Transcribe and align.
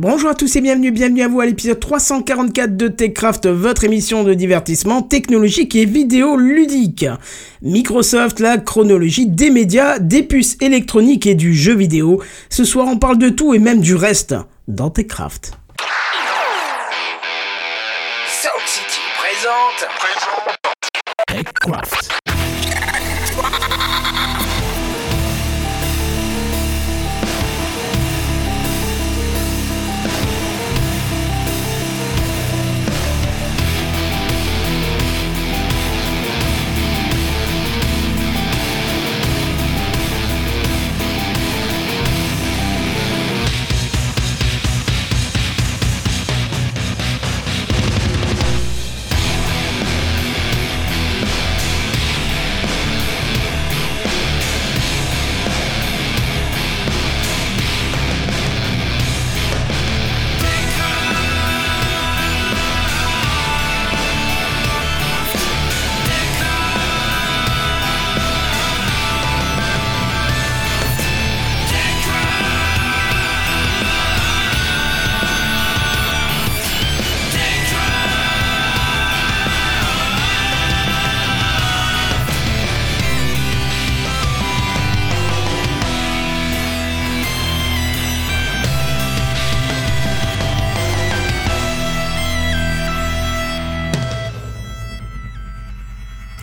Bonjour 0.00 0.30
à 0.30 0.36
tous 0.36 0.54
et 0.54 0.60
bienvenue, 0.60 0.92
bienvenue 0.92 1.22
à 1.22 1.26
vous 1.26 1.40
à 1.40 1.46
l'épisode 1.46 1.80
344 1.80 2.76
de 2.76 2.86
TechCraft, 2.86 3.48
votre 3.48 3.82
émission 3.82 4.22
de 4.22 4.32
divertissement 4.32 5.02
technologique 5.02 5.74
et 5.74 5.86
vidéo 5.86 6.36
ludique. 6.36 7.04
Microsoft, 7.62 8.38
la 8.38 8.58
chronologie 8.58 9.26
des 9.26 9.50
médias, 9.50 9.98
des 9.98 10.22
puces 10.22 10.56
électroniques 10.60 11.26
et 11.26 11.34
du 11.34 11.52
jeu 11.52 11.74
vidéo. 11.74 12.22
Ce 12.48 12.62
soir 12.62 12.86
on 12.86 12.96
parle 12.96 13.18
de 13.18 13.28
tout 13.28 13.54
et 13.54 13.58
même 13.58 13.80
du 13.80 13.96
reste 13.96 14.36
dans 14.68 14.88
TechCraft. 14.88 15.58
City 18.66 19.00
présente. 19.18 19.88
TechCraft. 21.26 22.37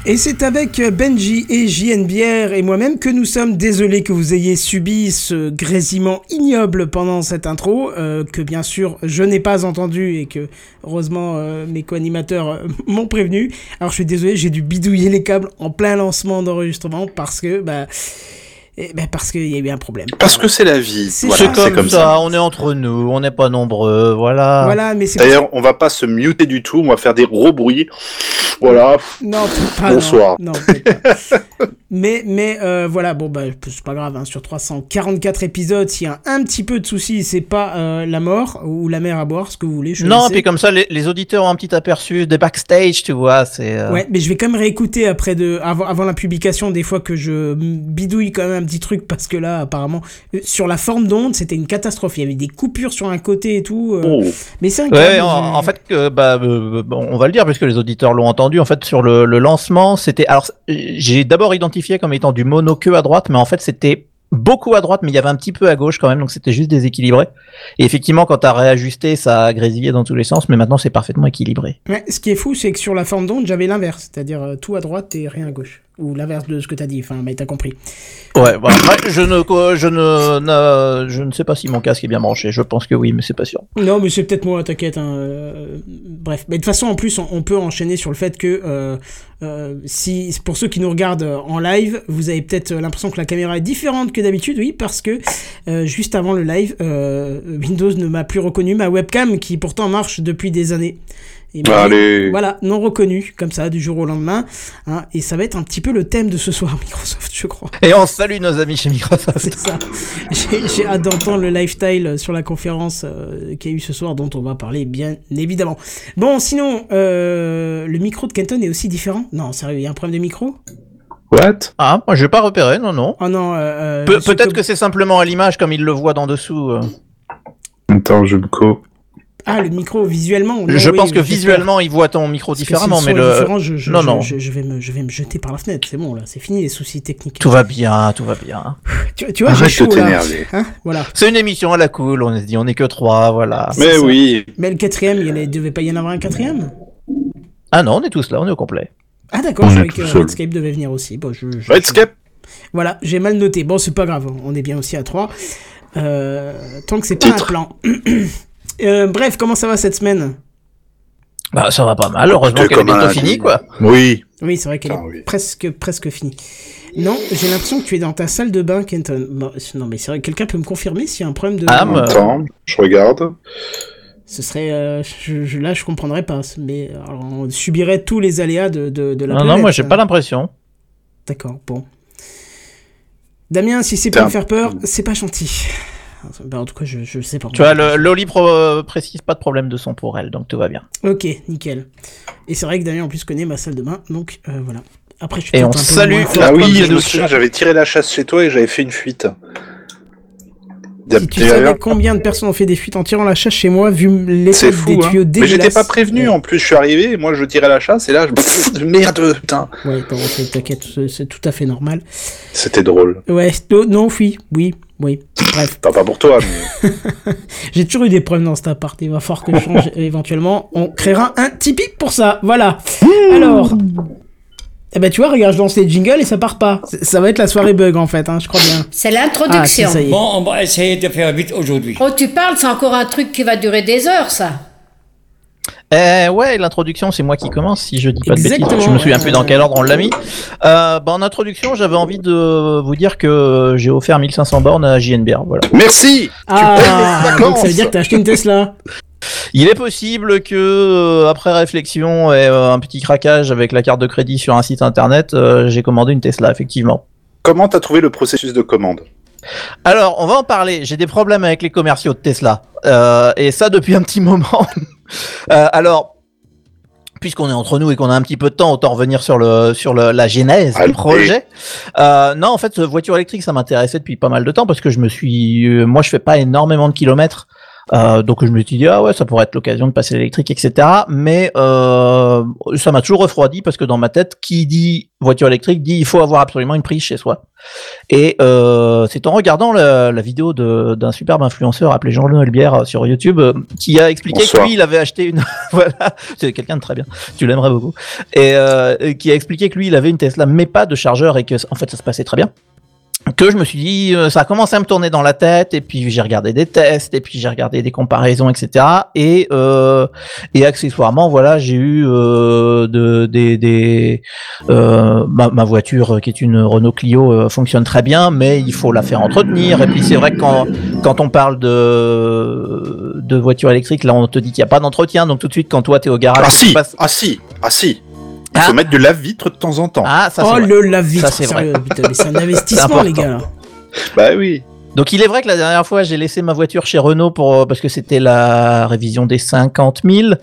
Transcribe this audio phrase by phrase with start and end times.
[0.08, 4.56] Et c'est avec Benji et JNBR et moi-même que nous sommes désolés que vous ayez
[4.56, 10.18] subi ce grésillement ignoble pendant cette intro, euh, que bien sûr je n'ai pas entendu
[10.20, 10.48] et que
[10.86, 13.52] heureusement euh, mes co-animateurs euh, m'ont prévenu.
[13.80, 17.62] Alors je suis désolé, j'ai dû bidouiller les câbles en plein lancement d'enregistrement parce que
[17.62, 17.88] bah
[18.78, 20.06] eh ben parce qu'il y a eu un problème.
[20.20, 21.10] Parce que c'est la vie.
[21.10, 21.72] C'est Voilà, ça.
[21.72, 22.20] comme, ça.
[22.20, 24.64] on est entre nous, on n'est pas nombreux, voilà.
[24.66, 27.54] Voilà, mais D'ailleurs, on va pas se muter du tout, on va faire des gros
[27.54, 27.88] bruits.
[28.62, 28.98] Voilà.
[29.22, 29.46] Non,
[29.80, 29.94] pas.
[29.94, 30.36] Bonsoir.
[30.40, 31.66] Non, peut-être pas.
[31.92, 34.16] mais mais euh, voilà, bon bah c'est pas grave.
[34.16, 38.06] Hein, sur 344 épisodes, s'il y a un petit peu de soucis, c'est pas euh,
[38.06, 39.94] la mort ou la mer à boire, ce que vous voulez.
[39.96, 43.12] Je Non, puis comme ça, les, les auditeurs ont un petit aperçu des backstage, tu
[43.12, 43.78] vois, c'est...
[43.78, 46.84] euh, Ouais, mais je vais quand même réécouter après de avant, avant la publication des
[46.84, 50.02] fois que je bidouille quand même un petit truc parce que là apparemment
[50.34, 52.18] euh, sur la forme d'onde c'était une catastrophe.
[52.18, 53.96] Il y avait des coupures sur un côté et tout.
[53.96, 54.24] euh, Oh.
[54.62, 55.82] Mais c'est un Ouais, en, en fait,
[56.14, 58.45] bah, euh, bon, on va le dire puisque les auditeurs l'ont entendu.
[58.60, 60.26] En fait, sur le, lancement, c'était.
[60.28, 64.08] Alors, j'ai d'abord identifié comme étant du mono que à droite, mais en fait, c'était
[64.32, 66.32] beaucoup à droite, mais il y avait un petit peu à gauche quand même, donc
[66.32, 67.28] c'était juste déséquilibré.
[67.80, 70.90] Et effectivement, quand t'as réajusté, ça a grésillé dans tous les sens, mais maintenant c'est
[70.90, 71.80] parfaitement équilibré.
[71.90, 74.56] Ouais, ce qui est fou, c'est que sur la forme d'onde, j'avais l'inverse, c'est-à-dire euh,
[74.56, 75.82] tout à droite et rien à gauche.
[75.98, 77.74] Ou l'inverse de ce que t'as dit, enfin, mais t'as compris.
[78.36, 78.76] Ouais, voilà.
[78.76, 82.52] Ouais, je ne, je ne, je ne sais pas si mon casque est bien branché.
[82.52, 83.62] Je pense que oui, mais c'est pas sûr.
[83.78, 84.98] Non, mais c'est peut-être moi, t'inquiète.
[84.98, 85.16] Hein.
[85.16, 88.38] euh, bref, mais de toute façon, en plus, on, on peut enchaîner sur le fait
[88.38, 88.98] que euh,
[89.44, 93.26] euh, si pour ceux qui nous regardent en live, vous avez peut-être l'impression que la
[93.26, 95.20] caméra est différente que d'habitude, oui, parce que
[95.68, 100.20] euh, juste avant le live, Windows ne m'a plus reconnu ma webcam qui pourtant marche
[100.20, 100.98] depuis des années.
[101.58, 102.30] Et dit- Allez.
[102.32, 104.46] Voilà, non reconnu, comme ça, du jour au lendemain.
[104.88, 107.48] Hein, et ça va être un petit peu le thème de ce soir, Microsoft, je
[107.48, 107.72] crois.
[107.82, 109.38] Et on salue nos amis chez Microsoft.
[109.40, 109.80] C'est ça.
[110.32, 113.94] J'ai j'ai hâte d'entendre le lifestyle sur la conférence euh, qu'il y a eu ce
[113.94, 115.78] soir, dont on va parler bien évidemment.
[116.18, 119.92] Bon, sinon, euh, le micro de Kenton est aussi différent Non, sérieux, il y a
[119.92, 120.56] un problème de micro?
[121.32, 121.60] What?
[121.78, 123.16] Ah, moi je vais pas repérer, non, non.
[123.20, 126.14] Oh non, euh, euh, Pe- Peut-être que c'est simplement à l'image comme il le voit
[126.14, 126.70] d'en dessous.
[126.70, 126.82] euh.
[127.90, 128.82] Attends, je me co.
[129.48, 130.62] Ah, le micro visuellement.
[130.66, 133.60] non, je oui, pense que visuellement il voit ton micro différemment, mais le est différent,
[133.60, 134.22] je, je- non, je- non.
[134.22, 135.88] Je, je vais me, je vais me jeter par la fenêtre.
[135.90, 137.38] C'est bon, là, c'est fini les soucis techniques.
[137.38, 138.76] Tout va bien, tout va bien.
[139.16, 140.22] Tu, tu vois, j'ai chaud là.
[140.52, 141.06] Hein voilà.
[141.14, 143.70] C'est une émission à la cool, on se dit on est que trois, voilà.
[143.78, 144.02] Mais ça.
[144.02, 144.46] oui.
[144.58, 146.72] Mais le quatrième, il ne devait pas y en avoir un quatrième
[147.72, 148.92] Ah non, on est tous là, on est au complet.
[149.32, 150.02] Ah d'accord, je est que.
[150.02, 151.18] Redscape devait venir aussi.
[151.18, 152.14] Bon, je, je- Redscape
[152.74, 153.64] Voilà, j'ai mal noté.
[153.64, 155.30] Bon, c'est pas grave, on est bien aussi à 3.
[155.98, 156.54] Euh,
[156.88, 157.70] tant que c'est pas un plan.
[158.82, 160.36] Euh, bref, comment ça va cette semaine
[161.54, 163.62] Bah ça va pas mal, heureusement qu'elle est bientôt finie quoi.
[163.82, 164.24] Oui.
[164.42, 165.22] Oui, c'est vrai qu'elle est Ah oui.
[165.26, 166.36] presque, presque finie.
[166.98, 169.28] Non, j'ai l'impression que tu es dans ta salle de bain, Kenton.
[169.76, 171.66] Non, mais c'est vrai, quelqu'un peut me confirmer s'il y a un problème de...
[171.70, 173.34] Ah, mais- Attends, je regarde.
[174.26, 174.72] Ce serait...
[174.72, 176.42] euh, je, je- là, je comprendrais pas.
[176.58, 179.84] Mais alors, on subirait tous les aléas de, de, de la Non, non, moi j'ai
[179.84, 179.88] hein.
[179.88, 180.50] pas l'impression.
[181.28, 181.86] D'accord, bon.
[183.52, 185.68] Damien, si c'est pour me faire peur, c'est pas gentil.
[186.46, 187.50] Ben, en tout cas, je, je sais pas.
[187.52, 190.58] Tu vois, le, Loli pro- précise pas de problème de son pour elle, donc tout
[190.58, 190.84] va bien.
[191.04, 191.88] Ok, nickel.
[192.48, 194.82] Et c'est vrai que Damien en plus connaît ma salle de bain, donc euh, voilà.
[195.20, 196.26] Après, je suis Et on un peu salue moins.
[196.42, 196.84] Ah oui,
[197.28, 199.28] j'avais tiré la chasse chez toi et j'avais fait une fuite.
[201.12, 203.70] Si tu savais combien de personnes ont fait des fuites en tirant la chasse chez
[203.70, 204.84] moi, vu l'état des hein.
[204.86, 205.50] tuyaux Mais dégueulasses.
[205.50, 208.12] j'étais pas prévenu, en plus je suis arrivé, et moi je tirais la chasse, et
[208.12, 208.34] là, je...
[208.34, 209.70] Pff, merde, putain.
[209.86, 212.02] Ouais, c'est- t'inquiète, c'est- tout à fait normal.
[212.54, 213.22] C'était drôle.
[213.28, 215.20] Ouais, non, non, oui, oui, oui.
[215.54, 216.40] Bref, pas pour toi,
[216.84, 216.90] mais...
[217.74, 219.00] j'ai toujours eu des problèmes dans cet appart.
[219.02, 220.70] Il va falloir que je change éventuellement.
[220.74, 222.40] On créera un Tipeee pour ça.
[222.44, 222.78] Voilà.
[223.34, 223.78] Alors.
[224.94, 226.80] Eh ben tu vois, regarde, je lance les jingles et ça part pas.
[226.86, 228.86] C'est- Ça va être la soirée bug en fait, hein, je crois bien.
[228.92, 229.90] C'est Ah, si, l'introduction.
[230.00, 230.10] est.
[230.10, 231.98] Bon, on va essayer de faire vite aujourd'hui.
[232.00, 234.52] oh, tu parles, c'est encore un truc qui va durer des heures, ça.
[235.92, 238.66] Eh ouais, l'introduction, c'est moi qui commence, si je dis pas de bêtises.
[238.84, 240.10] Je me souviens plus dans quel ordre on l'a mis.
[240.64, 244.98] Euh, bah, en introduction, j'avais envie de vous dire que j'ai offert 1500 bornes à
[245.00, 245.44] JNBR.
[245.46, 245.62] Voilà.
[245.74, 246.76] Merci Ah,
[247.24, 248.74] payes les donc ça veut dire que t'as acheté une Tesla.
[249.54, 254.00] Il est possible que, euh, après réflexion et euh, un petit craquage avec la carte
[254.00, 257.06] de crédit sur un site internet, euh, j'ai commandé une Tesla, effectivement.
[257.44, 259.02] Comment t'as trouvé le processus de commande?
[259.84, 260.86] Alors, on va en parler.
[260.86, 262.64] J'ai des problèmes avec les commerciaux de Tesla.
[262.86, 264.46] Euh, et ça depuis un petit moment.
[265.52, 266.16] Euh, alors,
[267.22, 269.38] puisqu'on est entre nous et qu'on a un petit peu de temps, autant revenir sur,
[269.38, 270.88] le, sur le, la genèse Allez.
[270.88, 271.46] du projet.
[272.00, 274.90] Euh, non, en fait, voiture électrique, ça m'intéressait depuis pas mal de temps parce que
[274.90, 275.68] je me suis...
[275.68, 277.48] euh, moi, je fais pas énormément de kilomètres.
[277.94, 280.50] Euh, donc je me suis dit ah ouais ça pourrait être l'occasion de passer l'électrique
[280.50, 282.44] etc mais euh,
[282.78, 286.06] ça m'a toujours refroidi parce que dans ma tête qui dit voiture électrique dit il
[286.06, 287.44] faut avoir absolument une prise chez soi.
[288.10, 293.06] Et euh, c'est en regardant la, la vidéo d'un superbe influenceur appelé Jean-Noël Bière sur
[293.08, 294.64] YouTube euh, qui a expliqué Bonsoir.
[294.64, 296.16] que lui il avait acheté une voilà.
[296.38, 297.06] C'est quelqu'un de très bien.
[297.38, 297.94] Tu l'aimerais beaucoup.
[298.34, 301.38] Et euh, qui a expliqué que lui il avait une Tesla mais pas de chargeur
[301.38, 302.52] et que en fait ça se passait très bien
[303.36, 305.74] que je me suis dit, euh, ça a commencé à me tourner dans la tête,
[305.74, 308.86] et puis j'ai regardé des tests, et puis j'ai regardé des comparaisons, etc.
[309.16, 310.08] Et, euh,
[310.54, 314.22] et accessoirement, voilà, j'ai eu euh, de, des, des
[314.70, 318.74] euh, ma, ma voiture, qui est une Renault Clio, euh, fonctionne très bien, mais il
[318.74, 319.82] faut la faire entretenir.
[319.82, 320.66] Et puis c'est vrai que quand,
[321.02, 324.80] quand on parle de, de voiture électrique, là on te dit qu'il n'y a pas
[324.80, 327.40] d'entretien, donc tout de suite quand toi t'es au garage, Ah si passes- Ah si
[327.62, 328.02] Ah si
[328.56, 328.74] Il faut Ah.
[328.74, 330.04] mettre de lave-vitre de temps en temps.
[330.06, 330.62] Ah, ça c'est oh vrai.
[330.66, 331.74] le lave-vitre, Ça, c'est vrai.
[332.14, 333.38] c'est un investissement les gars.
[334.16, 334.64] Bah oui
[334.96, 337.54] Donc il est vrai que la dernière fois j'ai laissé ma voiture chez Renault pour
[337.54, 340.34] euh, parce que c'était la révision des 50 000.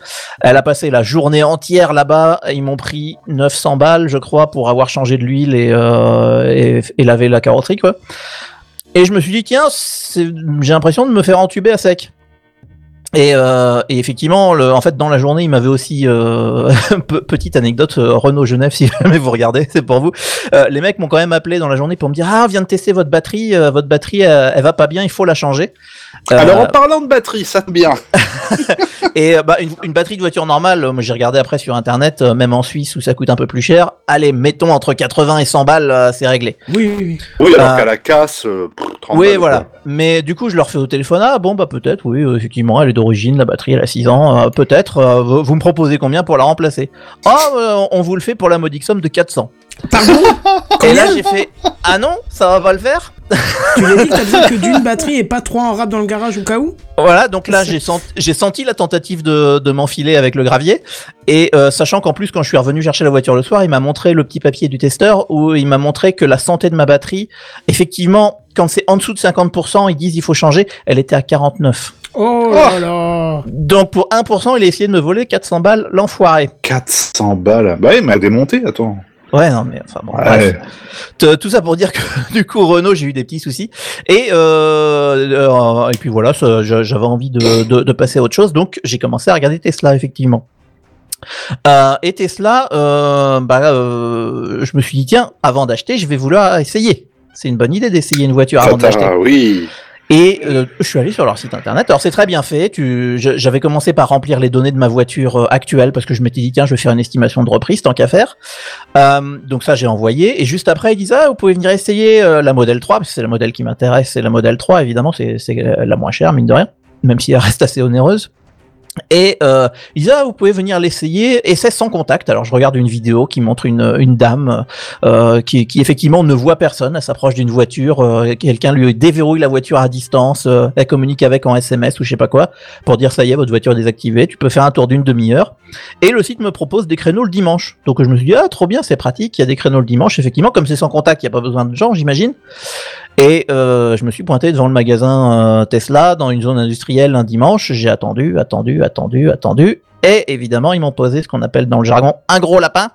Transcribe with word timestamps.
Elle 0.43 0.57
a 0.57 0.63
passé 0.63 0.91
la 0.91 1.03
journée 1.03 1.43
entière 1.43 1.93
là-bas. 1.95 2.41
Ils 2.53 2.63
m'ont 2.63 2.77
pris 2.77 3.17
900 3.29 3.77
balles, 3.79 4.09
je 4.09 4.19
crois, 4.19 4.51
pour 4.51 4.69
avoir 4.69 4.89
changé 4.91 5.17
de 5.17 5.25
l'huile 5.25 5.55
et, 5.55 5.71
euh, 5.73 6.51
et, 6.55 6.83
et 6.99 7.05
lavé 7.05 7.29
la 7.31 7.41
carrosserie, 7.41 7.77
quoi. 7.77 7.97
Et 8.95 9.07
je 9.07 9.13
me 9.15 9.21
suis 9.21 9.33
dit 9.33 9.43
tiens, 9.45 9.65
j'ai 10.15 10.73
l'impression 10.75 11.07
de 11.07 11.13
me 11.13 11.23
faire 11.23 11.39
entuber 11.39 11.71
à 11.73 11.79
sec. 11.79 12.13
Et, 13.15 13.33
euh, 13.35 13.83
et 13.91 13.99
effectivement, 13.99 14.55
le, 14.55 14.73
en 14.73 14.81
fait, 14.81 14.97
dans 14.97 15.09
la 15.11 15.19
journée, 15.19 15.43
il 15.43 15.49
m'avait 15.51 15.69
aussi 15.69 16.07
euh, 16.09 16.71
pe- 17.07 17.21
petite 17.21 17.57
anecdote 17.57 17.99
euh, 17.99 18.15
Renault 18.17 18.47
Genève, 18.47 18.71
si 18.75 18.89
jamais 19.03 19.19
vous 19.19 19.31
regardez, 19.31 19.69
c'est 19.71 19.83
pour 19.83 20.01
vous. 20.01 20.13
Euh, 20.55 20.65
les 20.71 20.81
mecs 20.81 20.99
m'ont 20.99 21.09
quand 21.09 21.19
même 21.19 21.33
appelé 21.33 21.59
dans 21.59 21.69
la 21.69 21.77
journée 21.77 21.97
pour 21.97 22.09
me 22.09 22.15
dire 22.15 22.27
ah, 22.31 22.43
on 22.45 22.49
vient 22.49 22.63
de 22.63 22.67
tester 22.67 22.93
votre 22.93 23.11
batterie, 23.11 23.55
euh, 23.55 23.71
votre 23.71 23.89
batterie, 23.89 24.25
euh, 24.25 24.51
elle 24.55 24.63
va 24.63 24.73
pas 24.73 24.87
bien, 24.87 25.03
il 25.03 25.11
faut 25.11 25.25
la 25.27 25.35
changer. 25.35 25.73
Euh, 26.31 26.39
Alors 26.39 26.61
en 26.61 26.67
parlant 26.67 27.01
de 27.01 27.07
batterie, 27.07 27.45
ça 27.45 27.63
tombe 27.63 27.75
bien 27.75 27.91
et 29.15 29.37
euh, 29.37 29.43
bah, 29.43 29.57
une, 29.61 29.71
une 29.83 29.93
batterie 29.93 30.17
de 30.17 30.21
voiture 30.23 30.47
normale, 30.47 30.85
euh, 30.85 30.93
j'ai 31.01 31.13
regardé 31.13 31.39
après 31.39 31.59
sur 31.59 31.75
internet, 31.75 32.23
euh, 32.23 32.35
même 32.35 32.53
en 32.53 32.63
Suisse 32.63 32.97
où 32.97 33.01
ça 33.01 33.15
coûte 33.15 33.31
un 33.31 33.37
peu 33.37 33.47
plus 33.47 33.63
cher. 33.63 33.93
Allez, 34.07 34.33
mettons 34.33 34.71
entre 34.73 34.95
80 34.95 35.39
et 35.39 35.45
100 35.45 35.65
balles, 35.65 35.91
euh, 35.91 36.13
c'est 36.13 36.27
réglé. 36.27 36.57
Oui, 36.75 36.93
oui, 36.97 36.97
oui. 36.99 37.19
Oui, 37.41 37.55
alors 37.57 37.77
qu'à 37.77 37.85
la 37.85 37.97
casse, 37.97 38.45
euh, 38.47 38.69
pff, 38.77 38.87
30 39.01 39.17
Oui, 39.19 39.29
balles, 39.29 39.37
voilà. 39.39 39.57
quoi. 39.59 39.69
Mais 39.85 40.23
du 40.23 40.35
coup, 40.35 40.49
je 40.51 40.57
leur 40.57 40.71
fais 40.71 40.79
au 40.79 40.87
téléphone. 40.87 41.21
Ah 41.23 41.39
bon, 41.39 41.55
bah 41.55 41.67
peut-être, 41.67 42.03
oui, 42.07 42.25
effectivement, 42.37 42.81
elle 42.83 42.91
est 42.91 42.93
d'origine, 43.03 43.37
la 43.37 43.45
batterie, 43.45 43.73
elle 43.73 43.81
a 43.83 43.87
6 43.87 44.09
ans. 44.09 44.39
euh, 44.39 44.49
peut-être. 44.51 44.99
euh, 44.99 45.23
vous, 45.43 45.55
me 45.55 45.61
proposez 45.61 45.99
combien 45.99 46.23
pour 46.23 46.37
la 46.39 46.45
remplacer? 46.45 46.91
Ah, 47.27 47.37
euh, 47.57 47.87
on 47.91 48.01
vous 48.03 48.15
le 48.15 48.23
fait 48.23 48.35
pour 48.35 48.49
la 48.49 48.59
modique 48.59 48.85
somme 48.85 49.01
de 49.01 49.09
400. 49.09 49.51
Pardon? 49.91 50.13
Et 50.85 50.93
là, 50.93 51.07
j'ai 51.15 51.23
fait 51.23 51.49
Ah 51.83 51.99
non, 51.99 52.15
ça 52.29 52.47
va 52.49 52.61
pas 52.61 52.73
le 52.73 52.79
faire? 52.79 53.13
Tu 53.77 53.81
lui 53.83 53.93
as 53.93 53.97
dit 54.05 54.09
que 54.11 54.15
t'as 54.15 54.25
besoin 54.25 54.49
que 54.49 54.55
d'une 54.55 54.83
batterie 54.83 55.17
et 55.17 55.25
pas 55.25 55.41
trois 55.41 55.63
en 55.63 55.73
rap 55.75 55.89
dans 55.89 55.99
le 56.01 56.07
garage 56.07 56.37
au 56.37 56.43
cas 56.43 56.59
où? 56.59 56.77
Voilà, 56.99 57.27
donc 57.29 57.49
là, 57.49 57.65
j'ai 57.65 57.81
senti, 58.35 58.65
la 58.65 58.75
tentative 58.75 59.23
de, 59.23 59.59
de 59.59 59.73
m'enfiler 59.73 60.17
avec 60.17 60.35
le 60.35 60.45
gravier. 60.45 60.83
Et 61.27 61.51
euh, 61.55 61.71
sachant 61.71 62.01
qu'en 62.01 62.13
plus, 62.13 62.31
quand 62.31 62.43
je 62.43 62.49
suis 62.49 62.59
revenu 62.59 62.83
chercher 62.83 63.05
la 63.05 63.11
voiture 63.11 63.35
le 63.35 63.43
soir, 63.43 63.65
il 63.65 63.71
m'a 63.71 63.81
montré 63.81 64.13
le 64.13 64.25
petit 64.25 64.41
papier 64.41 64.69
du 64.69 64.77
testeur 64.79 65.31
où 65.31 65.55
il 65.55 65.67
m'a 65.67 65.79
montré 65.79 66.13
que 66.13 66.27
la 66.27 66.37
santé 66.39 66.69
de 66.69 66.75
ma 66.75 66.85
batterie, 66.85 67.29
effectivement, 67.69 68.41
quand 68.55 68.69
c'est 68.69 68.85
en 68.87 68.99
dessous 68.99 69.15
de 69.15 69.19
50%, 69.19 69.91
ils 69.91 69.97
disent 69.97 70.15
il 70.15 70.23
faut 70.23 70.35
changer, 70.35 70.67
elle 70.85 70.99
était 70.99 71.17
à 71.17 71.23
49. 71.23 71.95
Oh 72.15 72.51
là 72.53 72.79
là 72.79 73.43
Donc 73.47 73.91
pour 73.91 74.09
1%, 74.11 74.55
il 74.59 74.65
a 74.65 74.67
essayé 74.67 74.87
de 74.87 74.93
me 74.93 75.01
voler 75.01 75.27
400 75.27 75.61
balles, 75.61 75.89
l'enfoiré. 75.93 76.51
400 76.63 77.37
balles 77.37 77.77
Bah 77.81 77.91
oui, 77.93 78.01
mais 78.03 78.15
à 78.15 78.19
démonter, 78.19 78.63
attends 78.67 78.97
Ouais, 79.33 79.49
non, 79.49 79.65
mais 79.65 79.81
enfin 79.83 80.01
bon. 80.05 80.13
Ouais. 80.13 80.25
bref. 80.25 80.57
T- 81.17 81.37
Tout 81.39 81.49
ça 81.49 81.63
pour 81.63 81.75
dire 81.77 81.91
que 81.91 82.01
du 82.35 82.45
coup 82.45 82.67
Renault, 82.67 82.95
j'ai 82.95 83.07
eu 83.07 83.13
des 83.15 83.25
petits 83.25 83.41
soucis. 83.41 83.71
Et 84.07 84.29
euh, 84.31 85.87
euh, 85.87 85.89
et 85.89 85.97
puis 85.97 86.11
voilà, 86.11 86.33
j'avais 86.33 87.07
envie 87.07 87.31
de, 87.31 87.63
de, 87.65 87.83
de 87.83 87.93
passer 87.93 88.19
à 88.19 88.23
autre 88.23 88.35
chose, 88.35 88.53
donc 88.53 88.79
j'ai 88.85 88.99
commencé 88.99 89.31
à 89.31 89.35
regarder 89.35 89.59
Tesla 89.59 89.95
effectivement. 89.95 90.47
Euh, 91.67 91.95
et 92.03 92.13
Tesla, 92.13 92.69
euh, 92.73 93.41
bah, 93.41 93.73
euh, 93.73 94.65
je 94.65 94.77
me 94.77 94.83
suis 94.83 94.99
dit 94.99 95.07
tiens, 95.07 95.31
avant 95.43 95.65
d'acheter, 95.67 95.97
je 95.97 96.07
vais 96.07 96.17
vouloir 96.17 96.59
essayer. 96.59 97.09
C'est 97.33 97.49
une 97.49 97.57
bonne 97.57 97.73
idée 97.73 97.89
d'essayer 97.89 98.27
une 98.27 98.33
voiture 98.33 98.61
avant 98.61 98.77
de 98.77 98.83
l'acheter. 98.83 99.05
Ah 99.05 99.17
oui 99.17 99.67
Et 100.15 100.43
euh, 100.45 100.67
je 100.79 100.87
suis 100.87 100.99
allé 100.99 101.11
sur 101.11 101.25
leur 101.25 101.39
site 101.39 101.55
internet. 101.55 101.89
Alors 101.89 102.03
c'est 102.03 102.11
très 102.11 102.27
bien 102.27 102.43
fait. 102.43 102.69
Tu, 102.69 103.17
j'avais 103.19 103.61
commencé 103.61 103.95
par 103.95 104.11
remplir 104.11 104.41
les 104.41 104.51
données 104.51 104.71
de 104.71 104.77
ma 104.77 104.87
voiture 104.87 105.37
euh, 105.37 105.47
actuelle 105.51 105.91
parce 105.91 106.05
que 106.05 106.13
je 106.13 106.23
m'étais 106.23 106.43
dit 106.43 106.53
tiens 106.53 106.67
je 106.67 106.75
vais 106.75 106.77
faire 106.77 106.93
une 106.93 107.01
estimation 107.01 107.43
de 107.43 107.49
reprise 107.49 107.81
tant 107.81 107.95
qu'à 107.95 108.07
faire. 108.07 108.37
Euh, 108.99 109.39
donc 109.47 109.65
ça 109.65 109.75
j'ai 109.75 109.87
envoyé 109.87 110.43
et 110.43 110.45
juste 110.45 110.69
après 110.69 110.93
ils 110.93 110.97
disent 110.97 111.13
ah 111.13 111.29
vous 111.29 111.35
pouvez 111.35 111.55
venir 111.55 111.71
essayer 111.71 112.23
euh, 112.23 112.43
la 112.43 112.53
modèle 112.53 112.79
3 112.79 112.99
parce 112.99 113.09
que 113.09 113.15
c'est 113.15 113.23
la 113.23 113.29
modèle 113.29 113.53
qui 113.53 113.65
m'intéresse 113.65 114.11
c'est 114.11 114.21
la 114.21 114.29
modèle 114.29 114.59
3 114.59 114.83
évidemment 114.83 115.13
c'est 115.13 115.39
c'est 115.39 115.59
euh, 115.65 115.87
la 115.87 115.97
moins 115.97 116.11
chère 116.11 116.35
mine 116.35 116.45
de 116.45 116.53
rien 116.53 116.69
même 117.03 117.19
si 117.19 117.33
elle 117.33 117.39
reste 117.39 117.63
assez 117.63 117.81
onéreuse. 117.81 118.31
Et 119.11 119.39
euh, 119.43 119.69
vous 120.25 120.33
pouvez 120.33 120.53
venir 120.53 120.79
l'essayer 120.79 121.51
et 121.51 121.57
c'est 121.57 121.71
sans 121.71 121.89
contact. 121.89 122.29
Alors 122.29 122.45
je 122.45 122.53
regarde 122.53 122.77
une 122.77 122.89
vidéo 122.89 123.27
qui 123.27 123.41
montre 123.41 123.65
une, 123.65 124.17
dame 124.17 124.67
euh, 125.05 125.41
qui, 125.41 125.67
qui 125.67 125.81
effectivement 125.81 126.23
ne 126.23 126.35
voit 126.35 126.57
personne. 126.57 126.95
Elle 126.95 127.03
s'approche 127.03 127.35
d'une 127.35 127.51
voiture, 127.51 128.01
euh, 128.01 128.35
quelqu'un 128.35 128.73
lui 128.73 128.95
déverrouille 128.95 129.41
la 129.41 129.49
voiture 129.49 129.79
à 129.79 129.89
distance, 129.89 130.45
euh, 130.47 130.69
elle 130.77 130.87
communique 130.87 131.23
avec 131.23 131.47
en 131.47 131.57
SMS 131.57 132.01
ou 132.01 132.05
je 132.05 132.11
sais 132.11 132.17
pas 132.17 132.29
quoi 132.29 132.51
pour 132.85 132.99
dire 132.99 133.13
ça 133.13 133.25
y 133.25 133.33
est 133.33 133.35
votre 133.35 133.51
voiture 133.51 133.73
est 133.73 133.77
désactivée. 133.77 134.27
Tu 134.27 134.37
peux 134.37 134.51
faire 134.51 134.65
un 134.65 134.71
tour 134.71 134.89
d'une 134.89 135.03
demi-heure. 135.03 135.55
Et 136.03 136.11
le 136.11 136.23
site 136.23 136.41
me 136.41 136.51
propose 136.51 136.87
des 136.87 136.97
créneaux 136.97 137.25
le 137.25 137.31
dimanche. 137.31 137.79
Donc 137.87 138.03
je 138.03 138.09
me 138.09 138.17
suis 138.17 138.27
dit 138.27 138.35
ah 138.35 138.49
trop 138.49 138.67
bien 138.67 138.83
c'est 138.83 138.97
pratique. 138.97 139.39
Il 139.39 139.41
y 139.41 139.45
a 139.45 139.47
des 139.47 139.57
créneaux 139.57 139.81
le 139.81 139.87
dimanche 139.87 140.19
effectivement 140.19 140.51
comme 140.51 140.67
c'est 140.67 140.77
sans 140.77 140.91
contact 140.91 141.23
il 141.23 141.27
y 141.27 141.29
a 141.29 141.31
pas 141.31 141.41
besoin 141.41 141.65
de 141.65 141.75
gens 141.75 141.95
j'imagine. 141.95 142.35
Et 143.19 143.47
euh, 143.51 143.97
je 143.97 144.05
me 144.05 144.11
suis 144.11 144.23
pointé 144.23 144.53
devant 144.53 144.67
le 144.67 144.73
magasin 144.73 145.61
euh, 145.61 145.65
Tesla 145.65 146.15
dans 146.15 146.31
une 146.31 146.43
zone 146.43 146.59
industrielle 146.59 147.15
un 147.15 147.25
dimanche. 147.25 147.73
J'ai 147.73 147.89
attendu, 147.89 148.39
attendu, 148.39 148.83
attendu, 148.83 149.31
attendu. 149.31 149.83
Et 150.03 150.33
évidemment, 150.33 150.73
ils 150.73 150.81
m'ont 150.81 150.93
posé 150.93 151.23
ce 151.23 151.29
qu'on 151.29 151.43
appelle 151.43 151.67
dans 151.67 151.79
le 151.79 151.85
jargon 151.85 152.15
un 152.29 152.41
gros 152.41 152.59
lapin. 152.59 152.89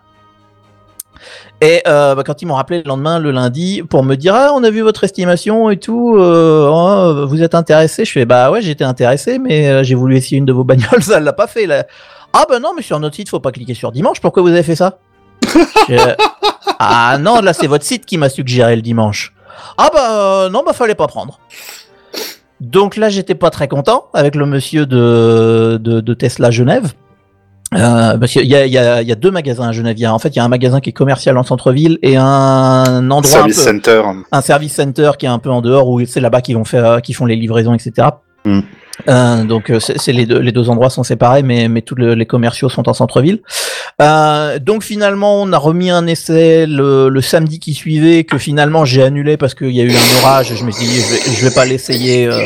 Et 1.61 1.81
euh, 1.87 2.13
bah, 2.13 2.23
quand 2.25 2.41
ils 2.41 2.45
m'ont 2.45 2.55
rappelé 2.55 2.81
le 2.83 2.87
lendemain, 2.87 3.19
le 3.19 3.31
lundi, 3.31 3.81
pour 3.87 4.03
me 4.03 4.15
dire 4.15 4.35
ah 4.35 4.51
on 4.53 4.63
a 4.63 4.69
vu 4.69 4.81
votre 4.81 5.03
estimation 5.03 5.69
et 5.69 5.77
tout, 5.77 6.15
oh, 6.15 7.25
vous 7.27 7.41
êtes 7.41 7.55
intéressé 7.55 8.05
Je 8.05 8.11
fais 8.11 8.25
bah 8.25 8.51
ouais 8.51 8.61
j'étais 8.61 8.83
intéressé, 8.83 9.39
mais 9.39 9.83
j'ai 9.83 9.95
voulu 9.95 10.15
essayer 10.17 10.37
une 10.37 10.45
de 10.45 10.53
vos 10.53 10.63
bagnoles, 10.63 11.01
ça 11.01 11.19
l'a 11.19 11.33
pas 11.33 11.47
fait. 11.47 11.67
Ah 12.33 12.45
bah 12.47 12.59
non 12.59 12.73
mais 12.75 12.83
sur 12.83 12.99
notre 12.99 13.15
site 13.15 13.29
faut 13.29 13.39
pas 13.39 13.51
cliquer 13.51 13.73
sur 13.73 13.91
dimanche. 13.91 14.21
Pourquoi 14.21 14.43
vous 14.43 14.49
avez 14.49 14.63
fait 14.63 14.75
ça? 14.75 14.99
Ah 16.79 17.17
non 17.19 17.41
là 17.41 17.53
c'est 17.53 17.67
votre 17.67 17.85
site 17.85 18.05
qui 18.05 18.19
m'a 18.19 18.29
suggéré 18.29 18.75
le 18.75 18.83
dimanche. 18.83 19.33
Ah 19.77 19.89
bah 19.93 20.11
euh, 20.45 20.49
non 20.49 20.63
bah 20.65 20.73
fallait 20.73 20.95
pas 20.95 21.07
prendre. 21.07 21.39
Donc 22.61 22.95
là 22.97 23.09
j'étais 23.09 23.35
pas 23.35 23.49
très 23.49 23.67
content 23.67 24.05
avec 24.13 24.35
le 24.35 24.45
monsieur 24.45 24.85
de 24.85 25.77
de, 25.81 26.01
de 26.01 26.13
Tesla 26.13 26.51
Genève. 26.51 26.93
Euh, 27.73 28.17
parce 28.17 28.31
qu'il 28.31 28.45
y 28.45 28.47
y, 28.47 28.55
a, 28.55 28.65
il 29.01 29.07
y 29.07 29.11
a 29.11 29.15
deux 29.15 29.29
magasins 29.29 29.67
à 29.67 29.71
Genève. 29.73 29.97
Il 29.97 30.01
y 30.01 30.05
a- 30.05 30.13
en 30.13 30.19
fait, 30.19 30.29
il 30.29 30.37
y 30.37 30.39
a 30.39 30.43
un 30.45 30.47
magasin 30.47 30.79
qui 30.79 30.89
est 30.91 30.93
commercial 30.93 31.37
en 31.37 31.43
centre-ville 31.43 31.99
et 32.01 32.15
un 32.15 33.11
endroit, 33.11 33.19
un, 33.19 33.23
Service 33.23 33.57
peu- 33.57 33.61
Center. 33.63 34.01
un 34.31 34.41
service 34.41 34.73
center 34.73 35.11
qui 35.19 35.25
est 35.25 35.29
un 35.29 35.37
peu 35.39 35.49
en 35.51 35.59
dehors 35.59 35.89
où 35.89 35.99
c'est 36.05 36.21
là-bas 36.21 36.39
qu'ils 36.39 36.55
vont 36.55 36.63
faire, 36.63 37.01
qui 37.01 37.11
font 37.11 37.25
les 37.25 37.35
livraisons, 37.35 37.73
etc. 37.73 38.07
Mm. 38.45 38.59
Euh, 39.09 39.43
donc 39.43 39.69
euh, 39.69 39.79
c'est 39.81 40.13
les 40.13 40.25
deux, 40.25 40.39
les 40.39 40.53
deux 40.53 40.69
endroits 40.69 40.89
sont 40.89 41.03
séparés, 41.03 41.43
mais 41.43 41.67
mais 41.67 41.81
tous 41.81 41.95
le- 41.95 42.13
les 42.15 42.25
commerciaux 42.25 42.69
sont 42.69 42.87
en 42.87 42.93
centre-ville. 42.93 43.41
Euh, 43.99 44.59
donc 44.59 44.83
finalement, 44.83 45.41
on 45.41 45.51
a 45.53 45.57
remis 45.57 45.89
un 45.89 46.05
essai 46.05 46.65
le, 46.67 47.19
samedi 47.21 47.59
qui 47.59 47.73
suivait 47.73 48.23
que 48.25 48.37
finalement 48.37 48.85
j'ai 48.85 49.01
annulé 49.01 49.37
parce 49.37 49.55
qu'il 49.55 49.71
y 49.71 49.81
a 49.81 49.83
eu 49.83 49.91
un 49.91 50.23
orage. 50.23 50.53
Je 50.55 50.63
me 50.63 50.71
suis 50.71 50.85
dit 50.85 50.99
je 51.01 51.41
vais, 51.41 51.49
vais 51.49 51.55
pas 51.55 51.65
l'essayer. 51.65 52.27
euh, 52.27 52.45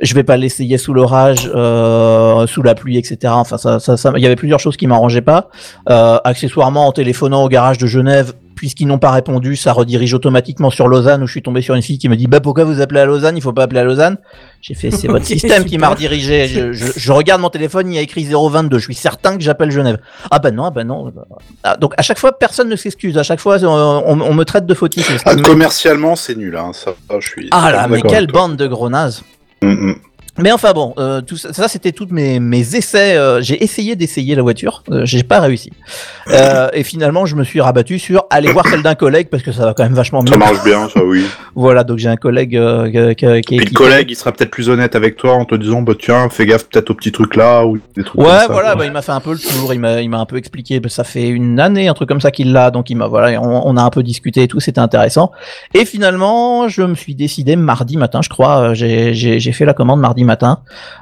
je 0.00 0.14
vais 0.14 0.22
pas 0.22 0.36
l'essayer 0.36 0.78
sous 0.78 0.94
l'orage, 0.94 1.50
euh, 1.54 2.46
sous 2.46 2.62
la 2.62 2.74
pluie, 2.76 2.98
etc. 2.98 3.32
Enfin, 3.34 3.58
ça, 3.58 3.80
ça, 3.80 3.96
ça- 3.96 4.12
il 4.16 4.22
y 4.22 4.26
avait 4.26 4.36
plusieurs 4.36 4.60
choses 4.60 4.76
qui 4.76 4.86
m'arrangeaient 4.86 5.22
pas. 5.22 5.48
Accessoirement, 5.86 6.86
en 6.86 6.92
téléphonant 6.92 7.42
au 7.44 7.48
garage 7.48 7.78
de 7.78 7.86
Genève, 7.86 8.32
puisqu'ils 8.58 8.86
n'ont 8.86 8.98
pas 8.98 9.10
répondu, 9.12 9.54
ça 9.56 9.72
redirige 9.72 10.12
automatiquement 10.14 10.70
sur 10.70 10.88
Lausanne, 10.88 11.22
où 11.22 11.26
je 11.26 11.32
suis 11.32 11.42
tombé 11.42 11.62
sur 11.62 11.74
une 11.76 11.82
fille 11.82 11.96
qui 11.98 12.08
me 12.08 12.16
dit, 12.16 12.26
bah 12.26 12.40
pourquoi 12.40 12.64
vous 12.64 12.80
appelez 12.80 13.00
à 13.00 13.06
Lausanne? 13.06 13.36
Il 13.36 13.40
faut 13.40 13.52
pas 13.52 13.62
appeler 13.62 13.78
à 13.80 13.84
Lausanne. 13.84 14.18
J'ai 14.60 14.74
fait, 14.74 14.90
c'est 14.90 15.06
votre 15.08 15.24
système 15.24 15.64
qui 15.64 15.78
m'a 15.78 15.88
redirigé. 15.88 16.48
Je, 16.48 16.72
je- 16.72 16.92
je 16.96 17.12
regarde 17.12 17.40
mon 17.40 17.50
téléphone, 17.50 17.90
il 17.92 17.94
y 17.94 17.98
a 17.98 18.00
écrit 18.02 18.24
022. 18.24 18.78
Je 18.78 18.84
suis 18.84 18.94
certain 18.94 19.36
que 19.36 19.42
j'appelle 19.42 19.70
Genève. 19.70 19.98
Ah 20.30 20.40
bah 20.40 20.50
non, 20.50 20.64
ah 20.64 20.70
bah 20.70 20.82
non. 20.84 21.12
Ah, 21.62 21.76
donc 21.76 21.94
à 21.96 22.02
chaque 22.02 22.18
fois, 22.18 22.36
personne 22.38 22.68
ne 22.68 22.76
s'excuse. 22.76 23.16
À 23.16 23.22
chaque 23.22 23.40
fois, 23.40 23.58
on, 23.62 23.66
on- 23.68 24.20
on 24.20 24.34
me 24.34 24.44
traite 24.44 24.66
de 24.66 24.74
fautif. 24.74 25.10
Ah, 25.24 25.36
commercialement, 25.36 26.16
c'est 26.16 26.34
nul, 26.36 26.56
hein. 26.56 26.72
ça, 26.74 26.94
ça, 27.08 27.20
je 27.20 27.28
suis. 27.28 27.48
Ah 27.52 27.70
là, 27.70 27.86
mais 27.88 28.02
quelle 28.02 28.26
bande 28.26 28.56
de 28.56 28.66
gros 28.66 28.90
nazes. 28.90 29.22
Mm. 29.62 29.92
Mais 30.38 30.52
enfin 30.52 30.72
bon, 30.72 30.94
euh, 30.98 31.20
tout 31.20 31.36
ça, 31.36 31.52
ça, 31.52 31.68
c'était 31.68 31.92
toutes 31.92 32.12
mes, 32.12 32.38
mes 32.40 32.76
essais. 32.76 33.16
euh, 33.16 33.40
j'ai 33.42 33.62
essayé 33.62 33.96
d'essayer 33.96 34.34
la 34.34 34.42
voiture, 34.42 34.82
euh, 34.90 35.02
j'ai 35.04 35.22
pas 35.22 35.40
réussi. 35.40 35.70
Et 36.74 36.82
finalement, 36.84 37.26
je 37.26 37.34
me 37.36 37.44
suis 37.44 37.60
rabattu 37.60 37.98
sur 37.98 38.24
aller 38.30 38.52
voir 38.52 38.66
celle 38.68 38.82
d'un 38.82 38.94
collègue 38.94 39.28
parce 39.30 39.42
que 39.42 39.50
ça 39.52 39.64
va 39.64 39.74
quand 39.74 39.82
même 39.82 39.94
vachement 39.94 40.22
mieux. 40.22 40.32
Ça 40.32 40.36
marche 40.38 40.62
bien, 40.64 40.88
ça, 40.88 41.02
oui. 41.04 41.24
Voilà, 41.54 41.84
donc 41.84 41.98
j'ai 41.98 42.08
un 42.08 42.16
collègue 42.16 42.50
qui- 43.16 43.24
est 43.24 43.42
Puis 43.42 43.58
le 43.58 43.74
collègue, 43.74 44.10
il 44.10 44.16
sera 44.16 44.32
peut-être 44.32 44.50
plus 44.50 44.68
honnête 44.68 44.94
avec 44.94 45.16
toi 45.16 45.32
en 45.34 45.44
te 45.44 45.54
disant, 45.54 45.82
bah 45.82 45.94
tiens, 45.98 46.28
fais 46.28 46.46
gaffe 46.46 46.68
peut-être 46.68 46.90
aux 46.90 46.94
petits 46.94 47.12
trucs 47.12 47.34
là 47.36 47.64
ou 47.66 47.78
des 47.96 48.04
trucs 48.04 48.16
comme 48.20 48.24
Ouais, 48.30 48.38
ça. 48.40 48.46
voilà, 48.48 48.74
bah, 48.76 48.84
il 48.86 48.92
m'a 48.92 49.02
fait 49.02 49.12
un 49.12 49.20
peu 49.20 49.32
le 49.32 49.38
tour, 49.38 49.72
il 49.74 49.80
m'a, 49.80 50.00
il 50.02 50.08
m'a 50.10 50.18
un 50.18 50.26
peu 50.26 50.36
expliqué, 50.36 50.80
bah, 50.80 50.88
ça 50.88 51.04
fait 51.04 51.28
une 51.28 51.58
année, 51.60 51.88
un 51.88 51.94
truc 51.94 52.08
comme 52.08 52.20
ça 52.20 52.30
qu'il 52.30 52.52
l'a, 52.52 52.70
donc 52.70 52.90
il 52.90 52.96
m'a, 52.96 53.06
voilà, 53.06 53.40
on, 53.40 53.62
on 53.66 53.76
a 53.76 53.82
un 53.82 53.90
peu 53.90 54.02
discuté 54.02 54.42
et 54.44 54.48
tout, 54.48 54.60
c'était 54.60 54.80
intéressant. 54.80 55.32
Et 55.74 55.84
finalement, 55.84 56.68
je 56.68 56.82
me 56.82 56.94
suis 56.94 57.14
décidé 57.14 57.56
mardi 57.56 57.96
matin, 57.96 58.20
je 58.22 58.28
crois, 58.28 58.74
j'ai, 58.74 59.14
j'ai, 59.14 59.40
j'ai 59.40 59.52
fait 59.52 59.64
la 59.64 59.74
commande 59.74 60.00
mardi 60.00 60.24
matin, 60.28 60.60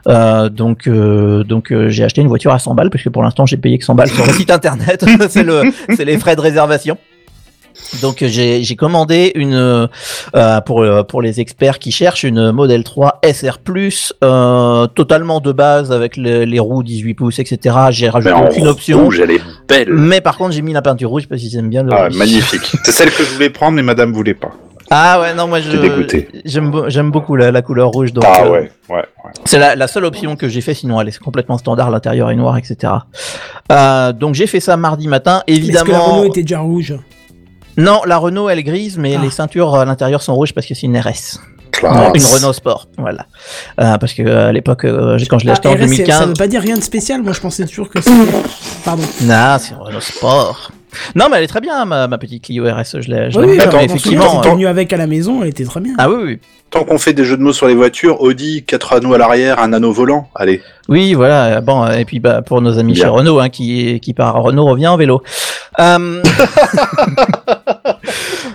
euh, 0.09 0.49
donc, 0.49 0.87
euh, 0.88 1.45
donc 1.45 1.71
euh, 1.71 1.90
j'ai 1.90 2.02
acheté 2.04 2.23
une 2.23 2.28
voiture 2.28 2.52
à 2.52 2.59
100 2.59 2.75
balles, 2.75 2.88
parce 2.90 3.04
que 3.04 3.11
pour 3.11 3.23
l'instant 3.23 3.45
j'ai 3.45 3.59
payé 3.59 3.76
que 3.78 3.85
100 3.85 3.95
balles 3.95 4.09
sur 4.11 4.25
le 4.26 4.33
site 4.33 4.50
internet, 4.50 5.04
c'est 5.28 5.42
le, 5.42 5.62
c'est 5.95 6.04
les 6.06 6.16
frais 6.18 6.37
de 6.37 6.40
réservation. 6.40 6.97
Donc 8.02 8.25
j'ai 8.25 8.64
j'ai 8.64 8.75
commandé 8.75 9.33
une 9.35 9.54
euh, 9.54 10.61
pour 10.64 10.83
pour 11.06 11.21
les 11.21 11.40
experts 11.40 11.78
qui 11.78 11.92
cherchent 11.92 12.25
une 12.25 12.50
Model 12.50 12.83
3 12.83 13.21
SR 13.23 13.59
euh, 14.25 14.87
totalement 14.87 15.40
de 15.40 15.52
base 15.52 15.92
avec 15.92 16.16
le- 16.16 16.45
les 16.45 16.59
roues 16.59 16.83
18 16.83 17.14
pouces 17.14 17.38
etc. 17.38 17.76
J'ai 17.90 18.09
rajouté 18.09 18.33
en 18.35 18.47
aucune 18.47 18.66
option. 18.66 19.04
rouge, 19.04 19.21
elle 19.21 19.30
est 19.33 19.40
belle. 19.68 19.92
Mais 19.92 20.23
par 20.23 20.38
contre 20.38 20.52
j'ai 20.52 20.62
mis 20.62 20.73
la 20.73 20.80
peinture 20.83 21.11
rouge 21.11 21.28
parce 21.28 21.40
qu'ils 21.42 21.54
aiment 21.59 21.68
bien 21.68 21.83
le 21.83 21.92
Ah, 21.92 22.06
rouge. 22.06 22.16
magnifique. 22.16 22.73
C'est 22.83 22.92
celle 22.92 23.11
que 23.11 23.23
je 23.23 23.35
voulais 23.35 23.50
prendre, 23.50 23.76
mais 23.76 23.83
madame 23.83 24.11
voulait 24.12 24.35
pas. 24.35 24.52
Ah 24.90 25.21
ouais 25.21 25.35
non 25.35 25.47
moi 25.49 25.61
je 25.61 25.71
j'aime 26.45 26.71
beau- 26.71 26.88
j'aime 26.88 27.11
beaucoup 27.11 27.35
la, 27.37 27.50
la 27.50 27.62
couleur 27.62 27.88
rouge 27.90 28.12
donc 28.12 28.25
ah 28.26 28.45
euh, 28.45 28.50
ouais, 28.50 28.71
ouais, 28.88 28.97
ouais. 28.97 29.05
c'est 29.45 29.59
la, 29.59 29.75
la 29.75 29.88
seule 29.88 30.05
option 30.05 30.37
que 30.37 30.49
j'ai 30.49 30.61
fait 30.61 30.75
sinon 30.75 31.00
elle 31.00 31.09
est 31.09 31.19
complètement 31.19 31.59
standard 31.59 31.90
l'intérieur 31.90 32.31
est 32.31 32.37
noir 32.37 32.57
etc. 32.57 32.93
Euh, 33.73 34.12
donc 34.12 34.35
j'ai 34.35 34.47
fait 34.47 34.61
ça 34.61 34.76
mardi 34.76 35.09
matin 35.09 35.43
Est-ce 35.47 35.61
que 35.61 35.73
la 35.73 35.81
évidemment. 35.81 36.05
Renault 36.05 36.25
était 36.28 36.43
déjà 36.43 36.61
rouge? 36.61 36.95
Non 37.76 38.02
la 38.07 38.16
Renault 38.19 38.49
elle 38.49 38.59
est 38.61 38.62
grise 38.64 38.97
mais 38.99 39.16
Ah. 39.19 39.23
les 39.23 39.31
ceintures 39.31 39.75
à 39.75 39.85
l'intérieur 39.85 40.23
sont 40.23 40.35
rouges 40.35 40.55
parce 40.55 40.66
que 40.66 40.75
c'est 40.75 40.87
une 40.87 40.99
RS. 40.99 41.40
Classe. 41.73 42.12
Une 42.14 42.35
Renault 42.38 42.55
Sport, 42.55 42.87
voilà. 42.97 43.26
Euh, 43.81 43.99
parce 43.99 44.14
que 44.14 44.23
euh, 44.23 44.49
à 44.49 44.52
l'époque, 44.52 44.85
euh, 44.87 45.19
quand 45.28 45.38
je 45.38 45.45
l'ai 45.45 45.50
acheté 45.50 45.69
Ah, 45.69 45.73
en 45.73 45.75
RS, 45.75 45.81
c'est- 45.81 45.87
Ça 45.88 46.21
2015, 46.21 46.28
veut 46.28 46.33
pas 46.35 46.47
dire 46.47 46.62
rien 46.62 46.76
de 46.76 46.81
spécial, 46.83 47.23
moi 47.23 47.33
je 47.35 47.40
pensais 47.40 47.66
toujours 47.66 47.90
que 47.90 48.00
c'était. 48.00 48.14
Pardon. 48.85 49.02
non, 49.23 49.57
c'est 49.59 49.75
une 49.75 49.81
Renault 49.81 50.00
Sport. 50.00 50.71
Non, 51.15 51.26
mais 51.31 51.38
elle 51.38 51.45
est 51.45 51.49
très 51.49 51.61
bien, 51.61 51.85
ma, 51.85 52.07
ma 52.09 52.19
petite 52.19 52.45
Clio 52.45 52.65
RS. 52.65 53.00
Je 53.00 53.11
l'ai, 53.11 53.31
je 53.31 53.38
Oui, 53.38 53.47
oui, 53.47 53.57
mais 53.57 53.57
effectivement, 53.57 53.81
effectivement. 53.83 54.41
t'es 54.41 54.49
euh, 54.49 54.53
venu 54.53 54.67
avec 54.67 54.93
à 54.93 54.97
la 54.97 55.07
maison, 55.07 55.43
elle 55.43 55.49
était 55.49 55.65
très 55.65 55.81
bien. 55.81 55.93
Ah 55.99 56.09
oui, 56.11 56.17
oui, 56.25 56.38
Tant 56.71 56.85
qu'on 56.85 56.99
fait 56.99 57.12
des 57.12 57.25
jeux 57.25 57.37
de 57.37 57.43
mots 57.43 57.53
sur 57.53 57.69
les 57.69 57.75
voitures, 57.75 58.21
Audi, 58.21 58.65
4 58.67 58.95
anneaux 58.95 59.15
à 59.15 59.19
l'arrière, 59.19 59.61
un 59.61 59.73
anneau 59.73 59.93
volant. 59.93 60.29
Allez. 60.35 60.61
oui, 60.88 61.15
voilà. 61.15 61.61
Bon, 61.61 61.87
et 61.87 62.05
puis 62.05 62.19
bah, 62.19 62.43
pour 62.43 62.61
nos 62.61 62.79
amis 62.79 62.95
Bien. 62.95 63.05
chez 63.05 63.09
Renault, 63.09 63.38
hein, 63.38 63.49
qui 63.50 64.00
qui 64.00 64.12
part 64.15 64.37
à 64.37 64.41
Renault 64.41 64.67
revient 64.67 64.88
en 64.88 64.97
vélo. 64.97 65.23
Euh, 65.79 66.23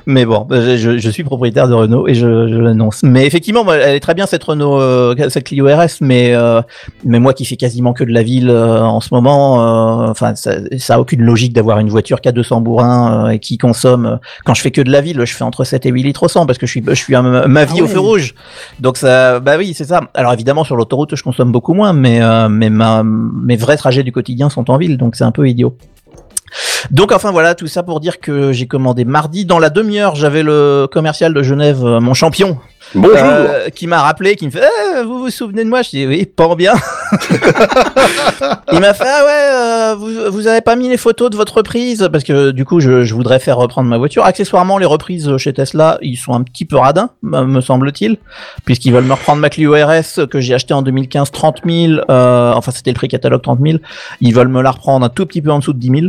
mais 0.06 0.26
bon, 0.26 0.48
je, 0.50 0.98
je- 0.98 1.10
suis 1.10 1.24
propriétaire 1.24 1.68
de 1.68 1.74
Renault 1.74 2.08
et 2.08 2.14
je, 2.14 2.48
je 2.48 2.58
l'annonce. 2.58 3.02
Mais 3.04 3.26
effectivement, 3.26 3.66
elle 3.74 3.96
est 3.96 4.00
très 4.00 4.14
bien 4.14 4.26
cette 4.26 4.44
Renault, 4.44 4.80
euh, 4.80 5.16
cette 5.30 5.44
Clio 5.46 5.66
RS, 5.68 5.98
mais 6.02 6.34
euh, 6.34 6.62
mais 7.04 7.20
moi 7.20 7.34
qui 7.34 7.46
fais 7.46 7.58
quasiment 7.58 7.94
que 7.94 8.04
de 8.04 8.12
la 8.12 8.24
ville 8.24 8.50
euh, 8.50 8.82
en 8.82 9.02
ce 9.02 9.14
moment, 9.14 10.06
euh, 10.06 10.10
enfin 10.10 10.36
ça, 10.36 10.54
ça 10.78 10.96
a 10.96 11.00
aucune 11.00 11.22
logique 11.22 11.54
d'avoir 11.54 11.80
une 11.80 11.90
voiture 11.90 12.22
qui 12.22 12.30
a 12.30 12.32
200 12.32 12.62
bourrins 12.62 13.26
euh, 13.26 13.30
et 13.30 13.40
qui 13.40 13.58
consomme. 13.58 14.06
euh, 14.06 14.16
quand 14.46 14.54
je 14.54 14.62
fais 14.62 14.72
que 14.72 14.82
de 14.82 14.92
la 14.92 15.02
ville, 15.02 15.24
je 15.26 15.34
fais 15.36 15.44
entre 15.44 15.64
7 15.64 15.86
et 15.86 15.90
8 15.90 16.04
litres 16.04 16.24
au 16.24 16.28
100 16.28 16.46
parce 16.46 16.58
que 16.58 16.66
je 16.66 16.72
suis 16.72 16.84
je 16.88 16.94
suis 16.94 17.14
ma 17.16 17.66
vie 17.66 17.80
Ah 17.80 17.84
au 17.84 17.88
feu 17.88 18.00
rouge. 18.00 18.34
Donc 18.80 18.98
ça, 18.98 19.40
bah 19.40 19.56
oui, 19.58 19.74
c'est 19.76 19.86
ça. 19.86 20.02
Alors 20.14 20.34
évidemment 20.34 20.64
sur 20.64 20.76
l'autoroute, 20.76 21.16
je 21.16 21.24
consomme 21.24 21.52
beaucoup 21.52 21.74
moins, 21.74 21.94
mais 21.94 22.22
euh, 22.22 22.48
mais 22.50 22.70
ma, 22.70 23.04
mes 23.04 23.58
vrais 23.58 23.78
trajets 23.78 24.04
du 24.04 24.12
quotidien 24.12 24.50
sont 24.50 24.70
en 24.72 24.78
ville, 24.78 24.98
donc 24.98 25.16
c'est 25.16 25.24
un 25.26 25.32
peu 25.32 25.48
idiot. 25.48 25.76
Donc 26.92 27.12
enfin 27.12 27.32
voilà, 27.32 27.56
tout 27.56 27.68
ça 27.68 27.84
pour 27.84 28.00
dire 28.00 28.20
que 28.20 28.52
j'ai 28.52 28.68
commandé 28.68 29.06
mardi. 29.06 29.46
Dans 29.46 29.60
la 29.60 29.70
demi-heure, 29.70 30.16
j'avais 30.16 30.44
le 30.44 30.88
commercial 30.92 31.34
de 31.34 31.44
Genève, 31.44 31.84
euh, 31.86 32.00
mon 32.00 32.14
champion, 32.14 32.58
Bonjour. 32.96 33.16
euh, 33.18 33.70
qui 33.70 33.88
m'a 33.88 34.02
rappelé, 34.02 34.36
qui 34.36 34.46
me 34.48 34.52
fait 34.52 34.64
Eh, 35.00 35.04
Vous 35.04 35.20
vous 35.20 35.30
souvenez 35.30 35.64
de 35.64 35.70
moi? 35.70 35.82
Je 35.82 35.90
dis 35.90 36.06
Oui, 36.08 36.26
pas 36.26 36.48
en 36.48 36.56
bien. 36.56 36.74
Il 38.72 38.80
m'a 38.80 38.94
fait 38.94 39.04
Ah 39.06 39.26
ouais, 39.26 39.50
euh, 39.54 39.96
vous, 39.98 40.32
vous 40.32 40.48
avez 40.48 40.62
pas 40.62 40.76
mis 40.76 40.90
les 40.90 40.98
photos 40.98 41.30
de 41.30 41.36
votre 41.36 41.58
reprise? 41.58 42.08
Parce 42.12 42.24
que 42.24 42.52
du 42.52 42.66
coup, 42.66 42.80
je, 42.80 43.04
je 43.04 43.14
voudrais 43.14 43.40
faire 43.40 43.58
reprendre 43.58 43.90
ma 43.90 43.98
voiture. 43.98 44.26
Accessoirement, 44.26 44.78
les 44.78 44.86
reprises 44.86 45.36
chez 45.38 45.54
Tesla, 45.54 45.98
ils 46.02 46.18
sont 46.18 46.34
un 46.34 46.44
petit 46.44 46.66
peu 46.66 46.78
radins, 46.78 47.10
me 47.22 47.42
me 47.46 47.62
semble-t-il, 47.62 48.18
puisqu'ils 48.66 48.94
veulent 48.94 49.04
me 49.06 49.14
reprendre 49.14 49.42
ma 49.42 49.50
Clio 49.50 49.74
RS 49.74 50.26
que 50.30 50.40
j'ai 50.40 50.54
acheté 50.54 50.74
en 50.74 50.82
2015 50.82 51.32
30 51.32 51.62
000. 51.66 52.02
euh, 52.10 52.54
enfin, 52.54 52.72
c'était 52.72 52.92
le 52.92 52.96
prix 52.96 53.08
catalogue 53.08 53.42
30 53.42 53.60
000. 53.66 53.78
Ils 54.22 54.34
veulent 54.34 54.48
me 54.48 54.62
la 54.62 54.72
reprendre 54.72 55.06
un 55.06 55.10
tout 55.10 55.26
petit 55.26 55.42
peu 55.42 55.52
en 55.52 55.60
dessous 55.60 55.74
de 55.74 55.80
10 55.80 55.88
000. 55.90 56.02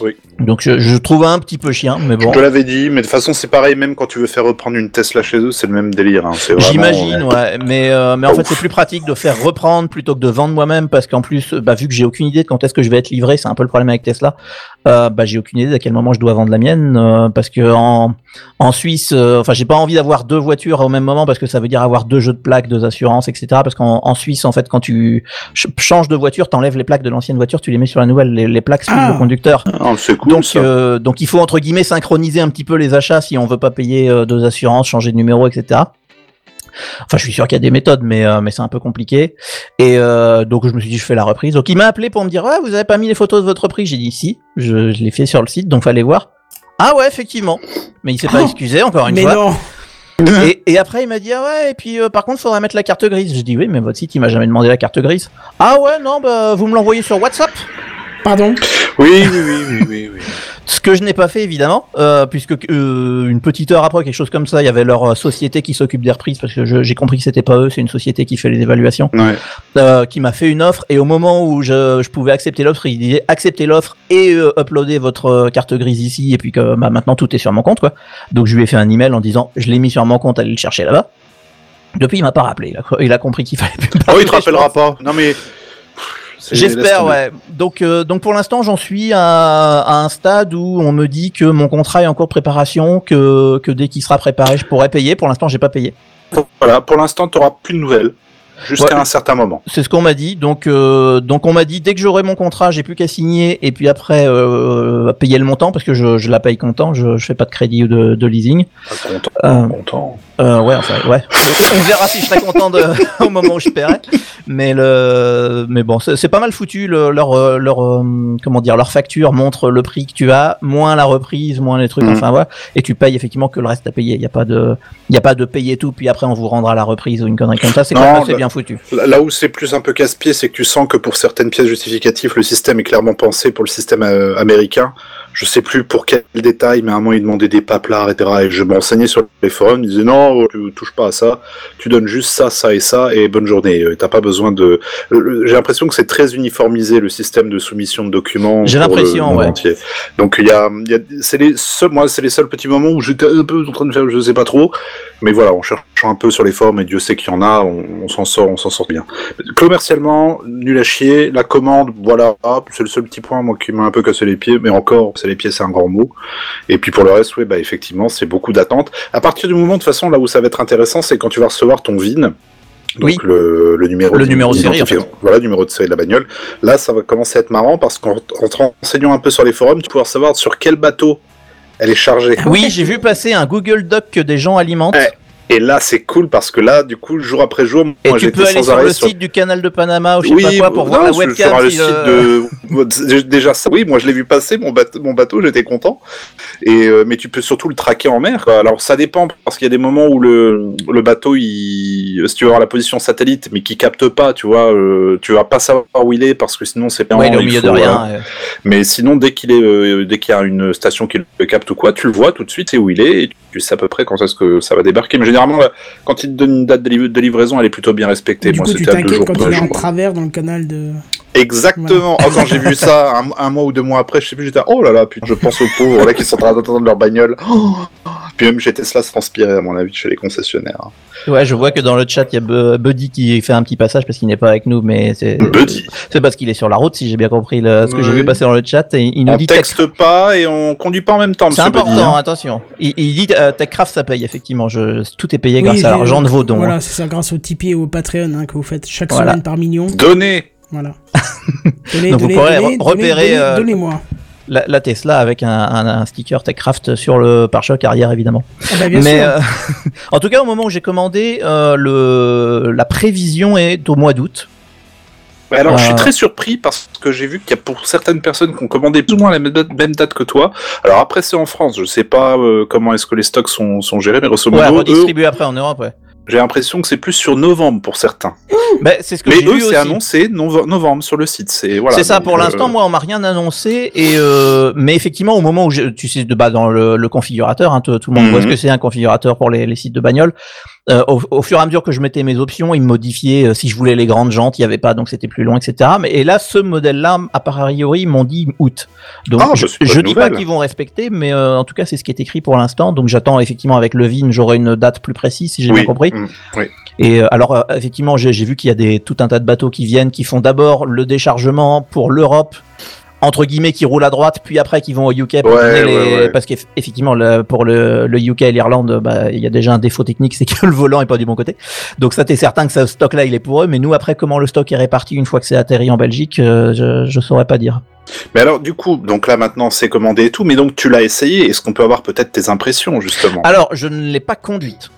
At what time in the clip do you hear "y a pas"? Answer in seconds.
124.22-124.44, 125.14-125.34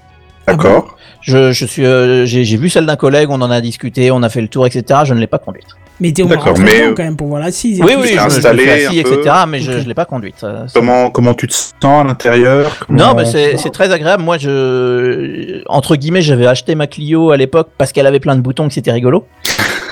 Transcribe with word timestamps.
D'accord. 0.49 0.97
Je, 1.23 1.53
je 1.53 1.67
suis, 1.67 1.85
euh, 1.85 2.25
j'ai 2.27 2.45
vu 2.57 2.69
celle 2.69 2.87
d'un 2.87 2.97
collègue, 2.97 3.29
on 3.31 3.41
en 3.41 3.51
a 3.51 3.61
discuté, 3.61 4.11
on 4.11 4.23
a 4.23 4.29
fait 4.29 4.41
le 4.41 4.49
tour, 4.49 4.67
etc. 4.67 5.01
Je 5.05 5.15
ne 5.15 5.21
l'ai 5.21 5.27
pas 5.27 5.39
conduite. 5.39 5.67
Mais 5.99 6.13
t'es 6.13 6.23
au 6.23 6.27
moins 6.27 6.37
D'accord, 6.37 6.59
mais, 6.59 6.83
euh, 6.83 6.95
quand 6.95 7.03
même 7.05 7.17
pour 7.17 7.29
voir 7.29 7.41
l'assise. 7.41 7.81
et 7.81 7.83
Oui, 7.83 7.95
oui, 7.99 8.19
installé 8.19 8.65
etc. 8.99 9.31
Mais 9.49 9.61
je, 9.61 9.73
je 9.81 9.89
l'ai 9.89 9.95
pas 9.95 10.05
conduite. 10.05 10.35
ça- 10.39 10.67
Comment 10.75 11.11
comment 11.11 11.33
tu 11.33 11.47
te 11.49 11.55
sens 11.55 11.75
à 11.83 12.05
l'intérieur? 12.05 12.77
Comment- 12.87 12.99
Non, 12.99 13.15
mais 13.15 13.25
c'est 13.25 13.57
c'est 13.57 13.71
très 13.71 13.91
agréable. 13.93 14.23
Moi, 14.23 14.37
je 14.39 15.63
entre 15.67 15.97
guillemets, 15.97 16.23
j'avais 16.23 16.47
acheté 16.47 16.75
ma 16.75 16.87
Clio 16.87 17.31
à 17.31 17.37
l'époque 17.37 17.69
parce 17.79 17.93
qu'elle 17.93 18.07
avait 18.07 18.21
plein 18.21 18.37
de 18.37 18.41
boutons, 18.43 18.69
que 18.69 18.75
c'était 18.75 18.93
rigolo. 18.93 19.25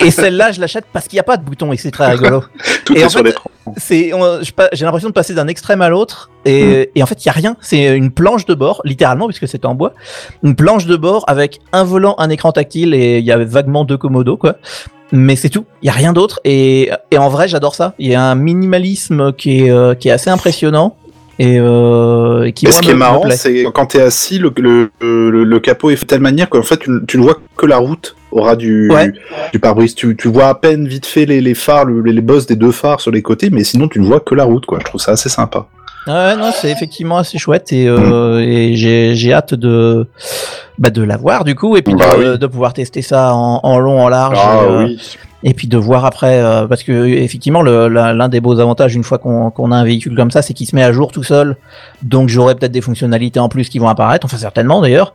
Et 0.01 0.11
celle-là, 0.11 0.53
je 0.53 0.61
l'achète 0.61 0.85
parce 0.93 1.09
qu'il 1.09 1.17
n'y 1.17 1.21
a 1.21 1.25
pas 1.25 1.38
de 1.38 1.45
boutons 1.45 1.73
et 1.73 1.77
que 1.77 1.83
c'est 1.83 1.90
très 1.90 2.11
rigolo. 2.12 2.45
Tout 2.85 2.95
Et 2.95 3.01
est 3.01 3.05
en 3.05 3.09
sur 3.09 3.23
fait, 3.23 3.35
c'est, 3.79 4.12
on- 4.12 4.40
j'ai 4.73 4.85
l'impression 4.85 5.09
de 5.09 5.14
passer 5.14 5.33
d'un 5.33 5.47
extrême 5.49 5.81
à 5.81 5.88
l'autre 5.88 6.31
et, 6.45 6.90
et 6.95 7.03
en 7.03 7.07
fait 7.07 7.25
il 7.25 7.29
y 7.29 7.31
a 7.31 7.33
rien. 7.33 7.57
C'est 7.62 7.97
une 7.97 8.11
planche 8.11 8.45
de 8.45 8.55
bord, 8.55 8.83
littéralement 8.85 9.27
puisque 9.27 9.49
c'est 9.49 9.64
en 9.64 9.75
bois, 9.75 9.95
une 10.43 10.55
planche 10.57 10.85
de 10.85 10.97
bord 10.97 11.25
avec 11.29 11.61
un 11.73 11.85
volant, 11.85 12.14
un 12.19 12.29
écran 12.29 12.53
tactile 12.53 12.93
et 12.93 13.19
il 13.21 13.25
y 13.25 13.33
a 13.33 13.38
vaguement 13.38 13.85
deux 13.87 13.97
commodos 13.97 14.37
quoi. 14.37 14.57
Mais 15.16 15.37
c'est 15.37 15.48
tout, 15.48 15.64
il 15.81 15.87
y 15.87 15.88
a 15.88 15.92
rien 15.92 16.12
d'autre 16.12 16.40
et, 16.44 16.90
et 17.12 17.18
en 17.18 17.29
vrai 17.29 17.46
j'adore 17.46 17.74
ça. 17.77 17.94
Il 18.00 18.09
y 18.09 18.14
a 18.16 18.22
un 18.22 18.35
minimalisme 18.35 19.33
qui 19.33 19.61
est, 19.61 19.70
euh, 19.70 19.94
qui 19.94 20.09
est 20.09 20.11
assez 20.11 20.29
impressionnant 20.29 20.96
et, 21.38 21.57
euh, 21.61 22.44
et 22.44 22.53
qui 22.53 22.64
Et 22.66 22.68
moi, 22.68 22.77
ce 22.77 22.81
qui 22.81 22.88
me- 22.88 22.94
est 22.94 22.96
marrant, 22.98 23.22
c'est 23.31 23.64
quand 23.72 23.87
t'es 23.87 24.00
assis, 24.03 24.38
le, 24.38 24.53
le, 24.57 24.90
le, 25.00 25.44
le 25.44 25.61
capot 25.61 25.90
est 25.90 25.96
fait 25.96 26.03
de 26.05 26.09
telle 26.09 26.20
manière 26.20 26.48
qu'en 26.48 26.62
fait, 26.62 26.79
tu, 26.79 26.90
ne- 26.90 27.00
tu 27.07 27.18
ne 27.18 27.22
vois 27.22 27.37
que 27.57 27.66
la 27.66 27.77
route 27.77 28.16
au 28.33 28.42
ras 28.42 28.57
du, 28.57 28.90
Ouais. 28.90 29.12
du 29.53 29.61
pare-brise. 29.61 29.94
Tu, 29.94 30.16
tu 30.16 30.27
vois 30.29 30.48
à 30.48 30.55
peine 30.57 30.88
vite 30.88 31.07
fait 31.07 31.27
les, 31.27 31.40
les 31.40 31.55
phares, 31.55 31.85
le- 31.85 32.00
les, 32.03 32.12
les 32.12 32.20
bosses 32.20 32.46
des 32.46 32.57
deux 32.57 32.72
phares 32.72 33.00
sur 33.00 33.11
les 33.12 33.22
côtés, 33.22 33.50
mais 33.50 33.62
sinon 33.62 33.87
tu 33.88 34.00
ne 34.00 34.07
vois 34.07 34.18
que 34.20 34.35
la 34.35 34.42
route, 34.44 34.66
quoi. 34.66 34.79
Je 34.81 34.85
trouve 34.85 35.00
ça 35.00 35.12
assez 35.12 35.29
sympa. 35.29 35.66
Ouais, 36.09 36.37
non, 36.37 36.50
c'est 36.53 36.70
effectivement 36.70 37.18
assez 37.18 37.38
chouette 37.38 37.72
et, 37.72 37.87
euh, 37.88 38.38
et 38.40 38.74
j'ai 38.77 39.14
j'ai 39.14 39.33
hâte 39.33 39.55
de 39.55 40.07
bah, 40.79 40.91
de 40.91 41.03
l'avoir 41.03 41.45
du 41.45 41.55
coup 41.55 41.77
et 41.77 41.83
puis 41.83 41.95
Bah 41.95 42.17
de, 42.19 42.33
oui. 42.33 42.39
de 42.39 42.47
pouvoir 42.47 42.73
tester 42.73 43.03
ça 43.03 43.35
en, 43.35 43.61
en 43.63 43.79
long, 43.79 44.01
en 44.03 44.09
large. 44.09 44.37
et, 44.39 44.67
euh, 44.71 44.85
oui. 44.87 45.01
Et 45.47 45.53
puis 45.53 45.69
de 45.69 45.77
voir 45.77 46.07
après, 46.07 46.39
euh, 46.39 46.67
parce 46.67 46.83
que 46.83 47.05
effectivement, 47.07 47.61
l'un 47.63 48.29
des 48.31 48.41
beaux 48.41 48.59
avantages 48.61 48.95
une 48.95 49.05
fois 49.05 49.19
qu'on 49.19 49.73
a 49.73 49.77
un 49.77 49.85
véhicule 49.85 50.17
comme 50.17 50.31
ça, 50.31 50.41
c'est 50.41 50.55
qu'il 50.55 50.67
se 50.67 50.75
met 50.75 50.83
à 50.83 50.91
jour 50.91 51.13
tout 51.13 51.23
seul. 51.23 51.57
Donc 52.03 52.31
j'aurai 52.31 52.55
peut-être 52.55 52.73
des 52.73 52.81
fonctionnalités 52.81 53.39
en 53.41 53.51
plus 53.51 53.69
qui 53.69 53.79
vont 53.79 53.89
apparaître, 53.89 54.25
enfin 54.25 54.39
certainement 54.39 54.81
d'ailleurs. 54.81 55.13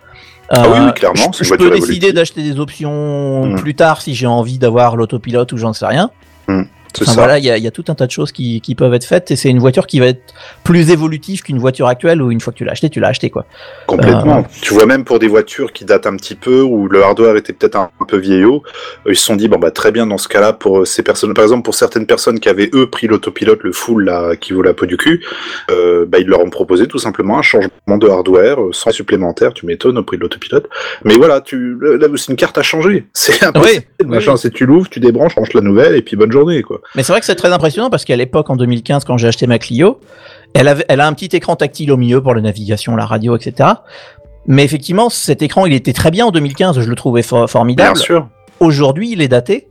Ah 0.52 0.62
oui, 0.66 0.78
Euh, 0.78 0.86
oui, 0.86 0.94
clairement, 0.94 1.32
c'est 1.34 1.44
Je, 1.44 1.50
je 1.50 1.56
peux 1.56 1.72
décider 1.72 2.14
d'acheter 2.14 2.44
des 2.44 2.60
options 2.60 3.46
Mm. 3.48 3.56
plus 3.56 3.74
tard 3.74 4.02
si 4.02 4.14
j'ai 4.14 4.28
envie 4.28 4.60
d'avoir 4.60 4.96
l'autopilote 4.98 5.52
ou 5.52 5.58
j'en 5.58 5.74
sais 5.74 5.86
rien. 5.88 6.12
C'est 6.48 6.54
Enfin 7.02 7.12
ça. 7.12 7.14
voilà, 7.14 7.38
il 7.38 7.46
y 7.46 7.50
a, 7.50 7.58
il 7.58 7.64
y 7.64 7.68
a 7.68 7.72
tout 7.72 7.86
un 7.88 7.96
tas 7.96 8.06
de 8.06 8.12
choses 8.12 8.32
qui, 8.32 8.62
qui 8.62 8.76
peuvent 8.76 8.94
être 8.94 9.06
faites 9.06 9.32
et 9.32 9.36
c'est 9.36 9.50
une 9.50 9.60
voiture 9.60 9.88
qui 9.88 10.00
va 10.00 10.08
être 10.08 10.34
plus 10.64 10.92
évolutive 10.92 11.44
qu'une 11.44 11.60
voiture 11.60 11.88
actuelle 11.88 12.22
où 12.22 12.32
une 12.32 12.42
fois 12.42 12.52
que 12.52 12.58
tu 12.58 12.66
l'as 12.66 12.72
acheté, 12.72 12.90
tu 12.90 13.00
l'as 13.00 13.10
acheté 13.10 13.30
quoi. 13.30 13.46
Complètement. 13.88 14.40
Euh, 14.40 14.44
Tu 14.62 14.74
vois 14.74 14.86
même 14.86 15.04
pour 15.06 15.20
des 15.20 15.28
voitures 15.28 15.72
qui 15.72 15.86
datent 15.86 16.08
un 16.08 16.16
petit 16.16 16.36
peu, 16.36 16.62
où 16.62 16.88
le 16.88 17.04
hardware 17.04 17.36
était 17.36 17.54
peut-être 17.54 17.76
un, 17.76 17.90
un 18.00 18.06
peu 18.06 18.18
vieillot, 18.18 18.64
euh, 19.06 19.12
ils 19.12 19.16
se 19.16 19.26
sont 19.26 19.36
dit 19.36 19.48
bon 19.48 19.58
bah 19.60 19.72
très 19.72 19.92
bien 19.92 20.08
dans 20.08 20.18
ce 20.18 20.28
cas-là 20.28 20.54
pour 20.54 20.80
euh, 20.80 20.86
ces 20.86 21.04
personnes, 21.04 21.34
par 21.34 21.44
exemple 21.44 21.64
pour 21.64 21.76
certaines 21.76 22.06
personnes 22.06 22.40
qui 22.40 22.50
avaient 22.50 22.70
eux 22.74 22.90
pris 22.90 23.08
l'autopilote, 23.08 23.60
le 23.64 23.72
full 23.72 24.06
là 24.06 24.36
qui 24.36 24.54
vaut 24.54 24.62
la 24.64 24.74
peau 24.74 24.86
du 24.86 24.98
cul, 24.98 25.24
euh, 25.72 26.06
bah 26.08 26.20
ils 26.20 26.28
leur 26.28 26.42
ont 26.42 26.50
proposé 26.50 26.88
tout 26.88 27.00
simplement 27.00 27.38
un 27.38 27.44
changement 27.44 27.98
de 27.98 28.08
hardware 28.08 28.58
sans 28.72 28.92
supplémentaire. 28.92 29.54
Tu 29.54 29.66
m'étonnes 29.66 29.98
au 29.98 30.04
prix 30.04 30.18
de 30.18 30.24
l'autopilote, 30.24 30.68
mais 31.04 31.16
voilà, 31.16 31.42
tu 31.42 31.78
là 31.82 32.08
c'est 32.16 32.32
une 32.32 32.36
carte 32.38 32.58
à 32.58 32.64
changer. 32.64 33.06
C'est 33.14 33.44
impossible. 33.44 33.86
Oui, 34.02 34.06
machin, 34.08 34.34
oui. 34.34 34.40
c'est 34.42 34.52
tu 34.52 34.66
l'ouvres, 34.66 34.90
tu 34.90 35.00
débranches, 35.00 35.36
changes 35.36 35.54
la 35.54 35.62
nouvelle 35.62 35.96
et 35.96 36.02
puis 36.02 36.16
bonne 36.16 36.32
journée 36.32 36.62
quoi. 36.64 36.79
Mais 36.96 37.04
c'est 37.04 37.12
vrai 37.14 37.20
que 37.20 37.26
c'est 37.26 37.36
très 37.36 37.52
impressionnant 37.52 37.90
parce 37.90 38.06
qu'à 38.06 38.16
l'époque, 38.16 38.50
en 38.50 38.56
2015, 38.56 39.04
quand 39.06 39.18
j'ai 39.18 39.28
acheté 39.28 39.48
ma 39.48 39.60
Clio, 39.60 40.00
elle, 40.54 40.68
avait, 40.68 40.86
elle 40.90 41.02
a 41.02 41.08
un 41.08 41.14
petit 41.14 41.36
écran 41.36 41.56
tactile 41.56 41.92
au 41.92 41.98
milieu 41.98 42.22
pour 42.22 42.34
la 42.36 42.42
navigation, 42.42 42.96
la 42.96 43.06
radio, 43.06 43.36
etc. 43.36 43.70
Mais 44.48 44.64
effectivement, 44.64 45.10
cet 45.10 45.42
écran, 45.42 45.66
il 45.66 45.74
était 45.74 45.94
très 45.94 46.12
bien 46.12 46.26
en 46.26 46.32
2015, 46.32 46.80
je 46.80 46.90
le 46.90 46.96
trouvais 46.96 47.22
for- 47.22 47.40
Bien 47.40 47.48
formidable. 47.48 47.98
sûr. 47.98 48.28
Aujourd'hui, 48.60 49.12
il 49.12 49.22
est 49.22 49.28
daté. 49.28 49.68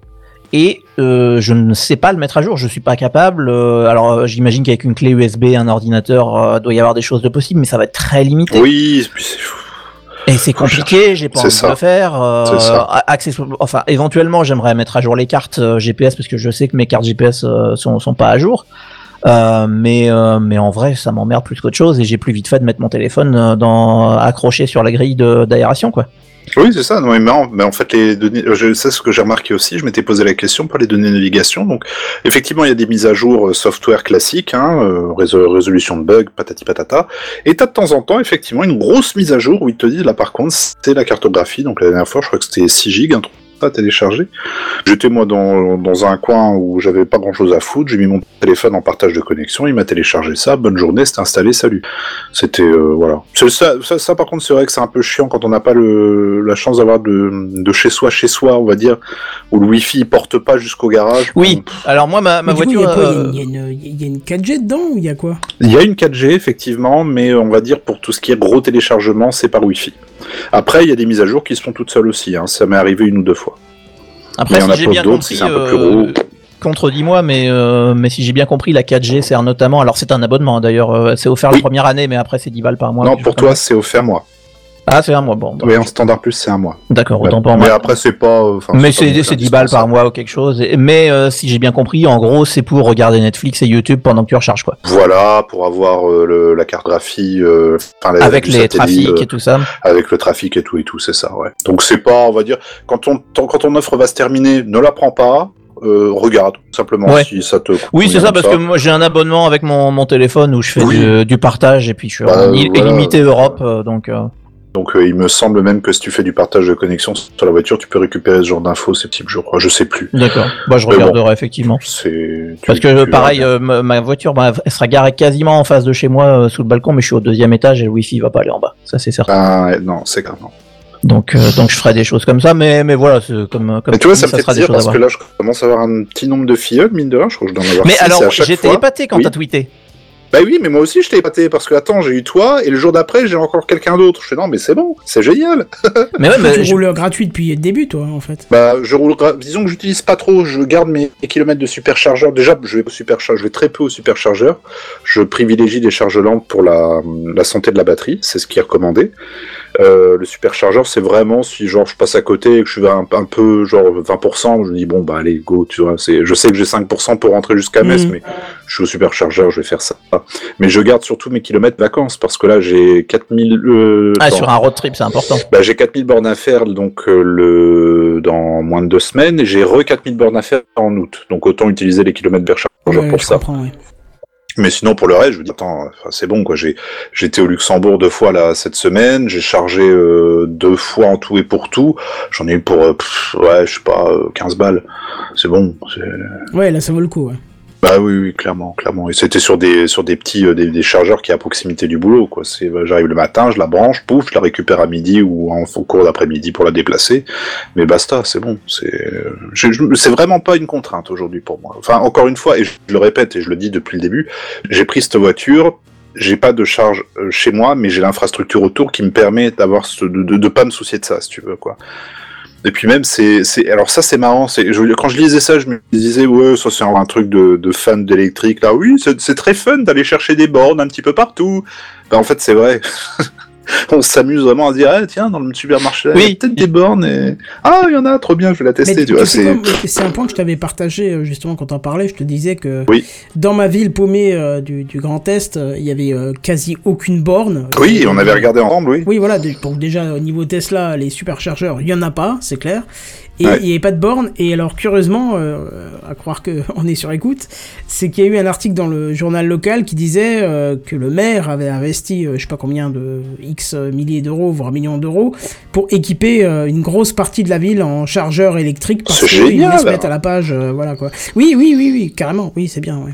Et 0.55 0.81
euh, 0.99 1.43
je 1.43 1.53
ne 1.53 1.75
sais 1.75 1.97
pas 1.97 2.11
le 2.11 2.19
mettre 2.19 2.39
à 2.39 2.43
jour, 2.43 2.57
je 2.57 2.67
suis 2.67 2.81
pas 2.81 2.97
capable. 2.97 3.51
euh, 3.51 3.87
alors 3.87 4.13
euh, 4.13 4.27
j'imagine 4.27 4.63
qu'avec 4.63 4.83
une 4.83 4.95
clé 4.95 5.11
USB, 5.11 5.45
un 5.55 5.69
ordinateur, 5.69 6.35
euh, 6.37 6.59
doit 6.59 6.73
y 6.73 6.81
avoir 6.81 6.95
des 6.95 7.03
choses 7.03 7.21
de 7.21 7.29
possibles, 7.29 7.61
mais 7.61 7.67
ça 7.67 7.77
va 7.77 7.85
être 7.85 7.93
très 7.93 8.25
limité. 8.25 8.59
Oui, 8.59 9.07
et 10.29 10.39
c'est- 10.39 10.53
compliqué, 10.53 11.17
j'ai 11.17 11.29
pas 11.29 11.41
envie 11.41 11.51
ça. 11.51 11.67
de 11.67 11.73
le 11.73 11.77
faire. 11.77 12.21
euh, 12.21 12.45
enfin, 13.61 13.83
éventuellement, 13.87 14.45
j'aimerais 14.45 14.75
mettre 14.75 14.97
à 14.97 15.01
jour 15.01 15.17
les 15.17 15.27
cartes 15.27 15.59
euh, 15.59 15.79
GPS 15.79 16.15
parce 16.15 16.29
que 16.29 16.37
je 16.37 16.51
sais 16.51 16.69
que 16.69 16.77
mes 16.77 16.87
cartes 16.87 17.05
GPS 17.05 17.45
euh, 17.45 17.75
sont, 17.77 17.99
sont 17.99 18.15
pas 18.15 18.29
à 18.31 18.39
jour. 18.39 18.67
Euh, 19.27 19.67
mais 19.69 20.09
euh, 20.11 20.39
mais 20.39 20.59
en 20.59 20.71
vrai, 20.71 20.95
ça 20.95 21.11
m'emmerde 21.11 21.43
plus 21.45 21.61
qu'autre 21.61 21.77
chose 21.77 21.99
et 21.99 22.05
j'ai 22.05 22.19
plus 22.19 22.33
vite 22.33 22.47
fait 22.47 22.61
de 22.61 22.65
mettre 22.65 22.81
mon 22.81 22.89
téléphone 22.89 23.57
dans 23.57 24.17
accroché 24.17 24.67
sur 24.69 24.85
la 24.85 24.93
grille 24.93 25.17
d'aération 25.17 25.91
quoi. 25.91 26.07
Oui, 26.57 26.71
c'est 26.73 26.83
ça. 26.83 27.01
Non, 27.01 27.49
mais, 27.51 27.65
en, 27.65 27.73
fait, 27.73 27.93
les 27.93 28.17
données, 28.17 28.43
je 28.53 28.73
sais 28.73 28.91
ce 28.91 29.03
que 29.03 29.13
j'ai 29.13 29.23
remarqué 29.23 29.55
aussi. 29.55 29.79
Je 29.79 29.85
m'étais 29.85 30.03
posé 30.03 30.25
la 30.25 30.35
question 30.35 30.67
pour 30.67 30.79
les 30.79 30.87
données 30.87 31.09
de 31.09 31.15
navigation. 31.15 31.65
Donc, 31.65 31.85
effectivement, 32.25 32.65
il 32.65 32.69
y 32.69 32.73
a 32.73 32.75
des 32.75 32.87
mises 32.87 33.07
à 33.07 33.15
jour 33.15 33.49
euh, 33.49 33.53
software 33.55 34.03
classiques, 34.05 34.55
hein, 34.55 34.81
euh, 34.83 35.13
résol- 35.17 35.53
résolution 35.53 35.97
de 35.97 36.05
bugs, 36.05 36.25
patati 36.35 36.65
patata. 36.65 37.09
Et 37.45 37.55
t'as 37.55 37.67
de 37.67 37.73
temps 37.73 37.93
en 37.93 38.03
temps, 38.03 38.21
effectivement, 38.21 38.65
une 38.65 38.79
grosse 38.79 39.17
mise 39.17 39.33
à 39.33 39.39
jour 39.39 39.63
où 39.63 39.69
ils 39.69 39.77
te 39.77 39.87
disent, 39.87 40.05
là, 40.05 40.15
par 40.15 40.33
contre, 40.33 40.55
c'est 40.55 40.95
la 40.95 41.05
cartographie. 41.05 41.63
Donc, 41.63 41.81
la 41.81 41.89
dernière 41.89 42.09
fois, 42.09 42.21
je 42.23 42.27
crois 42.29 42.39
que 42.39 42.45
c'était 42.45 42.67
6 42.69 42.91
gigs, 42.91 43.17
à 43.67 43.71
télécharger. 43.71 44.29
J'étais 44.87 45.09
moi 45.09 45.27
dans, 45.27 45.77
dans 45.77 46.05
un 46.07 46.17
coin 46.17 46.55
où 46.57 46.81
j'avais 46.81 47.05
pas 47.05 47.19
grand 47.19 47.33
chose 47.33 47.53
à 47.53 47.61
foutre, 47.61 47.91
j'ai 47.91 47.99
mis 47.99 48.07
mon 48.07 48.21
téléphone 48.41 48.75
en 48.75 48.83
partage 48.83 49.13
de 49.13 49.21
connexion, 49.21 49.67
il 49.67 49.75
m'a 49.75 49.85
téléchargé 49.85 50.35
ça, 50.37 50.57
bonne 50.57 50.77
journée, 50.77 51.05
c'était 51.05 51.21
installé, 51.21 51.53
salut. 51.53 51.83
C'était 52.33 52.63
euh, 52.63 52.95
voilà. 52.97 53.23
C'est 53.35 53.49
Ça, 53.51 53.75
ça, 53.83 53.99
ça, 53.99 54.15
par 54.15 54.27
contre 54.27 54.43
c'est 54.45 54.53
vrai 54.55 54.67
que 54.67 54.73
c'est 54.73 54.81
un 54.81 54.87
peu 54.87 55.03
chiant 55.03 55.29
quand 55.29 55.45
on 55.45 55.49
n'a 55.49 55.61
pas 55.61 55.75
le, 55.75 56.41
la 56.43 56.55
chance 56.55 56.79
d'avoir 56.79 57.01
de, 57.01 57.31
de 57.63 57.73
chez 57.73 57.91
soi 57.91 58.11
chez 58.11 58.29
soi, 58.29 58.59
on 58.59 58.65
va 58.65 58.75
dire, 58.75 58.97
où 59.53 59.61
le 59.61 59.67
wifi 59.67 59.99
il 59.99 60.07
porte 60.09 60.39
pas 60.39 60.59
jusqu'au 60.59 60.89
garage. 60.89 61.33
Oui. 61.35 61.63
Alors 61.85 62.09
moi 62.09 62.21
ma, 62.21 62.43
ma 62.43 62.53
voiture. 62.53 62.81
il 62.81 62.85
y 62.85 62.87
a 62.87 62.95
quoi? 62.95 63.05
Euh, 63.05 63.31
Il 63.33 63.39
y, 63.39 63.41
a 63.41 63.45
une- 63.45 63.79
il 63.83 64.01
y 64.01 64.05
a 64.05 64.07
une 64.07 64.19
4G 64.21 64.63
dedans 64.63 64.81
ou 64.93 64.99
il 64.99 65.05
y 65.05 65.09
a 65.09 65.15
quoi? 65.15 65.39
Il 65.61 65.73
y 65.73 65.77
a 65.77 65.83
une 65.83 65.95
4G 65.95 66.31
effectivement, 66.31 67.05
mais 67.05 67.35
on 67.35 67.49
va 67.49 67.61
dire 67.61 67.81
pour 67.81 68.01
tout 68.01 68.13
ce 68.13 68.21
qui 68.21 68.33
est 68.33 68.39
gros 68.39 68.61
téléchargement, 68.61 69.31
c'est 69.31 69.49
par 69.49 69.63
wifi. 69.65 69.93
Après, 70.53 70.83
il 70.85 70.89
y 70.89 70.93
a 70.93 70.97
des 70.97 71.07
mises 71.07 71.21
à 71.21 71.27
jour 71.27 71.45
qui 71.45 71.55
se 71.57 71.63
font 71.63 71.73
toutes 71.73 71.91
seules 71.91 72.09
aussi, 72.09 72.37
hein. 72.37 72.47
ça 72.47 72.67
m'est 72.67 72.77
arrivé 72.77 73.05
une 73.07 73.19
ou 73.19 73.23
deux 73.23 73.35
fois. 73.35 73.48
Après, 74.39 74.61
Mais 74.61 74.75
si 74.75 74.81
j'ai 74.81 74.87
bien 74.87 75.03
compris, 75.03 75.39
euh, 75.43 76.13
contredis-moi, 76.61 77.23
mais 77.23 77.49
euh, 77.49 77.95
mais 77.95 78.09
si 78.09 78.23
j'ai 78.23 78.33
bien 78.33 78.47
compris, 78.47 78.73
la 78.73 78.83
4G 78.83 79.23
sert 79.23 79.43
notamment. 79.43 79.81
Alors 79.81 79.97
c'est 79.97 80.13
un 80.13 80.23
abonnement 80.23 80.59
hein, 80.59 80.61
d'ailleurs, 80.61 80.93
euh, 80.93 81.17
c'est 81.17 81.29
offert 81.29 81.51
la 81.51 81.59
première 81.59 81.87
année, 81.87 82.07
mais 82.07 82.17
après 82.17 82.39
c'est 82.39 82.51
10 82.51 82.63
balles 82.63 82.77
par 82.77 82.93
mois. 82.93 83.05
non, 83.05 83.17
pour 83.17 83.35
toi 83.35 83.55
c'est 83.57 83.75
offert 83.75 84.05
mois. 84.05 84.25
Ah 84.91 85.03
c'est 85.03 85.13
un 85.15 85.21
mois, 85.21 85.35
bon. 85.35 85.57
Oui, 85.63 85.77
en 85.77 85.83
standard 85.85 86.21
plus 86.21 86.33
c'est 86.33 86.51
un 86.51 86.59
mois. 86.59 86.77
D'accord, 86.91 87.21
autant 87.21 87.43
pour 87.43 87.53
Mais 87.57 87.67
moi. 87.67 87.75
après 87.75 87.95
c'est 87.97 88.13
pas. 88.13 88.43
euh, 88.43 88.59
Mais 88.75 88.91
c'est 88.93 89.07
non 89.07 89.13
plus 89.13 89.25
c'est 89.25 89.37
10 89.37 89.51
balles 89.51 89.69
par 89.71 89.87
mois 89.89 90.07
ou 90.07 90.11
quelque 90.11 90.29
chose. 90.31 90.63
Mais 90.79 91.11
euh, 91.11 91.31
si 91.31 91.49
j'ai 91.49 91.59
bien 91.59 91.73
compris, 91.73 92.07
en 92.07 92.17
gros, 92.19 92.45
c'est 92.45 92.63
pour 92.63 92.87
regarder 92.87 93.21
Netflix 93.21 93.63
et 93.63 93.67
YouTube 93.67 94.01
pendant 94.03 94.25
que 94.25 94.29
tu 94.31 94.37
recharges 94.37 94.63
quoi. 94.65 94.77
Voilà, 94.85 95.45
pour 95.49 95.67
avoir 95.67 96.09
euh, 96.11 96.25
le, 96.27 96.55
la 96.55 96.65
cartographie, 96.65 97.41
euh, 97.43 97.77
la- 98.05 98.25
Avec 98.25 98.47
les 98.47 98.69
trafics 98.69 99.09
euh, 99.09 99.23
et 99.23 99.27
tout 99.27 99.39
ça. 99.39 99.61
avec 99.83 100.11
le 100.11 100.19
trafic 100.19 100.57
et 100.57 100.63
tout 100.63 100.79
et 100.79 100.85
tout, 100.85 100.99
c'est 100.99 101.15
ça, 101.15 101.35
ouais. 101.37 101.51
Donc 101.65 101.83
c'est 101.83 101.99
pas, 101.99 102.27
on 102.29 102.33
va 102.33 102.43
dire, 102.43 102.57
quand 102.87 103.07
on 103.09 103.21
quand 103.35 103.59
ton 103.59 103.75
offre 103.75 103.97
va 103.97 104.07
se 104.07 104.15
terminer, 104.15 104.63
ne 104.65 104.79
la 104.79 104.93
prends 104.93 105.11
pas, 105.13 105.51
euh, 105.83 106.11
regarde 106.13 106.55
simplement 106.73 107.07
Ouais. 107.13 107.23
si 107.25 107.41
ça 107.43 107.61
te. 107.61 107.73
Oui, 107.93 108.09
c'est 108.11 108.21
ça, 108.21 108.33
parce 108.33 108.47
que 108.49 108.57
moi 108.57 108.79
j'ai 108.79 108.91
un 108.91 109.01
abonnement 109.01 109.47
avec 109.47 109.63
mon, 109.63 109.91
mon 109.93 110.07
téléphone 110.07 110.55
où 110.55 110.63
je 110.63 110.73
fais 110.73 110.83
Oui. 110.83 110.99
du, 110.99 111.25
du 111.25 111.39
partage 111.39 111.89
et 111.89 111.95
puis 111.95 112.09
je 112.09 112.15
suis 112.17 112.25
Bah, 112.25 112.33
en 112.33 112.49
voilà. 112.49 112.57
illimité 112.57 113.21
Europe, 113.21 113.63
donc. 113.85 114.09
euh, 114.09 114.23
Donc 114.75 114.95
euh, 114.95 115.07
il 115.07 115.15
me 115.15 115.29
semble 115.29 115.63
même 115.63 115.81
que 115.81 115.93
si 115.93 116.01
tu 116.01 116.11
fais 116.11 116.23
du 116.23 116.33
partage 116.33 116.67
de 116.69 116.75
connexion 116.75 117.15
sur 117.15 117.31
la 117.45 117.51
voiture, 117.51 117.79
tu 117.79 117.89
peux 117.89 117.99
récupérer 117.99 118.39
ce 118.39 118.43
genre 118.45 118.61
d'infos, 118.61 118.95
ces 118.95 119.09
types, 119.09 119.29
je 119.29 119.39
crois, 119.41 119.59
je 119.59 119.69
sais 119.69 119.87
plus. 119.87 120.11
D'accord. 120.13 120.47
Bah 120.69 120.77
je 120.79 120.87
Mais 120.87 120.97
bon. 120.97 121.07
regarderai 121.07 121.33
effectivement. 121.33 121.79
Tu- 121.79 122.57
Parce 122.67 122.79
que 122.79 123.05
tu 123.05 123.11
pareil, 123.11 123.43
euh, 123.43 123.59
ma, 123.59 124.01
voiture, 124.01 124.35
bah, 124.35 124.53
elle 124.65 124.71
sera 124.73 124.87
garée 124.87 125.13
quasiment 125.13 125.59
en 125.59 125.65
face 125.65 125.85
de 125.85 125.93
chez 125.93 126.09
moi 126.09 126.25
euh, 126.25 126.49
sous 126.49 126.63
le 126.63 126.69
balcon, 126.69 126.93
mais 126.93 127.01
je 127.01 127.07
suis 127.07 127.15
au 127.17 127.21
deuxième 127.21 127.53
étage 127.55 127.81
et 127.81 127.85
le 127.87 127.91
wifi 127.91 128.21
va 128.21 128.31
pas 128.31 128.41
aller 128.41 128.51
en 128.51 128.61
bas. 128.61 128.75
Ça 128.85 128.99
c'est 128.99 129.11
certain. 129.11 129.33
Ah, 129.35 129.79
non, 129.81 130.03
c'est 130.05 130.23
grave. 130.23 130.37
non. 130.41 130.51
Donc 131.05 131.35
euh, 131.35 131.53
donc 131.57 131.71
je 131.71 131.77
ferai 131.77 131.95
des 131.95 132.05
choses 132.05 132.25
comme 132.25 132.41
ça, 132.41 132.55
mais 132.55 132.83
mais 132.85 132.97
voilà, 132.97 133.21
c'est 133.21 133.33
comme 133.51 133.81
comme 133.83 133.93
Mais 133.93 133.99
tu 133.99 134.09
vois, 134.09 134.17
ça 134.17 134.27
me 134.27 134.33
fait 134.33 134.43
plaisir 134.43 134.67
choses 134.67 134.75
à 134.77 134.79
parce 134.85 134.97
que 134.97 135.01
là, 135.01 135.09
je 135.09 135.17
commence 135.39 135.63
à 135.63 135.67
avoir 135.67 135.81
un 135.81 136.03
petit 136.05 136.27
nombre 136.29 136.45
de 136.45 136.57
filleuls, 136.57 136.91
mine 136.93 137.09
de 137.09 137.17
rien, 137.17 137.29
je 137.29 137.37
crois 137.37 137.47
que 137.49 137.55
je 137.55 137.59
dois 137.59 137.65
en 137.65 137.71
avoir 137.71 137.87
Mais 137.87 137.93
six, 137.93 138.03
et 138.03 138.05
alors, 138.05 138.31
j'étais 138.31 138.75
épaté 138.75 139.07
quand 139.07 139.17
Oui. 139.17 139.23
t'as 139.23 139.31
tweeté? 139.31 139.69
Bah 140.33 140.41
oui, 140.45 140.59
mais 140.61 140.69
moi 140.69 140.81
aussi 140.83 141.03
je 141.03 141.09
t'ai 141.09 141.17
épaté 141.19 141.49
parce 141.49 141.67
que 141.67 141.75
attends, 141.75 142.01
j'ai 142.03 142.13
eu 142.13 142.23
toi 142.23 142.63
et 142.65 142.69
le 142.71 142.77
jour 142.77 142.93
d'après 142.93 143.27
j'ai 143.27 143.37
encore 143.37 143.67
quelqu'un 143.67 143.97
d'autre. 143.97 144.21
Je 144.23 144.29
fais 144.29 144.37
non, 144.37 144.47
mais 144.47 144.59
c'est 144.59 144.75
bon, 144.75 144.95
c'est 145.07 145.23
génial. 145.23 145.67
Mais 146.19 146.29
ouais, 146.29 146.35
mais 146.41 146.53
Tu 146.55 146.65
je- 146.65 146.73
roules 146.73 146.93
gratuit 146.93 147.27
depuis 147.27 147.49
le 147.51 147.57
début, 147.57 147.89
toi, 147.89 148.03
en 148.07 148.21
fait. 148.21 148.47
Bah, 148.51 148.75
je 148.83 148.95
roule. 148.97 149.13
gra- 149.13 149.39
Disons 149.39 149.65
que 149.65 149.71
j'utilise 149.71 150.03
pas 150.03 150.17
trop. 150.17 150.45
Je 150.45 150.61
garde 150.63 150.89
mes 150.89 151.11
kilomètres 151.29 151.61
de 151.61 151.67
superchargeur. 151.67 152.33
Déjà, 152.33 152.59
je 152.63 152.79
vais 152.79 152.85
au 152.87 152.91
superchargeur. 152.91 153.39
Je 153.39 153.45
vais 153.45 153.51
très 153.51 153.69
peu 153.69 153.85
au 153.85 153.89
superchargeur. 153.89 154.59
Je 155.05 155.23
privilégie 155.23 155.81
des 155.81 155.91
charges 155.91 156.19
lentes 156.19 156.47
pour 156.49 156.63
la, 156.63 157.01
la 157.35 157.45
santé 157.45 157.71
de 157.71 157.77
la 157.79 157.85
batterie. 157.85 158.19
C'est 158.23 158.39
ce 158.39 158.47
qui 158.47 158.59
est 158.59 158.63
recommandé. 158.63 159.13
Euh, 159.81 160.17
le 160.19 160.25
superchargeur, 160.25 160.87
c'est 160.89 161.01
vraiment 161.01 161.45
si 161.45 161.69
genre 161.69 161.87
je 161.87 161.95
passe 161.97 162.17
à 162.17 162.23
côté 162.23 162.59
et 162.59 162.63
que 162.63 162.67
je 162.69 162.73
suis 162.81 162.89
un, 162.89 163.07
un 163.13 163.25
peu 163.25 163.65
genre 163.65 163.85
20%, 164.03 164.67
je 164.67 164.73
me 164.73 164.77
dis 164.77 164.87
bon 164.87 165.03
bah 165.03 165.19
allez 165.19 165.37
go, 165.39 165.67
tu 165.69 165.83
vois. 165.83 165.95
C'est, 165.99 166.25
je 166.25 166.35
sais 166.35 166.49
que 166.49 166.55
j'ai 166.57 166.65
5% 166.65 167.17
pour 167.19 167.31
rentrer 167.31 167.57
jusqu'à 167.57 167.85
Metz, 167.85 168.05
Mhm. 168.05 168.11
mais 168.11 168.23
je 168.67 168.75
suis 168.75 168.83
au 168.83 168.87
superchargeur, 168.87 169.51
je 169.53 169.61
vais 169.61 169.67
faire 169.67 169.81
ça. 169.81 169.95
Mais 170.59 170.69
je 170.69 170.81
garde 170.81 171.03
surtout 171.05 171.31
mes 171.31 171.41
kilomètres 171.43 171.77
vacances 171.79 172.17
parce 172.17 172.37
que 172.37 172.49
là 172.49 172.61
j'ai 172.61 173.05
4000. 173.07 173.55
Euh, 173.67 174.13
ah, 174.21 174.31
dans- 174.31 174.37
sur 174.37 174.49
un 174.49 174.57
road 174.57 174.75
trip, 174.75 174.97
c'est 174.97 175.05
important. 175.05 175.37
bah, 175.53 175.63
j'ai 175.63 175.77
4000 175.77 176.05
bornes 176.05 176.27
à 176.27 176.35
faire 176.35 176.65
donc 176.65 177.03
euh, 177.09 177.23
le 177.23 178.21
dans 178.21 178.63
moins 178.63 178.83
de 178.83 178.89
deux 178.89 178.99
semaines 178.99 179.39
et 179.39 179.47
j'ai 179.47 179.63
re 179.63 179.85
4000 179.85 180.17
bornes 180.17 180.37
à 180.37 180.43
faire 180.43 180.63
en 180.75 180.97
août. 180.97 181.25
Donc 181.31 181.47
autant 181.47 181.69
utiliser 181.69 182.03
les 182.03 182.13
kilomètres 182.13 182.45
vers 182.47 182.59
chargeur 182.59 183.09
pour 183.11 183.23
ça. 183.23 183.35
comprends. 183.37 183.65
Mais 184.59 184.71
sinon 184.71 184.95
pour 184.95 185.07
le 185.07 185.15
reste, 185.15 185.33
je 185.33 185.37
vous 185.39 185.45
dis 185.45 185.51
attends, 185.51 185.89
c'est 186.11 186.27
bon 186.27 186.43
quoi. 186.45 186.57
J'ai 186.57 186.77
j'étais 187.13 187.41
au 187.41 187.47
Luxembourg 187.47 187.99
deux 187.99 188.11
fois 188.11 188.33
là 188.33 188.55
cette 188.55 188.75
semaine. 188.75 189.29
J'ai 189.29 189.41
chargé 189.41 189.83
euh, 189.83 190.47
deux 190.49 190.77
fois 190.77 191.07
en 191.07 191.17
tout 191.17 191.39
et 191.39 191.45
pour 191.45 191.71
tout. 191.71 191.95
J'en 192.33 192.49
ai 192.49 192.55
eu 192.55 192.61
pour 192.61 192.83
euh, 192.83 192.97
ouais 193.39 193.67
je 193.67 193.75
sais 193.75 193.85
pas 193.85 194.11
euh, 194.11 194.29
15 194.35 194.57
balles. 194.57 194.83
C'est 195.37 195.49
bon. 195.49 195.77
Ouais, 196.53 196.71
là, 196.71 196.81
ça 196.81 196.93
vaut 196.93 197.01
le 197.01 197.09
coup, 197.09 197.29
ouais. 197.29 197.37
Bah 197.81 198.01
oui, 198.01 198.35
clairement, 198.35 198.73
clairement. 198.73 199.09
Et 199.09 199.13
c'était 199.13 199.39
sur 199.39 199.57
des 199.57 199.87
petits 200.17 200.45
euh, 200.45 200.55
des, 200.55 200.83
chargeurs 200.83 201.23
qui 201.23 201.31
à 201.31 201.39
proximité 201.39 201.87
du 201.87 201.97
boulot, 201.97 202.27
quoi. 202.27 202.43
Bah, 202.63 202.81
j'arrive 202.85 203.07
le 203.07 203.15
matin, 203.15 203.53
je 203.53 203.59
la 203.59 203.69
branche, 203.69 204.05
pouf, 204.05 204.31
je 204.31 204.35
la 204.35 204.41
récupère 204.41 204.81
à 204.81 204.87
midi 204.87 205.23
ou 205.23 205.53
en 205.53 205.65
cours 205.65 206.03
d'après-midi 206.03 206.51
pour 206.51 206.65
la 206.65 206.73
déplacer. 206.73 207.25
Mais 207.77 207.87
basta, 207.87 208.23
c'est 208.25 208.41
bon. 208.41 208.59
C'est 208.67 210.11
vraiment 210.11 210.41
pas 210.41 210.57
une 210.57 210.67
contrainte 210.67 211.11
aujourd'hui 211.13 211.41
pour 211.41 211.61
moi. 211.61 211.77
Enfin, 211.79 211.99
encore 211.99 212.27
une 212.27 212.37
fois, 212.37 212.59
et 212.59 212.65
je 212.65 212.73
le 212.89 212.99
répète 212.99 213.37
et 213.37 213.43
je 213.43 213.49
le 213.49 213.55
dis 213.55 213.71
depuis 213.71 213.97
le 213.97 214.03
début, 214.03 214.29
j'ai 214.69 214.85
pris 214.85 215.01
cette 215.01 215.17
voiture. 215.17 215.79
J'ai 216.17 216.37
pas 216.37 216.53
de 216.53 216.65
charge 216.65 217.05
euh, 217.17 217.31
chez 217.31 217.53
moi, 217.53 217.77
mais 217.77 217.91
j'ai 217.91 218.01
l'infrastructure 218.01 218.63
autour 218.63 218.91
qui 218.91 219.05
me 219.05 219.11
permet 219.11 219.53
d'avoir 219.53 219.87
de, 220.01 220.09
de, 220.09 220.37
de 220.37 220.49
pas 220.49 220.65
me 220.65 220.71
soucier 220.71 220.99
de 220.99 221.05
ça, 221.05 221.21
si 221.21 221.29
tu 221.29 221.43
veux, 221.43 221.55
quoi. 221.55 221.77
Et 222.65 222.73
puis 222.73 222.89
même, 222.89 223.05
c'est, 223.05 223.43
alors 223.71 223.89
ça 223.89 224.03
c'est 224.03 224.19
marrant. 224.19 224.49
C'est, 224.49 224.65
quand 224.97 225.09
je 225.09 225.17
lisais 225.17 225.41
ça, 225.41 225.59
je 225.59 225.67
me 225.67 225.81
disais 225.93 226.27
ouais, 226.27 226.57
ça 226.57 226.71
c'est 226.71 226.85
un 226.85 227.05
truc 227.05 227.29
de, 227.29 227.57
de 227.57 227.73
fan 227.73 228.05
d'électrique. 228.05 228.63
Là, 228.63 228.75
oui, 228.75 228.97
c'est, 228.99 229.21
c'est 229.21 229.37
très 229.37 229.55
fun 229.55 229.79
d'aller 229.79 230.05
chercher 230.05 230.35
des 230.35 230.49
bornes 230.49 230.81
un 230.81 230.89
petit 230.89 231.03
peu 231.03 231.13
partout. 231.13 231.65
Ben, 232.11 232.19
en 232.19 232.25
fait, 232.25 232.41
c'est 232.41 232.55
vrai. 232.55 232.81
On 233.93 234.03
s'amuse 234.03 234.43
vraiment 234.43 234.69
à 234.69 234.73
se 234.73 234.79
dire, 234.79 234.91
ah, 234.91 235.07
tiens, 235.07 235.31
dans 235.31 235.41
le 235.41 235.53
supermarché, 235.55 236.11
il 236.15 236.21
y 236.21 236.25
a 236.25 236.27
Oui. 236.27 236.35
peut-être 236.35 236.55
des 236.55 236.67
bornes 236.67 237.05
et 237.05 237.37
ah, 237.65 237.83
il 237.89 237.95
y 237.95 237.97
en 237.97 238.05
a, 238.05 238.19
trop 238.19 238.35
bien, 238.35 238.53
je 238.55 238.59
vais 238.59 238.65
la 238.65 238.73
tester. 238.73 238.95
Mais 238.95 239.05
tu 239.05 239.15
vois, 239.15 239.27
c'est, 239.27 239.47
un 240.03 240.11
point 240.11 240.25
que 240.25 240.31
je 240.31 240.37
t'avais 240.37 240.57
partagé 240.57 241.13
euh, 241.13 241.25
justement 241.25 241.57
quand 241.57 241.73
on 241.73 241.79
parlait. 241.79 242.09
Je 242.09 242.15
te 242.15 242.25
disais 242.25 242.57
que 242.57 242.85
Oui. 242.89 243.05
dans 243.37 243.55
ma 243.55 243.69
ville 243.69 243.93
paumée 243.93 244.35
euh, 244.35 244.61
du, 244.61 244.85
du 244.85 245.01
Grand 245.01 245.27
Est, 245.29 245.57
euh, 245.57 245.75
il 245.77 245.85
y 245.85 245.91
avait 245.91 246.13
euh, 246.13 246.33
quasi 246.43 246.77
aucune 246.85 247.23
borne. 247.23 247.69
oui, 247.81 248.05
on 248.09 248.17
avait 248.19 248.33
regardé 248.33 248.61
ensemble, 248.61 248.91
oui. 248.91 249.05
Oui, 249.07 249.19
voilà. 249.19 249.39
Donc 249.63 249.79
déjà 249.79 250.15
au 250.15 250.19
niveau 250.19 250.45
Tesla, 250.45 250.97
les 250.97 251.11
superchargeurs, 251.11 251.81
il 251.81 251.89
y 251.89 251.95
en 251.95 252.03
a 252.03 252.11
pas, 252.11 252.39
c'est 252.41 252.59
clair. 252.59 252.83
Et 253.41 253.47
Ouais. 253.47 253.59
il 253.61 253.65
n'y 253.67 253.71
avait 253.71 253.79
pas 253.79 253.93
de 253.93 254.01
borne. 254.01 254.31
Et 254.37 254.53
alors 254.53 254.75
curieusement, 254.75 255.33
euh, 255.37 255.67
à 256.09 256.15
croire 256.15 256.43
que 256.43 256.63
on 256.77 256.87
est 256.87 256.95
sur 256.95 257.13
écoute, 257.13 257.49
c'est 257.87 258.11
qu'il 258.11 258.25
y 258.25 258.27
a 258.27 258.31
eu 258.31 258.39
un 258.39 258.47
article 258.47 258.75
dans 258.75 258.87
le 258.87 259.15
journal 259.15 259.47
local 259.47 259.85
qui 259.85 259.95
disait 259.95 260.43
euh, 260.43 260.77
que 260.77 260.97
le 260.97 261.11
maire 261.11 261.49
avait 261.49 261.69
investi, 261.69 262.27
euh, 262.27 262.35
je 262.37 262.43
sais 262.43 262.47
pas 262.49 262.57
combien 262.57 262.91
de 262.91 263.23
x 263.43 263.75
milliers 263.75 264.23
d'euros, 264.23 264.51
voire 264.51 264.73
millions 264.73 264.99
d'euros, 264.99 265.35
pour 265.73 265.87
équiper 265.91 266.45
euh, 266.45 266.67
une 266.67 266.81
grosse 266.83 267.13
partie 267.13 267.45
de 267.45 267.51
la 267.51 267.59
ville 267.59 267.83
en 267.83 268.07
chargeurs 268.07 268.59
électriques 268.59 269.05
parce 269.05 269.25
qu'ils 269.27 269.41
voulaient 269.43 269.79
se 269.79 269.85
mettre 269.85 270.07
à 270.07 270.11
la 270.11 270.19
page, 270.19 270.53
voilà 270.53 270.97
quoi. 270.97 271.11
Oui, 271.37 271.55
oui, 271.57 271.75
oui, 271.77 271.91
oui, 271.93 272.13
carrément, 272.15 272.53
oui, 272.57 272.69
c'est 272.69 272.81
bien. 272.81 272.99
Ouais. 272.99 273.13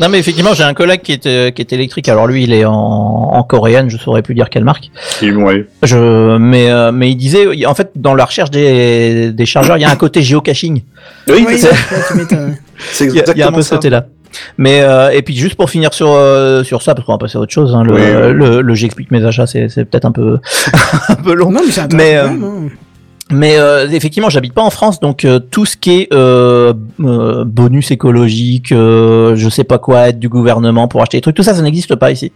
Non 0.00 0.08
mais 0.08 0.18
effectivement 0.18 0.54
j'ai 0.54 0.64
un 0.64 0.74
collègue 0.74 1.02
qui 1.02 1.12
est, 1.12 1.26
euh, 1.26 1.50
qui 1.50 1.62
est 1.62 1.72
électrique. 1.72 2.08
Alors 2.08 2.26
lui 2.26 2.42
il 2.44 2.52
est 2.52 2.64
en, 2.64 2.72
en 2.72 3.42
coréenne, 3.44 3.88
je 3.90 3.96
saurais 3.96 4.22
plus 4.22 4.34
dire 4.34 4.50
quelle 4.50 4.64
marque. 4.64 4.90
Ouais. 5.22 5.66
Je 5.82 6.36
mais 6.36 6.68
euh, 6.70 6.90
mais 6.92 7.10
il 7.10 7.16
disait 7.16 7.64
en 7.66 7.74
fait 7.74 7.90
dans 7.94 8.14
la 8.14 8.24
recherche 8.24 8.50
des, 8.50 9.32
des 9.32 9.46
chargeurs 9.46 9.76
il 9.76 9.82
y 9.82 9.84
a 9.84 9.90
un 9.90 9.96
côté 9.96 10.20
géocaching. 10.22 10.82
Oui, 11.28 11.44
Oui, 11.46 11.58
c'est, 11.58 11.68
c'est 12.92 13.04
Il 13.06 13.14
y, 13.14 13.18
a- 13.18 13.20
un 13.20 13.22
exactement 13.22 13.52
peu 13.52 13.62
ce 13.62 13.68
ça. 13.70 13.76
côté-là. 13.76 14.06
Mais 14.58 14.80
euh, 14.82 15.10
et 15.10 15.22
puis 15.22 15.36
juste 15.36 15.54
pour 15.54 15.70
finir 15.70 15.94
sur 15.94 16.10
euh, 16.10 16.64
sur 16.64 16.82
ça 16.82 16.96
parce 16.96 17.06
qu'on 17.06 17.12
va 17.12 17.18
passer 17.18 17.38
à 17.38 17.40
autre 17.40 17.52
chose. 17.52 17.72
Hein, 17.72 17.84
le, 17.84 17.92
Oui, 17.94 18.00
oui. 18.00 18.32
le, 18.32 18.62
le 18.62 18.74
j'explique 18.74 19.12
mes 19.12 19.24
achats 19.24 19.46
c'est 19.46 19.68
c'est 19.68 19.84
peut-être 19.84 20.06
un 20.06 20.12
peu 20.12 20.38
un 21.08 21.14
peu 21.14 21.34
long. 21.34 21.52
Non, 21.52 21.60
mais 21.92 22.16
euh, 22.16 22.26
hein. 22.26 22.68
Mais 23.30 23.56
euh, 23.56 23.88
effectivement, 23.90 24.28
j'habite 24.28 24.52
pas 24.52 24.62
en 24.62 24.68
France, 24.68 25.00
donc 25.00 25.24
euh, 25.24 25.38
tout 25.38 25.64
ce 25.64 25.78
qui 25.78 25.92
est 25.92 26.12
euh, 26.12 26.74
euh, 27.00 27.44
bonus 27.46 27.90
écologique, 27.90 28.68
je 28.68 29.48
sais 29.50 29.64
pas 29.64 29.78
quoi, 29.78 30.10
aide 30.10 30.18
du 30.18 30.28
gouvernement 30.28 30.88
pour 30.88 31.00
acheter 31.00 31.16
des 31.16 31.22
trucs, 31.22 31.36
tout 31.36 31.42
ça, 31.42 31.54
ça 31.54 31.62
n'existe 31.62 31.94
pas 31.94 32.10
ici. 32.10 32.32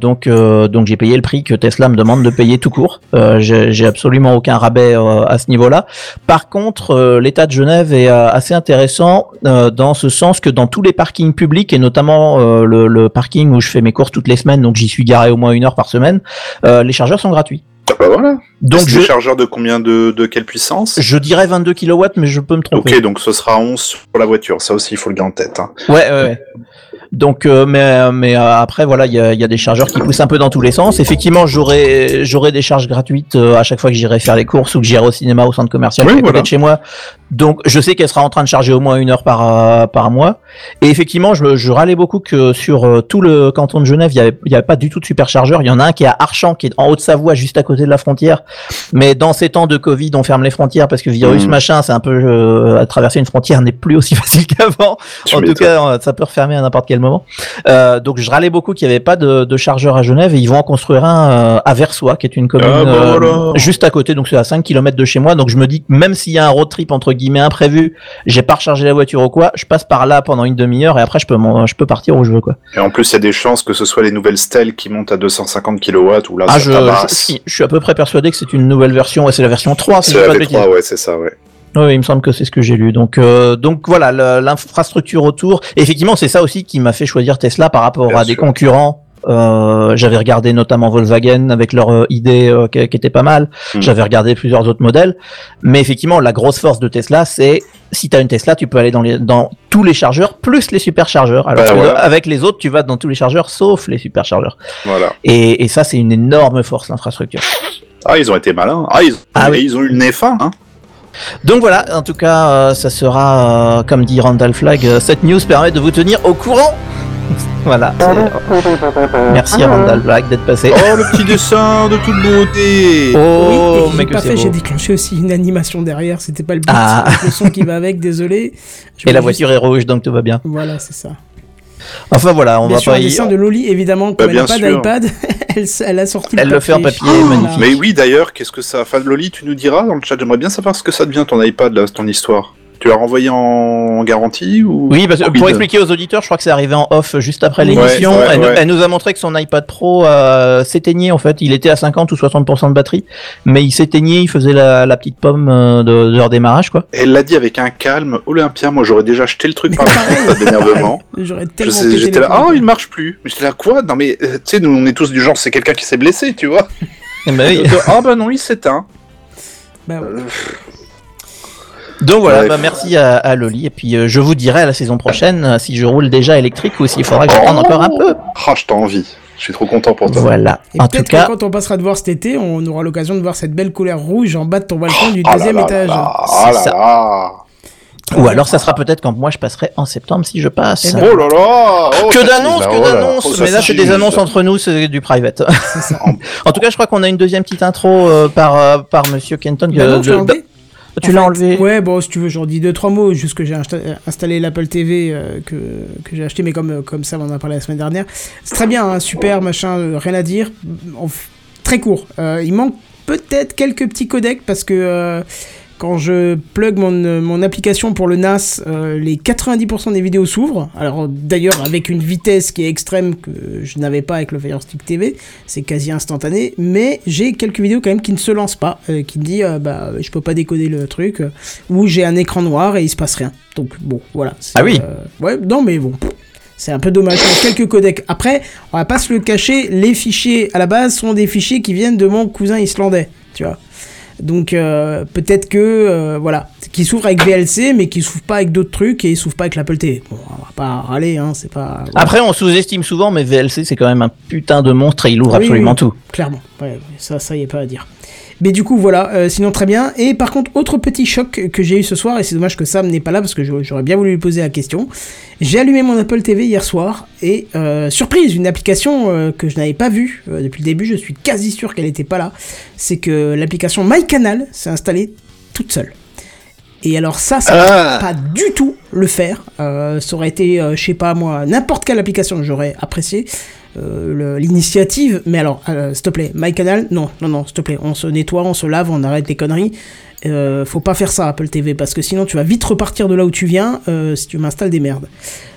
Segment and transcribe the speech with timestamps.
[0.00, 3.00] Donc, donc j'ai payé le prix que Tesla me demande de payer tout court.
[3.38, 5.86] J'ai absolument aucun rabais à ce niveau-là.
[6.26, 10.92] Par contre, l'État de Genève est assez intéressant dans ce sens que dans tous les
[10.92, 14.76] parkings publics et notamment le, parking où je fais mes courses toutes les semaines, donc
[14.76, 16.20] j'y suis garé au moins une heure par semaine,
[16.64, 17.62] les chargeurs sont gratuits.
[17.90, 18.38] Ah, bah voilà.
[18.62, 20.98] Donc je, des chargeurs de combien de, de quelle puissance?
[21.00, 22.96] Je dirais 22 kW, mais je peux me tromper.
[22.96, 24.60] Ok, donc ce sera 11 sur la voiture.
[24.60, 25.58] Ça aussi, il faut le garder en tête.
[25.58, 25.70] Hein.
[25.88, 26.38] Ouais, ouais, ouais.
[27.12, 29.98] Donc, euh, mais mais euh, après voilà, il y a, y a des chargeurs qui
[29.98, 31.00] poussent un peu dans tous les sens.
[31.00, 34.74] Effectivement, j'aurai j'aurai des charges gratuites euh, à chaque fois que j'irai faire les courses
[34.76, 36.42] ou que j'irai au cinéma au centre commercial Oui, qui est à côté voilà.
[36.42, 36.80] de chez moi.
[37.32, 39.86] Donc, je sais qu'elle sera en train de charger au moins une heure par euh,
[39.86, 40.40] par mois.
[40.82, 44.16] Et effectivement, je, je râlais beaucoup que sur euh, tout le canton de Genève, il
[44.16, 45.62] y avait y avait pas du tout de superchargeur.
[45.62, 47.62] Il y en a un qui est à Archamps, qui est en Haute-Savoie, juste à
[47.64, 48.42] côté de la frontière.
[48.92, 51.50] Mais dans ces temps de Covid, on ferme les frontières parce que virus Mhm.
[51.50, 54.96] machin, c'est un peu euh, à traverser une frontière n'est plus aussi facile qu'avant.
[55.32, 57.24] En tout cas, ça peut refermer à n'importe quel moment.
[57.68, 60.38] Euh, donc, je râlais beaucoup qu'il n'y avait pas de, de chargeur à Genève et
[60.38, 63.18] ils vont en construire un euh, à Versoix, qui est une commune Ah, bah euh,
[63.18, 63.52] voilà.
[63.58, 64.14] juste à côté.
[64.14, 65.34] Donc, c'est à 5 km de chez moi.
[65.34, 67.96] Donc, je me dis que même s'il y a un road trip entre guillemets imprévu,
[68.26, 71.02] j'ai pas rechargé la voiture ou quoi, je passe par là pendant une demi-heure et
[71.02, 71.36] après, je peux,
[71.66, 72.56] je peux partir où je veux, quoi.
[72.76, 74.88] Et en plus, il y a des chances que ce soit les nouvelles stèles qui
[74.88, 75.96] montent à 250 kW
[76.30, 77.12] ou là, Ah, ça je, je, tabasse.
[77.14, 79.24] si, je suis à peu près persuadé que c'est une nouvelle version.
[79.26, 80.56] Ouais, c'est la version 3, si C'est la pas de bêtises.
[80.56, 81.32] V3, ouais, c'est ça, ouais.
[81.76, 82.92] Oui, il me semble que c'est ce que j'ai lu.
[82.92, 85.60] Donc, euh, donc voilà, l'infrastructure autour.
[85.76, 88.36] Et effectivement, c'est ça aussi qui m'a fait choisir Tesla par rapport Bien à des
[88.36, 89.04] concurrents.
[89.28, 93.50] Euh, j'avais regardé notamment Volkswagen avec leur euh, idée euh, qui, qui était pas mal.
[93.74, 93.82] Mhm.
[93.82, 95.14] J'avais regardé plusieurs autres modèles.
[95.62, 97.60] Mais effectivement, la grosse force de Tesla, c'est
[97.92, 100.70] si tu as une Tesla, tu peux aller dans, les, dans tous les chargeurs plus
[100.70, 101.48] les superchargeurs.
[101.48, 101.98] Alors Bah, voilà.
[101.98, 104.56] avec les autres, tu vas dans tous les chargeurs sauf les superchargeurs.
[104.86, 105.12] Voilà.
[105.22, 107.40] Et, et ça, c'est une énorme force, l'infrastructure.
[108.06, 108.86] Ah, ils ont été malins.
[108.90, 109.60] Ah, ils, Ah oui.
[109.62, 110.50] ils ont eu le nez fin, hein.
[111.44, 115.22] Donc voilà, en tout cas, euh, ça sera, euh, comme dit Randall Flagg, euh, cette
[115.22, 116.74] news permet de vous tenir au courant.
[117.64, 117.94] voilà.
[119.32, 120.72] Merci Randall Flagg d'être passé.
[120.74, 123.12] Oh, le petit dessin de toute beauté.
[123.14, 123.56] Oh, oui,
[123.94, 126.60] et mais j'ai que pas c'est j'ai déclenché aussi une animation derrière, c'était pas le
[126.60, 127.04] but, Ah.
[127.24, 128.52] le son qui va avec, désolé.
[128.96, 130.40] Je Et la juste- voiture est rouge, donc tout va bien.
[130.44, 131.10] Voilà, c'est ça.
[132.10, 133.04] Enfin voilà, on Bien va sûr, pas un y...
[133.04, 135.10] dessin de Loli, évidemment, Bah, comme elle bien n'a pas d'iPad,
[135.56, 137.24] elle, elle a sorti Elle le fait en papier, Voilà.
[137.24, 137.58] magnifique.
[137.60, 138.82] Mais oui, d'ailleurs, qu'est-ce que ça.
[138.82, 140.16] Enfin, Loli, tu nous diras dans le chat.
[140.18, 142.54] J'aimerais bien savoir ce que ça devient ton iPad, là, ton histoire.
[142.80, 146.38] Tu l'as renvoyé en garantie ou Oui, parce que pour expliquer aux auditeurs, je crois
[146.38, 148.18] que c'est arrivé en off juste après l'émission.
[148.18, 148.54] ouais, elle, nous- ouais.
[148.56, 151.36] elle nous a montré que son iPad Pro euh, s'éteignait en fait.
[151.42, 153.04] Il était à 50 ou 60% de batterie,
[153.44, 156.86] mais il s'éteignait, il faisait la, la petite pomme euh, de, de leur démarrage quoi.
[156.92, 158.70] Elle l'a dit avec un calme olympien.
[158.70, 161.02] Moi, j'aurais déjà jeté le truc par la d'énervement.
[161.18, 162.52] J'aurais tellement J'étais là, oh, plombs.
[162.54, 163.20] il marche plus.
[163.22, 163.82] Mais j'étais là, quoi?
[163.82, 165.98] Non, mais euh, tu sais, nous, on est tous du genre, c'est quelqu'un qui s'est
[165.98, 166.66] blessé, tu vois.
[167.26, 167.68] Eh ben oui.
[167.86, 168.86] Ah, bah non, il s'éteint.
[169.86, 170.06] Bah ouais.
[170.06, 170.20] Euh,
[172.02, 172.48] Donc voilà, Ouais.
[172.48, 173.66] bah, merci à, à Loli.
[173.66, 176.38] Et puis euh, je vous dirai à la saison prochaine euh, si je roule déjà
[176.38, 178.14] électrique ou s'il faudra que j'attende encore un peu.
[178.46, 179.04] Ah, je t'ai envie.
[179.36, 180.20] Je suis trop content pour toi.
[180.20, 180.60] Voilà.
[180.74, 182.82] Et En tout peut-être cas, que quand on passera de voir cet été, on aura
[182.82, 185.36] l'occasion de voir cette belle couleur rouge en bas de ton balcon du Ah là
[185.38, 185.88] deuxième là étage.
[185.88, 186.70] là, Ah là ça.
[186.70, 187.30] là.
[188.18, 190.84] Ou alors ça sera peut-être quand moi je passerai en septembre si je passe.
[190.84, 193.26] Eh ben, Oh là là oh, que d'annonces, que oh d'annonces.
[193.30, 195.42] Oh, Mais là, c'est des annonces entre nous, c'est du private.
[195.80, 196.00] Ça.
[196.44, 199.06] en tout cas, je crois qu'on a une deuxième petite intro euh, par euh, par
[199.12, 199.68] Monsieur Kenton.
[199.72, 200.42] Bah non, de-.
[201.02, 201.56] Tu En l'as fait, enlevé.
[201.58, 203.12] Ouais, bon, si tu veux, j'en dis deux, trois mots.
[203.14, 205.54] Juste que j'ai insta- installé l'Apple TV euh, que,
[206.04, 208.04] que j'ai acheté, mais comme, comme ça, on en a parlé la semaine dernière.
[208.44, 210.50] C'est très bien, hein, super, machin, euh, rien à dire.
[210.96, 211.28] En f-
[211.62, 212.06] très court.
[212.18, 212.74] Euh, il manque
[213.06, 215.22] peut-être quelques petits codecs parce que euh,
[215.80, 220.26] quand je plug mon, euh, mon application pour le NAS, euh, les 90% des vidéos
[220.26, 220.68] s'ouvrent.
[220.76, 223.30] Alors, d'ailleurs, avec une vitesse qui est extrême que
[223.62, 225.16] je n'avais pas avec le Fire Stick TV,
[225.46, 226.52] c'est quasi instantané.
[226.58, 229.42] Mais j'ai quelques vidéos quand même qui ne se lancent pas, euh, qui me dit
[229.42, 231.22] euh, bah je peux pas décoder le truc,
[231.70, 233.32] ou j'ai un écran noir et il se passe rien.
[233.56, 234.34] Donc bon, voilà.
[234.56, 234.78] Ah oui.
[235.22, 235.92] ouais, non mais bon.
[236.58, 237.18] C'est un peu dommage.
[237.22, 238.04] Il y a quelques codecs.
[238.06, 238.42] Après,
[238.74, 241.72] on va pas se le cacher, les fichiers à la base sont des fichiers qui
[241.72, 243.58] viennent de mon cousin islandais, tu vois.
[244.22, 248.52] Donc euh, peut-être que euh, voilà, qui s'ouvre avec VLC, mais qui s'ouvre pas avec
[248.52, 250.02] d'autres trucs et s'ouvre pas avec l'Apple TV.
[250.10, 251.84] Bon, on va pas râler, hein, c'est pas.
[251.84, 251.90] voilà.
[251.94, 255.20] Après, on sous-estime souvent, mais VLC c'est quand même un putain de monstre et il
[255.22, 255.76] ouvre Oui, absolument oui.
[255.76, 255.94] tout.
[256.12, 257.86] Clairement, ouais, ouais, ça, ça y est pas à dire.
[258.42, 259.92] Mais du coup, voilà, euh, sinon très bien.
[259.96, 262.64] Et par contre, autre petit choc que j'ai eu ce soir, et c'est dommage que
[262.64, 264.88] Sam n'est pas là parce que j'aurais bien voulu lui poser la question.
[265.40, 269.56] J'ai allumé mon Apple TV hier soir et euh, surprise, une application euh, que je
[269.56, 272.32] n'avais pas vue depuis le début, je suis quasi sûr qu'elle n'était pas là.
[272.76, 275.12] C'est que l'application MyCanal s'est installée
[275.52, 275.92] toute seule.
[276.82, 277.98] Et alors ça, ça Ah.
[278.00, 279.44] pas du tout le faire.
[279.58, 283.26] Ça aurait été, je sais pas moi, n'importe quelle application, j'aurais apprécié
[283.76, 285.22] euh, l'initiative.
[285.26, 288.06] Mais alors, euh, s'il te plaît, MyCanal, non, non, non, s'il te plaît, on se
[288.06, 289.72] nettoie, on se lave, on arrête les conneries.
[290.26, 293.14] Euh, faut pas faire ça Apple TV parce que sinon tu vas vite repartir de
[293.14, 295.08] là où tu viens euh, si tu m'installes des merdes.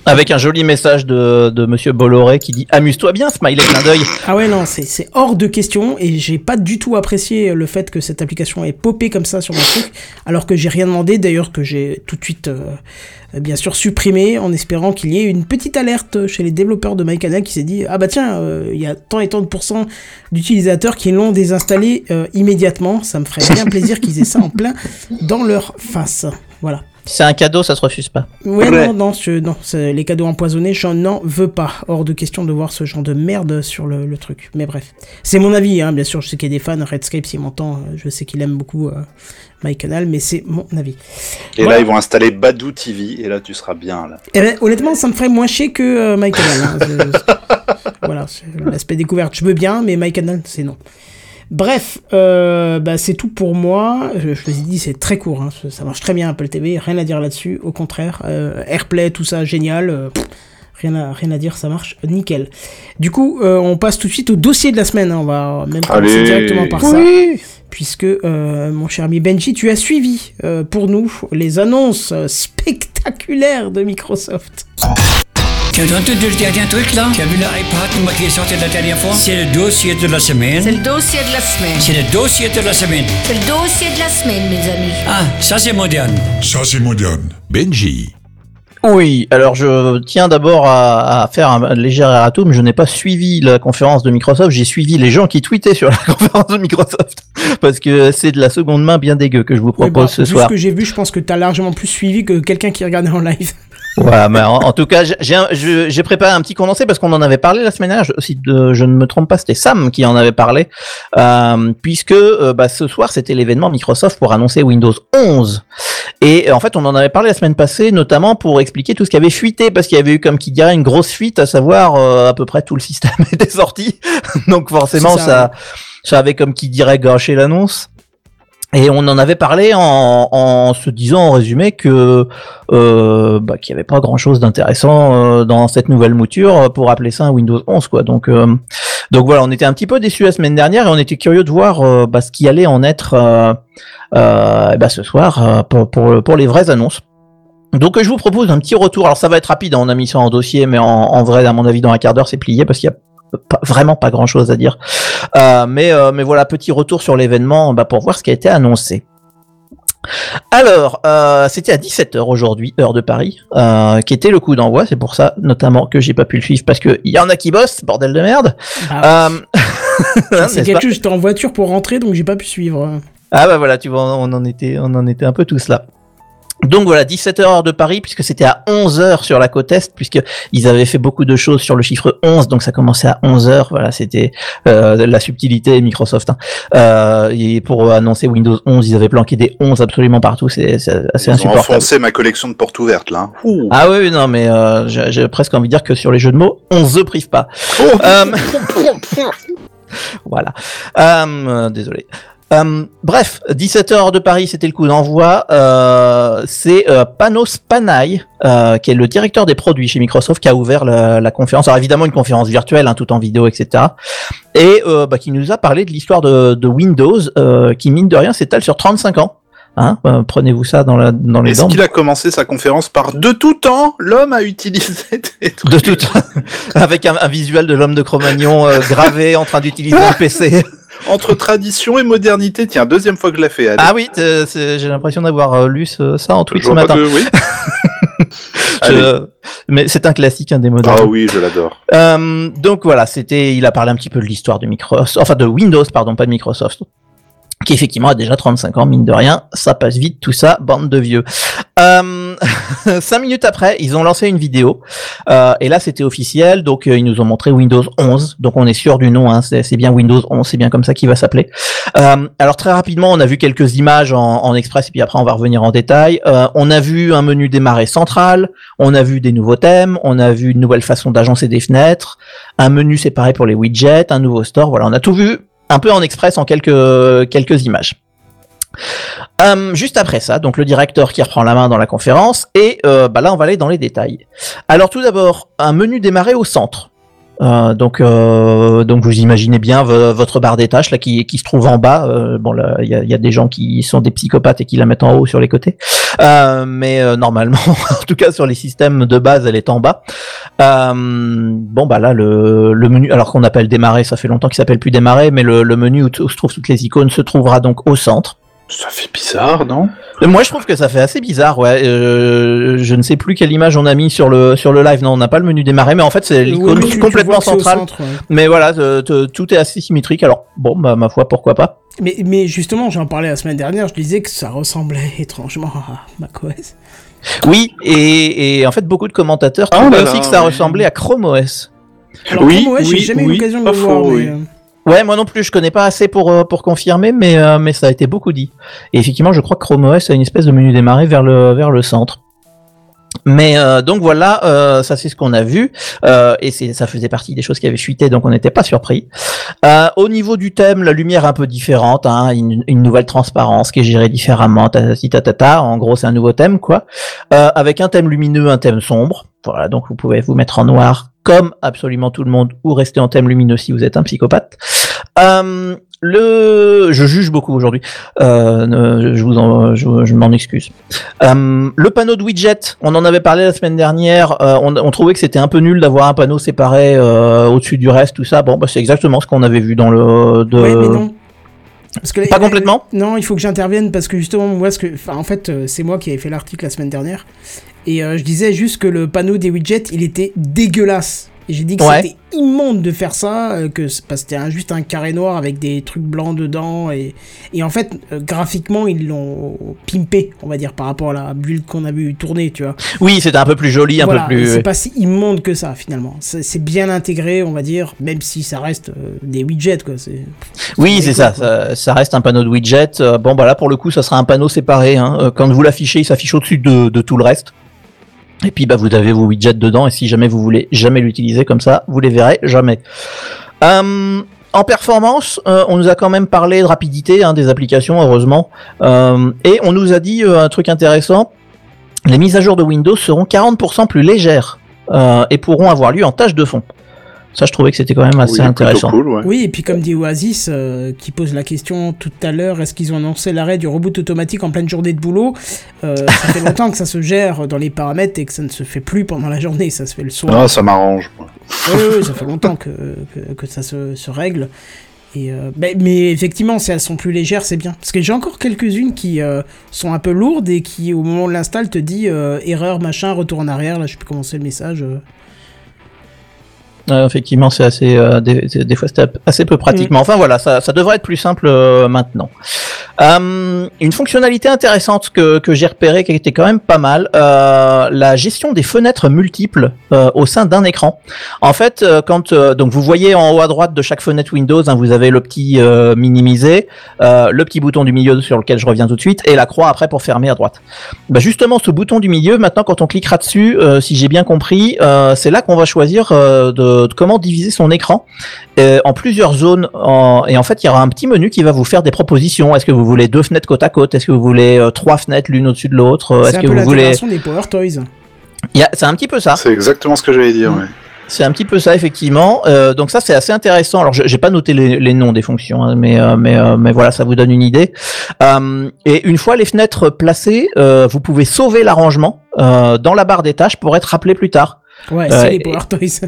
[0.05, 4.01] Avec un joli message de, de Monsieur Bolloré qui dit Amuse-toi bien, smiley clin d'œil.
[4.27, 7.89] Ah ouais non c'est hors de question et j'ai pas du tout apprécié le fait
[7.89, 9.91] que cette application ait popé comme ça sur mon truc
[10.25, 12.59] alors que j'ai rien demandé d'ailleurs que j'ai tout de suite euh,
[13.39, 17.05] bien sûr supprimé en espérant qu'il y ait une petite alerte chez les développeurs de
[17.05, 19.47] MyCanal qui s'est dit ah bah tiens euh, il y a tant et tant de
[19.47, 19.85] pourcents
[20.33, 23.03] d'utilisateurs qui l'ont désinstallé euh, immédiatement.
[23.03, 24.73] Ça me ferait bien plaisir qu'ils aient ça en plein
[25.21, 26.25] dans leur face.
[26.61, 28.27] Voilà C'est un cadeau, ça se refuse pas.
[28.45, 28.87] Ouais, Ouais.
[28.87, 31.71] non, non, je- non c'est- les cadeaux empoisonnés, j'en n'en veux pas.
[31.87, 34.49] Hors de question de voir ce genre de merde sur le, le truc.
[34.55, 36.21] Mais bref, c'est mon avis, hein, bien sûr.
[36.21, 38.55] Je sais qu'il y a des fans, Redscape s'il m'entend, euh, je sais qu'il aime
[38.57, 39.01] beaucoup euh,
[39.65, 40.95] MyCanal, mais c'est mon avis.
[41.57, 41.75] Et Voilà.
[41.77, 44.17] là, ils vont installer Badou TV, et là, tu seras bien, là.
[44.33, 46.61] Eh ben, honnêtement, ça me ferait moins chier que euh, MyCanal.
[46.63, 46.77] hein.
[46.81, 50.77] Je- voilà, c'est l'aspect découverte, je veux bien, mais MyCanal, c'est non.
[51.51, 54.11] Bref, euh, bah, c'est tout pour moi.
[54.17, 55.41] Je, je vous ai dit, c'est très court.
[55.41, 55.49] hein.
[55.69, 57.59] Ça marche très bien Apple TV, rien à dire là-dessus.
[57.63, 59.89] Au contraire, euh, AirPlay, tout ça, génial.
[59.89, 60.25] euh, pff,
[60.81, 62.49] rien, à, rien à dire, ça marche nickel.
[62.99, 65.11] Du coup, euh, on passe tout de suite au dossier de la semaine.
[65.11, 65.19] hein.
[65.19, 66.23] On va même commencer Allez.
[66.25, 66.97] directement par ça.
[67.69, 73.71] Puisque, euh, mon cher ami Benji, tu as suivi euh, pour nous les annonces spectaculaires
[73.71, 74.65] de Microsoft.
[75.73, 77.07] Tu as entendu le dernier truc là?
[77.13, 79.11] Tu as vu l'iPad moi, qui est sorti la dernière fois?
[79.13, 80.63] C'est le dossier de la C'est semaine.
[80.65, 81.75] le dossier de la semaine.
[81.79, 83.05] C'est le dossier de la semaine.
[83.23, 84.93] C'est le dossier de la semaine, mes amis.
[85.07, 86.13] Ah, ça c'est moderne.
[86.41, 87.27] Ça, c'est moderne.
[87.49, 88.13] Benji.
[88.83, 92.51] Oui, alors je tiens d'abord à, à faire un léger erratum.
[92.51, 95.89] Je n'ai pas suivi la conférence de Microsoft, j'ai suivi les gens qui tweetaient sur
[95.89, 97.23] la conférence de Microsoft.
[97.61, 100.07] Parce que c'est de la seconde main bien dégueu que je vous Oui, propose bah,
[100.07, 100.43] ce soir.
[100.43, 103.09] ce que j'ai vu, je pense que t'as largement plus suivi que quelqu'un qui regardait
[103.09, 103.53] en live.
[103.97, 107.37] Voilà, mais en, en tout cas, j'ai- préparé un petit condensé parce qu'on en avait
[107.37, 108.03] parlé la semaine dernière.
[108.05, 110.67] Je, si de- je ne me trompe pas, c'était Sam qui en avait parlé,
[111.17, 115.63] euh, puisque euh, bah, ce soir c'était l'événement Microsoft pour annoncer Windows 11.
[116.21, 119.09] Et en fait, on en avait parlé la semaine passée, notamment pour expliquer tout ce
[119.09, 121.45] qui avait fuité, parce qu'il y avait eu comme qui dirait une grosse fuite, à
[121.45, 123.99] savoir euh, à peu près tout le système était sorti.
[124.47, 125.51] Donc forcément, ça,
[126.03, 127.89] ça avait comme qui dirait gâché l'annonce.
[128.73, 132.27] Et on en avait parlé en, en se disant en résumé que
[132.71, 136.89] euh, bah, qu'il n'y avait pas grand chose d'intéressant euh, dans cette nouvelle mouture pour
[136.89, 138.01] appeler ça un Windows 11 quoi.
[138.01, 138.47] Donc euh,
[139.11, 141.43] donc voilà, on était un petit peu déçus la semaine dernière et on était curieux
[141.43, 143.53] de voir euh, bah, ce qui allait en être euh,
[144.15, 147.01] euh, bah, ce soir pour, pour pour les vraies annonces.
[147.73, 149.05] Donc je vous propose un petit retour.
[149.05, 151.23] Alors ça va être rapide, hein, on a mis ça en dossier, mais en, en
[151.23, 152.95] vrai, à mon avis, dans un quart d'heure, c'est plié parce qu'il y a
[153.49, 154.77] pas- vraiment pas grand chose à dire.
[155.37, 158.33] Euh, mais, euh, mais voilà, petit retour sur l'événement bah, pour voir ce qui a
[158.33, 159.05] été annoncé.
[160.51, 164.85] Alors, euh, c'était à 17h aujourd'hui, heure de Paris, euh, qui était le coup d'envoi.
[164.85, 167.29] C'est pour ça, notamment, que j'ai pas pu le suivre parce que il y en
[167.29, 168.55] a qui bossent, bordel de merde.
[168.89, 169.39] Ah, Euh,
[170.49, 172.99] c'est quelque chose, j'étais en voiture pour rentrer, donc j'ai pas pu suivre.
[173.31, 175.85] Ah bah voilà, tu vois, on en était, on en était un peu tous là.
[176.63, 179.93] Donc voilà, 17 heures de Paris, puisque c'était à 11 heures sur la côte Est,
[179.95, 180.19] puisque
[180.51, 183.49] ils avaient fait beaucoup de choses sur le chiffre 11, donc ça commençait à 11
[183.49, 183.67] heures.
[183.69, 184.31] Voilà, c'était
[184.67, 186.29] euh, la subtilité Microsoft.
[186.29, 186.37] Hein.
[186.75, 190.49] Euh, et pour annoncer Windows 11, ils avaient planqué des 11 absolument partout.
[190.49, 190.91] C'est assez
[191.27, 191.59] Ils insupportable.
[191.59, 193.29] enfoncé ma collection de portes ouvertes là.
[193.43, 193.67] Ouh.
[193.71, 196.37] Ah oui, non, mais euh, j'ai presque envie de dire que sur les jeux de
[196.37, 197.47] mots, on se prive pas.
[197.81, 198.25] Euh,
[200.25, 200.53] voilà.
[200.97, 202.07] Euh, désolé.
[202.51, 205.45] Euh, bref, 17h de Paris, c'était le coup d'envoi.
[205.49, 210.49] Euh, c'est euh, Panos Panay, euh, qui est le directeur des produits chez Microsoft, qui
[210.49, 211.67] a ouvert la, la conférence.
[211.67, 213.85] Alors évidemment une conférence virtuelle, hein, tout en vidéo, etc.
[214.53, 218.07] Et euh, bah, qui nous a parlé de l'histoire de, de Windows, euh, qui mine
[218.07, 219.37] de rien s'étale sur 35 ans.
[219.75, 221.67] Hein, Prenez-vous ça dans, la, dans les Est-ce dents.
[221.67, 225.79] qu'il a commencé sa conférence par de tout temps l'homme a utilisé des trucs De
[225.79, 226.07] tout,
[226.75, 230.63] avec un, un visuel de l'homme de Cro-Magnon euh, gravé en train d'utiliser un PC.
[231.07, 233.67] Entre tradition et modernité Tiens, deuxième fois que je l'ai fait.
[233.67, 233.77] allez.
[233.79, 236.95] Ah oui, euh, j'ai l'impression d'avoir euh, lu ce- ça en tweet Je ce matin.
[236.95, 237.25] de- oui.
[238.87, 239.25] Je-.
[239.69, 240.97] Mais c'est un classique, un des modernes.
[240.99, 241.77] Ah oui, je l'adore.
[241.93, 245.35] Euh, donc voilà, c'était, il a parlé un petit peu de l'histoire de Microsoft, enfin
[245.35, 246.79] de Windows, pardon, pas de Microsoft,
[247.65, 250.89] qui effectivement a déjà 35 ans, mine de rien, ça passe vite tout ça, bande
[250.89, 251.23] de vieux.
[251.79, 252.35] Euh,
[253.01, 254.81] cinq minutes après, ils ont lancé une vidéo,
[255.29, 258.67] euh, et là c'était officiel, donc euh, ils nous ont montré Windows 11, donc on
[258.67, 261.15] est sûr du nom, hein, c'est bien Windows 11, c'est bien comme ça qu'il va
[261.15, 261.49] s'appeler.
[261.95, 265.23] Alors très rapidement, on a vu quelques images en, en express, et puis après on
[265.23, 266.21] va revenir en détail.
[266.55, 270.31] On a vu un menu démarrer central, on a vu des nouveaux thèmes, on a
[270.31, 272.17] vu une nouvelle façon d'agencer des fenêtres,
[272.57, 274.69] un menu séparé pour les widgets, un nouveau store.
[274.69, 278.02] Voilà, on a tout vu un peu en express en quelques quelques images.
[279.41, 282.79] Euh, juste après ça, donc le directeur qui reprend la main dans la conférence et
[282.85, 284.25] euh, bah là on va aller dans les détails.
[284.67, 286.89] Alors tout d'abord un menu démarrer au centre.
[287.41, 291.67] Euh, donc, donc vous imaginez bien vo- votre barre des tâches là qui, se trouve
[291.67, 292.07] en bas.
[292.39, 295.15] Bon, il y a, des gens qui sont des psychopathes et qui la mettent en
[295.17, 295.77] haut sur les côtés,
[296.19, 300.03] mais normalement, en tout cas sur les systèmes de base, elle est en bas.
[300.59, 304.91] Bon, bah là, le, menu, alors qu'on appelle démarrer, ça fait longtemps qu'il s'appelle plus
[304.91, 308.37] démarrer, mais le, menu où se trouvent toutes les icônes se trouvera donc au centre.
[308.75, 309.89] Ça fait bizarre, non?
[310.21, 311.81] Euh, Moi, je trouve que ça fait assez bizarre, ouais.
[311.85, 315.03] Euh, je ne sais plus quelle image on a mis sur le sur le live.
[315.03, 317.79] Non, on n'a pas le menu démarrer, mais en fait, c'est l'icône Oui, complètement centrale.
[317.79, 318.07] centre, ouais.
[318.29, 320.23] Mais voilà, te- te- tout est assez symétrique.
[320.23, 321.81] Alors, bon, bah, ma foi, pourquoi pas?
[322.01, 326.05] Mais, mais justement, j'en parlais la semaine dernière, je disais que ça ressemblait étrangement à
[326.19, 326.75] macOS.
[327.47, 330.47] Oui, et, et en fait, beaucoup de commentateurs Ah trouvaient aussi là, que ça oui.
[330.47, 331.71] ressemblé à Chrome OS.
[332.29, 334.01] Alors, Oui, Chrome OS, j'ai oui, jamais eu oui, l'occasion de pas le faux, voir,
[334.05, 334.27] mais, oui.
[334.27, 334.37] euh,
[334.85, 337.71] Ouais, moi non plus, je connais pas assez pour euh, pour confirmer, mais euh, mais
[337.71, 338.51] ça a été beaucoup dit.
[338.91, 341.53] Et effectivement, je crois que Chrome OS a une espèce de menu démarrer vers le
[341.53, 342.19] vers le centre.
[343.25, 344.41] Mais euh, donc voilà,
[344.83, 345.71] ça c'est ce qu'on a vu
[346.41, 349.07] et c'est ça faisait partie des choses qui avaient fuité, donc on n'était pas surpris.
[349.95, 353.83] Au niveau du thème, la lumière un peu différente, hein, une, nouvelle transparence qui est
[353.83, 355.61] gérée différemment, tatati tatata.
[355.61, 356.85] En gros, c'est un nouveau thème quoi,
[357.29, 359.27] avec un thème lumineux, un thème sombre.
[359.45, 362.99] Voilà, donc vous pouvez vous mettre en noir comme absolument tout le monde ou rester
[362.99, 364.57] en thème lumineux si vous êtes un psychopathe.
[365.19, 367.81] Euh, le, je juge beaucoup aujourd'hui.
[368.19, 370.69] Euh, je vous en, je, je m'en excuse.
[371.23, 374.41] Euh, le panneau de widget, on en avait parlé la semaine dernière.
[374.41, 377.87] euh, on, on trouvait que c'était un peu nul d'avoir un panneau séparé au-dessus du
[377.89, 378.41] reste, tout ça.
[378.41, 380.43] Bon, bah, c'est exactement ce qu'on avait vu dans le.
[380.43, 380.59] De...
[380.59, 381.13] Ouais, mais non.
[381.95, 384.87] Parce que Pas complètement Non, il faut que j'intervienne parce que justement, moi, ce que,
[385.07, 387.25] en fait, c'est moi qui avais fait l'article la semaine dernière.
[387.85, 391.29] Et je disais juste que le panneau des widgets, il était dégueulasse.
[391.49, 392.01] Et j'ai dit que Ouais.
[392.01, 395.35] c'était immonde de faire ça, euh, que c'est- parce que c'était juste un carré noir
[395.35, 396.89] avec des trucs blancs dedans.
[396.91, 397.13] Et,
[397.53, 399.57] et en fait, euh, graphiquement, ils l'ont
[399.91, 402.75] pimpé, on va dire, par rapport à la build qu'on a vu tourner, tu vois.
[403.01, 404.47] Oui, c'était un peu plus joli, un Voilà, peu plus.
[404.47, 406.15] C'est pas si immonde que ça, finalement.
[406.19, 409.95] C'est bien intégré, on va dire, même si ça reste euh, des widgets, quoi.
[410.77, 411.75] Oui, c'est ça, ça.
[411.75, 413.01] Ça reste un panneau de widget.
[413.01, 414.97] Euh, bon, bah là, pour le coup, ça sera un panneau séparé.
[414.97, 415.31] Hein.
[415.35, 417.53] Quand vous l'affichez, il s'affiche au-dessus de, de tout le reste.
[418.45, 419.87] Et puis, bah, vous avez vos widgets dedans.
[419.87, 422.79] Et si jamais vous voulez jamais l'utiliser comme ça, vous les verrez jamais.
[423.63, 424.21] Euh,
[424.51, 428.49] en performance, euh, on nous a quand même parlé de rapidité hein, des applications, heureusement.
[428.81, 431.31] Euh, et on nous a dit un truc intéressant.
[432.05, 434.59] Les mises à jour de Windows seront 40% plus légères
[435.29, 436.61] et pourront avoir lieu en tâche de fond.
[437.33, 438.91] Ça, je trouvais que c'était quand même assez Oui, intéressant.
[438.91, 439.21] cool, ouais.
[439.25, 442.73] Oui, et puis comme dit Oasis, euh, qui pose la question tout à l'heure, est-ce
[442.75, 445.33] qu'ils ont annoncé l'arrêt du reboot automatique en pleine journée de boulot
[445.83, 448.49] Euh, Ça fait longtemps que ça se gère dans les paramètres et que ça ne
[448.49, 450.31] se fait plus pendant la journée, ça se fait le soir.
[450.33, 451.09] Non, ça m'arrange.
[451.17, 451.27] moi.
[451.73, 452.69] Oui, oui, ça fait longtemps que,
[453.15, 454.49] que, que ça se, se règle.
[455.15, 457.73] Et euh, mais, mais effectivement, si elles sont plus légères, c'est bien.
[457.79, 461.27] Parce que j'ai encore quelques-unes qui euh, sont un peu lourdes et qui, au moment
[461.27, 463.77] de l'install, te dit euh, erreur, machin, retour en arrière.
[463.79, 464.83] Là, je sais plus comment c'est le message.
[466.91, 467.05] Euh.
[467.05, 469.89] Effectivement, c'est assez, euh, des, fois, c'était assez peu pratique.
[469.89, 469.93] Mm.
[469.93, 472.29] Mais enfin, voilà, ça, ça devrait être plus simple euh, maintenant.
[473.01, 477.89] Euh, une fonctionnalité intéressante que, que j'ai repérée qui était quand même pas mal, euh,
[477.91, 480.99] la gestion des fenêtres multiples euh, au sein d'un écran.
[481.41, 484.31] En fait, euh, quand euh, donc vous voyez en haut à droite de chaque fenêtre
[484.33, 485.59] Windows, hein, vous avez le petit
[485.97, 486.67] minimisé,
[487.01, 489.47] euh, le petit bouton du milieu sur lequel je reviens tout de suite, et la
[489.47, 490.61] croix après pour fermer à droite.
[491.09, 494.77] Bah justement, ce bouton du milieu, maintenant quand on cliquera dessus, si j'ai bien compris,
[495.15, 496.51] c'est là qu'on va choisir de,
[496.87, 498.05] de comment diviser son écran
[498.59, 499.67] en plusieurs zones.
[499.73, 501.91] En- et en fait, il y aura un petit menu qui va vous faire des
[501.91, 502.55] propositions.
[502.55, 503.93] Est-ce que voulez deux fenêtres côte à côte?
[503.95, 506.11] Est-ce que vous voulez euh, trois fenêtres l'une au-dessus de l'autre?
[506.13, 507.83] Euh, C'est Est-ce un que peu vous voulez l'intégration des Power Toys.
[508.53, 509.35] Il y a- C'est un petit peu ça.
[509.35, 510.51] C'est exactement ce que j'allais dire.
[510.51, 510.57] Mm.
[510.59, 510.65] ouais.
[511.09, 512.41] C'est un petit peu ça effectivement.
[512.47, 513.81] Euh, donc ça c'est assez intéressant.
[513.81, 516.55] Alors je- j'ai pas noté les, les noms des fonctions, hein, mais euh, mais euh,
[516.57, 517.73] mais voilà, ça vous donne une idée.
[518.23, 523.03] Euh, et une fois les fenêtres placées, euh, vous pouvez sauver l'arrangement euh, dans la
[523.03, 524.61] barre des tâches pour être rappelé plus tard.
[524.91, 526.07] Ouais, Euh, c'est les Power Toys.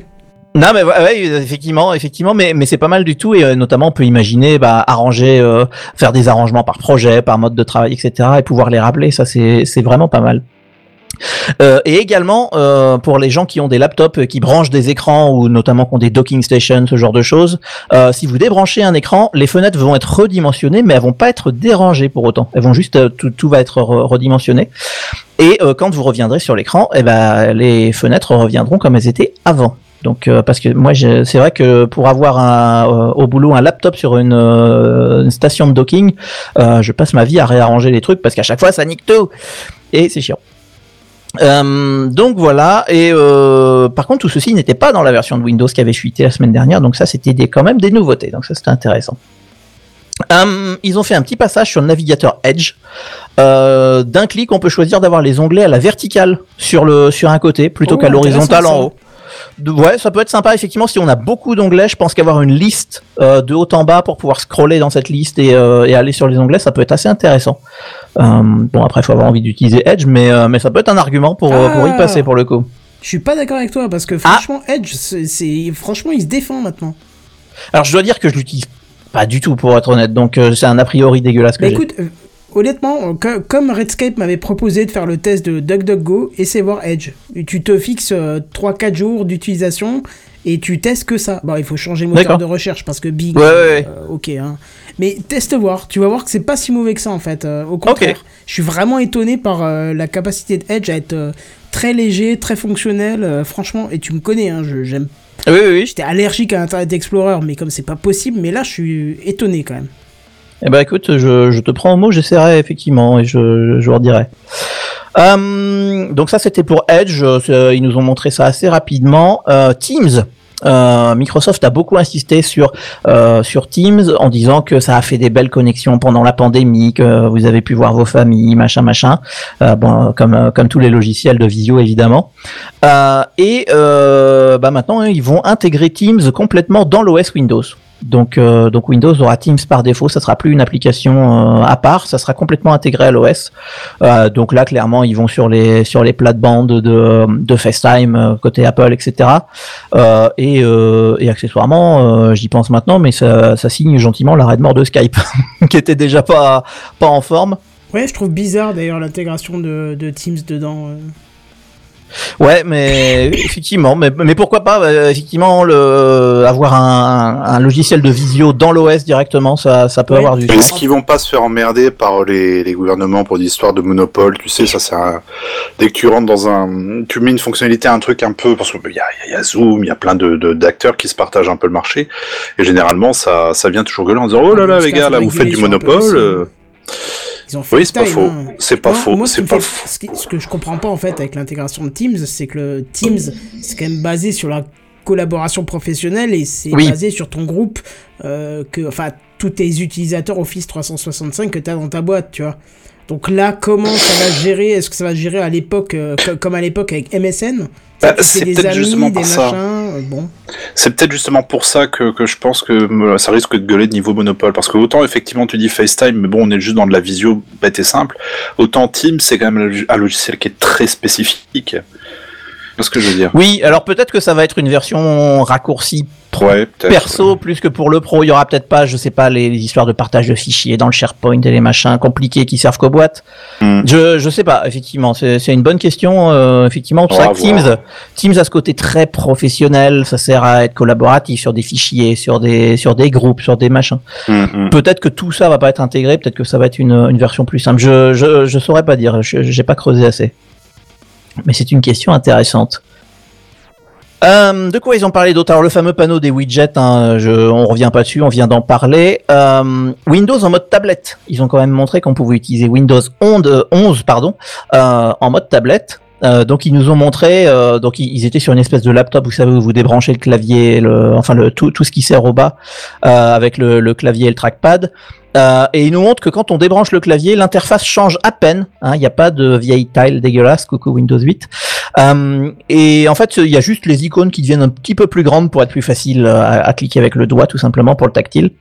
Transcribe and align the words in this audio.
Non 0.56 0.68
mais 0.74 0.84
ouais, 0.84 1.20
effectivement, 1.22 1.94
effectivement, 1.94 2.34
mais 2.34 2.54
mais 2.54 2.66
c'est 2.66 2.78
pas 2.78 2.88
mal 2.88 3.04
du 3.04 3.18
tout 3.18 3.36
et 3.36 3.44
euh, 3.44 3.56
notamment 3.56 3.88
on 3.88 3.92
peut 3.92 4.06
imaginer 4.06 4.58
bah, 4.58 4.82
arranger, 4.88 5.38
euh, 5.42 5.66
faire 5.98 6.14
des 6.14 6.30
arrangements 6.30 6.64
par 6.64 6.78
projet, 6.78 7.22
par 7.22 7.38
mode 7.38 7.56
de 7.56 7.64
travail, 7.64 7.92
etc. 7.92 8.30
et 8.40 8.42
pouvoir 8.42 8.70
les 8.70 8.80
rappeler. 8.80 9.12
Ça 9.12 9.26
c'est 9.26 9.66
c'est 9.66 9.82
vraiment 9.82 10.08
pas 10.08 10.22
mal. 10.22 10.44
Euh, 11.62 11.80
et 11.86 11.96
également 11.96 12.52
pour 13.04 13.20
les 13.20 13.30
gens 13.30 13.46
qui 13.46 13.60
ont 13.60 13.68
des 13.68 13.78
laptops 13.78 14.28
qui 14.28 14.40
branchent 14.40 14.70
des 14.70 14.90
écrans 14.90 15.30
ou 15.32 15.50
notamment 15.50 15.86
qui 15.86 15.94
ont 15.94 15.98
des 15.98 16.10
docking 16.10 16.42
stations, 16.42 16.88
ce 16.88 16.96
genre 16.96 17.14
de 17.14 17.22
choses, 17.22 17.60
si 18.12 18.26
vous 18.26 18.38
débranchez 18.38 18.82
un 18.84 18.94
écran, 18.94 19.32
les 19.34 19.48
fenêtres 19.48 19.78
vont 19.80 19.96
être 19.96 20.20
redimensionnées, 20.20 20.84
mais 20.84 20.94
elles 20.94 21.02
vont 21.02 21.14
pas 21.14 21.30
être 21.30 21.52
dérangées 21.52 22.10
pour 22.10 22.24
autant. 22.24 22.50
Elles 22.54 22.64
vont 22.64 22.74
juste 22.74 23.16
tout, 23.18 23.30
tout 23.30 23.48
va 23.50 23.60
être 23.60 23.80
re- 23.82 24.06
redimensionné. 24.06 24.70
Et 25.40 25.58
quand 25.78 25.90
vous 25.94 26.04
reviendrez 26.04 26.40
sur 26.40 26.56
l'écran, 26.56 26.90
eh 26.94 27.04
ben 27.04 27.54
les 27.54 27.94
fenêtres 27.94 28.36
reviendront 28.36 28.78
comme 28.78 28.96
elles 28.98 29.08
étaient 29.08 29.34
avant. 29.46 29.78
Donc 30.04 30.28
euh, 30.28 30.44
parce 30.44 30.60
que 30.60 30.70
moi 30.70 30.94
c'est 30.94 31.38
vrai 31.40 31.52
que 31.52 31.86
pour 31.86 32.08
avoir 32.08 32.38
un, 32.38 32.88
euh, 32.88 33.12
au 33.14 33.28
boulot 33.28 33.56
un 33.56 33.62
laptop 33.62 33.96
sur 33.96 34.18
une, 34.18 34.34
euh, 34.34 35.24
une 35.24 35.32
station 35.32 35.68
de 35.68 35.72
docking, 35.74 36.14
je 36.58 36.92
passe 36.92 37.14
ma 37.14 37.26
vie 37.26 37.40
à 37.40 37.46
réarranger 37.46 37.92
les 37.92 38.02
trucs 38.02 38.22
parce 38.22 38.36
qu'à 38.36 38.44
chaque 38.44 38.60
fois 38.60 38.72
ça 38.72 38.86
nique 38.86 39.06
tout 39.06 39.30
et 39.94 40.10
c'est 40.10 40.22
chiant. 40.22 40.40
Donc 41.42 42.38
voilà, 42.38 42.86
et 42.88 43.12
euh, 43.12 43.90
par 43.90 44.08
contre 44.08 44.22
tout 44.22 44.30
ceci 44.30 44.54
n'était 44.54 44.74
pas 44.74 44.94
dans 44.94 45.04
la 45.04 45.12
version 45.12 45.38
de 45.38 45.44
Windows 45.44 45.68
qui 45.68 45.82
avait 45.82 45.94
fuité 45.94 46.24
la 46.24 46.32
semaine 46.32 46.54
dernière, 46.54 46.82
donc 46.82 46.96
ça 46.96 47.06
c'était 47.06 47.48
quand 47.48 47.64
même 47.64 47.82
des 47.82 47.92
nouveautés, 47.92 48.32
donc 48.32 48.46
ça 48.46 48.54
c'était 48.54 48.70
intéressant. 48.70 49.18
Ils 50.84 50.98
ont 50.98 51.04
fait 51.04 51.16
un 51.16 51.22
petit 51.22 51.36
passage 51.36 51.72
sur 51.72 51.82
le 51.82 51.88
navigateur 51.88 52.40
Edge. 52.44 52.76
Euh, 53.40 54.04
D'un 54.04 54.28
clic, 54.28 54.52
on 54.52 54.60
peut 54.60 54.70
choisir 54.70 55.02
d'avoir 55.02 55.22
les 55.22 55.40
onglets 55.40 55.64
à 55.64 55.68
la 55.68 55.80
verticale 55.80 56.40
sur 56.58 56.86
le 56.86 57.12
sur 57.12 57.30
un 57.30 57.40
côté 57.40 57.70
plutôt 57.70 57.96
Oh, 57.96 57.98
qu'à 57.98 58.10
l'horizontale 58.10 58.66
en 58.66 58.80
haut. 58.80 58.94
Ouais, 59.66 59.98
ça 59.98 60.12
peut 60.12 60.20
être 60.22 60.30
sympa 60.30 60.54
effectivement 60.54 60.88
si 60.88 61.00
on 61.00 61.08
a 61.08 61.16
beaucoup 61.16 61.56
d'onglets. 61.56 61.88
Je 61.90 61.96
pense 61.96 62.14
qu'avoir 62.14 62.42
une 62.42 62.54
liste 62.54 63.04
euh, 63.20 63.42
de 63.42 63.54
haut 63.54 63.68
en 63.74 63.84
bas 63.84 64.02
pour 64.02 64.18
pouvoir 64.18 64.40
scroller 64.40 64.80
dans 64.80 64.90
cette 64.90 65.10
liste 65.10 65.40
et, 65.40 65.54
euh, 65.54 65.86
et 65.86 65.96
aller 65.96 66.12
sur 66.12 66.28
les 66.28 66.38
onglets, 66.38 66.60
ça 66.60 66.72
peut 66.72 66.82
être 66.82 66.92
assez 66.92 67.10
intéressant. 67.10 67.60
Euh, 68.20 68.42
bon 68.44 68.84
après, 68.84 69.02
il 69.02 69.04
faut 69.04 69.12
avoir 69.14 69.28
envie 69.28 69.42
d'utiliser 69.42 69.82
Edge, 69.88 70.06
mais 70.06 70.30
mais 70.48 70.60
ça 70.60 70.72
peut 70.72 70.80
être 70.80 70.90
un 70.90 70.98
argument 70.98 71.36
pour 71.36 71.50
pour 71.50 71.88
y 71.88 71.92
Ah. 71.92 71.98
passer 71.98 72.24
pour 72.24 72.36
le 72.36 72.44
coup. 72.46 72.64
Je 73.02 73.08
suis 73.10 73.20
pas 73.20 73.36
d'accord 73.36 73.58
avec 73.58 73.72
toi 73.72 73.88
parce 73.90 74.06
que 74.06 74.16
Ah. 74.16 74.30
franchement, 74.30 74.62
Edge, 74.68 74.94
c'est 74.94 75.72
franchement, 75.74 76.12
il 76.12 76.22
se 76.22 76.28
défend 76.28 76.62
maintenant. 76.62 76.96
Alors 77.74 77.86
je 77.86 77.92
dois 77.92 78.02
dire 78.04 78.20
que 78.20 78.30
je 78.30 78.36
l'utilise 78.36 78.66
pas 79.12 79.26
du 79.26 79.40
tout 79.42 79.56
pour 79.56 79.78
être 79.78 79.90
honnête, 79.90 80.14
donc 80.14 80.40
c'est 80.56 80.66
un 80.66 80.78
a 80.78 80.86
priori 80.86 81.22
dégueulasse 81.22 81.58
que 81.58 81.64
Mais 81.64 81.70
j'ai. 81.70 81.76
écoute, 81.76 81.94
honnêtement, 82.56 83.10
euh, 83.10 83.14
co- 83.14 83.42
comme 83.48 83.70
Redscape 83.70 84.18
m'avait 84.18 84.38
proposé 84.38 84.86
de 84.86 84.92
faire 84.92 85.06
le 85.06 85.18
test 85.18 85.46
de 85.46 85.60
DuckDuckGo, 85.60 86.32
essaie 86.38 86.62
voir 86.62 86.84
Edge. 86.86 87.12
Tu 87.46 87.62
te 87.62 87.78
fixes 87.78 88.12
3-4 88.54 88.96
jours 88.96 89.26
d'utilisation 89.26 90.02
et 90.46 90.60
tu 90.60 90.80
testes 90.80 91.04
que 91.06 91.18
ça. 91.18 91.42
Bon, 91.44 91.56
il 91.56 91.64
faut 91.64 91.78
changer 91.78 92.06
le 92.06 92.12
moteur 92.12 92.38
de 92.38 92.46
recherche 92.46 92.86
parce 92.86 93.00
que 93.00 93.10
Bing, 93.10 93.36
Ouais, 93.38 93.44
ouais, 93.44 93.50
ouais. 93.52 93.88
euh, 93.88 94.08
ok. 94.10 94.30
Hein. 94.30 94.58
Mais 95.00 95.18
teste 95.28 95.54
voir, 95.56 95.88
tu 95.88 96.00
vas 96.00 96.08
voir 96.08 96.24
que 96.24 96.32
c'est 96.32 96.40
pas 96.40 96.56
si 96.58 96.72
mauvais 96.72 96.94
que 96.94 97.02
ça 97.02 97.12
en 97.12 97.20
fait. 97.20 97.46
euh, 97.46 97.66
au 97.66 97.78
contraire, 97.78 98.24
je 98.46 98.54
suis 98.54 98.64
vraiment 98.64 98.98
étonné 99.00 99.38
par 99.38 99.62
euh, 99.64 99.94
la 99.94 100.08
capacité 100.08 100.58
de 100.58 100.64
Edge 100.70 100.90
à 100.90 100.96
être 100.96 101.14
euh, 101.14 101.32
très 101.72 101.94
léger, 101.94 102.38
très 102.38 102.56
fonctionnel. 102.56 103.24
euh, 103.24 103.44
franchement, 103.44 103.90
et 103.92 104.00
tu 104.00 104.14
me 104.14 104.20
connais, 104.20 104.50
hein, 104.50 104.64
je- 104.64 104.84
j'aime. 104.84 105.08
Oui 105.48 105.54
oui 105.54 105.70
oui. 105.72 105.86
J'étais 105.86 106.04
allergique 106.04 106.54
à 106.54 106.62
Internet 106.62 106.94
Explorer, 106.94 107.40
mais 107.44 107.56
comme 107.58 107.70
c'est 107.70 107.82
pas 107.86 107.98
possible, 107.98 108.40
mais 108.42 108.52
là 108.52 108.64
je 108.64 108.70
suis 108.72 109.18
étonné 109.26 109.64
quand 109.64 109.74
même. 109.74 109.88
Eh 110.66 110.72
ben 110.72 110.80
écoute, 110.80 111.18
je, 111.18 111.60
te 111.60 111.70
prends 111.70 111.94
au 111.94 111.98
mot, 111.98 112.10
j'essaierai 112.10 112.58
effectivement 112.58 113.20
et 113.20 113.26
je, 113.26 113.80
vous 113.80 113.94
redirai. 113.94 114.26
Euh, 115.18 116.12
donc 116.12 116.32
ça 116.32 116.40
c'était 116.40 116.64
pour 116.64 116.84
Edge, 116.90 117.24
euh, 117.24 117.74
ils 117.74 117.84
nous 117.84 117.98
ont 117.98 118.02
montré 118.02 118.32
ça 118.32 118.46
assez 118.46 118.68
rapidement. 118.68 119.44
Euh, 119.48 119.74
Teams. 119.74 120.26
Microsoft 120.64 121.64
a 121.64 121.70
beaucoup 121.70 121.98
insisté 121.98 122.42
sur 122.42 122.72
sur 123.44 123.70
Teams 123.70 124.14
en 124.18 124.30
disant 124.30 124.64
que 124.64 124.80
ça 124.80 124.98
a 124.98 125.04
fait 125.04 125.20
des 125.20 125.30
belles 125.30 125.52
connexions 125.52 126.00
pendant 126.00 126.24
la 126.24 126.34
pandémie, 126.34 126.92
que 126.94 127.28
vous 127.28 127.46
avez 127.46 127.62
pu 127.62 127.76
voir 127.76 127.94
vos 127.94 128.06
familles, 128.06 128.56
machin 128.56 128.82
machin, 128.82 129.20
comme 129.60 130.52
comme 130.56 130.68
tous 130.68 130.80
les 130.80 130.90
logiciels 130.90 131.38
de 131.38 131.46
visio 131.46 131.78
évidemment. 131.78 132.32
Et 133.38 133.68
bah 133.70 134.72
maintenant 134.72 135.02
hein, 135.02 135.10
ils 135.10 135.22
vont 135.22 135.46
intégrer 135.46 135.92
Teams 135.92 136.32
complètement 136.32 136.86
dans 136.86 137.04
l'OS 137.04 137.36
Windows. 137.36 137.62
Donc, 138.02 138.38
euh, 138.38 138.70
donc 138.70 138.90
Windows 138.90 139.14
aura 139.22 139.38
Teams 139.38 139.58
par 139.68 139.82
défaut, 139.82 140.10
ça 140.10 140.20
sera 140.20 140.36
plus 140.36 140.52
une 140.52 140.62
application 140.62 141.62
euh, 141.62 141.64
à 141.64 141.76
part, 141.78 142.08
ça 142.08 142.18
sera 142.18 142.34
complètement 142.34 142.74
intégré 142.74 143.06
à 143.06 143.12
l'OS. 143.12 143.52
Euh, 144.02 144.30
donc 144.30 144.54
là, 144.54 144.66
clairement, 144.66 145.04
ils 145.04 145.16
vont 145.16 145.28
sur 145.28 145.50
les 145.50 145.84
sur 145.84 146.04
les 146.04 146.14
plates-bandes 146.14 146.82
de, 146.82 147.26
de 147.28 147.56
FaceTime 147.56 148.16
euh, 148.16 148.36
côté 148.36 148.66
Apple, 148.66 148.92
etc. 148.94 149.30
Euh, 149.96 150.30
et, 150.38 150.62
euh, 150.64 151.16
et 151.20 151.30
accessoirement, 151.30 152.00
euh, 152.00 152.36
j'y 152.36 152.50
pense 152.50 152.70
maintenant, 152.70 153.00
mais 153.00 153.12
ça, 153.12 153.56
ça 153.58 153.70
signe 153.70 153.98
gentiment 153.98 154.36
l'arrêt 154.36 154.58
de 154.58 154.62
mort 154.62 154.74
de 154.74 154.84
Skype, 154.84 155.18
qui 155.70 155.78
était 155.78 155.96
déjà 155.96 156.22
pas 156.22 156.64
pas 157.00 157.08
en 157.08 157.22
forme. 157.22 157.58
Ouais, 157.94 158.08
je 158.08 158.14
trouve 158.14 158.30
bizarre 158.30 158.74
d'ailleurs 158.74 159.00
l'intégration 159.00 159.58
de, 159.58 159.96
de 159.98 160.10
Teams 160.10 160.40
dedans. 160.46 160.90
Euh. 162.40 162.46
Ouais, 162.46 162.64
mais 162.66 163.28
effectivement, 163.34 163.96
mais, 163.96 164.12
mais 164.18 164.36
pourquoi 164.36 164.62
pas 164.64 164.80
euh, 164.82 165.10
effectivement 165.10 165.64
le 165.64 166.46
avoir 166.48 166.74
un, 166.74 167.42
un 167.46 167.60
logiciel 167.60 168.02
de 168.02 168.10
visio 168.10 168.54
dans 168.54 168.72
l'OS 168.72 169.04
directement, 169.06 169.56
ça 169.58 169.90
ça 169.90 170.04
peut 170.04 170.14
Ouais. 170.14 170.20
avoir 170.20 170.38
du 170.38 170.46
est-ce 170.46 170.72
qu'ils 170.74 170.90
vont 170.90 171.02
pas 171.02 171.18
se 171.18 171.28
faire 171.30 171.44
emmerder 171.44 171.92
par 171.92 172.24
les, 172.24 172.64
les 172.64 172.74
gouvernements 172.74 173.24
pour 173.24 173.38
des 173.38 173.46
histoires 173.46 173.74
de 173.74 173.82
monopole 173.82 174.38
Tu 174.38 174.50
sais, 174.50 174.66
ça 174.66 174.80
c'est 174.80 174.96
un... 174.96 175.22
dès 175.80 175.88
que 175.88 175.94
tu 175.94 176.08
rentres 176.08 176.26
dans 176.26 176.48
un, 176.48 177.04
tu 177.10 177.20
mets 177.20 177.32
une 177.32 177.40
fonctionnalité, 177.40 177.88
un 177.88 178.00
truc 178.00 178.24
un 178.24 178.32
peu 178.34 178.56
parce 178.56 178.72
qu'il 178.72 178.80
y 178.94 179.00
a, 179.00 179.04
il 179.28 179.32
y 179.32 179.36
a 179.36 179.44
Zoom, 179.44 179.84
il 179.84 179.88
y 179.88 179.92
a 179.92 179.96
plein 179.96 180.16
de 180.16 180.54
d'acteurs 180.54 180.96
qui 180.98 181.08
se 181.08 181.16
partagent 181.16 181.50
un 181.50 181.58
peu 181.58 181.68
le 181.68 181.74
marché, 181.74 182.08
et 182.58 182.64
généralement 182.64 183.14
ça 183.14 183.54
ça 183.54 183.70
vient 183.70 183.84
toujours 183.84 184.06
gueuler 184.06 184.20
en 184.22 184.28
disant 184.28 184.42
oh 184.44 184.56
là 184.56 184.66
là 184.66 184.76
Parce 184.76 184.86
les 184.86 184.92
gars 184.94 185.10
là 185.10 185.20
vous 185.20 185.30
faites 185.30 185.48
du 185.48 185.56
réguler 185.56 185.68
sur 185.68 185.76
un 185.76 185.80
peu 185.80 185.88
monopole. 185.88 186.48
Aussi. 187.56 187.58
Ils 187.58 187.58
ont 187.60 187.64
fait 187.64 187.76
Oui, 187.78 187.86
c'est 187.86 187.94
pas 187.94 188.06
faux. 188.06 188.20
hein. 188.22 188.46
C'est 188.60 188.78
pas 188.78 188.92
Moi- 188.92 189.00
faux. 189.00 189.16
moi, 189.16 189.28
ce 189.28 189.36
C'est 189.36 189.42
qui 189.44 189.48
pas 189.48 189.56
me 189.56 189.62
fait- 189.62 189.68
faux. 189.82 189.88
ce, 189.88 190.00
qui- 190.00 190.10
ce 190.14 190.28
que 190.28 190.40
je 190.40 190.48
comprends 190.48 190.78
pas 190.78 190.90
en 190.90 190.98
fait 190.98 191.20
avec 191.20 191.36
l'intégration 191.36 191.84
de 191.84 191.90
Teams, 191.90 192.18
c'est 192.26 192.48
que 192.48 192.58
le 192.58 192.86
Teams, 192.92 193.20
c'est 193.62 193.78
quand 193.78 193.90
même 193.90 194.02
basé 194.02 194.32
sur 194.32 194.50
la 194.50 194.66
collaboration 195.04 195.64
professionnelle 195.66 196.34
et 196.34 196.46
c'est 196.46 196.74
Oui. 196.74 196.90
basé 196.90 197.12
sur 197.12 197.30
ton 197.30 197.44
groupe, 197.46 197.80
euh, 198.24 198.64
que, 198.72 198.88
enfin, 198.88 199.10
tous 199.38 199.52
tes 199.52 199.68
utilisateurs 199.82 200.40
Office 200.40 200.66
365 200.68 201.52
que 201.52 201.60
tu 201.60 201.70
as 201.70 201.76
dans 201.76 201.90
ta 201.90 202.02
boîte, 202.02 202.30
tu 202.32 202.42
vois. 202.42 202.58
Donc 203.08 203.30
là, 203.30 203.52
comment 203.54 203.86
ça 203.96 204.24
va 204.26 204.32
gérer? 204.32 204.70
Est-ce 204.72 204.90
que 204.90 204.96
ça 204.96 205.04
va 205.04 205.14
gérer 205.14 205.40
à 205.40 205.50
l'époque, 205.50 205.94
euh, 205.94 206.16
co- 206.24 206.38
comme 206.38 206.56
à 206.56 206.62
l'époque 206.62 206.92
avec 206.92 207.14
MSN 207.14 207.68
Bah, 208.02 208.16
c'est 208.20 208.46
peut-être 208.46 208.74
justement 208.74 209.12
pour 209.12 209.26
ça. 209.26 209.54
euh, 209.54 210.02
bon. 210.02 210.28
C'est 210.74 210.90
peut-être 210.96 211.12
justement 211.12 211.44
pour 211.44 211.66
ça 211.66 211.86
que, 211.88 212.12
que 212.12 212.26
je 212.26 212.36
pense 212.38 212.62
que 212.64 213.18
ça 213.18 213.32
risque 213.32 213.54
de 213.54 213.60
gueuler 213.66 213.88
de 213.88 213.94
niveau 213.94 214.14
monopole. 214.14 214.54
Parce 214.54 214.68
que 214.68 214.78
autant 214.78 215.04
effectivement 215.04 215.46
tu 215.48 215.58
dis 215.58 215.70
FaceTime, 215.70 216.18
mais 216.20 216.28
bon 216.28 216.48
on 216.48 216.52
est 216.52 216.60
juste 216.60 216.76
dans 216.76 216.88
de 216.88 216.92
la 216.94 217.00
visio 217.00 217.44
bête 217.62 217.78
et 217.80 217.84
simple. 217.84 218.18
Autant 218.58 218.88
Teams 218.88 219.20
c'est 219.20 219.38
quand 219.38 219.52
même 219.52 219.86
un 219.88 219.98
logiciel 219.98 220.38
qui 220.38 220.48
est 220.48 220.60
très 220.60 220.88
spécifique. 220.88 221.78
C'est 222.78 222.84
ce 222.84 222.90
que 222.90 223.00
je 223.00 223.10
veux 223.10 223.16
dire. 223.16 223.32
Oui, 223.34 223.62
alors 223.64 223.84
peut-être 223.84 224.12
que 224.12 224.20
ça 224.20 224.34
va 224.34 224.44
être 224.44 224.58
une 224.58 224.70
version 224.70 225.44
raccourcie 225.44 226.06
Ouais, 226.42 226.66
perso 226.66 227.38
plus 227.38 227.62
que 227.62 227.70
pour 227.70 227.90
le 227.90 228.02
pro. 228.02 228.24
Il 228.24 228.28
y 228.28 228.32
aura 228.32 228.46
peut-être 228.46 228.68
pas, 228.68 228.86
je 228.86 228.98
sais 228.98 229.10
pas, 229.10 229.30
les, 229.30 229.50
les 229.50 229.58
histoires 229.64 229.86
de 229.86 229.94
partage 229.94 230.28
de 230.28 230.36
fichiers 230.36 230.76
dans 230.76 230.88
le 230.88 230.92
SharePoint 230.92 231.40
et 231.42 231.52
les 231.52 231.62
machins 231.62 231.98
compliqués 231.98 232.46
qui 232.46 232.58
servent 232.58 232.78
qu'aux 232.78 232.90
boîtes. 232.90 233.24
Hmm. 233.62 233.84
Je, 233.86 234.20
je 234.20 234.30
sais 234.30 234.44
pas, 234.44 234.64
effectivement, 234.66 235.14
c'est 235.14 235.40
une 235.48 235.62
bonne 235.64 235.80
question. 235.80 236.32
euh, 236.32 236.68
effectivement, 236.68 237.08
On 237.10 237.16
ça, 237.16 237.30
Teams, 237.34 237.60
voir. 237.60 237.78
Teams 238.16 238.38
a 238.38 238.44
ce 238.44 238.50
côté 238.50 238.74
très 238.74 239.06
professionnel. 239.06 240.06
Ça 240.06 240.18
sert 240.18 240.44
à 240.44 240.66
être 240.66 240.74
collaboratif 240.74 241.40
sur 241.40 241.54
des 241.54 241.62
fichiers, 241.62 242.16
sur 242.18 242.40
des 242.42 242.76
sur 242.76 242.96
des 242.96 243.10
groupes, 243.12 243.40
sur 243.42 243.56
des 243.56 243.70
machins. 243.70 244.00
Hum, 244.28 244.50
hum. 244.54 244.70
Peut-être 244.70 245.00
que 245.00 245.10
tout 245.10 245.32
ça 245.32 245.48
va 245.48 245.58
pas 245.58 245.70
être 245.70 245.80
intégré. 245.82 246.18
Peut-être 246.18 246.36
que 246.36 246.44
ça 246.44 246.58
va 246.58 246.66
être 246.66 246.80
une, 246.80 246.92
une 246.92 247.18
version 247.18 247.46
plus 247.46 247.60
simple. 247.60 247.80
Je 247.80 248.14
je 248.14 248.46
je 248.46 248.60
saurais 248.60 248.84
pas 248.84 248.98
dire. 248.98 249.22
Je 249.22 249.42
j'ai 249.42 249.64
pas 249.64 249.76
creusé 249.76 250.06
assez. 250.06 250.34
Mais 251.46 251.54
c'est 251.54 251.72
une 251.72 251.82
question 251.82 252.14
intéressante. 252.14 252.82
Euh, 254.24 254.72
de 254.72 254.80
quoi 254.80 254.96
ils 254.96 255.06
ont 255.06 255.12
parlé 255.12 255.34
d'autre? 255.34 255.52
Alors 255.52 255.62
le 255.62 255.70
fameux 255.70 255.94
panneau 255.94 256.20
des 256.20 256.32
widgets, 256.32 256.78
hein, 256.78 257.18
on 257.28 257.66
revient 257.66 257.90
pas 257.92 258.02
dessus, 258.04 258.22
on 258.22 258.30
vient 258.30 258.48
d'en 258.48 258.62
parler. 258.62 259.22
Euh, 259.30 259.92
Windows 260.08 260.44
en 260.44 260.50
mode 260.50 260.70
tablette. 260.70 261.20
Ils 261.28 261.44
ont 261.44 261.48
quand 261.48 261.60
même 261.60 261.72
montré 261.72 262.02
qu'on 262.02 262.14
pouvait 262.14 262.38
utiliser 262.38 262.68
Windows 262.68 263.02
11, 263.22 263.66
11 263.72 264.04
pardon, 264.04 264.36
euh, 264.74 265.14
en 265.20 265.30
mode 265.30 265.50
tablette. 265.50 266.00
Euh, 266.24 266.46
donc 266.46 266.66
ils 266.66 266.74
nous 266.74 266.90
ont 266.90 266.96
montré, 266.96 267.48
euh, 267.48 267.80
donc 267.80 268.00
ils, 268.00 268.26
étaient 268.26 268.40
sur 268.40 268.54
une 268.54 268.60
espèce 268.60 268.82
de 268.82 268.92
laptop, 268.92 269.26
vous 269.26 269.32
savez 269.32 269.52
où 269.52 269.62
vous 269.62 269.74
débranchez 269.74 270.14
le 270.14 270.18
clavier, 270.18 270.80
le, 270.80 271.14
enfin 271.14 271.34
le 271.34 271.52
tout, 271.52 271.72
tout 271.72 271.84
ce 271.84 271.92
qui 271.92 272.02
sert 272.02 272.24
au 272.24 272.32
bas 272.32 272.56
euh, 273.06 273.36
avec 273.36 273.58
le, 273.58 273.80
le 273.80 273.94
clavier 273.94 274.28
et 274.28 274.30
le 274.30 274.36
trackpad. 274.36 274.92
Euh, 275.36 275.68
et 275.74 275.86
ils 275.86 275.92
nous 275.92 276.02
montrent 276.02 276.24
que 276.24 276.30
quand 276.30 276.50
on 276.52 276.58
débranche 276.58 276.94
le 276.94 277.02
clavier, 277.02 277.36
l'interface 277.36 277.84
change 277.84 278.18
à 278.24 278.32
peine. 278.32 278.68
hein, 278.82 278.96
Il 278.96 279.00
n'y 279.00 279.06
a 279.06 279.10
pas 279.10 279.32
de 279.32 279.58
vieille 279.58 279.88
tile 279.88 280.22
dégueulasse, 280.22 280.66
coucou 280.66 280.92
Windows 280.92 281.20
8. 281.20 281.50
Euh, 282.00 282.52
et 282.70 283.10
en 283.10 283.16
fait, 283.16 283.36
il 283.38 283.50
y 283.50 283.58
a 283.58 283.62
juste 283.62 283.86
les 283.86 284.06
icônes 284.06 284.32
qui 284.32 284.42
deviennent 284.42 284.62
un 284.62 284.70
petit 284.70 284.96
peu 284.96 285.08
plus 285.08 285.24
grandes 285.24 285.52
pour 285.52 285.62
être 285.62 285.70
plus 285.72 285.82
facile 285.82 286.26
à, 286.26 286.62
à 286.66 286.74
cliquer 286.74 287.00
avec 287.00 287.16
le 287.16 287.28
doigt, 287.28 287.48
tout 287.48 287.58
simplement 287.58 287.96
pour 287.96 288.08
le 288.08 288.14
tactile. 288.14 288.52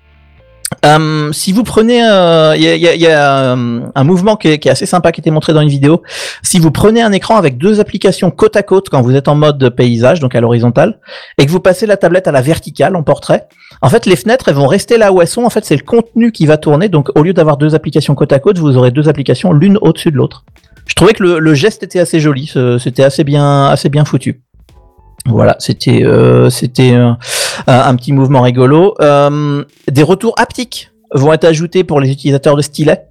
Euh, 0.84 1.32
si 1.32 1.52
vous 1.52 1.62
prenez, 1.62 2.04
euh, 2.04 2.54
il 2.56 2.62
y 2.62 2.68
a, 2.68 2.76
y 2.76 2.88
a- 2.88 2.94
y 2.94 3.06
a, 3.06 3.54
euh, 3.54 3.80
un 3.94 4.04
mouvement 4.04 4.36
qui 4.36 4.48
est, 4.48 4.58
qui 4.58 4.68
est 4.68 4.70
assez 4.70 4.86
sympa 4.86 5.12
qui 5.12 5.20
été 5.20 5.30
montré 5.30 5.52
dans 5.52 5.60
une 5.60 5.68
vidéo. 5.68 6.02
Si 6.42 6.58
vous 6.58 6.70
prenez 6.70 7.00
un 7.00 7.12
écran 7.12 7.36
avec 7.36 7.58
deux 7.58 7.80
applications 7.80 8.30
côte 8.30 8.56
à 8.56 8.62
côte 8.62 8.88
quand 8.90 9.00
vous 9.00 9.14
êtes 9.14 9.28
en 9.28 9.34
mode 9.34 9.70
paysage, 9.70 10.20
donc 10.20 10.34
à 10.34 10.40
l'horizontale, 10.40 10.98
et 11.38 11.46
que 11.46 11.50
vous 11.50 11.60
passez 11.60 11.86
la 11.86 11.96
tablette 11.96 12.28
à 12.28 12.32
la 12.32 12.42
verticale 12.42 12.96
en 12.96 13.02
portrait, 13.02 13.46
en 13.82 13.88
fait 13.88 14.04
les 14.06 14.16
fenêtres 14.16 14.48
elles 14.48 14.54
vont 14.56 14.66
rester 14.66 14.98
là 14.98 15.12
où 15.12 15.20
elles 15.22 15.28
sont. 15.28 15.44
En 15.44 15.50
fait 15.50 15.64
c'est 15.64 15.76
le 15.76 15.84
contenu 15.84 16.32
qui 16.32 16.44
va 16.46 16.56
tourner. 16.56 16.88
Donc 16.88 17.10
au 17.18 17.22
lieu 17.22 17.32
d'avoir 17.32 17.56
deux 17.56 17.74
applications 17.74 18.14
côte 18.14 18.32
à 18.32 18.38
côte, 18.38 18.58
vous 18.58 18.76
aurez 18.76 18.90
deux 18.90 19.08
applications 19.08 19.52
l'une 19.52 19.78
au-dessus 19.80 20.10
de 20.10 20.16
l'autre. 20.16 20.44
Je 20.86 20.94
trouvais 20.94 21.14
que 21.14 21.22
le, 21.22 21.38
le 21.38 21.54
geste 21.54 21.82
était 21.82 22.00
assez 22.00 22.20
joli, 22.20 22.52
c'était 22.78 23.04
assez 23.04 23.24
bien, 23.24 23.66
assez 23.68 23.88
bien 23.88 24.04
foutu. 24.04 24.42
Voilà, 25.26 25.56
c'était 25.58 26.04
euh, 26.04 26.50
c'était 26.50 26.92
un, 26.92 27.16
un 27.66 27.96
petit 27.96 28.12
mouvement 28.12 28.42
rigolo. 28.42 28.94
Euh, 29.00 29.64
des 29.90 30.02
retours 30.02 30.34
haptiques 30.36 30.90
vont 31.14 31.32
être 31.32 31.44
ajoutés 31.44 31.82
pour 31.84 32.00
les 32.00 32.10
utilisateurs 32.10 32.56
de 32.56 32.62
stylet. 32.62 33.02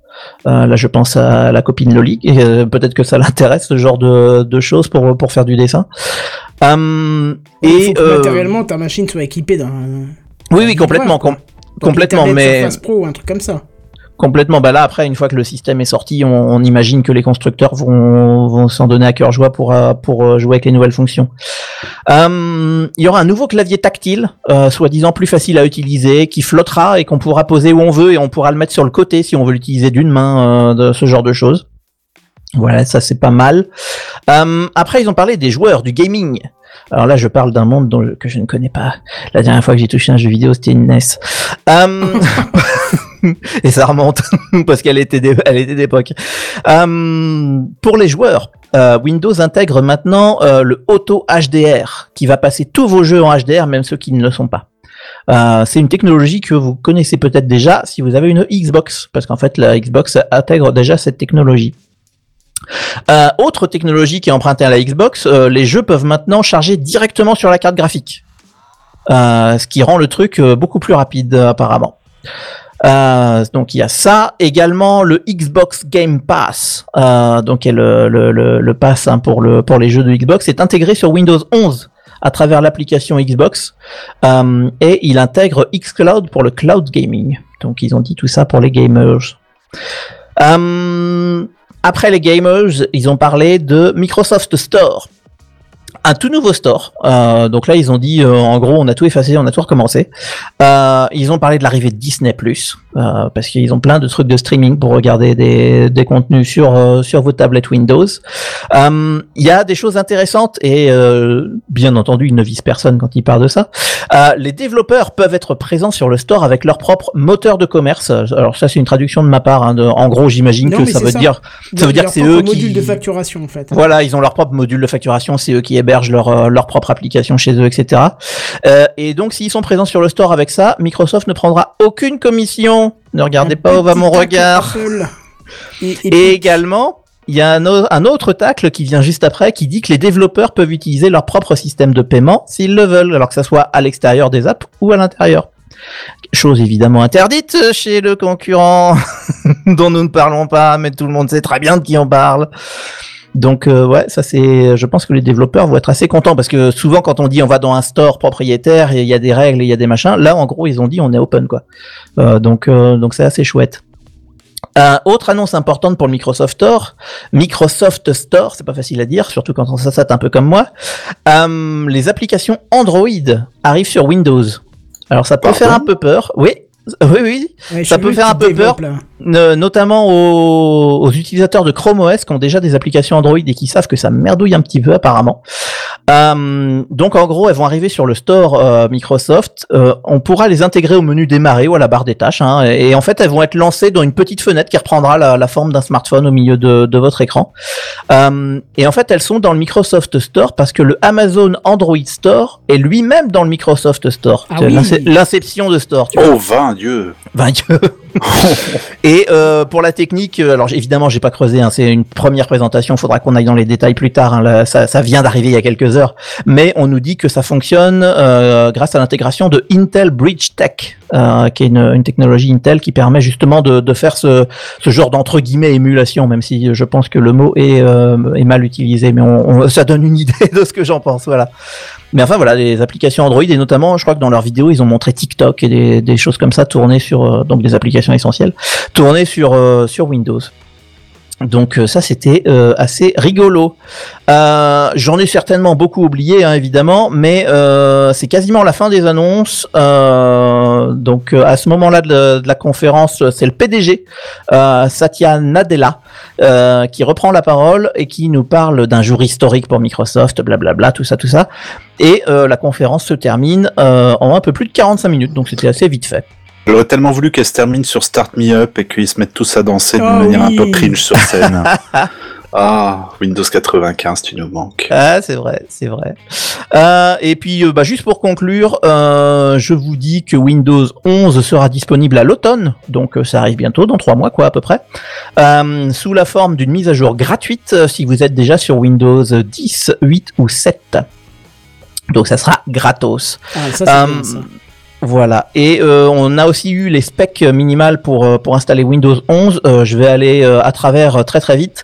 Euh, 0.45 0.68
là, 0.68 0.76
je 0.76 0.86
pense 0.88 1.18
à 1.18 1.51
la 1.51 1.61
copine 1.64 1.93
Loli. 1.93 2.20
et, 2.24 2.66
Peut-être 2.68 2.93
que 2.93 3.03
ça 3.03 3.18
l'intéresse 3.18 3.68
ce 3.68 3.78
genre 3.78 3.97
de, 3.97 4.43
de 4.43 4.59
choses 4.59 4.88
pour 4.88 5.18
pour 5.18 5.32
faire 5.32 5.43
du 5.43 5.55
dessin. 5.55 5.88
Euh, 6.64 7.34
Il 7.64 7.70
et 7.70 7.86
faut 7.88 7.93
que 7.93 8.18
matériellement 8.18 8.64
ta 8.64 8.78
machine 8.78 9.09
soit 9.09 9.24
équipée 9.24 9.57
d'un. 9.57 9.72
oui, 10.51 10.66
oui, 10.66 10.76
complètement, 10.76 11.18
com- 11.18 11.38
complètement, 11.82 12.28
mais 12.28 12.68
Pro, 12.82 13.05
un 13.05 13.11
truc 13.11 13.26
comme 13.26 13.41
ça. 13.41 13.64
Complètement. 14.16 14.61
Bah 14.61 14.72
là, 14.72 14.84
après, 14.84 15.05
une 15.07 15.16
fois 15.16 15.28
que 15.28 15.36
le 15.36 15.43
système 15.43 15.82
est 15.82 15.86
sorti, 15.86 16.24
on, 16.24 16.30
on 16.49 16.64
imagine 16.64 17.01
que 17.03 17.11
les 17.11 17.24
constructeurs 17.24 17.74
vont, 17.76 18.47
vont 18.47 18.68
s'en 18.70 18.88
donner 18.88 19.05
à 19.07 19.11
cœur 19.14 19.32
joie 19.32 19.51
pour, 19.51 19.74
euh, 19.74 19.93
pour 19.95 20.24
euh, 20.24 20.38
jouer 20.39 20.55
avec 20.57 20.66
les 20.66 20.72
nouvelles 20.72 20.91
fonctions. 20.91 21.30
Euh, 22.09 22.88
Il 22.97 23.03
y 23.03 23.07
aura 23.07 23.20
un 23.20 23.26
nouveau 23.26 23.47
clavier 23.47 23.80
tactile, 23.80 24.30
euh, 24.49 24.70
soi-disant 24.70 25.11
plus 25.14 25.26
facile 25.28 25.57
à 25.57 25.66
utiliser, 25.66 26.28
qui 26.28 26.41
flottera 26.41 26.99
et 26.99 27.05
qu'on 27.05 27.18
pourra 27.18 27.45
poser 27.47 27.74
où 27.74 27.82
on 27.82 27.89
veut 27.89 28.14
et 28.14 28.18
on 28.18 28.30
pourra 28.30 28.51
le 28.51 28.57
mettre 28.57 28.72
sur 28.72 28.84
le 28.84 28.91
côté 28.91 29.24
si 29.24 29.36
on 29.36 29.43
veut 29.43 29.53
l'utiliser 29.53 29.89
d'une 29.91 30.09
main, 30.09 30.70
euh, 30.72 30.74
de 30.76 30.93
ce 30.93 31.05
genre 31.05 31.24
de 31.24 31.34
choses. 31.34 31.68
Voilà, 32.53 32.86
ça 32.86 33.01
c'est 33.01 33.20
pas 33.20 33.32
mal. 33.32 33.66
Euh, 34.30 34.68
après, 34.76 35.01
ils 35.01 35.09
ont 35.09 35.16
parlé 35.16 35.38
des 35.38 35.49
joueurs, 35.49 35.82
du 35.82 35.91
gaming. 35.91 36.39
Alors 36.91 37.07
là, 37.07 37.18
je 37.18 37.28
parle 37.28 37.51
d'un 37.51 37.66
monde 37.66 37.89
dont 37.89 38.03
je- 38.03 38.11
que 38.11 38.30
je 38.30 38.39
ne 38.39 38.45
connais 38.45 38.70
pas. 38.70 38.95
La 39.34 39.41
dernière 39.41 39.64
fois 39.64 39.74
que 39.74 39.80
j'ai 39.80 39.88
touché 39.88 40.11
un 40.11 40.18
jeu 40.18 40.30
vidéo, 40.30 40.53
c'était 40.53 40.72
une 40.72 40.86
NES. 40.86 40.99
Euh, 41.68 42.14
et 43.63 43.71
ça 43.71 43.86
remonte 43.86 44.21
parce 44.67 44.82
qu'elle 44.82 44.97
était 44.97 45.19
d'époque. 45.19 46.13
Euh, 46.67 47.61
pour 47.82 47.97
les 47.97 48.07
joueurs, 48.07 48.51
euh, 48.76 48.99
Windows 48.99 49.39
intègre 49.41 49.82
maintenant 49.82 50.41
euh, 50.41 50.63
le 50.63 50.84
Auto 50.88 51.26
HDR 51.30 52.11
qui 52.15 52.26
va 52.26 52.38
passer 52.38 52.65
tous 52.65 52.88
vos 52.88 53.03
jeux 53.03 53.24
en 53.24 53.36
HDR, 53.38 53.67
même 53.67 53.84
ceux 53.84 53.97
qui 53.97 54.11
ne 54.11 54.21
le 54.21 54.32
sont 54.32 54.47
pas. 54.47 54.67
C'est 55.65 55.80
une 55.80 55.89
technologie 55.89 56.41
que 56.41 56.53
vous 56.53 56.76
connaissez 56.76 57.17
peut-être 57.17 57.47
déjà 57.47 57.82
si 57.86 58.01
vous 58.01 58.15
avez 58.15 58.30
une 58.30 58.45
Xbox, 58.49 59.09
parce 59.11 59.26
qu'en 59.26 59.38
fait 59.38 59.57
la 59.57 59.80
Xbox 59.80 60.17
intègre 60.32 60.71
déjà 60.71 60.97
cette 60.97 61.17
technologie. 61.17 61.76
Autre 63.38 63.67
technologie 63.67 64.21
qui 64.21 64.30
est 64.30 64.34
empruntée 64.34 64.65
à 64.65 64.69
la 64.69 64.82
Xbox, 64.82 65.26
les 65.28 65.65
jeux 65.65 65.84
peuvent 65.84 66.05
maintenant 66.05 66.41
charger 66.41 66.78
directement 66.78 67.36
sur 67.36 67.49
la 67.49 67.57
carte 67.57 67.76
graphique, 67.76 68.24
ce 69.09 69.67
qui 69.67 69.84
rend 69.84 69.97
le 69.97 70.07
truc 70.07 70.41
beaucoup 70.41 70.80
plus 70.80 70.93
rapide 70.93 71.34
apparemment. 71.36 71.97
Euh, 72.86 73.45
donc 73.53 73.73
il 73.73 73.77
y 73.77 73.81
a 73.81 73.88
ça, 73.88 74.36
également 74.39 75.03
le 75.03 75.23
Xbox 75.27 75.86
Game 75.86 76.21
Pass, 76.21 76.86
euh, 76.97 77.41
donc 77.41 77.63
le, 77.63 78.09
le, 78.09 78.73
pass 78.73 79.07
hein, 79.07 79.19
pour 79.19 79.41
le 79.41 79.61
pour 79.61 79.79
les 79.79 79.89
jeux 79.89 80.03
de 80.03 80.13
Xbox, 80.13 80.49
est 80.49 80.59
intégré 80.59 80.93
sur 80.93 81.11
Windows 81.11 81.39
11 81.53 81.89
à 82.21 82.31
travers 82.31 82.61
l'application 82.61 83.17
Xbox 83.19 83.75
euh, 84.25 84.69
et 84.81 84.99
il 85.07 85.17
intègre 85.17 85.69
xCloud 85.73 86.29
pour 86.29 86.43
le 86.43 86.51
cloud 86.51 86.89
gaming. 86.89 87.39
Donc 87.61 87.81
ils 87.81 87.95
ont 87.95 88.01
dit 88.01 88.15
tout 88.15 88.27
ça 88.27 88.45
pour 88.45 88.59
les 88.59 88.71
gamers. 88.71 89.39
Après 91.86 92.11
les 92.11 92.21
gamers, 92.21 92.88
ils 92.93 93.09
ont 93.09 93.17
parlé 93.17 93.59
de 93.59 93.93
Microsoft 93.95 94.55
Store. 94.55 95.09
Un 96.06 96.14
tout 96.16 96.30
nouveau 96.30 96.51
store. 96.54 96.93
Euh, 97.06 97.47
donc 97.47 97.68
là, 97.68 97.76
ils 97.76 97.91
ont 97.91 97.97
dit, 97.97 98.22
euh, 98.22 98.34
en 98.36 98.60
gros, 98.60 98.74
on 98.78 98.88
a 98.89 98.93
tout 98.93 99.06
effacé, 99.06 99.38
on 99.38 99.45
a 99.45 99.51
tout 99.51 99.62
recommencé. 99.62 100.10
Euh, 100.62 101.06
ils 101.14 101.32
ont 101.32 101.39
parlé 101.39 101.58
de 101.58 101.64
l'arrivée 101.64 101.91
de 101.91 101.95
Disney 101.95 102.36
euh, 102.95 103.30
parce 103.34 103.47
qu'ils 103.47 103.74
ont 103.74 103.80
plein 103.80 103.99
de 103.99 104.08
trucs 104.08 104.28
de 104.28 104.36
streaming 104.36 104.78
pour 104.78 104.91
regarder 104.91 105.34
des, 105.34 105.89
des 105.89 106.04
contenus 106.06 106.47
sur 106.49 106.76
euh, 106.76 107.04
sur 107.04 107.22
vos 107.22 107.32
tablettes 107.32 107.70
Windows. 107.72 108.06
Euh, 108.76 109.22
Il 109.36 109.43
y 109.45 109.49
a 109.49 109.64
des 109.64 109.76
choses 109.76 109.95
intéressantes 109.95 110.58
et 110.62 110.91
euh, 110.91 111.47
bien 111.70 111.95
entendu, 111.95 112.28
ils 112.28 112.36
ne 112.36 112.43
visent 112.43 112.62
personne 112.62 112.97
quand 112.97 113.16
ils 113.16 113.22
parlent 113.24 113.43
de 113.43 113.47
ça. 113.47 113.70
Euh, 114.14 114.32
les 114.38 114.51
développeurs 114.51 115.12
peuvent 115.12 115.34
être 115.34 115.56
présents 115.56 115.91
sur 115.91 116.10
le 116.10 116.18
store 116.18 116.43
avec 116.43 116.66
leur 116.66 116.78
propre 116.78 117.12
moteur 117.14 117.58
de 117.58 117.66
commerce. 117.66 118.10
Alors 118.10 118.58
ça, 118.58 118.68
c'est 118.68 118.80
une 118.80 118.86
traduction 118.86 119.24
de 119.24 119.30
ma 119.30 119.39
part. 119.39 119.64
hein, 119.64 119.74
de- 119.74 119.84
en 119.84 120.10
gros, 120.10 120.28
j'imagine 120.28 120.70
que 120.70 120.84
ça 120.86 120.99
veut 120.99 121.12
ça. 121.12 121.20
dire 121.20 121.41
ça 121.78 121.86
veut 121.88 121.93
dire 121.93 122.06
que 122.06 122.12
c'est 122.12 122.22
eux 122.24 122.41
qui 122.41 122.56
module 122.56 122.74
de 122.74 122.82
facturation 122.82 123.43
en 123.43 123.47
fait. 123.47 123.68
voilà, 123.72 124.04
ils 124.04 124.16
ont 124.18 124.20
leur 124.20 124.34
propre 124.34 124.51
module 124.54 124.82
de 124.82 124.88
facturation, 124.88 125.38
c'est 125.38 125.54
eux 125.54 125.62
qui 125.62 125.78
hébergent 125.78 125.92
leur, 126.01 126.27
euh, 126.27 126.47
leur 126.49 126.67
propre 126.67 126.91
application 126.91 127.37
chez 127.37 127.53
eux, 127.53 127.65
etc. 127.65 128.01
Euh, 128.65 128.85
et 128.97 129.13
donc, 129.13 129.33
s'ils 129.33 129.51
sont 129.51 129.61
présents 129.61 129.85
sur 129.85 130.01
le 130.01 130.09
store 130.09 130.31
avec 130.33 130.49
ça, 130.49 130.75
Microsoft 130.79 131.27
ne 131.27 131.33
prendra 131.33 131.75
aucune 131.83 132.19
commission. 132.19 132.93
Ne 133.13 133.23
regardez 133.23 133.53
Un 133.55 133.61
pas 133.61 133.79
où 133.79 133.83
va 133.83 133.95
mon 133.95 134.09
regard. 134.11 134.75
Et, 135.81 135.89
et 135.91 136.07
Et 136.07 136.09
puis- 136.09 136.19
également, 136.29 136.99
il 137.27 137.35
y 137.35 137.41
a 137.41 137.53
un, 137.53 137.65
un 137.65 138.05
autre 138.05 138.33
tacle 138.33 138.69
qui 138.71 138.83
vient 138.83 139.01
juste 139.01 139.23
après 139.23 139.51
qui 139.53 139.67
dit 139.67 139.81
que 139.81 139.91
les 139.91 139.97
développeurs 139.97 140.53
peuvent 140.53 140.71
utiliser 140.71 141.09
leur 141.09 141.25
propre 141.25 141.55
système 141.55 141.93
de 141.93 142.01
paiement 142.01 142.43
s'ils 142.47 142.75
le 142.75 142.83
veulent, 142.83 143.15
alors 143.15 143.29
que 143.29 143.33
ça 143.35 143.43
soit 143.43 143.61
à 143.61 143.79
l'extérieur 143.81 144.29
des 144.29 144.45
apps 144.47 144.65
ou 144.81 144.91
à 144.91 144.97
l'intérieur. 144.97 145.49
Chose 146.33 146.61
évidemment 146.61 147.03
interdite 147.03 147.57
chez 147.73 148.01
le 148.01 148.15
concurrent 148.15 148.95
dont 149.65 149.89
nous 149.89 150.03
ne 150.03 150.07
parlons 150.07 150.47
pas, 150.47 150.77
mais 150.77 150.91
tout 150.91 151.05
le 151.05 151.13
monde 151.13 151.29
sait 151.29 151.41
très 151.41 151.59
bien 151.59 151.77
de 151.77 151.81
qui 151.83 151.97
on 151.97 152.07
parle. 152.07 152.49
Donc 153.36 153.67
euh, 153.67 153.86
ouais, 153.86 154.05
ça 154.09 154.21
c'est, 154.21 154.77
je 154.77 154.86
pense 154.86 155.05
que 155.05 155.13
les 155.13 155.21
développeurs 155.21 155.65
vont 155.67 155.77
être 155.77 155.89
assez 155.89 156.07
contents 156.07 156.36
parce 156.36 156.47
que 156.47 156.69
souvent 156.69 157.01
quand 157.01 157.19
on 157.19 157.27
dit 157.27 157.41
on 157.41 157.47
va 157.47 157.57
dans 157.57 157.73
un 157.73 157.81
store 157.81 158.19
propriétaire 158.19 158.93
et 158.93 159.01
il 159.01 159.07
y 159.07 159.13
a 159.13 159.19
des 159.19 159.34
règles 159.34 159.61
et 159.61 159.65
il 159.65 159.69
y 159.69 159.73
a 159.73 159.77
des 159.77 159.88
machins, 159.88 160.15
là 160.17 160.36
en 160.36 160.45
gros 160.45 160.67
ils 160.67 160.79
ont 160.79 160.88
dit 160.88 161.01
on 161.01 161.11
est 161.13 161.17
open 161.17 161.47
quoi. 161.47 161.63
Euh, 162.19 162.39
donc 162.39 162.67
euh, 162.67 162.95
donc 162.97 163.13
c'est 163.15 163.23
assez 163.23 163.43
chouette. 163.43 163.81
Euh, 164.77 164.97
autre 165.05 165.29
annonce 165.29 165.53
importante 165.53 165.97
pour 165.97 166.07
le 166.07 166.11
Microsoft 166.11 166.53
Store, 166.53 166.95
Microsoft 167.31 168.13
Store, 168.13 168.55
c'est 168.55 168.65
pas 168.65 168.73
facile 168.73 169.01
à 169.01 169.05
dire, 169.05 169.29
surtout 169.29 169.53
quand 169.53 169.65
on 169.69 169.77
s'assate 169.77 170.11
un 170.11 170.17
peu 170.17 170.29
comme 170.29 170.45
moi. 170.45 170.67
Euh, 171.27 171.86
les 171.89 172.09
applications 172.09 172.57
Android 172.71 173.07
arrivent 173.63 173.88
sur 173.88 174.05
Windows. 174.05 174.43
Alors 175.09 175.27
ça 175.27 175.38
peut 175.38 175.49
Pardon? 175.49 175.57
faire 175.57 175.73
un 175.73 175.79
peu 175.79 175.95
peur, 175.95 176.31
oui, 176.38 176.53
oui, 177.01 177.19
oui, 177.21 177.47
Ouais, 177.73 177.84
ça 177.86 177.97
peut 177.97 178.11
faire 178.11 178.27
un 178.27 178.36
peu 178.36 178.53
peur. 178.53 178.75
là. 178.81 179.55
Notamment 179.55 180.07
aux, 180.07 181.05
aux 181.07 181.11
utilisateurs 181.11 181.63
de 181.63 181.71
Chrome 181.71 181.99
OS 182.01 182.25
qui 182.25 182.31
ont 182.34 182.39
déjà 182.39 182.59
des 182.59 182.75
applications 182.75 183.15
Android 183.17 183.38
et 183.38 183.53
qui 183.53 183.67
savent 183.67 183.88
que 183.88 183.95
ça 183.95 184.09
merdouille 184.09 184.53
un 184.53 184.61
petit 184.61 184.81
peu 184.81 184.93
apparemment. 184.93 185.43
Euh, 186.10 186.84
donc 186.89 187.16
en 187.16 187.28
gros, 187.28 187.49
elles 187.49 187.56
vont 187.56 187.66
arriver 187.66 187.88
sur 187.88 188.06
le 188.06 188.14
store 188.14 188.56
euh, 188.60 188.89
Microsoft. 188.89 189.66
Euh, 189.72 189.95
on 190.04 190.20
pourra 190.20 190.47
les 190.47 190.62
intégrer 190.62 190.95
au 190.95 191.01
menu 191.01 191.28
démarrer 191.28 191.68
ou 191.68 191.76
à 191.76 191.80
la 191.80 191.88
barre 191.88 192.04
des 192.04 192.16
tâches. 192.16 192.41
Hein, 192.41 192.64
et, 192.66 192.93
en 192.93 193.01
fait, 193.01 193.22
elles 193.22 193.30
vont 193.30 193.41
être 193.41 193.56
lancées 193.56 193.91
dans 193.91 194.04
une 194.04 194.12
petite 194.12 194.41
fenêtre 194.41 194.70
qui 194.70 194.78
reprendra 194.78 195.18
la, 195.18 195.38
la 195.38 195.47
forme 195.47 195.72
d'un 195.72 195.82
smartphone 195.82 196.28
au 196.28 196.32
milieu 196.32 196.58
de, 196.58 196.86
de 196.86 196.97
votre 196.97 197.22
écran. 197.22 197.54
Euh, 198.12 198.60
et 198.78 198.86
en 198.86 198.91
fait, 198.91 199.12
elles 199.12 199.22
sont 199.22 199.39
dans 199.39 199.54
le 199.54 199.60
Microsoft 199.60 200.20
Store 200.20 200.54
parce 200.54 200.74
que 200.74 200.84
le 200.84 200.97
Amazon 201.01 201.54
Android 201.64 201.97
Store 202.06 202.60
est 202.68 202.78
lui-même 202.78 203.32
dans 203.32 203.43
le 203.43 203.49
Microsoft 203.49 204.10
Store. 204.10 204.47
Ah 204.49 204.58
oui. 204.62 204.78
L'inception 205.06 205.70
de 205.70 205.80
Store. 205.80 206.10
Tu 206.10 206.20
vois. 206.20 206.34
Oh, 206.34 206.38
20, 206.38 206.76
Dieu 206.76 207.16
Ben, 207.34 207.51
Dieu. 207.51 207.80
Et 209.04 209.26
euh, 209.30 209.66
pour 209.66 209.82
la 209.82 209.91
technique, 209.91 210.39
alors 210.39 210.72
évidemment, 210.72 211.10
j'ai 211.10 211.20
pas 211.20 211.32
creusé. 211.32 211.62
Hein, 211.62 211.70
c'est 211.72 211.91
une 211.91 212.04
première 212.06 212.47
présentation. 212.47 212.95
Faudra 212.97 213.20
qu'on 213.20 213.36
aille 213.36 213.45
dans 213.45 213.56
les 213.56 213.66
détails 213.66 213.93
plus 213.95 214.12
tard. 214.12 214.34
hein, 214.34 214.41
là, 214.41 214.66
ça, 214.66 214.88
ça 214.88 215.01
vient 215.01 215.24
d'arriver 215.24 215.47
il 215.49 215.54
y 215.54 215.58
a 215.58 215.62
quelques 215.62 215.92
mais 216.45 216.73
on 216.75 216.87
nous 216.87 216.99
dit 216.99 217.17
que 217.17 217.27
ça 217.27 217.41
fonctionne 217.41 218.01
euh, 218.03 218.71
grâce 218.71 218.95
à 218.95 218.99
l'intégration 218.99 219.49
de 219.49 219.65
Intel 219.71 220.09
Bridge 220.09 220.49
Tech, 220.55 220.97
euh, 221.13 221.49
qui 221.49 221.63
est 221.63 221.67
une, 221.67 222.03
technologie 222.03 222.51
Intel 222.51 222.81
qui 222.81 222.91
permet 222.91 223.21
justement 223.21 223.61
de, 223.61 223.93
faire 223.93 224.17
ce, 224.17 224.45
genre 224.85 225.09
d'entre 225.09 225.39
guillemets 225.39 225.73
émulation, 225.73 226.27
même 226.27 226.41
si 226.41 226.73
je 226.73 226.83
pense 226.83 227.09
que 227.09 227.19
le 227.19 227.31
mot 227.31 227.53
est, 227.55 227.81
euh, 227.81 228.17
mal 228.17 228.63
utilisé, 228.63 229.13
mais 229.13 229.21
ça 229.69 229.83
donne 229.83 230.03
une 230.03 230.17
idée 230.23 230.33
de 230.53 230.63
ce 230.65 230.73
que 230.73 230.83
j'en 230.83 230.99
pense. 230.99 231.25
Voilà. 231.25 231.49
Mais 232.11 232.21
enfin 232.21 232.37
voilà, 232.37 232.53
les 232.53 232.81
applications 232.81 233.25
Android 233.25 233.43
et 233.43 233.57
notamment, 233.57 233.97
je 233.97 234.03
crois 234.03 234.15
que 234.15 234.19
dans 234.19 234.29
leurs 234.29 234.41
vidéos, 234.41 234.69
ils 234.69 234.83
ont 234.83 234.85
montré 234.85 235.13
TikTok 235.13 235.63
et 235.63 236.01
des, 236.01 236.17
choses 236.17 236.37
comme 236.37 236.51
ça 236.51 236.65
tournées 236.65 236.99
sur 236.99 237.43
donc 237.45 237.63
des 237.63 237.73
applications 237.73 238.13
essentielles 238.13 238.53
tournées 238.93 239.25
sur 239.25 239.51
Windows. 239.99 240.39
Donc 241.43 241.77
euh, 241.77 241.87
ça 241.87 242.01
c'était 242.01 242.43
euh, 242.47 242.73
assez 242.77 243.13
rigolo. 243.17 243.75
Euh, 244.29 244.89
J'en 244.95 245.19
ai 245.19 245.25
certainement 245.25 245.75
beaucoup 245.75 246.03
oublié 246.03 246.43
hein, 246.43 246.53
évidemment, 246.53 247.09
mais 247.09 247.45
c'est 248.13 248.27
quasiment 248.27 248.63
la 248.63 248.73
fin 248.73 248.89
des 248.89 249.05
annonces. 249.05 249.67
Donc 249.73 251.33
à 251.33 251.57
ce 251.57 251.69
moment-là 251.69 252.01
de, 252.01 252.41
la- 252.45 252.55
conférence, 252.55 253.23
c'est 253.31 253.45
le 253.45 253.51
PDG 253.51 254.05
Satya 254.51 255.39
Nadella 255.39 255.99
qui 256.91 257.03
reprend 257.03 257.31
la 257.31 257.41
parole 257.41 257.91
et 257.95 258.07
qui 258.07 258.29
nous 258.29 258.43
parle 258.43 258.87
d'un 258.87 259.01
jour 259.01 259.21
historique 259.23 259.67
pour 259.67 259.79
Microsoft, 259.79 260.41
blablabla, 260.41 260.91
tout 260.91 261.03
ça, 261.03 261.17
tout 261.17 261.27
ça. 261.27 261.49
Et 261.99 262.23
la 262.27 262.57
conférence 262.57 263.05
se 263.05 263.13
termine 263.13 263.71
en 263.77 264.35
un 264.35 264.39
peu 264.41 264.53
plus 264.53 264.67
de 264.67 264.71
45 264.71 265.09
minutes, 265.09 265.33
donc 265.33 265.49
c'était 265.49 265.67
assez 265.67 265.87
vite 265.87 266.05
fait. 266.05 266.25
J'aurais 266.66 266.86
tellement 266.86 267.11
voulu 267.11 267.30
qu'elle 267.32 267.45
se 267.45 267.53
termine 267.53 267.84
sur 267.84 268.03
Start 268.03 268.38
Me 268.38 268.51
Up 268.53 268.78
et 268.80 268.86
qu'ils 268.88 269.07
se 269.07 269.20
mettent 269.20 269.34
tous 269.34 269.57
à 269.57 269.64
danser 269.64 269.97
d'une 269.97 270.07
Oh 270.07 270.20
manière 270.20 270.47
oui. 270.47 270.53
un 270.53 270.57
peu 270.66 270.72
cringe 270.72 271.01
sur 271.01 271.18
scène. 271.18 271.61
ah, 272.53 273.09
Windows 273.20 273.43
95, 273.43 274.22
tu 274.22 274.36
nous 274.38 274.47
manques. 274.47 274.88
Ah, 274.89 275.22
c'est 275.22 275.36
vrai, 275.36 275.66
c'est 275.68 275.88
vrai. 275.88 276.16
Euh, 276.74 277.16
et 277.20 277.36
puis, 277.36 277.66
euh, 277.66 277.74
bah, 277.74 277.84
juste 277.84 278.03
pour 278.03 278.22
conclure, 278.22 278.80
euh, 278.86 279.59
je 279.59 279.74
vous 279.74 279.97
dis 279.97 280.24
que 280.24 280.38
Windows 280.38 280.88
11 281.03 281.45
sera 281.45 281.68
disponible 281.68 282.18
à 282.18 282.24
l'automne, 282.24 282.76
donc 282.88 283.18
euh, 283.18 283.26
ça 283.26 283.41
arrive 283.41 283.57
bientôt, 283.57 283.86
dans 283.86 283.97
trois 283.97 284.16
mois, 284.16 284.30
quoi, 284.30 284.45
à 284.45 284.51
peu 284.51 284.61
près, 284.61 284.80
euh, 285.39 285.91
sous 285.91 286.14
la 286.14 286.24
forme 286.24 286.55
d'une 286.55 286.72
mise 286.72 286.88
à 286.88 286.93
jour 286.93 287.16
gratuite 287.16 287.76
si 287.88 288.05
vous 288.05 288.24
êtes 288.24 288.34
déjà 288.34 288.57
sur 288.57 288.78
Windows 288.78 289.24
10, 289.24 289.91
8 290.01 290.30
ou 290.38 290.47
7. 290.47 290.97
Donc 292.14 292.28
ça 292.28 292.38
sera 292.38 292.61
gratos. 292.68 293.39
Ah, 293.55 293.59
ça, 293.74 294.07
Voilà. 295.06 295.47
Et 295.56 295.80
euh, 295.82 296.08
on 296.12 296.38
a 296.38 296.45
aussi 296.47 296.72
eu 296.72 296.89
les 296.89 297.01
specs 297.01 297.41
minimales 297.41 298.01
pour 298.01 298.24
euh, 298.26 298.38
pour 298.38 298.56
installer 298.56 298.84
Windows 298.84 299.18
11. 299.28 299.62
Euh, 299.66 299.86
je 299.86 299.97
vais 299.97 300.08
aller 300.08 300.41
euh, 300.43 300.62
à 300.64 300.72
travers 300.72 301.18
euh, 301.18 301.24
très 301.24 301.39
très 301.39 301.58
vite. 301.58 301.84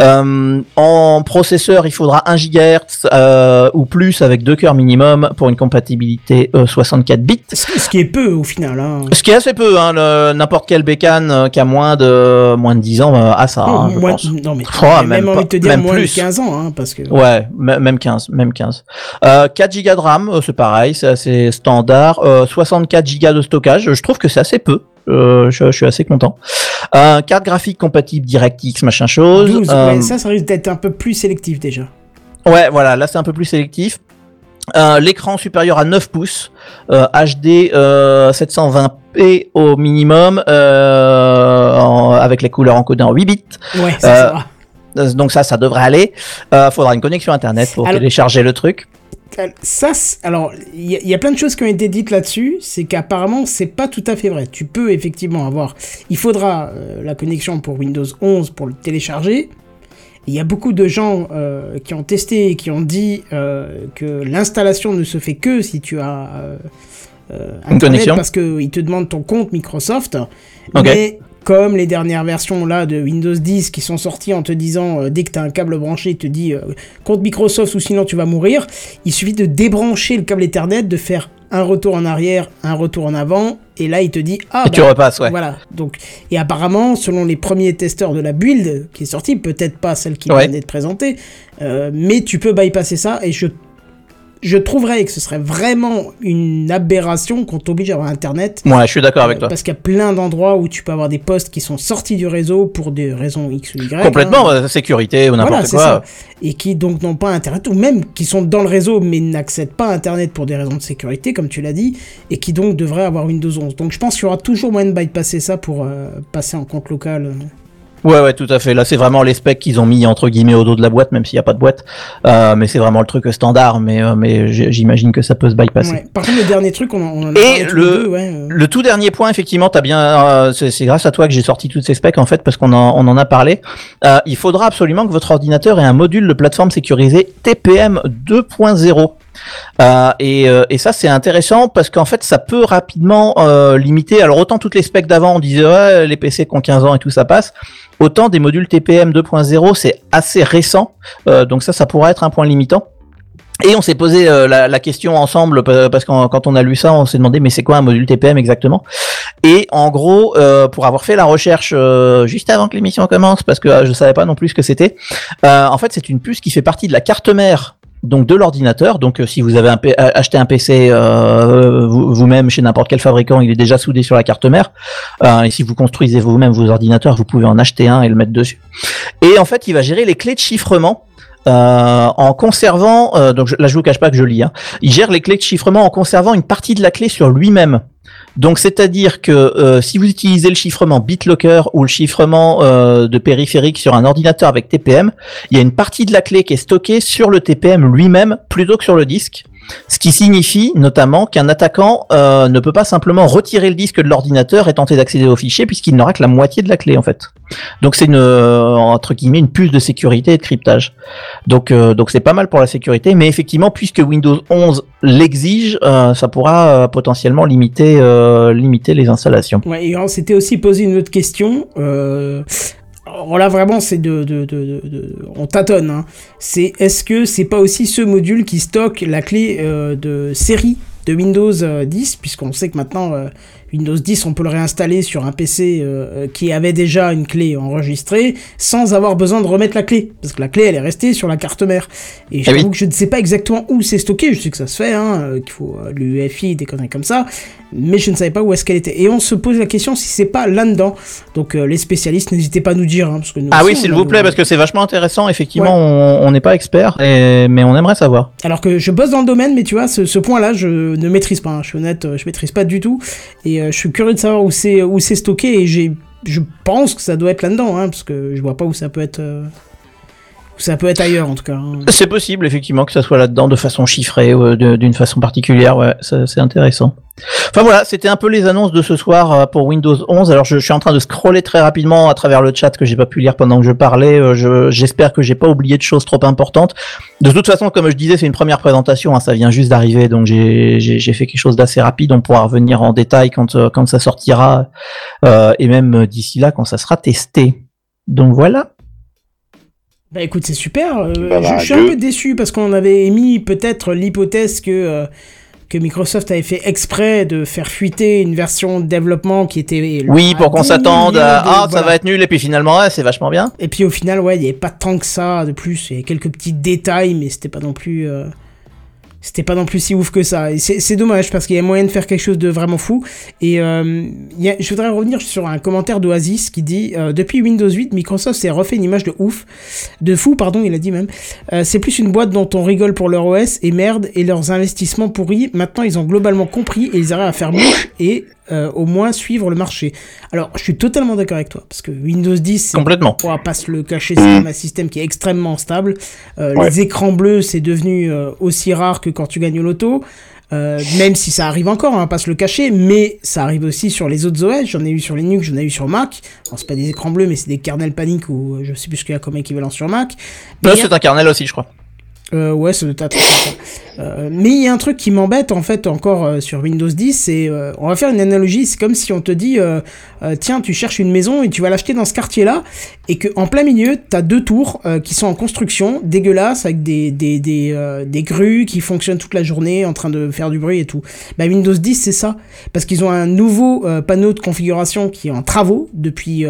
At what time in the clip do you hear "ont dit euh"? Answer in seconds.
62.70-63.86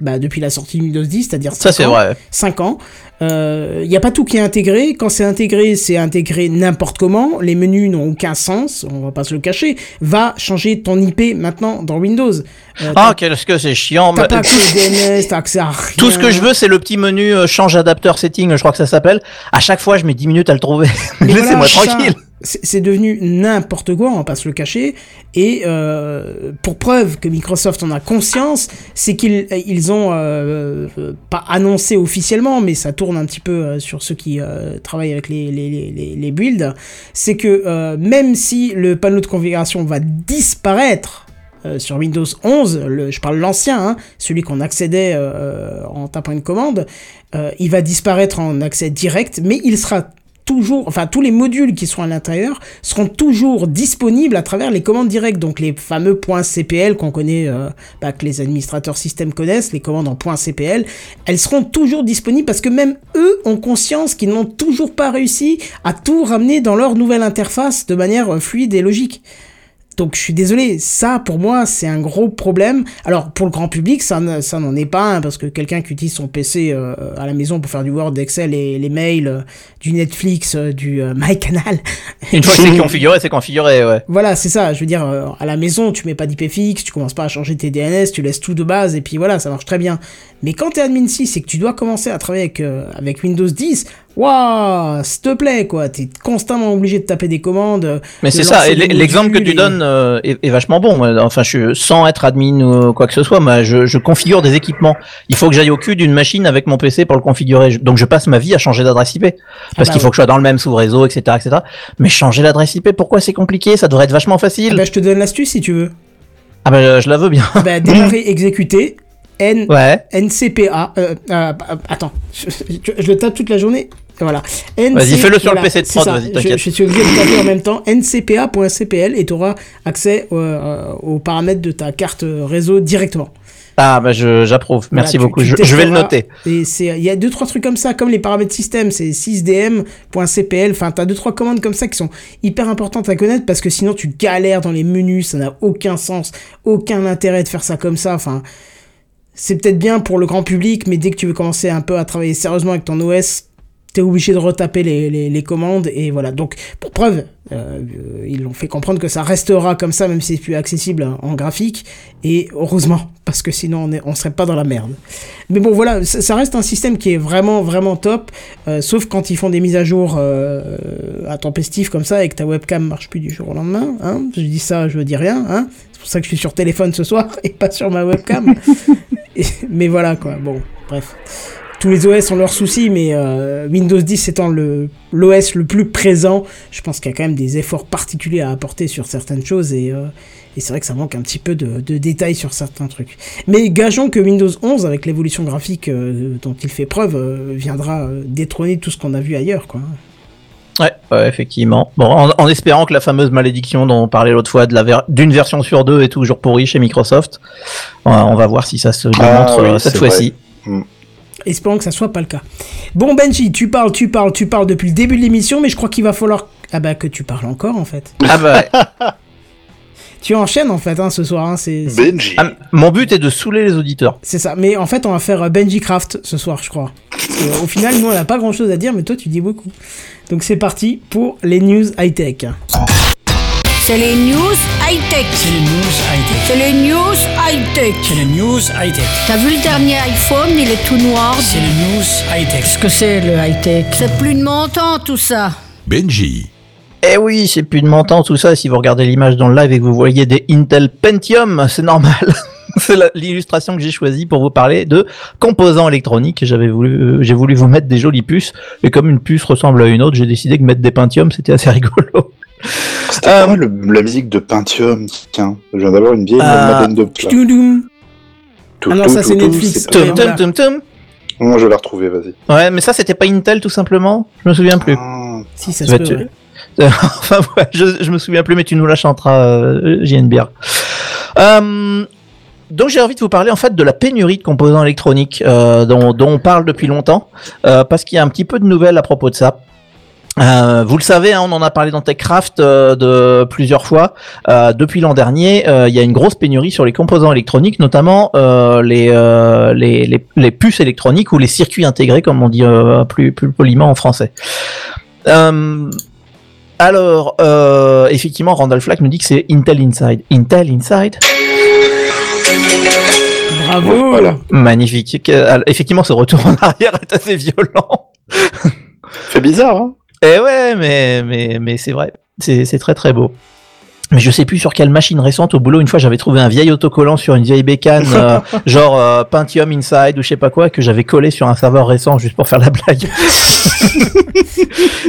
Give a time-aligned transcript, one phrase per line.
[0.00, 1.90] bah, depuis la sortie de Windows 10, c'est-à-dire Ça, 5 c'est ans.
[1.92, 2.16] vrai.
[2.30, 2.78] 5 ans.
[3.22, 4.94] Il n'y a pas tout qui est intégré.
[4.94, 7.40] Quand c'est intégré, c'est intégré n'importe comment.
[7.40, 9.76] Les menus n'ont aucun sens, on va pas se le cacher.
[10.02, 12.32] Va changer ton IP maintenant dans Windows.
[12.82, 14.12] Euh, Ah, qu'est-ce que c'est chiant.
[14.12, 15.94] T'as pas accès au DNS, t'as accès à rien.
[15.96, 18.72] Tout ce que je veux, c'est le petit menu euh, change adapteur setting, je crois
[18.72, 19.22] que ça s'appelle.
[19.50, 20.88] À chaque fois, je mets 10 minutes à le trouver.
[21.22, 22.14] Laissez-moi voilà, tranquille.
[22.42, 24.94] C'est devenu n'importe quoi, on va pas se le cacher.
[25.34, 31.14] Et euh, pour preuve que Microsoft en a conscience, c'est qu'ils ils ont euh, euh,
[31.30, 35.12] pas annoncé officiellement, mais ça tourne un petit peu euh, sur ceux qui euh, travaillent
[35.12, 36.74] avec les, les, les, les- builds,
[37.14, 41.26] c'est que euh, même si le panneau de configuration va disparaître
[41.64, 46.32] euh, sur Windows 11, le, je parle l'ancien, hein, celui qu'on accédait euh, en tapant
[46.32, 46.86] une commande,
[47.34, 50.08] euh, il va disparaître en accès direct, mais il sera
[50.46, 54.82] toujours, enfin tous les modules qui sont à l'intérieur seront toujours disponibles à travers les
[54.82, 57.68] commandes directes, donc les fameux .cpl qu'on connaît, euh,
[58.00, 60.86] bah, que les administrateurs système connaissent, les commandes en .cpl,
[61.26, 65.58] elles seront toujours disponibles parce que même eux ont conscience qu'ils n'ont toujours pas réussi
[65.84, 69.22] à tout ramener dans leur nouvelle interface de manière euh, fluide et logique.
[69.96, 72.84] Donc je suis désolé, ça pour moi c'est un gros problème.
[73.06, 75.94] Alors pour le grand public ça, ça n'en est pas un parce que quelqu'un qui
[75.94, 79.26] utilise son PC euh, à la maison pour faire du Word, Excel et les mails,
[79.26, 79.40] euh,
[79.80, 81.78] du Netflix, euh, du MyCanal.
[82.30, 84.02] Une fois que c'est configuré, c'est configuré, ouais.
[84.06, 84.74] Voilà, c'est ça.
[84.74, 85.02] Je veux dire,
[85.38, 88.12] à la maison tu mets pas d'IP fixe, tu commences pas à changer tes DNS,
[88.12, 89.98] tu laisses tout de base et puis voilà, ça marche très bien.
[90.42, 92.60] Mais quand t'es admin 6 et que tu dois commencer à travailler avec,
[92.94, 93.86] avec Windows 10,
[94.16, 98.00] waouh, s'il te plaît quoi, t'es constamment obligé de taper des commandes.
[98.22, 101.04] Mais de c'est ça, l'exemple que tu et- donnes euh, est, est vachement bon.
[101.20, 104.54] Enfin, je, sans être admin ou quoi que ce soit, moi, je, je configure des
[104.54, 104.96] équipements.
[105.28, 107.78] Il faut que j'aille au cul d'une machine avec mon PC pour le configurer.
[107.78, 109.22] Donc, je passe ma vie à changer d'adresse IP
[109.76, 110.10] parce bah qu'il faut ouais.
[110.10, 111.56] que je sois dans le même sous-réseau, etc., etc.
[111.98, 113.76] Mais changer l'adresse IP, pourquoi c'est compliqué?
[113.76, 114.74] Ça devrait être vachement Ah facile.
[114.76, 115.90] bah, je te donne l'astuce si tu veux.
[116.64, 117.44] Ah ben, je la veux bien.
[117.54, 118.96] Ah bah, démarrer, exécuter,
[119.38, 120.02] N, Ouais.
[120.12, 120.94] NCPA.
[120.98, 121.52] Euh, euh,
[121.88, 123.90] attends, je, je- je le tape toute la journée.
[124.20, 124.42] Voilà.
[124.76, 126.58] Vas-y, fais-le sur le PC de prod, vas-y, Je, t'inquiète.
[126.58, 129.54] je suis obligé de taper en même temps ncpa.cpl et tu auras
[129.84, 133.28] accès euh, aux paramètres de ta carte réseau directement.
[133.78, 134.88] Ah bah, je- j'approuve.
[134.90, 135.40] Merci Voilà, beaucoup.
[135.42, 136.24] tu je, je vais le noter.
[136.46, 139.12] Et c'est, il y a deux trois trucs comme ça, comme les paramètres système, c'est
[139.12, 140.70] 6dm.cpl.
[140.70, 142.08] Enfin, t'as deux trois commandes comme ça qui sont
[142.42, 145.96] hyper importantes à connaître parce que sinon tu galères dans les menus, ça n'a aucun
[145.98, 146.32] sens,
[146.64, 148.14] aucun intérêt de faire ça comme ça.
[148.14, 148.42] Enfin,
[149.34, 151.98] c'est peut-être bien pour le grand public, mais dès que tu veux commencer un peu
[151.98, 153.44] à travailler sérieusement avec ton OS,
[153.96, 156.30] t'es obligé de retaper les, les, les commandes et voilà.
[156.32, 157.80] Donc, pour preuve, euh,
[158.26, 161.34] ils l'ont fait comprendre que ça restera comme ça, même si c'est plus accessible en
[161.34, 161.86] graphique.
[162.24, 164.92] Et heureusement, parce que sinon on, est, on serait pas dans la merde.
[165.48, 168.30] Mais bon, voilà, ça, ça reste un système qui est vraiment, vraiment top.
[168.68, 170.76] euh, sauf quand ils font des mises à jour euh,
[171.28, 173.96] intempestives comme ça et que ta webcam marche plus du jour au lendemain.
[174.02, 175.44] Hein je dis ça, je dis rien.
[175.48, 178.04] Hein c'est pour ça que je suis sur téléphone ce soir et pas sur ma
[178.04, 178.54] webcam.
[179.36, 181.14] Et- mais voilà quoi, bon, bref.
[181.78, 185.84] Tous les OS ont leurs soucis, mais euh, Windows 10 étant le l'OS le plus
[185.86, 189.44] présent, je pense qu'il y a quand même des efforts particuliers à apporter sur certaines
[189.44, 190.06] choses et, euh,
[190.56, 193.18] et c'est vrai que ça manque un petit peu de, de détails sur certains trucs.
[193.46, 198.08] Mais gageons que Windows 11, avec l'évolution graphique euh, dont il fait preuve, euh, viendra
[198.24, 199.80] détrôner tout ce qu'on a vu ailleurs, quoi.
[200.80, 201.90] Ouais, ouais, effectivement.
[201.98, 204.82] Bon, en, en espérant que la fameuse malédiction dont on parlait l'autre fois de la
[204.82, 207.38] ver- d'une version sur deux est toujours pourrie chez Microsoft.
[208.06, 210.32] On va voir si ça se démontre oui, euh, cette fois-ci.
[211.46, 212.42] Espérons que ça soit pas le cas.
[212.94, 215.76] Bon Benji, tu parles, tu parles, tu parles depuis le début de l'émission, mais je
[215.76, 218.12] crois qu'il va falloir ah bah que tu parles encore en fait.
[218.28, 218.68] Ah bah, ouais.
[220.22, 222.34] Tu enchaînes en fait hein, ce soir, hein, c'est Benji.
[222.36, 224.18] Ah, mon but est de saouler les auditeurs.
[224.22, 224.56] c'est ça.
[224.56, 226.90] Mais en fait, on va faire euh, Benji Craft ce soir, je crois.
[227.10, 229.28] Parce que, au final, nous on n'a pas grand chose à dire, mais toi tu
[229.28, 229.70] dis beaucoup.
[230.30, 232.46] Donc c'est parti pour les news high tech.
[233.86, 235.26] C'est les news high-tech.
[235.30, 236.42] C'est les news high-tech.
[236.42, 237.94] C'est les news high-tech.
[238.02, 239.04] C'est les news high-tech.
[239.28, 241.36] T'as vu le dernier iPhone, il est tout noir.
[241.38, 242.02] C'est les news
[242.34, 242.62] high-tech.
[242.62, 243.86] Qu'est-ce que c'est le high-tech?
[243.92, 245.52] C'est plus de mon temps tout ça.
[245.86, 246.50] Benji.
[247.00, 248.56] Eh oui, c'est plus de montant tout ça.
[248.56, 251.82] Si vous regardez l'image dans le live et que vous voyez des Intel Pentium, c'est
[251.82, 252.34] normal.
[252.78, 255.06] c'est l'illustration que j'ai choisie pour vous parler de
[255.38, 256.40] composants électroniques.
[256.44, 258.52] J'avais voulu, euh, j'ai voulu vous mettre des jolies puces.
[258.82, 261.52] Et comme une puce ressemble à une autre, j'ai décidé que mettre des Pentium, c'était
[261.52, 262.32] assez rigolo.
[263.10, 265.06] C'était Euh, pas mal le- la musique de Pentium.
[265.32, 267.30] Tiens, je viens d'avoir une vieille Euh, de Pla.
[268.88, 269.86] Ah non, tout, ça, c'est Netflix.
[269.86, 270.80] Tum, tum, tum, tum.
[271.40, 272.34] Moi, je vais la retrouver, vas-y.
[272.52, 274.28] Ouais, mais ça, c'était pas Intel tout simplement.
[274.44, 274.96] Je me souviens plus.
[274.98, 276.26] Ah, Si ça se peut.
[276.82, 280.48] enfin, ouais, je, je me souviens plus, mais tu nous la chanteras, euh, JNBR.
[281.38, 282.04] Euh,
[282.70, 285.84] donc j'ai envie de vous parler en fait de la pénurie de composants électroniques euh,
[285.84, 287.28] dont, dont on parle depuis longtemps,
[287.66, 289.58] euh, parce qu'il y a un petit peu de nouvelles à propos de ça.
[290.38, 294.12] Euh, vous le savez, hein, on en a parlé dans TechCraft euh, de plusieurs fois.
[294.48, 297.78] Euh, depuis l'an dernier, euh, il y a une grosse pénurie sur les composants électroniques,
[297.78, 302.50] notamment euh, les, euh, les, les, les puces électroniques ou les circuits intégrés, comme on
[302.50, 304.32] dit euh, plus, plus poliment en français.
[305.26, 305.90] Euh,
[306.78, 310.22] alors, euh, effectivement, Randall Flack nous dit que c'est Intel Inside.
[310.30, 311.16] Intel Inside
[313.66, 314.10] Bravo.
[314.10, 314.36] Voilà.
[314.50, 315.30] Magnifique.
[315.66, 318.10] Effectivement, ce retour en arrière est assez violent.
[319.30, 322.12] C'est bizarre, hein Et ouais, mais, mais, mais c'est vrai.
[322.38, 323.32] C'est c'est très très beau.
[324.12, 325.80] Mais je sais plus sur quelle machine récente au boulot.
[325.80, 329.72] Une fois, j'avais trouvé un vieil autocollant sur une vieille bécane, euh, genre euh, Pentium
[329.72, 332.48] Inside ou je sais pas quoi, que j'avais collé sur un serveur récent juste pour
[332.48, 333.08] faire la blague.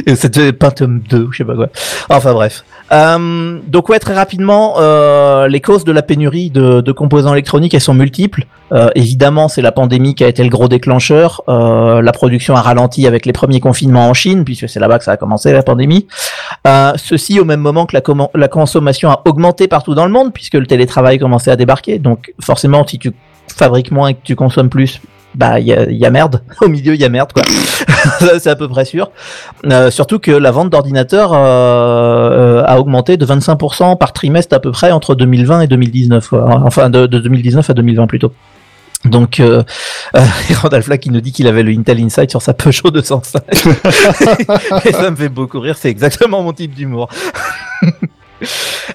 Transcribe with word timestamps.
C'était 0.16 0.52
Pentium 0.52 1.00
2 1.08 1.18
ou 1.20 1.32
je 1.32 1.38
sais 1.38 1.46
pas 1.46 1.56
quoi. 1.56 1.68
Enfin 2.10 2.34
bref. 2.34 2.64
Euh, 2.92 3.60
donc 3.68 3.90
ouais, 3.90 4.00
très 4.00 4.14
rapidement, 4.14 4.76
euh, 4.80 5.48
les 5.48 5.60
causes 5.60 5.84
de 5.84 5.92
la 5.92 6.02
pénurie 6.02 6.50
de, 6.50 6.82
de 6.82 6.92
composants 6.92 7.34
électroniques, 7.34 7.74
elles 7.74 7.82
sont 7.82 7.94
multiples. 7.94 8.46
Euh, 8.72 8.90
évidemment, 8.96 9.48
c'est 9.48 9.62
la 9.62 9.72
pandémie 9.72 10.16
qui 10.16 10.24
a 10.24 10.28
été 10.28 10.44
le 10.44 10.50
gros 10.50 10.68
déclencheur. 10.68 11.42
Euh, 11.50 12.02
la 12.02 12.12
production 12.12 12.56
a 12.56 12.62
ralenti 12.62 13.08
avec 13.08 13.26
les 13.26 13.34
premiers 13.34 13.60
confinements 13.60 14.10
en 14.10 14.14
Chine, 14.14 14.46
puisque 14.46 14.70
c'est 14.70 14.80
là-bas 14.80 15.00
que 15.00 15.06
ça 15.06 15.12
a 15.12 15.18
commencé 15.18 15.52
la 15.52 15.64
pandémie. 15.64 16.08
Euh, 16.66 16.94
ceci 16.96 17.40
au 17.40 17.46
même 17.46 17.62
moment 17.62 17.86
que 17.86 17.96
la, 17.96 18.02
la 18.36 18.48
consommation 18.48 19.10
a 19.10 19.22
augmenté 19.26 19.68
partout 19.68 19.96
dans 19.96 20.06
le 20.06 20.12
monde, 20.12 20.34
puisque 20.34 20.56
le 20.56 20.66
télétravail 20.66 21.20
commençait 21.20 21.52
à 21.52 21.56
débarquer. 21.56 22.00
Donc 22.00 22.34
forcément, 22.42 22.86
si 22.88 23.00
tu 23.00 23.12
fabriques 23.56 23.92
moins 23.92 24.10
et 24.10 24.14
que 24.14 24.22
tu 24.24 24.36
consommes 24.36 24.70
plus, 24.70 25.02
bah 25.38 25.60
il 25.60 25.68
y 25.68 25.74
a, 25.74 25.90
y 25.90 26.06
a 26.06 26.10
merde. 26.10 26.42
Au 26.62 26.68
milieu, 26.68 26.96
il 26.96 27.00
y 27.02 27.06
a 27.06 27.10
merde 27.10 27.32
quoi. 27.32 27.44
C'est 28.40 28.50
à 28.50 28.56
peu 28.56 28.68
près 28.68 28.86
sûr. 28.86 29.12
Euh, 29.66 29.92
surtout 29.92 30.20
que 30.20 30.32
la 30.32 30.52
vente 30.52 30.70
d'ordinateurs 30.72 31.34
euh, 31.34 31.38
euh, 31.38 32.64
a 32.66 32.80
augmenté 32.80 33.18
de 33.18 33.26
25% 33.26 33.98
par 33.98 34.14
trimestre 34.14 34.56
à 34.56 34.60
peu 34.60 34.72
près 34.72 34.92
entre 34.92 35.16
2020 35.16 35.62
et 35.62 35.68
2019. 35.68 36.28
quoi. 36.30 36.62
Enfin, 36.66 36.90
de, 36.90 37.06
de 37.06 37.20
2019 37.20 37.70
à 37.70 37.74
2020 37.74 38.08
plutôt. 38.08 38.34
Donc, 39.06 39.40
euh, 39.40 39.64
euh, 40.16 40.26
Randall 40.62 40.84
qui 41.00 41.12
nous 41.12 41.22
dit 41.22 41.32
qu'il 41.32 41.48
avait 41.48 41.64
le 41.64 41.72
Intel 41.72 42.00
Insight 42.00 42.30
sur 42.30 42.42
sa 42.42 42.54
Peugeot 42.54 42.90
205. 42.90 43.44
et 44.86 44.92
ça 44.92 45.12
me 45.12 45.16
fait 45.16 45.30
beaucoup 45.30 45.60
rire, 45.60 45.78
c'est 45.78 45.90
exactement 45.90 46.42
mon 46.42 46.54
type 46.54 46.74
d'humour. 46.74 47.10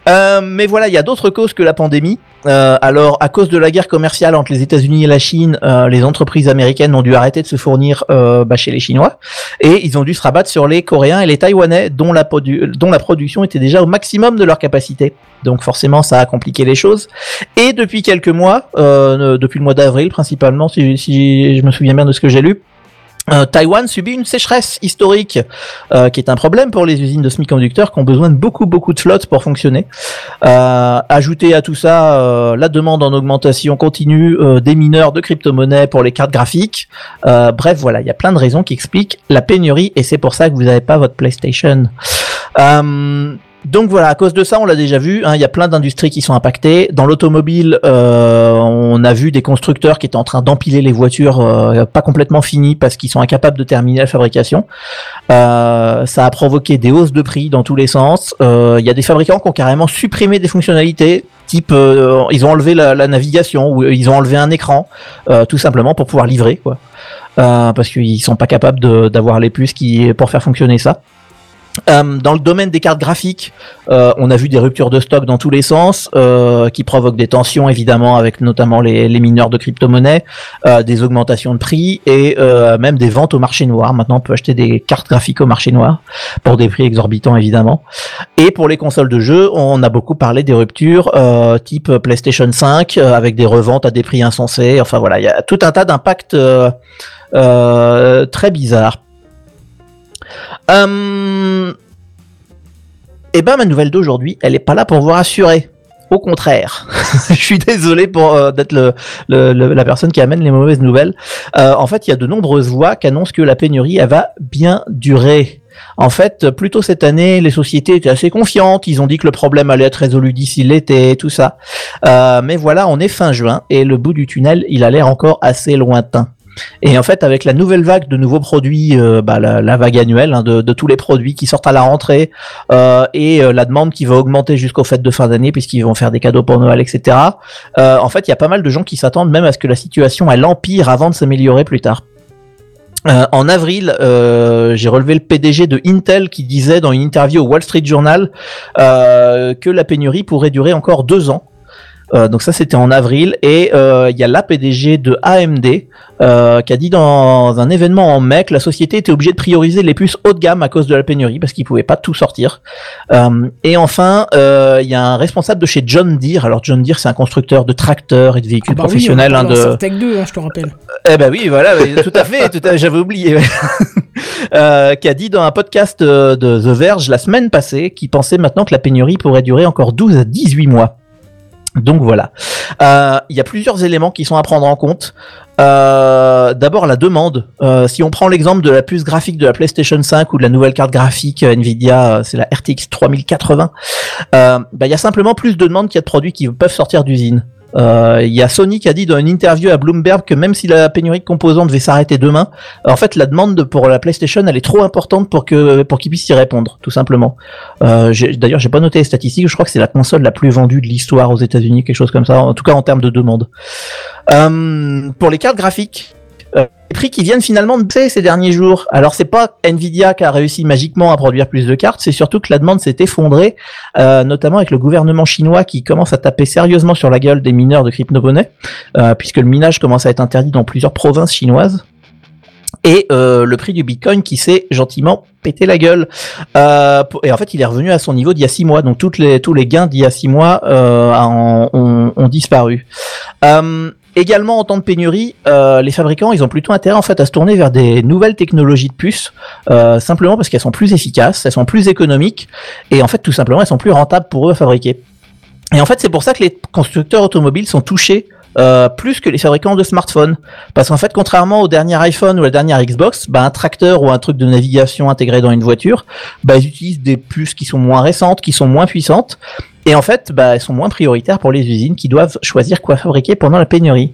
Euh, 0.09 0.40
mais 0.43 0.66
voilà, 0.66 0.88
il 0.88 0.95
y 0.95 0.99
a 0.99 1.03
d'autres 1.03 1.30
causes 1.30 1.53
que 1.53 1.62
la 1.62 1.74
pandémie. 1.74 2.18
Euh, 2.47 2.76
alors, 2.82 3.18
à 3.20 3.28
cause 3.28 3.49
de 3.49 3.59
la 3.59 3.70
guerre 3.70 3.88
commerciale 3.88 4.34
entre 4.34 4.53
les 4.53 4.62
États-Unis 4.62 5.05
et 5.05 5.07
la 5.07 5.18
Chine, 5.18 5.59
euh, 5.62 5.88
les 5.88 6.05
entreprises 6.05 6.49
américaines 6.49 6.95
ont 6.95 7.03
dû 7.03 7.14
arrêter 7.14 7.43
de 7.43 7.47
se 7.47 7.57
fournir 7.57 8.05
euh, 8.11 8.45
bah, 8.45 8.57
chez 8.57 8.70
les 8.70 8.80
Chinois 8.80 9.18
et 9.61 9.84
ils 9.84 9.97
ont 9.97 10.03
dû 10.03 10.14
se 10.14 10.22
rabattre 10.22 10.51
sur 10.51 10.66
les 10.66 10.82
Coréens 10.82 11.20
et 11.20 11.26
les 11.26 11.38
Taïwanais, 11.38 11.90
dont 11.90 12.12
la, 12.12 12.24
production 12.24 13.45
était 13.45 13.59
déjà 13.59 13.82
au 13.82 13.86
maximum 13.86 14.36
de 14.36 14.45
leur 14.45 14.59
capacité. 14.59 15.14
Donc 15.45 15.62
forcément, 15.62 16.03
ça 16.03 16.20
a 16.20 16.26
compliqué 16.26 16.64
les 16.64 16.74
choses. 16.74 17.09
Et 17.57 17.72
depuis 17.72 18.03
quelques 18.03 18.28
mois, 18.28 18.68
euh, 18.76 19.38
depuis 19.38 19.59
le 19.59 19.64
mois 19.64 19.74
d'avril 19.74 20.09
principalement, 20.09 20.68
si 20.68 20.97
je 20.97 21.62
me 21.64 21.70
souviens 21.70 21.95
bien 21.95 22.05
de 22.05 22.12
ce 22.12 22.20
que 22.20 22.28
j'ai 22.28 22.43
lu, 22.43 22.61
euh, 23.31 23.45
Taïwan 23.45 23.87
subit 23.87 24.12
une 24.12 24.25
sécheresse 24.25 24.79
historique, 24.83 25.39
euh, 25.95 26.09
qui 26.09 26.18
est 26.18 26.29
un 26.29 26.35
problème 26.35 26.73
pour 26.73 26.87
les 26.87 27.01
usines 27.01 27.23
de 27.23 27.29
semi-conducteurs 27.29 27.93
qui 27.93 27.99
ont 28.01 28.05
besoin 28.05 28.31
de 28.31 28.35
beaucoup 28.35 28.66
beaucoup 28.66 28.93
de 28.93 29.01
flotte 29.01 29.27
pour 29.27 29.43
fonctionner. 29.45 29.87
Euh, 30.45 31.01
ajouter 31.09 31.55
à 31.55 31.62
tout 31.62 31.77
ça 31.77 32.18
euh, 32.18 32.57
la 32.57 32.68
demande 32.68 33.03
en 33.03 33.12
augmentation 33.12 33.77
continue 33.77 34.37
euh, 34.41 34.61
des 34.61 34.75
mineurs 34.75 35.12
de 35.12 35.20
crypto-monnaies 35.20 35.87
pour 35.87 36.03
les 36.03 36.11
cartes 36.12 36.33
graphiques. 36.33 36.89
Bref, 37.25 37.79
voilà, 37.79 38.01
il 38.01 38.07
y 38.07 38.11
a 38.11 38.14
plein 38.14 38.33
de 38.33 38.39
raisons 38.39 38.62
qui 38.62 38.75
expliquent 38.75 39.18
la 39.29 39.43
pénurie 39.43 39.93
et 39.95 40.03
c'est 40.03 40.18
pour 40.18 40.35
ça 40.35 40.51
que 40.51 40.55
vous 40.55 40.64
n'avez 40.64 40.81
pas 40.81 40.99
votre 40.99 41.14
PlayStation. 41.14 41.85
Donc 43.65 43.91
voilà, 43.91 44.09
à 44.09 44.15
cause 44.17 44.35
de 44.35 44.43
ça, 44.43 44.59
on 44.59 44.65
l'a 44.65 44.75
déjà 44.75 44.99
vu, 44.99 45.25
hein, 45.25 45.37
il 45.37 45.41
y 45.41 45.45
a 45.45 45.49
plein 45.49 45.69
d'industries 45.69 46.11
qui 46.11 46.21
sont 46.21 46.35
impactées. 46.35 46.89
Dans 46.93 47.07
l'automobile, 47.07 47.79
euh, 47.85 48.53
on 48.53 49.05
a 49.05 49.13
vu 49.15 49.31
des 49.31 49.43
constructeurs 49.43 49.99
qui 49.99 50.07
étaient 50.07 50.17
en 50.17 50.25
train 50.25 50.43
d'empiler 50.43 50.83
les 50.83 50.91
voitures 50.91 51.41
euh, 51.41 51.85
pas 51.85 52.03
complètement 52.03 52.43
finies 52.43 52.75
parce 52.75 52.97
qu'ils 52.97 53.09
sont 53.09 53.21
incapables 53.21 53.57
de 53.57 53.65
terminer 53.65 54.01
la 54.01 54.07
fabrication. 54.07 54.67
Euh, 55.31 56.07
ça 56.07 56.27
a 56.27 56.31
provoqué 56.31 56.77
des 56.77 56.91
hausses 56.91 57.13
de 57.13 57.23
prix 57.23 57.51
dans 57.51 57.63
tous 57.63 57.77
les 57.77 57.87
sens. 57.87 58.35
Euh, 58.43 58.79
Il 58.81 58.85
y 58.85 58.91
a 58.91 58.95
des 58.95 59.03
fabricants 59.03 59.39
qui 59.39 59.49
ont 59.49 59.53
carrément 59.53 59.87
supprimé 59.87 60.41
des 60.41 60.49
fonctionnalités, 60.49 61.25
type 61.47 61.71
euh, 61.71 62.25
ils 62.33 62.45
ont 62.45 62.51
enlevé 62.51 62.75
la, 62.75 62.97
la 62.97 63.07
navigation 63.07 63.71
ou 63.71 63.85
ils 63.85 64.11
ont 64.11 64.17
enlevé 64.17 64.37
un 64.37 64.51
écran, 64.51 64.89
euh, 65.31 65.45
tout 65.45 65.59
simplement 65.59 65.95
pour 65.95 66.07
pouvoir 66.07 66.27
livrer, 66.27 66.57
quoi. 66.57 66.79
Parce 67.37 67.89
qu'ils 67.89 68.21
sont 68.21 68.37
pas 68.37 68.47
capables 68.47 68.81
d'avoir 69.09 69.41
les 69.41 69.49
puces 69.51 69.73
qui 69.73 70.13
pour 70.13 70.31
faire 70.31 70.43
fonctionner 70.43 70.79
ça. 70.79 71.01
Euh, 71.89 72.18
dans 72.18 72.35
le 72.35 72.39
domaine 72.39 72.70
des 72.70 72.81
cartes 72.81 73.01
graphiques, 73.01 73.53
euh, 73.91 74.12
on 74.18 74.31
a 74.31 74.37
vu 74.37 74.49
des 74.49 74.59
ruptures 74.59 74.91
de 74.91 75.01
stock 75.01 75.25
dans 75.25 75.39
tous 75.39 75.51
les 75.51 75.62
sens, 75.62 76.11
euh, 76.14 76.68
qui 76.68 76.85
provoquent 76.85 77.16
des 77.16 77.29
tensions 77.29 77.68
évidemment 77.68 78.16
avec 78.16 78.41
notamment 78.41 78.81
les, 78.81 79.09
les 79.09 79.20
mineurs 79.20 79.51
de 79.51 79.57
crypto-monnaies, 79.57 80.25
des 80.85 81.03
augmentations 81.03 81.55
de 81.55 81.59
prix 81.59 82.01
et 82.07 82.37
même 82.79 82.99
des 82.99 83.09
ventes 83.09 83.35
au 83.35 83.39
marché 83.39 83.66
noir. 83.66 83.95
Maintenant, 83.95 84.16
on 84.16 84.20
peut 84.20 84.33
acheter 84.33 84.55
des 84.55 84.81
cartes 84.81 85.09
graphiques 85.09 85.41
au 85.41 85.47
marché 85.47 85.73
noir 85.73 86.03
pour 86.43 86.57
des 86.57 86.68
prix 86.68 86.85
exorbitants 86.85 87.37
évidemment. 87.37 87.83
Et 88.37 88.51
pour 88.51 88.68
les 88.68 88.77
consoles 88.77 89.09
de 89.09 89.20
jeux, 89.20 89.51
on 89.53 89.83
a 89.83 89.89
beaucoup 89.89 90.14
parlé 90.14 90.43
des 90.43 90.53
ruptures 90.53 91.11
type 91.64 91.99
PlayStation 91.99 92.51
5 92.51 92.99
euh, 92.99 93.14
avec 93.14 93.35
des 93.35 93.47
reventes 93.47 93.87
à 93.87 93.91
des 93.91 94.03
prix 94.03 94.23
insensés. 94.23 94.81
Enfin 94.81 94.99
voilà, 94.99 95.18
il 95.20 95.25
y 95.25 95.29
a 95.29 95.43
tout 95.43 95.59
un 95.62 95.73
tas 95.73 95.85
d'impacts 95.85 96.37
très 97.33 98.51
bizarres. 98.51 98.99
Euh... 100.70 101.72
Eh 103.35 103.41
ben, 103.41 103.57
ma 103.57 103.64
nouvelle 103.64 103.91
d'aujourd'hui, 103.91 104.39
elle 104.43 104.55
est 104.55 104.59
pas 104.59 104.74
là 104.74 104.85
pour 104.85 105.01
vous 105.01 105.09
rassurer. 105.09 105.70
Au 106.11 106.18
contraire, 106.18 106.87
je 107.30 107.35
suis 107.35 107.59
désolé 107.59 108.11
euh, 108.16 108.53
d'être 108.53 108.95
la 109.28 109.85
personne 109.85 110.12
qui 110.12 110.20
amène 110.20 110.43
les 110.43 110.51
mauvaises 110.51 110.83
nouvelles. 110.83 111.14
Euh, 111.57 111.72
en 111.72 111.87
fait, 111.87 112.07
il 112.07 112.11
y 112.11 112.12
a 112.12 112.16
de 112.16 112.26
nombreuses 112.26 112.68
voix 112.68 112.97
qui 112.97 113.07
annoncent 113.07 113.33
que 113.35 113.41
la 113.41 113.57
pénurie, 113.57 113.97
elle 113.97 114.11
va 114.11 114.28
bien 114.39 114.85
durer. 114.89 115.62
En 115.97 116.11
fait, 116.11 116.51
plutôt 116.51 116.83
cette 116.83 117.03
année, 117.03 117.41
les 117.41 117.51
sociétés 117.51 117.97
étaient 117.97 118.11
assez 118.11 118.28
confiantes. 118.28 118.87
Ils 118.87 119.01
ont 119.01 119.07
dit 119.07 119.16
que 119.16 119.26
le 119.26 119.33
problème 119.33 119.70
allait 119.70 119.87
être 119.87 119.97
résolu 119.97 120.35
d'ici 120.35 120.64
l'été, 120.64 121.16
tout 121.16 121.30
ça. 121.30 121.57
Mais 122.05 122.57
voilà, 122.57 122.89
on 122.89 123.01
est 123.01 123.09
fin 123.09 123.33
juin 123.33 123.62
et 123.70 123.85
le 123.85 123.97
bout 123.97 124.12
du 124.12 124.26
tunnel, 124.26 124.66
il 124.68 124.85
a 124.85 124.91
l'air 124.91 125.09
encore 125.09 125.39
assez 125.41 125.76
lointain. 125.76 126.28
Et 126.83 126.99
en 126.99 127.03
fait, 127.03 127.23
avec 127.23 127.45
la 127.45 127.53
nouvelle 127.53 127.83
vague 127.83 128.09
de 128.09 128.17
nouveaux 128.17 128.41
produits, 128.41 128.99
euh, 128.99 129.23
bah, 129.23 129.39
la, 129.41 129.77
vague 129.77 129.99
annuelle 129.99 130.35
hein, 130.35 130.43
de, 130.43 130.73
tous 130.73 130.87
les 130.87 130.97
produits 130.97 131.35
qui 131.35 131.47
sortent 131.47 131.67
à 131.67 131.73
la 131.73 131.83
rentrée, 131.83 132.31
euh, 132.73 133.07
et 133.15 133.43
euh, 133.43 133.53
la 133.53 133.65
demande 133.65 133.93
qui 133.93 134.05
va 134.05 134.17
augmenter 134.17 134.57
jusqu'aux 134.57 134.85
fêtes 134.85 135.03
de 135.03 135.11
fin 135.11 135.29
d'année 135.29 135.53
puisqu'ils 135.53 135.83
vont 135.83 135.95
faire 135.95 136.11
des 136.11 136.21
cadeaux 136.21 136.43
pour 136.43 136.59
Noël, 136.59 136.81
etc. 136.81 137.17
En 137.77 138.09
fait, 138.09 138.29
il 138.29 138.31
y 138.31 138.33
a 138.33 138.37
pas 138.37 138.49
mal 138.49 138.63
de 138.63 138.71
gens 138.71 138.83
qui 138.83 138.97
s'attendent 138.97 139.31
même 139.31 139.45
à 139.45 139.53
ce 139.53 139.59
que 139.59 139.67
la 139.67 139.77
situation 139.77 140.31
elle 140.31 140.45
empire 140.45 140.89
avant 140.89 141.11
de 141.11 141.15
s'améliorer 141.15 141.65
plus 141.65 141.81
tard. 141.81 142.03
En 143.05 143.49
avril, 143.49 143.95
j'ai 144.01 144.89
relevé 144.89 145.15
le 145.15 145.21
PDG 145.21 145.67
de 145.67 145.81
Intel 145.85 146.29
qui 146.29 146.45
disait 146.45 146.81
dans 146.81 146.93
une 146.93 147.03
interview 147.03 147.43
au 147.43 147.47
Wall 147.47 147.63
Street 147.63 147.83
Journal 147.85 148.31
que 148.77 149.71
la 149.71 149.85
pénurie 149.85 150.23
pourrait 150.23 150.51
durer 150.51 150.73
encore 150.73 151.05
deux 151.05 151.31
ans. 151.31 151.45
Euh, 152.15 152.29
donc 152.29 152.43
ça 152.43 152.53
c'était 152.53 152.77
en 152.77 152.91
avril 152.91 153.37
et 153.43 153.71
euh, 153.73 154.11
il 154.11 154.19
y 154.19 154.25
a 154.25 154.29
la 154.29 154.43
PDG 154.43 154.99
de 154.99 155.19
AMD 155.23 155.67
euh, 156.21 156.61
qui 156.61 156.73
a 156.73 156.77
dit 156.77 156.91
dans 156.91 157.59
un 157.59 157.71
événement 157.71 158.15
en 158.15 158.21
mai 158.21 158.45
que 158.45 158.53
la 158.53 158.61
société 158.61 158.99
était 158.99 159.13
obligée 159.13 159.31
de 159.31 159.37
prioriser 159.37 159.83
les 159.83 159.95
puces 159.95 160.17
haut 160.25 160.35
de 160.35 160.39
gamme 160.39 160.63
à 160.63 160.69
cause 160.69 160.87
de 160.87 160.95
la 160.95 161.03
pénurie 161.03 161.39
parce 161.39 161.53
qu'ils 161.55 161.65
pouvaient 161.65 161.83
pas 161.83 161.97
tout 161.97 162.13
sortir. 162.15 162.61
Euh, 163.13 163.49
et 163.65 163.77
enfin 163.77 164.27
euh, 164.35 164.81
il 164.83 164.89
y 164.89 164.95
a 164.95 165.03
un 165.03 165.17
responsable 165.17 165.61
de 165.61 165.67
chez 165.67 165.83
John 165.87 166.19
Deere. 166.19 166.45
Alors 166.45 166.61
John 166.63 166.83
Deere 166.83 166.99
c'est 166.99 167.09
un 167.09 167.15
constructeur 167.15 167.65
de 167.65 167.73
tracteurs 167.73 168.37
et 168.37 168.41
de 168.43 168.49
véhicules 168.49 168.75
Ah 168.77 168.83
bah 168.83 168.85
oui, 168.85 168.91
professionnels. 168.91 169.33
on 169.35 169.39
hein, 169.39 169.45
de... 169.45 169.77
Tech 169.77 169.93
2, 169.93 170.19
hein, 170.19 170.25
je 170.27 170.33
te 170.33 170.41
rappelle. 170.41 170.75
Eh 171.11 171.17
ben 171.17 171.31
oui, 171.31 171.49
voilà, 171.49 171.71
oui, 171.81 171.95
tout 172.03 172.13
à 172.15 172.25
fait, 172.25 172.49
tout 172.51 172.67
à- 172.69 172.77
j'avais 172.77 172.99
oublié. 172.99 173.37
Euh, 174.55 174.95
qui 174.97 175.09
a 175.09 175.15
dit 175.15 175.31
dans 175.31 175.43
un 175.43 175.51
podcast 175.51 176.03
euh, 176.03 176.37
de 176.37 176.61
The 176.61 176.77
Verge 176.77 177.09
la 177.09 177.17
semaine 177.17 177.49
passée 177.49 177.91
qu'il 177.91 178.11
pensait 178.11 178.37
maintenant 178.37 178.65
que 178.65 178.75
la 178.75 178.79
pénurie 178.79 179.17
pourrait 179.17 179.41
durer 179.41 179.65
encore 179.65 179.93
12 179.95 180.17
à 180.19 180.25
18 180.25 180.67
mois. 180.67 180.99
Donc 181.77 182.03
voilà. 182.03 182.33
Euh, 182.83 183.18
Il 183.29 183.37
y 183.37 183.41
a 183.41 183.45
plusieurs 183.45 183.85
éléments 183.85 184.11
qui 184.11 184.25
sont 184.25 184.37
à 184.37 184.43
prendre 184.43 184.66
en 184.66 184.77
compte. 184.77 185.14
Euh, 185.61 186.55
D'abord 186.55 186.87
la 186.87 186.97
demande. 186.97 187.49
Euh, 187.62 187.89
si 187.89 188.03
on 188.03 188.11
prend 188.11 188.29
l'exemple 188.29 188.62
de 188.62 188.70
la 188.70 188.83
puce 188.83 189.05
graphique 189.05 189.39
de 189.39 189.47
la 189.47 189.53
PlayStation 189.53 190.03
5 190.03 190.33
ou 190.33 190.39
de 190.39 190.43
la 190.43 190.49
nouvelle 190.49 190.75
carte 190.75 190.91
graphique 190.91 191.43
Nvidia, 191.43 192.23
c'est 192.25 192.37
la 192.37 192.49
RTX 192.53 192.89
3080, 192.91 193.70
euh, 194.35 194.59
bah, 194.73 194.87
il 194.87 194.91
y 194.91 194.95
a 194.95 194.99
simplement 194.99 195.35
plus 195.35 195.57
de 195.57 195.66
demandes 195.66 195.89
qu'il 195.89 195.97
y 195.97 195.99
a 195.99 196.03
de 196.03 196.07
produits 196.07 196.33
qui 196.33 196.49
peuvent 196.49 196.73
sortir 196.73 197.05
d'usine. 197.05 197.45
Euh, 197.77 198.20
Il 198.23 198.33
y 198.33 198.43
a 198.43 198.49
Sony 198.49 198.81
qui 198.81 198.89
a 198.89 198.93
dit 198.93 199.07
dans 199.07 199.16
une 199.18 199.29
interview 199.29 199.70
à 199.70 199.77
Bloomberg 199.77 200.23
que 200.25 200.35
même 200.35 200.55
si 200.55 200.66
la 200.66 200.89
pénurie 200.91 201.20
de 201.20 201.25
composants 201.25 201.66
devait 201.66 201.79
s'arrêter 201.79 202.18
demain, 202.18 202.49
en 202.85 202.97
fait 202.97 203.16
la 203.16 203.27
demande 203.27 203.55
de- 203.55 203.62
pour 203.62 203.89
la 203.89 203.99
PlayStation 203.99 204.45
elle 204.47 204.57
est 204.57 204.61
trop 204.64 204.83
importante 204.83 205.31
pour 205.31 205.45
que 205.45 205.83
pour 205.83 205.99
qu'ils 205.99 206.11
puissent 206.11 206.29
y 206.29 206.35
répondre, 206.35 206.79
tout 206.83 206.91
simplement. 206.91 207.37
Euh, 207.83 208.12
D'ailleurs 208.37 208.61
j'ai 208.61 208.68
pas 208.68 208.81
noté 208.81 208.99
les 208.99 209.05
statistiques, 209.05 209.49
je 209.49 209.55
crois 209.55 209.64
que 209.64 209.70
c'est 209.70 209.79
la 209.81 209.87
console 209.87 210.23
la 210.23 210.33
plus 210.33 210.51
vendue 210.51 210.81
de 210.81 210.87
l'histoire 210.87 211.31
aux 211.31 211.39
États-Unis, 211.39 211.83
quelque 211.85 211.97
chose 211.97 212.11
comme 212.11 212.25
ça, 212.27 212.43
en 212.43 212.55
tout 212.55 212.62
cas 212.64 212.73
en 212.73 212.83
termes 212.83 213.01
de 213.01 213.11
demande. 213.11 213.49
Euh, 214.33 215.11
pour 215.18 215.31
les 215.31 215.39
cartes 215.39 215.57
graphiques, 215.57 216.14
euh, 216.57 216.67
les 216.91 216.95
prix 216.95 217.11
qui 217.11 217.23
viennent 217.23 217.41
finalement 217.41 217.79
de 217.79 217.85
baisser 217.85 218.09
ces 218.09 218.23
derniers 218.23 218.53
jours. 218.53 218.87
Alors 218.91 219.15
c'est 219.15 219.25
pas 219.25 219.59
Nvidia 219.65 220.15
qui 220.15 220.25
a 220.25 220.31
réussi 220.31 220.65
magiquement 220.65 221.13
à 221.13 221.17
produire 221.17 221.49
plus 221.49 221.67
de 221.67 221.75
cartes, 221.75 222.01
c'est 222.01 222.13
surtout 222.13 222.41
que 222.41 222.49
la 222.51 222.59
demande 222.59 222.81
s'est 222.81 222.97
effondrée, 222.99 223.57
euh, 223.99 224.25
notamment 224.25 224.59
avec 224.59 224.71
le 224.71 224.79
gouvernement 224.79 225.25
chinois 225.25 225.65
qui 225.65 225.83
commence 225.83 226.13
à 226.13 226.19
taper 226.19 226.45
sérieusement 226.45 226.95
sur 226.95 227.11
la 227.11 227.19
gueule 227.19 227.43
des 227.43 227.53
mineurs 227.53 227.85
de 227.85 227.91
crypto-monnaies, 227.91 228.51
euh, 228.99 229.15
puisque 229.15 229.39
le 229.39 229.47
minage 229.47 229.79
commence 229.79 230.07
à 230.07 230.11
être 230.11 230.21
interdit 230.21 230.51
dans 230.51 230.65
plusieurs 230.65 230.93
provinces 230.93 231.33
chinoises. 231.33 231.85
Et 232.85 233.07
euh, 233.13 233.45
le 233.45 233.57
prix 233.57 233.73
du 233.73 233.85
Bitcoin 233.85 234.23
qui 234.23 234.37
s'est 234.37 234.67
gentiment 234.71 235.25
pété 235.43 235.67
la 235.67 235.79
gueule. 235.79 236.09
Euh, 236.57 237.05
et 237.23 237.31
en 237.31 237.37
fait, 237.37 237.55
il 237.55 237.61
est 237.61 237.65
revenu 237.65 237.93
à 237.93 237.99
son 237.99 238.13
niveau 238.13 238.33
d'il 238.33 238.43
y 238.43 238.45
a 238.45 238.49
six 238.49 238.65
mois. 238.65 238.83
Donc 238.83 238.99
toutes 238.99 239.19
les, 239.19 239.41
tous 239.41 239.55
les 239.55 239.67
gains 239.67 239.87
d'il 239.87 240.01
y 240.01 240.07
a 240.07 240.11
six 240.11 240.27
mois 240.27 240.61
euh, 240.65 241.13
ont, 241.73 242.13
ont 242.17 242.29
disparu. 242.29 242.87
Euh, 243.45 243.93
également 244.17 244.59
en 244.59 244.65
temps 244.65 244.77
de 244.77 244.83
pénurie, 244.83 245.35
euh, 245.47 245.83
les 245.83 245.91
fabricants, 245.91 246.33
ils 246.33 246.43
ont 246.43 246.49
plutôt 246.49 246.73
intérêt 246.73 246.97
en 246.97 247.03
fait 247.03 247.21
à 247.21 247.27
se 247.27 247.31
tourner 247.31 247.57
vers 247.57 247.71
des 247.71 248.03
nouvelles 248.03 248.37
technologies 248.37 248.89
de 248.89 248.95
puces, 248.95 249.33
euh, 249.71 250.01
simplement 250.01 250.37
parce 250.37 250.49
qu'elles 250.49 250.61
sont 250.61 250.71
plus 250.71 250.93
efficaces, 250.93 251.47
elles 251.47 251.53
sont 251.53 251.65
plus 251.65 251.89
économiques, 251.89 252.49
et 252.91 253.03
en 253.03 253.09
fait 253.09 253.19
tout 253.19 253.33
simplement 253.33 253.61
elles 253.61 253.67
sont 253.67 253.79
plus 253.79 253.93
rentables 253.93 254.27
pour 254.29 254.49
eux 254.49 254.53
à 254.53 254.55
fabriquer. 254.55 255.01
Et 255.75 255.81
en 255.81 255.87
fait 255.87 256.01
c'est 256.01 256.11
pour 256.11 256.23
ça 256.23 256.35
que 256.35 256.43
les 256.43 256.59
constructeurs 256.73 257.23
automobiles 257.23 257.67
sont 257.67 257.81
touchés 257.81 258.27
euh, 258.59 258.91
plus 258.91 259.21
que 259.21 259.31
les 259.31 259.39
fabricants 259.39 259.77
de 259.77 259.83
smartphones. 259.83 260.37
Parce 260.75 260.89
qu'en 260.89 260.99
fait, 260.99 261.13
contrairement 261.15 261.63
au 261.63 261.69
dernier 261.69 261.95
iPhone 261.95 262.39
ou 262.39 262.43
à 262.43 262.47
la 262.47 262.51
dernière 262.51 262.85
Xbox, 262.85 263.31
bah, 263.31 263.43
un 263.45 263.51
tracteur 263.51 264.03
ou 264.03 264.11
un 264.11 264.19
truc 264.19 264.37
de 264.37 264.45
navigation 264.45 265.09
intégré 265.09 265.41
dans 265.41 265.51
une 265.51 265.63
voiture, 265.63 266.05
bah, 266.45 266.59
ils 266.59 266.69
utilisent 266.69 267.01
des 267.01 267.17
puces 267.17 267.55
qui 267.55 267.65
sont 267.65 267.79
moins 267.79 268.03
récentes, 268.03 268.43
qui 268.43 268.53
sont 268.53 268.67
moins 268.67 268.85
puissantes. 268.85 269.39
Et 269.85 269.95
en 269.95 270.03
fait, 270.03 270.30
bah, 270.33 270.55
elles 270.55 270.61
sont 270.61 270.74
moins 270.74 270.89
prioritaires 270.89 271.39
pour 271.39 271.51
les 271.51 271.68
usines 271.68 271.97
qui 271.97 272.09
doivent 272.09 272.39
choisir 272.43 272.80
quoi 272.80 272.97
fabriquer 272.97 273.35
pendant 273.35 273.59
la 273.59 273.66
pénurie. 273.66 274.12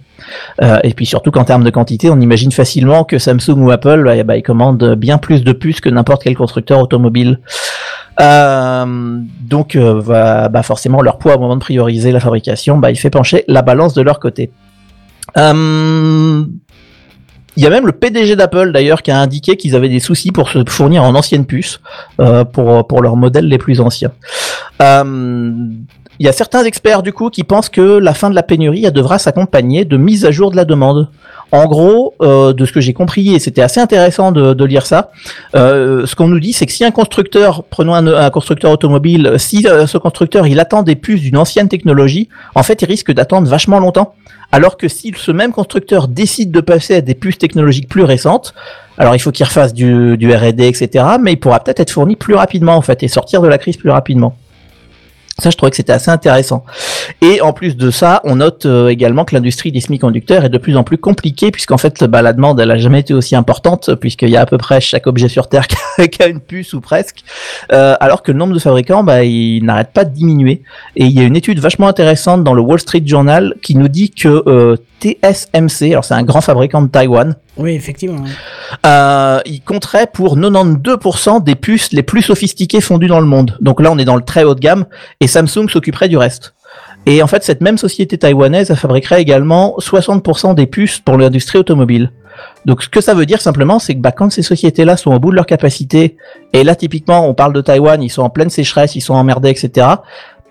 Euh, 0.62 0.78
et 0.82 0.94
puis 0.94 1.04
surtout 1.04 1.30
qu'en 1.30 1.44
termes 1.44 1.64
de 1.64 1.70
quantité, 1.70 2.10
on 2.10 2.20
imagine 2.20 2.52
facilement 2.52 3.04
que 3.04 3.18
Samsung 3.18 3.58
ou 3.58 3.70
Apple, 3.70 4.02
bah, 4.04 4.22
bah, 4.24 4.36
ils 4.36 4.42
commandent 4.42 4.94
bien 4.94 5.18
plus 5.18 5.44
de 5.44 5.52
puces 5.52 5.80
que 5.80 5.90
n'importe 5.90 6.22
quel 6.22 6.36
constructeur 6.36 6.80
automobile. 6.80 7.40
Euh, 8.20 9.18
donc, 9.40 9.76
bah, 9.76 10.48
bah, 10.48 10.62
forcément, 10.62 11.02
leur 11.02 11.18
poids 11.18 11.36
au 11.36 11.38
moment 11.38 11.56
de 11.56 11.60
prioriser 11.60 12.12
la 12.12 12.20
fabrication, 12.20 12.78
bah, 12.78 12.90
il 12.90 12.96
fait 12.96 13.10
pencher 13.10 13.44
la 13.46 13.62
balance 13.62 13.92
de 13.92 14.02
leur 14.02 14.20
côté. 14.20 14.50
Euh, 15.36 16.44
il 17.58 17.62
y 17.62 17.66
a 17.66 17.70
même 17.70 17.86
le 17.86 17.92
PDG 17.92 18.36
d'Apple 18.36 18.70
d'ailleurs 18.70 19.02
qui 19.02 19.10
a 19.10 19.18
indiqué 19.18 19.56
qu'ils 19.56 19.74
avaient 19.74 19.88
des 19.88 19.98
soucis 19.98 20.30
pour 20.30 20.48
se 20.48 20.62
fournir 20.68 21.02
en 21.02 21.16
anciennes 21.16 21.44
puces 21.44 21.80
euh, 22.20 22.44
pour, 22.44 23.02
leurs 23.02 23.16
modèles 23.16 23.48
les 23.48 23.58
plus 23.58 23.80
anciens. 23.80 24.12
Euh, 24.80 25.66
il 26.18 26.26
y 26.26 26.28
a 26.28 26.32
certains 26.32 26.64
experts 26.64 27.02
du 27.02 27.12
coup 27.12 27.30
qui 27.30 27.44
pensent 27.44 27.68
que 27.68 27.98
la 27.98 28.14
fin 28.14 28.30
de 28.30 28.34
la 28.34 28.42
pénurie 28.42 28.90
devra 28.90 29.18
s'accompagner 29.18 29.84
de 29.84 29.96
mise 29.96 30.24
à 30.24 30.30
jour 30.30 30.50
de 30.50 30.56
la 30.56 30.64
demande. 30.64 31.08
En 31.50 31.66
gros, 31.66 32.14
euh, 32.20 32.52
de 32.52 32.66
ce 32.66 32.72
que 32.72 32.80
j'ai 32.80 32.92
compris, 32.92 33.34
et 33.34 33.38
c'était 33.38 33.62
assez 33.62 33.80
intéressant 33.80 34.32
de, 34.32 34.64
lire 34.64 34.84
ça, 34.84 35.10
euh, 35.54 36.04
ce 36.04 36.14
qu'on 36.14 36.28
nous 36.28 36.40
dit, 36.40 36.52
c'est 36.52 36.66
que 36.66 36.72
si 36.72 36.84
un 36.84 36.90
constructeur, 36.90 37.64
prenons 37.64 37.94
un, 37.94 38.06
un 38.06 38.30
constructeur 38.30 38.70
automobile, 38.70 39.34
si 39.38 39.66
euh, 39.66 39.86
ce 39.86 39.96
constructeur 39.96 40.46
il 40.46 40.60
attend 40.60 40.82
des 40.82 40.94
puces 40.94 41.22
d'une 41.22 41.38
ancienne 41.38 41.68
technologie, 41.68 42.28
en 42.54 42.62
fait, 42.62 42.82
il 42.82 42.86
risque 42.86 43.12
d'attendre 43.12 43.48
vachement 43.48 43.78
longtemps. 43.78 44.14
Alors 44.52 44.76
que 44.76 44.88
si 44.88 45.12
ce 45.16 45.30
même 45.30 45.52
constructeur 45.52 46.08
décide 46.08 46.50
de 46.50 46.60
passer 46.60 46.96
à 46.96 47.00
des 47.00 47.14
puces 47.14 47.38
technologiques 47.38 47.88
plus 47.88 48.04
récentes, 48.04 48.54
alors 48.98 49.14
il 49.14 49.18
faut 49.18 49.30
qu'il 49.30 49.46
refasse 49.46 49.72
du, 49.72 50.16
du 50.18 50.34
R&D, 50.34 50.66
etc., 50.66 51.04
mais 51.20 51.32
il 51.32 51.36
pourra 51.36 51.60
peut-être 51.60 51.80
être 51.80 51.90
fourni 51.90 52.16
plus 52.16 52.34
rapidement 52.34 52.74
en 52.74 52.82
fait 52.82 53.02
et 53.02 53.08
sortir 53.08 53.40
de 53.40 53.48
la 53.48 53.58
crise 53.58 53.76
plus 53.76 53.90
rapidement. 53.90 54.34
Ça, 55.40 55.50
je 55.50 55.56
trouvais 55.56 55.70
que 55.70 55.76
c'était 55.76 55.92
assez 55.92 56.10
intéressant. 56.10 56.64
Et 57.22 57.40
en 57.40 57.52
plus 57.52 57.76
de 57.76 57.92
ça, 57.92 58.20
on 58.24 58.36
note 58.36 58.66
euh, 58.66 58.88
également 58.88 59.24
que 59.24 59.36
l'industrie 59.36 59.70
des 59.70 59.80
semi-conducteurs 59.80 60.44
est 60.44 60.48
de 60.48 60.58
plus 60.58 60.76
en 60.76 60.82
plus 60.82 60.98
compliquée, 60.98 61.52
puisqu'en 61.52 61.78
fait, 61.78 62.02
bah, 62.02 62.22
la 62.22 62.32
demande, 62.32 62.58
elle 62.58 62.72
a 62.72 62.76
jamais 62.76 63.00
été 63.00 63.14
aussi 63.14 63.36
importante, 63.36 63.94
puisqu'il 64.00 64.30
y 64.30 64.36
a 64.36 64.40
à 64.40 64.46
peu 64.46 64.58
près 64.58 64.80
chaque 64.80 65.06
objet 65.06 65.28
sur 65.28 65.48
Terre 65.48 65.68
qui 66.10 66.22
a 66.22 66.26
une 66.26 66.40
puce 66.40 66.72
ou 66.72 66.80
presque, 66.80 67.22
euh, 67.72 67.94
alors 68.00 68.24
que 68.24 68.32
le 68.32 68.38
nombre 68.38 68.52
de 68.52 68.58
fabricants, 68.58 69.04
bah, 69.04 69.22
il 69.22 69.64
n'arrête 69.64 69.92
pas 69.92 70.04
de 70.04 70.12
diminuer. 70.12 70.62
Et 70.96 71.04
il 71.04 71.12
y 71.12 71.20
a 71.20 71.22
une 71.22 71.36
étude 71.36 71.60
vachement 71.60 71.86
intéressante 71.86 72.42
dans 72.42 72.54
le 72.54 72.60
Wall 72.60 72.80
Street 72.80 73.02
Journal 73.06 73.54
qui 73.62 73.76
nous 73.76 73.88
dit 73.88 74.10
que 74.10 74.42
euh, 74.48 74.76
TSMC, 75.00 75.92
alors 75.92 76.04
c'est 76.04 76.14
un 76.14 76.24
grand 76.24 76.40
fabricant 76.40 76.82
de 76.82 76.88
Taïwan, 76.88 77.36
Oui, 77.58 77.72
effectivement. 77.72 78.24
euh, 78.86 79.40
il 79.44 79.60
compterait 79.60 80.06
pour 80.06 80.38
92% 80.38 81.42
des 81.42 81.54
puces 81.56 81.92
les 81.92 82.02
plus 82.02 82.22
sophistiquées 82.22 82.80
fondues 82.80 83.08
dans 83.08 83.20
le 83.20 83.26
monde. 83.26 83.56
Donc 83.60 83.80
là, 83.80 83.90
on 83.90 83.98
est 83.98 84.04
dans 84.04 84.16
le 84.16 84.22
très 84.22 84.44
haut 84.44 84.54
de 84.54 84.60
gamme 84.60 84.86
et 85.20 85.26
Samsung 85.26 85.68
s'occuperait 85.68 86.08
du 86.08 86.16
reste. 86.16 86.54
Et 87.06 87.22
en 87.22 87.26
fait, 87.26 87.42
cette 87.42 87.60
même 87.60 87.78
société 87.78 88.18
taïwanaise 88.18 88.74
fabriquerait 88.74 89.22
également 89.22 89.76
60% 89.78 90.54
des 90.54 90.66
puces 90.66 90.98
pour 91.00 91.16
l'industrie 91.16 91.58
automobile. 91.58 92.12
Donc 92.66 92.82
ce 92.82 92.88
que 92.88 93.00
ça 93.00 93.14
veut 93.14 93.26
dire 93.26 93.40
simplement, 93.40 93.78
c'est 93.78 93.94
que 93.94 94.00
bah, 94.00 94.12
quand 94.12 94.30
ces 94.30 94.42
sociétés-là 94.42 94.96
sont 94.96 95.12
au 95.12 95.18
bout 95.18 95.30
de 95.30 95.36
leur 95.36 95.46
capacité, 95.46 96.16
et 96.52 96.64
là 96.64 96.74
typiquement 96.76 97.26
on 97.28 97.34
parle 97.34 97.52
de 97.52 97.60
Taïwan, 97.60 98.00
ils 98.02 98.10
sont 98.10 98.22
en 98.22 98.30
pleine 98.30 98.50
sécheresse, 98.50 98.94
ils 98.94 99.00
sont 99.00 99.14
emmerdés, 99.14 99.50
etc. 99.50 99.86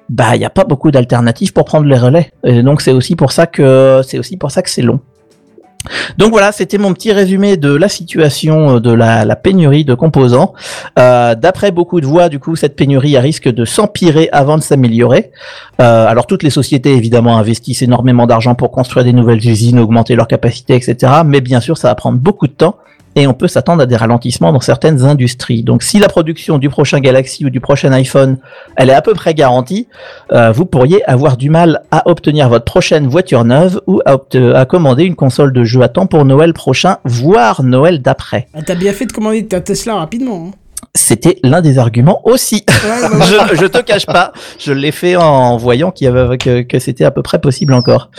Bah 0.10 0.36
il 0.36 0.40
n'y 0.40 0.46
a 0.46 0.50
pas 0.50 0.64
beaucoup 0.64 0.92
d'alternatives 0.92 1.54
pour 1.54 1.66
prendre 1.66 1.86
les 1.86 1.98
relais. 1.98 2.32
Et 2.44 2.62
donc 2.64 2.82
c'est 2.82 2.92
aussi 2.92 3.16
pour 3.16 3.32
ça 3.32 3.46
que 3.46 4.02
c'est 4.06 4.20
aussi 4.20 4.36
pour 4.38 4.52
ça 4.52 4.62
que 4.62 4.70
c'est 4.70 4.82
long. 4.82 5.00
Donc 6.18 6.32
voilà, 6.32 6.52
c'était 6.52 6.78
mon 6.78 6.94
petit 6.94 7.12
résumé 7.12 7.58
de 7.58 7.74
la 7.74 7.90
situation 7.90 8.76
euh, 8.76 8.80
de 8.80 8.92
la, 8.92 9.36
pénurie 9.36 9.86
de 9.86 9.94
composants. 9.94 10.54
Euh, 11.00 11.36
D'après 11.36 11.72
beaucoup 11.72 12.02
de 12.02 12.06
voix, 12.06 12.30
du 12.30 12.40
coup, 12.40 12.56
cette 12.56 12.76
pénurie 12.76 13.18
risque 13.18 13.48
de 13.48 13.66
s'empirer 13.66 14.30
avant 14.32 14.58
de 14.58 14.64
s'améliorer. 14.64 15.32
Euh, 15.82 16.08
alors 16.08 16.28
toutes 16.28 16.44
les 16.44 16.50
sociétés, 16.50 16.94
évidemment, 16.94 17.38
investissent 17.38 17.82
énormément 17.82 18.28
d'argent 18.28 18.56
pour 18.56 18.72
construire 18.72 19.06
des 19.06 19.14
nouvelles 19.14 19.46
usines, 19.48 19.80
augmenter 19.80 20.16
leur 20.16 20.28
capacité, 20.28 20.76
etc. 20.76 21.12
Mais 21.26 21.42
bien 21.42 21.60
sûr, 21.60 21.78
ça 21.78 21.90
va 21.90 21.96
prendre 21.96 22.18
beaucoup 22.18 22.48
de 22.48 22.54
temps 22.54 22.78
et 23.18 23.26
on 23.26 23.34
peut 23.34 23.48
s'attendre 23.48 23.82
à 23.82 23.86
des 23.88 23.96
ralentissements 23.96 24.54
dans 24.54 24.60
certaines 24.60 25.04
industries. 25.04 25.64
Donc 25.64 25.82
si 25.82 25.98
la 25.98 26.08
production 26.08 26.60
du 26.60 26.70
prochain 26.70 27.00
Galaxy 27.00 27.46
ou 27.46 27.50
du 27.50 27.60
prochain 27.60 27.92
iPhone, 27.92 28.38
elle 28.76 28.92
est 28.92 28.94
à 28.94 29.02
peu 29.02 29.14
près 29.14 29.34
garantie, 29.34 29.88
euh, 30.32 30.52
vous 30.52 30.66
pourriez 30.66 31.04
avoir 31.10 31.36
du 31.36 31.50
mal 31.50 31.82
à 31.90 32.08
obtenir 32.08 32.48
votre 32.48 32.66
prochaine 32.66 33.08
voiture 33.08 33.44
neuve 33.44 33.82
ou 33.88 34.02
à, 34.06 34.66
commander 34.66 35.04
une 35.04 35.16
console 35.16 35.52
de 35.52 35.64
jeu 35.64 35.82
à 35.82 35.88
temps 35.88 36.06
pour 36.06 36.26
Noël 36.26 36.54
prochain, 36.54 36.98
voire 37.06 37.64
Noël 37.64 38.04
d'après. 38.04 38.48
Ah, 38.54 38.62
T'as 38.64 38.76
bien 38.76 38.94
fait 38.94 39.08
de 39.08 39.12
commander 39.12 39.48
ta 39.48 39.62
Tesla 39.62 39.96
rapidement. 39.96 40.50
hein. 40.50 40.67
C'était 40.98 41.38
l'un 41.44 41.62
des 41.62 41.78
arguments 41.80 42.22
aussi. 42.28 42.66
Ouais, 42.68 43.08
je, 43.52 43.56
je 43.56 43.66
te 43.66 43.78
cache 43.80 44.06
pas, 44.06 44.34
je 44.60 44.74
l'ai 44.74 44.92
fait 44.92 45.16
en 45.16 45.56
voyant 45.58 45.92
qu'il 45.92 46.06
y 46.06 46.08
avait 46.10 46.38
que, 46.38 46.62
que 46.64 46.80
c'était 46.80 47.06
à 47.06 47.12
peu 47.12 47.22
près 47.22 47.40
possible 47.40 47.74
encore. 47.74 48.10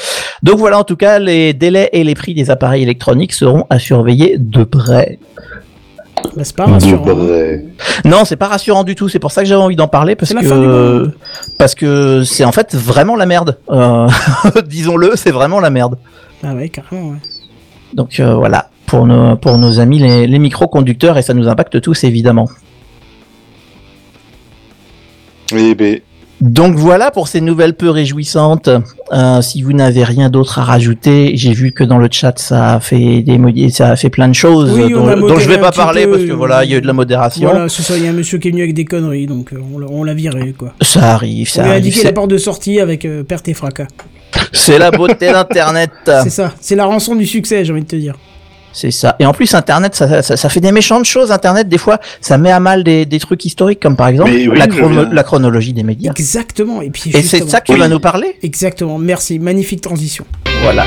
Donc 0.43 0.59
voilà, 0.59 0.79
en 0.79 0.85
tout 0.85 0.97
cas, 0.97 1.19
les 1.19 1.53
délais 1.53 1.91
et 1.93 2.05
les 2.05 2.15
prix 2.15 2.35
des 2.35 2.51
appareils 2.51 2.83
électroniques 2.83 3.33
seront 3.33 3.67
à 3.71 3.79
surveiller 3.79 4.37
de 4.39 4.63
près. 4.65 5.19
bah, 6.37 6.45
c'est 6.45 6.55
pas 6.57 6.67
rassurant. 6.67 7.05
Ouais. 7.05 7.65
Non, 8.05 8.25
c'est 8.25 8.37
pas 8.37 8.47
rassurant 8.49 8.85
du 8.85 8.95
tout. 8.95 9.09
C'est 9.09 9.19
pour 9.19 9.33
ça 9.33 9.43
que 9.43 9.49
j'avais 9.49 9.61
envie 9.63 9.77
d'en 9.77 9.89
parler 9.89 10.15
parce 10.15 10.33
que 10.33 11.11
parce 11.59 11.75
que 11.75 12.23
c'est 12.25 12.45
en 12.45 12.53
fait 12.53 12.75
vraiment 12.75 13.17
la 13.17 13.27
merde. 13.27 13.59
Euh, 13.71 14.09
Disons-le, 14.67 15.13
c'est 15.17 15.33
vraiment 15.33 15.59
la 15.61 15.71
merde. 15.71 15.97
Ah 16.45 16.55
ouais, 16.55 16.69
carrément, 16.69 17.11
ouais. 17.11 17.19
Donc 17.95 18.21
euh, 18.21 18.35
voilà 18.35 18.71
pour 18.87 19.07
nos 19.07 19.37
pour 19.37 19.59
nos 19.59 19.81
amis 19.81 19.99
les, 19.99 20.27
les 20.27 20.39
microconducteurs 20.39 21.19
et 21.19 21.23
ça 21.23 21.35
nous 21.35 21.49
impacte 21.49 21.81
tous 21.81 22.05
évidemment. 22.05 22.47
Eh 25.55 25.75
ben, 25.75 26.01
Donc 26.41 26.75
voilà 26.77 27.11
pour 27.11 27.27
ces 27.29 27.41
nouvelles 27.41 27.75
peu 27.75 27.91
réjouissantes. 27.91 28.69
Euh, 29.13 29.41
si 29.43 29.63
vous 29.63 29.73
n'avez 29.73 30.05
rien 30.05 30.29
d'autre 30.31 30.59
à 30.59 30.65
rajouter, 30.65 31.33
j'ai 31.35 31.53
vu 31.53 31.73
que 31.73 31.83
dans 31.83 31.99
le 31.99 32.09
chat 32.11 32.39
ça 32.39 32.75
a 32.75 32.81
fait 32.81 33.23
des 33.23 33.71
ça 33.71 33.91
a 33.91 33.97
fait 33.97 34.11
plein 34.11 34.29
de 34.29 34.35
choses 34.35 34.71
Oui, 34.73 34.95
on 34.95 35.05
dont, 35.17 35.29
dont 35.29 35.39
je 35.39 35.49
vais 35.49 35.59
pas 35.59 35.73
parler 35.73 36.05
peu, 36.05 36.13
parce 36.13 36.25
que 36.25 36.33
voilà, 36.33 36.65
il 36.65 36.71
y 36.71 36.75
a 36.75 36.79
eu 36.79 36.81
de 36.81 36.87
la 36.87 36.93
modération. 36.93 37.49
Voilà, 37.51 37.69
c'est 37.69 37.83
ça, 37.83 37.97
il 37.97 38.05
y 38.05 38.07
a 38.07 38.11
un 38.11 38.13
monsieur 38.13 38.39
qui 38.39 38.49
est 38.49 38.51
venu 38.51 38.63
avec 38.63 38.75
des 38.75 38.85
conneries, 38.85 39.27
donc 39.27 39.53
euh, 39.53 39.59
on 39.75 39.79
l'a- 39.79 39.87
on 39.91 40.15
viré, 40.15 40.55
quoi. 40.57 40.75
Ça 40.83 41.15
arrive, 41.15 41.49
On 41.51 41.55
ça 41.57 41.63
lui 41.63 41.69
a 41.71 41.73
arrive. 41.73 41.87
indiqué 41.87 42.05
la 42.05 42.13
porte 42.13 42.31
de 42.31 42.39
sortie 42.39 42.79
avec 42.81 43.05
euh, 43.05 43.25
perte 43.25 43.49
et 43.49 43.55
fracas. 43.55 43.89
C'est 44.53 44.79
la 44.79 44.91
beauté 44.91 45.33
d'internet. 45.33 45.91
C'est 46.23 46.31
ça, 46.31 46.53
c'est 46.61 46.77
la 46.77 46.85
rançon 46.85 47.17
du 47.17 47.27
succès, 47.27 47.65
j'ai 47.65 47.73
envie 47.73 47.83
de 47.83 47.87
te 47.89 47.97
dire. 47.97 48.15
C'est 48.81 48.93
ça. 48.93 49.17
Et 49.19 49.27
en 49.27 49.33
plus, 49.33 49.53
Internet, 49.55 49.97
ça, 49.97 50.23
ça, 50.23 50.37
ça 50.37 50.49
fait 50.49 50.61
des 50.61 50.71
méchantes 50.71 51.05
choses. 51.05 51.33
Internet, 51.33 51.69
des 51.69 51.79
fois, 51.79 51.99
ça 52.21 52.39
met 52.39 52.53
à 52.53 52.61
mal 52.61 52.85
des, 52.85 53.07
des 53.07 53.19
trucs 53.19 53.45
historiques, 53.45 53.81
comme 53.81 53.97
par 53.97 54.07
exemple 54.07 54.31
oui, 54.31 54.49
la, 54.55 54.69
chrono- 54.69 55.23
chronologie 55.25 55.73
des 55.73 55.83
médias. 55.83 56.13
Exactement, 56.13 56.81
et 56.81 56.91
puis 56.91 57.11
Et 57.13 57.23
c'est 57.23 57.49
ça 57.49 57.61
que 57.61 57.67
tu 57.67 57.73
Oui. 57.73 57.79
vas 57.81 57.89
nous 57.89 57.99
parler? 57.99 58.37
Exactement, 58.43 58.97
merci, 58.99 59.41
magnifique 59.41 59.81
transition. 59.81 60.25
Voilà. 60.63 60.85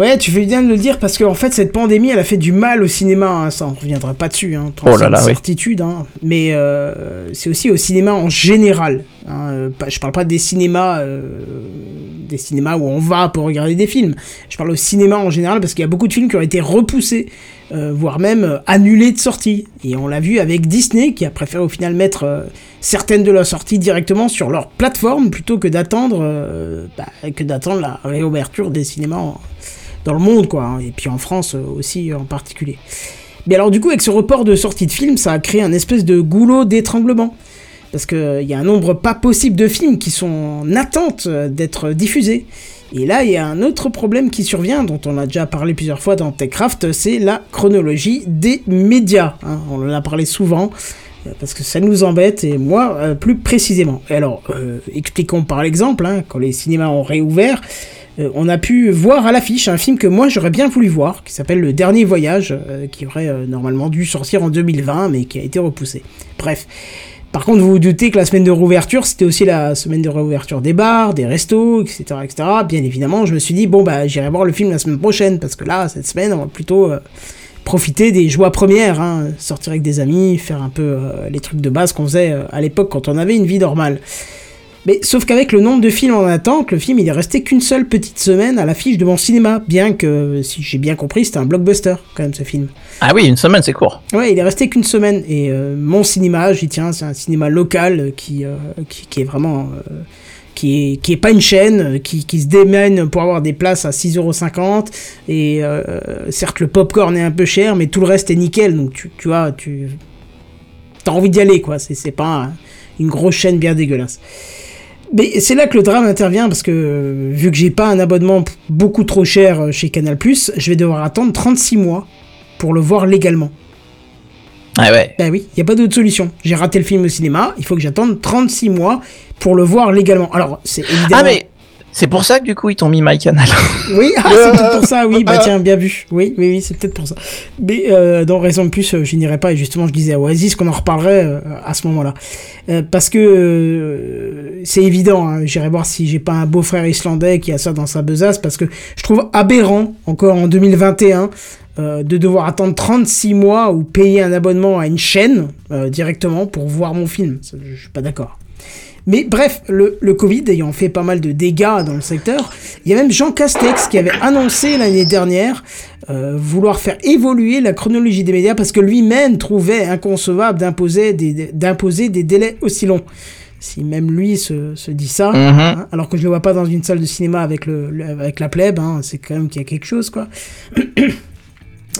Ouais, 0.00 0.16
tu 0.16 0.30
fais 0.30 0.46
bien 0.46 0.62
de 0.62 0.68
le 0.68 0.78
dire 0.78 0.98
parce 0.98 1.18
qu'en 1.18 1.34
fait, 1.34 1.52
cette 1.52 1.72
pandémie, 1.72 2.08
elle 2.08 2.18
a 2.18 2.24
fait 2.24 2.38
du 2.38 2.52
mal 2.52 2.82
au 2.82 2.86
cinéma. 2.86 3.28
hein, 3.28 3.50
ça, 3.50 3.66
on 3.66 3.74
reviendra 3.74 4.14
pas 4.14 4.28
dessus. 4.28 4.54
Hein, 4.54 4.72
Oh 4.86 4.96
là 4.96 5.10
là, 5.10 5.18
c'est 5.18 5.24
une 5.24 5.28
oui. 5.28 5.34
certitude. 5.34 5.80
Hein, 5.82 6.06
mais 6.22 6.54
euh, 6.54 7.34
c'est 7.34 7.50
aussi 7.50 7.70
au 7.70 7.76
cinéma 7.76 8.14
en 8.14 8.30
général. 8.30 9.04
Hein, 9.28 9.50
euh, 9.50 9.68
je 9.88 9.98
parle 10.00 10.14
pas 10.14 10.24
des 10.24 10.38
cinémas, 10.38 11.00
euh, 11.00 11.20
des 12.30 12.38
cinémas 12.38 12.78
où 12.78 12.84
on 12.88 12.98
va 12.98 13.28
pour 13.28 13.44
regarder 13.44 13.74
des 13.74 13.86
films. 13.86 14.14
Je 14.48 14.56
parle 14.56 14.70
au 14.70 14.74
cinéma 14.76 15.18
en 15.18 15.28
général 15.28 15.60
parce 15.60 15.74
qu'il 15.74 15.82
y 15.82 15.84
a 15.84 15.88
beaucoup 15.88 16.08
de 16.08 16.14
films 16.14 16.28
qui 16.30 16.36
ont 16.36 16.40
été 16.40 16.60
repoussés, 16.62 17.26
euh, 17.72 17.92
voire 17.94 18.18
même 18.18 18.62
annulés 18.66 19.12
de 19.12 19.18
sortie. 19.18 19.66
Et 19.84 19.96
on 19.96 20.08
l'a 20.08 20.20
vu 20.20 20.38
avec 20.38 20.66
Disney 20.66 21.12
qui 21.12 21.26
a 21.26 21.30
préféré 21.30 21.62
au 21.62 21.68
final 21.68 21.92
mettre 21.92 22.46
certaines 22.80 23.22
de 23.22 23.32
leurs 23.32 23.44
sorties 23.44 23.78
directement 23.78 24.28
sur 24.30 24.48
leur 24.48 24.68
plateforme 24.68 25.28
plutôt 25.28 25.58
que 25.58 25.68
d'attendre, 25.68 26.20
bah, 26.96 27.04
que 27.36 27.44
d'attendre 27.44 27.80
la 27.82 28.00
réouverture 28.02 28.70
des 28.70 28.84
cinémas. 28.84 29.16
en- 29.18 29.38
dans 30.04 30.14
le 30.14 30.20
monde, 30.20 30.48
quoi, 30.48 30.64
hein, 30.64 30.78
et 30.80 30.92
puis 30.96 31.08
en 31.08 31.18
France 31.18 31.54
euh, 31.54 31.62
aussi 31.76 32.12
en 32.14 32.24
particulier. 32.24 32.78
Mais 33.46 33.54
alors 33.54 33.70
du 33.70 33.80
coup, 33.80 33.88
avec 33.88 34.02
ce 34.02 34.10
report 34.10 34.44
de 34.44 34.54
sortie 34.54 34.86
de 34.86 34.92
films, 34.92 35.16
ça 35.16 35.32
a 35.32 35.38
créé 35.38 35.62
un 35.62 35.72
espèce 35.72 36.04
de 36.04 36.20
goulot 36.20 36.64
d'étranglement. 36.64 37.34
Parce 37.92 38.06
qu'il 38.06 38.42
y 38.42 38.54
a 38.54 38.58
un 38.58 38.62
nombre 38.62 38.94
pas 38.94 39.14
possible 39.14 39.56
de 39.56 39.66
films 39.66 39.98
qui 39.98 40.12
sont 40.12 40.62
en 40.62 40.76
attente 40.76 41.24
euh, 41.26 41.48
d'être 41.48 41.90
diffusés. 41.90 42.46
Et 42.92 43.06
là, 43.06 43.22
il 43.22 43.30
y 43.30 43.36
a 43.36 43.46
un 43.46 43.62
autre 43.62 43.88
problème 43.88 44.30
qui 44.30 44.42
survient, 44.42 44.82
dont 44.82 45.00
on 45.06 45.16
a 45.16 45.26
déjà 45.26 45.46
parlé 45.46 45.74
plusieurs 45.74 46.00
fois 46.00 46.16
dans 46.16 46.32
TechCraft, 46.32 46.92
c'est 46.92 47.18
la 47.18 47.40
chronologie 47.52 48.24
des 48.26 48.62
médias. 48.66 49.34
hein. 49.44 49.60
On 49.70 49.88
en 49.88 49.92
a 49.92 50.00
parlé 50.00 50.24
souvent, 50.24 50.70
euh, 51.26 51.30
parce 51.38 51.54
que 51.54 51.62
ça 51.62 51.78
nous 51.78 52.02
embête, 52.02 52.42
et 52.42 52.58
moi, 52.58 52.96
euh, 52.96 53.14
plus 53.14 53.36
précisément. 53.36 54.02
Et 54.10 54.14
alors, 54.14 54.42
euh, 54.50 54.78
expliquons 54.92 55.44
par 55.44 55.62
l'exemple, 55.62 56.04
hein, 56.04 56.22
quand 56.28 56.38
les 56.38 56.52
cinémas 56.52 56.88
ont 56.88 57.02
réouvert, 57.04 57.60
euh, 58.18 58.30
on 58.34 58.48
a 58.48 58.58
pu 58.58 58.90
voir 58.90 59.26
à 59.26 59.32
l'affiche 59.32 59.68
un 59.68 59.76
film 59.76 59.98
que 59.98 60.06
moi 60.06 60.28
j'aurais 60.28 60.50
bien 60.50 60.68
voulu 60.68 60.88
voir, 60.88 61.22
qui 61.24 61.32
s'appelle 61.32 61.60
Le 61.60 61.72
Dernier 61.72 62.04
Voyage, 62.04 62.52
euh, 62.52 62.86
qui 62.86 63.06
aurait 63.06 63.28
euh, 63.28 63.46
normalement 63.46 63.88
dû 63.88 64.04
sortir 64.04 64.42
en 64.42 64.50
2020, 64.50 65.08
mais 65.10 65.24
qui 65.24 65.38
a 65.38 65.42
été 65.42 65.58
repoussé. 65.58 66.02
Bref. 66.38 66.66
Par 67.32 67.44
contre, 67.44 67.60
vous 67.60 67.70
vous 67.70 67.78
doutez 67.78 68.10
que 68.10 68.18
la 68.18 68.24
semaine 68.24 68.42
de 68.42 68.50
réouverture, 68.50 69.06
c'était 69.06 69.24
aussi 69.24 69.44
la 69.44 69.76
semaine 69.76 70.02
de 70.02 70.08
réouverture 70.08 70.60
des 70.60 70.72
bars, 70.72 71.14
des 71.14 71.26
restos, 71.26 71.82
etc., 71.82 72.02
etc. 72.24 72.42
Bien 72.68 72.82
évidemment, 72.82 73.24
je 73.24 73.34
me 73.34 73.38
suis 73.38 73.54
dit, 73.54 73.68
bon, 73.68 73.84
bah, 73.84 74.08
j'irai 74.08 74.28
voir 74.30 74.44
le 74.44 74.50
film 74.50 74.72
la 74.72 74.80
semaine 74.80 74.98
prochaine, 74.98 75.38
parce 75.38 75.54
que 75.54 75.64
là, 75.64 75.88
cette 75.88 76.08
semaine, 76.08 76.32
on 76.32 76.38
va 76.38 76.46
plutôt 76.46 76.90
profiter 77.62 78.10
des 78.10 78.28
joies 78.28 78.50
premières, 78.50 79.00
hein, 79.00 79.28
sortir 79.38 79.70
avec 79.70 79.82
des 79.82 80.00
amis, 80.00 80.38
faire 80.38 80.60
un 80.60 80.70
peu 80.70 80.98
les 81.30 81.38
trucs 81.38 81.60
de 81.60 81.70
base 81.70 81.92
qu'on 81.92 82.02
faisait 82.02 82.34
à 82.50 82.60
l'époque 82.60 82.88
quand 82.90 83.06
on 83.06 83.16
avait 83.16 83.36
une 83.36 83.46
vie 83.46 83.60
normale. 83.60 84.00
Mais 84.86 84.98
sauf 85.02 85.26
qu'avec 85.26 85.52
le 85.52 85.60
nombre 85.60 85.82
de 85.82 85.90
films 85.90 86.14
en 86.14 86.24
attente, 86.24 86.72
le 86.72 86.78
film 86.78 86.98
il 86.98 87.06
est 87.06 87.12
resté 87.12 87.42
qu'une 87.42 87.60
seule 87.60 87.86
petite 87.86 88.18
semaine 88.18 88.58
à 88.58 88.64
l'affiche 88.64 88.96
de 88.96 89.04
mon 89.04 89.18
cinéma, 89.18 89.62
bien 89.68 89.92
que, 89.92 90.40
si 90.42 90.62
j'ai 90.62 90.78
bien 90.78 90.94
compris, 90.94 91.26
c'était 91.26 91.36
un 91.38 91.44
blockbuster 91.44 91.96
quand 92.14 92.22
même 92.22 92.32
ce 92.34 92.44
film. 92.44 92.68
Ah 93.02 93.12
oui, 93.14 93.26
une 93.26 93.36
semaine, 93.36 93.62
c'est 93.62 93.74
court. 93.74 94.02
Ouais, 94.14 94.32
il 94.32 94.38
est 94.38 94.42
resté 94.42 94.68
qu'une 94.70 94.84
semaine. 94.84 95.22
Et 95.28 95.50
euh, 95.50 95.76
mon 95.78 96.02
cinéma, 96.02 96.52
j'y 96.54 96.68
tiens, 96.68 96.92
c'est 96.92 97.04
un 97.04 97.12
cinéma 97.12 97.50
local 97.50 98.12
qui, 98.16 98.44
euh, 98.46 98.56
qui, 98.88 99.06
qui 99.06 99.20
est 99.20 99.24
vraiment. 99.24 99.68
euh, 99.90 100.00
qui 100.54 100.92
est, 100.92 100.96
qui 100.96 101.12
est 101.12 101.16
pas 101.16 101.30
une 101.30 101.40
chaîne, 101.40 102.00
qui, 102.00 102.24
qui 102.26 102.40
se 102.40 102.46
démène 102.46 103.08
pour 103.08 103.22
avoir 103.22 103.40
des 103.40 103.52
places 103.54 103.84
à 103.86 103.90
6,50€. 103.90 104.86
Et 105.28 105.62
euh, 105.64 105.82
certes, 106.30 106.58
le 106.60 106.66
popcorn 106.66 107.16
est 107.16 107.22
un 107.22 107.30
peu 107.30 107.44
cher, 107.46 107.76
mais 107.76 107.86
tout 107.86 108.00
le 108.00 108.06
reste 108.06 108.30
est 108.30 108.34
nickel. 108.34 108.76
Donc 108.76 108.92
tu, 108.92 109.10
tu 109.16 109.28
vois, 109.28 109.52
tu. 109.52 109.88
T'as 111.04 111.12
envie 111.12 111.30
d'y 111.30 111.40
aller, 111.40 111.60
quoi. 111.62 111.78
C'est 111.78 111.94
c'est 111.94 112.10
pas 112.10 112.26
un- 112.44 112.52
une 112.98 113.08
grosse 113.08 113.36
chaîne 113.36 113.58
bien 113.58 113.74
dégueulasse. 113.74 114.20
Mais 115.12 115.40
c'est 115.40 115.54
là 115.54 115.66
que 115.66 115.76
le 115.76 115.82
drame 115.82 116.04
intervient 116.04 116.48
parce 116.48 116.62
que 116.62 116.70
euh, 116.70 117.30
vu 117.32 117.50
que 117.50 117.56
j'ai 117.56 117.70
pas 117.70 117.88
un 117.88 117.98
abonnement 117.98 118.44
beaucoup 118.68 119.04
trop 119.04 119.24
cher 119.24 119.60
euh, 119.60 119.72
chez 119.72 119.90
Canal+, 119.90 120.16
je 120.22 120.70
vais 120.70 120.76
devoir 120.76 121.02
attendre 121.02 121.32
36 121.32 121.76
mois 121.76 122.06
pour 122.58 122.74
le 122.74 122.80
voir 122.80 123.06
légalement. 123.06 123.50
Ah 124.78 124.92
ouais. 124.92 125.14
Ben 125.18 125.30
oui, 125.32 125.46
il 125.52 125.56
n'y 125.56 125.62
a 125.62 125.64
pas 125.64 125.74
d'autre 125.74 125.94
solution. 125.94 126.30
J'ai 126.44 126.54
raté 126.54 126.78
le 126.78 126.84
film 126.84 127.04
au 127.04 127.08
cinéma, 127.08 127.54
il 127.58 127.64
faut 127.64 127.74
que 127.74 127.80
j'attende 127.80 128.20
36 128.20 128.70
mois 128.70 129.00
pour 129.40 129.56
le 129.56 129.64
voir 129.64 129.90
légalement. 129.90 130.30
Alors, 130.32 130.60
c'est 130.64 130.82
évidemment... 130.82 131.16
Ah 131.16 131.22
mais 131.24 131.46
c'est 131.92 132.06
pour 132.06 132.24
ça 132.24 132.38
que 132.38 132.44
du 132.44 132.54
coup 132.54 132.70
ils 132.70 132.76
t'ont 132.76 132.88
mis 132.88 133.02
MyCanal. 133.02 133.48
Oui, 133.92 134.12
ah, 134.16 134.22
c'est 134.30 134.52
peut-être 134.52 134.78
pour 134.78 134.86
ça, 134.86 135.06
oui, 135.08 135.24
bah 135.24 135.38
tiens, 135.42 135.58
bien 135.58 135.74
vu. 135.74 136.06
Oui, 136.12 136.32
oui, 136.38 136.50
oui, 136.50 136.62
c'est 136.62 136.76
peut-être 136.76 136.94
pour 136.94 137.08
ça. 137.08 137.16
Mais 137.60 137.86
euh, 137.88 138.24
dans 138.24 138.38
Raison 138.38 138.64
de 138.64 138.70
plus, 138.70 138.94
euh, 138.94 139.02
je 139.02 139.16
n'irai 139.16 139.38
pas, 139.38 139.52
et 139.52 139.56
justement, 139.56 139.88
je 139.88 139.92
disais 139.92 140.12
à 140.12 140.20
Oasis 140.20 140.54
qu'on 140.54 140.68
en 140.68 140.72
reparlerait 140.72 141.24
euh, 141.24 141.40
à 141.64 141.74
ce 141.74 141.88
moment-là. 141.88 142.14
Parce 142.92 143.10
que 143.10 144.49
c'est 144.64 144.82
évident, 144.82 145.26
hein, 145.26 145.44
j'irai 145.44 145.68
voir 145.68 145.86
si 145.86 146.06
j'ai 146.06 146.18
pas 146.18 146.32
un 146.32 146.46
beau-frère 146.46 146.86
islandais 146.86 147.40
qui 147.40 147.52
a 147.52 147.58
ça 147.58 147.72
dans 147.72 147.86
sa 147.86 148.02
besace, 148.02 148.38
parce 148.38 148.56
que 148.56 148.64
je 148.96 149.02
trouve 149.02 149.28
aberrant, 149.32 149.94
encore 150.06 150.36
en 150.36 150.48
2021, 150.48 151.30
euh, 151.78 152.02
de 152.02 152.16
devoir 152.16 152.46
attendre 152.46 152.74
36 152.74 153.34
mois 153.34 153.72
ou 153.72 153.84
payer 153.84 154.22
un 154.22 154.32
abonnement 154.32 154.78
à 154.78 154.86
une 154.86 154.98
chaîne 154.98 155.48
euh, 155.70 155.88
directement 155.88 156.46
pour 156.46 156.66
voir 156.66 156.94
mon 156.94 157.06
film. 157.06 157.38
Je 157.42 157.80
suis 157.80 157.88
pas 157.90 158.02
d'accord. 158.02 158.38
Mais 159.06 159.24
bref, 159.24 159.62
le, 159.68 160.14
Covid 160.14 160.44
ayant 160.48 160.72
fait 160.72 160.88
pas 160.88 161.02
mal 161.02 161.20
de 161.20 161.32
dégâts 161.32 161.84
dans 161.86 161.94
le 161.94 162.00
secteur, 162.00 162.52
il 162.84 162.90
y 162.90 162.94
a 162.94 162.96
même 162.96 163.10
Jean 163.10 163.32
Castex 163.32 163.88
qui 163.88 163.98
avait 163.98 164.12
annoncé 164.20 164.76
l'année 164.76 165.06
dernière 165.06 165.64
euh, 166.10 166.36
vouloir 166.36 166.80
faire 166.80 166.98
évoluer 167.02 167.60
la 167.60 167.72
chronologie 167.72 168.24
des 168.24 168.32
médias 168.32 168.54
parce 168.54 168.72
que 168.72 168.80
lui-même 168.80 169.38
trouvait 169.38 169.84
inconcevable 169.84 170.58
d'imposer 170.58 171.12
des 171.12 172.22
délais 172.24 172.56
aussi 172.60 172.86
longs. 172.86 173.02
Si 173.60 173.84
même 173.84 174.10
lui 174.10 174.36
se, 174.38 174.74
se 174.74 174.90
dit 174.90 175.06
ça, 175.08 175.30
Mhm. 175.32 175.36
hein, 175.60 175.86
alors 175.92 176.08
que 176.08 176.16
je 176.16 176.22
le 176.22 176.30
vois 176.30 176.40
pas 176.40 176.54
dans 176.54 176.64
une 176.64 176.82
salle 176.82 176.98
de 177.00 177.04
cinéma 177.04 177.42
avec, 177.42 177.66
le, 177.66 177.90
le- 177.90 178.04
avec 178.08 178.40
la 178.40 178.48
plèbe, 178.48 178.78
hein, 178.78 179.00
c'est 179.02 179.18
quand 179.18 179.34
même 179.34 179.48
qu'il 179.50 179.60
y 179.60 179.64
a 179.64 179.68
quelque 179.68 179.84
chose, 179.84 180.08
quoi. 180.10 180.28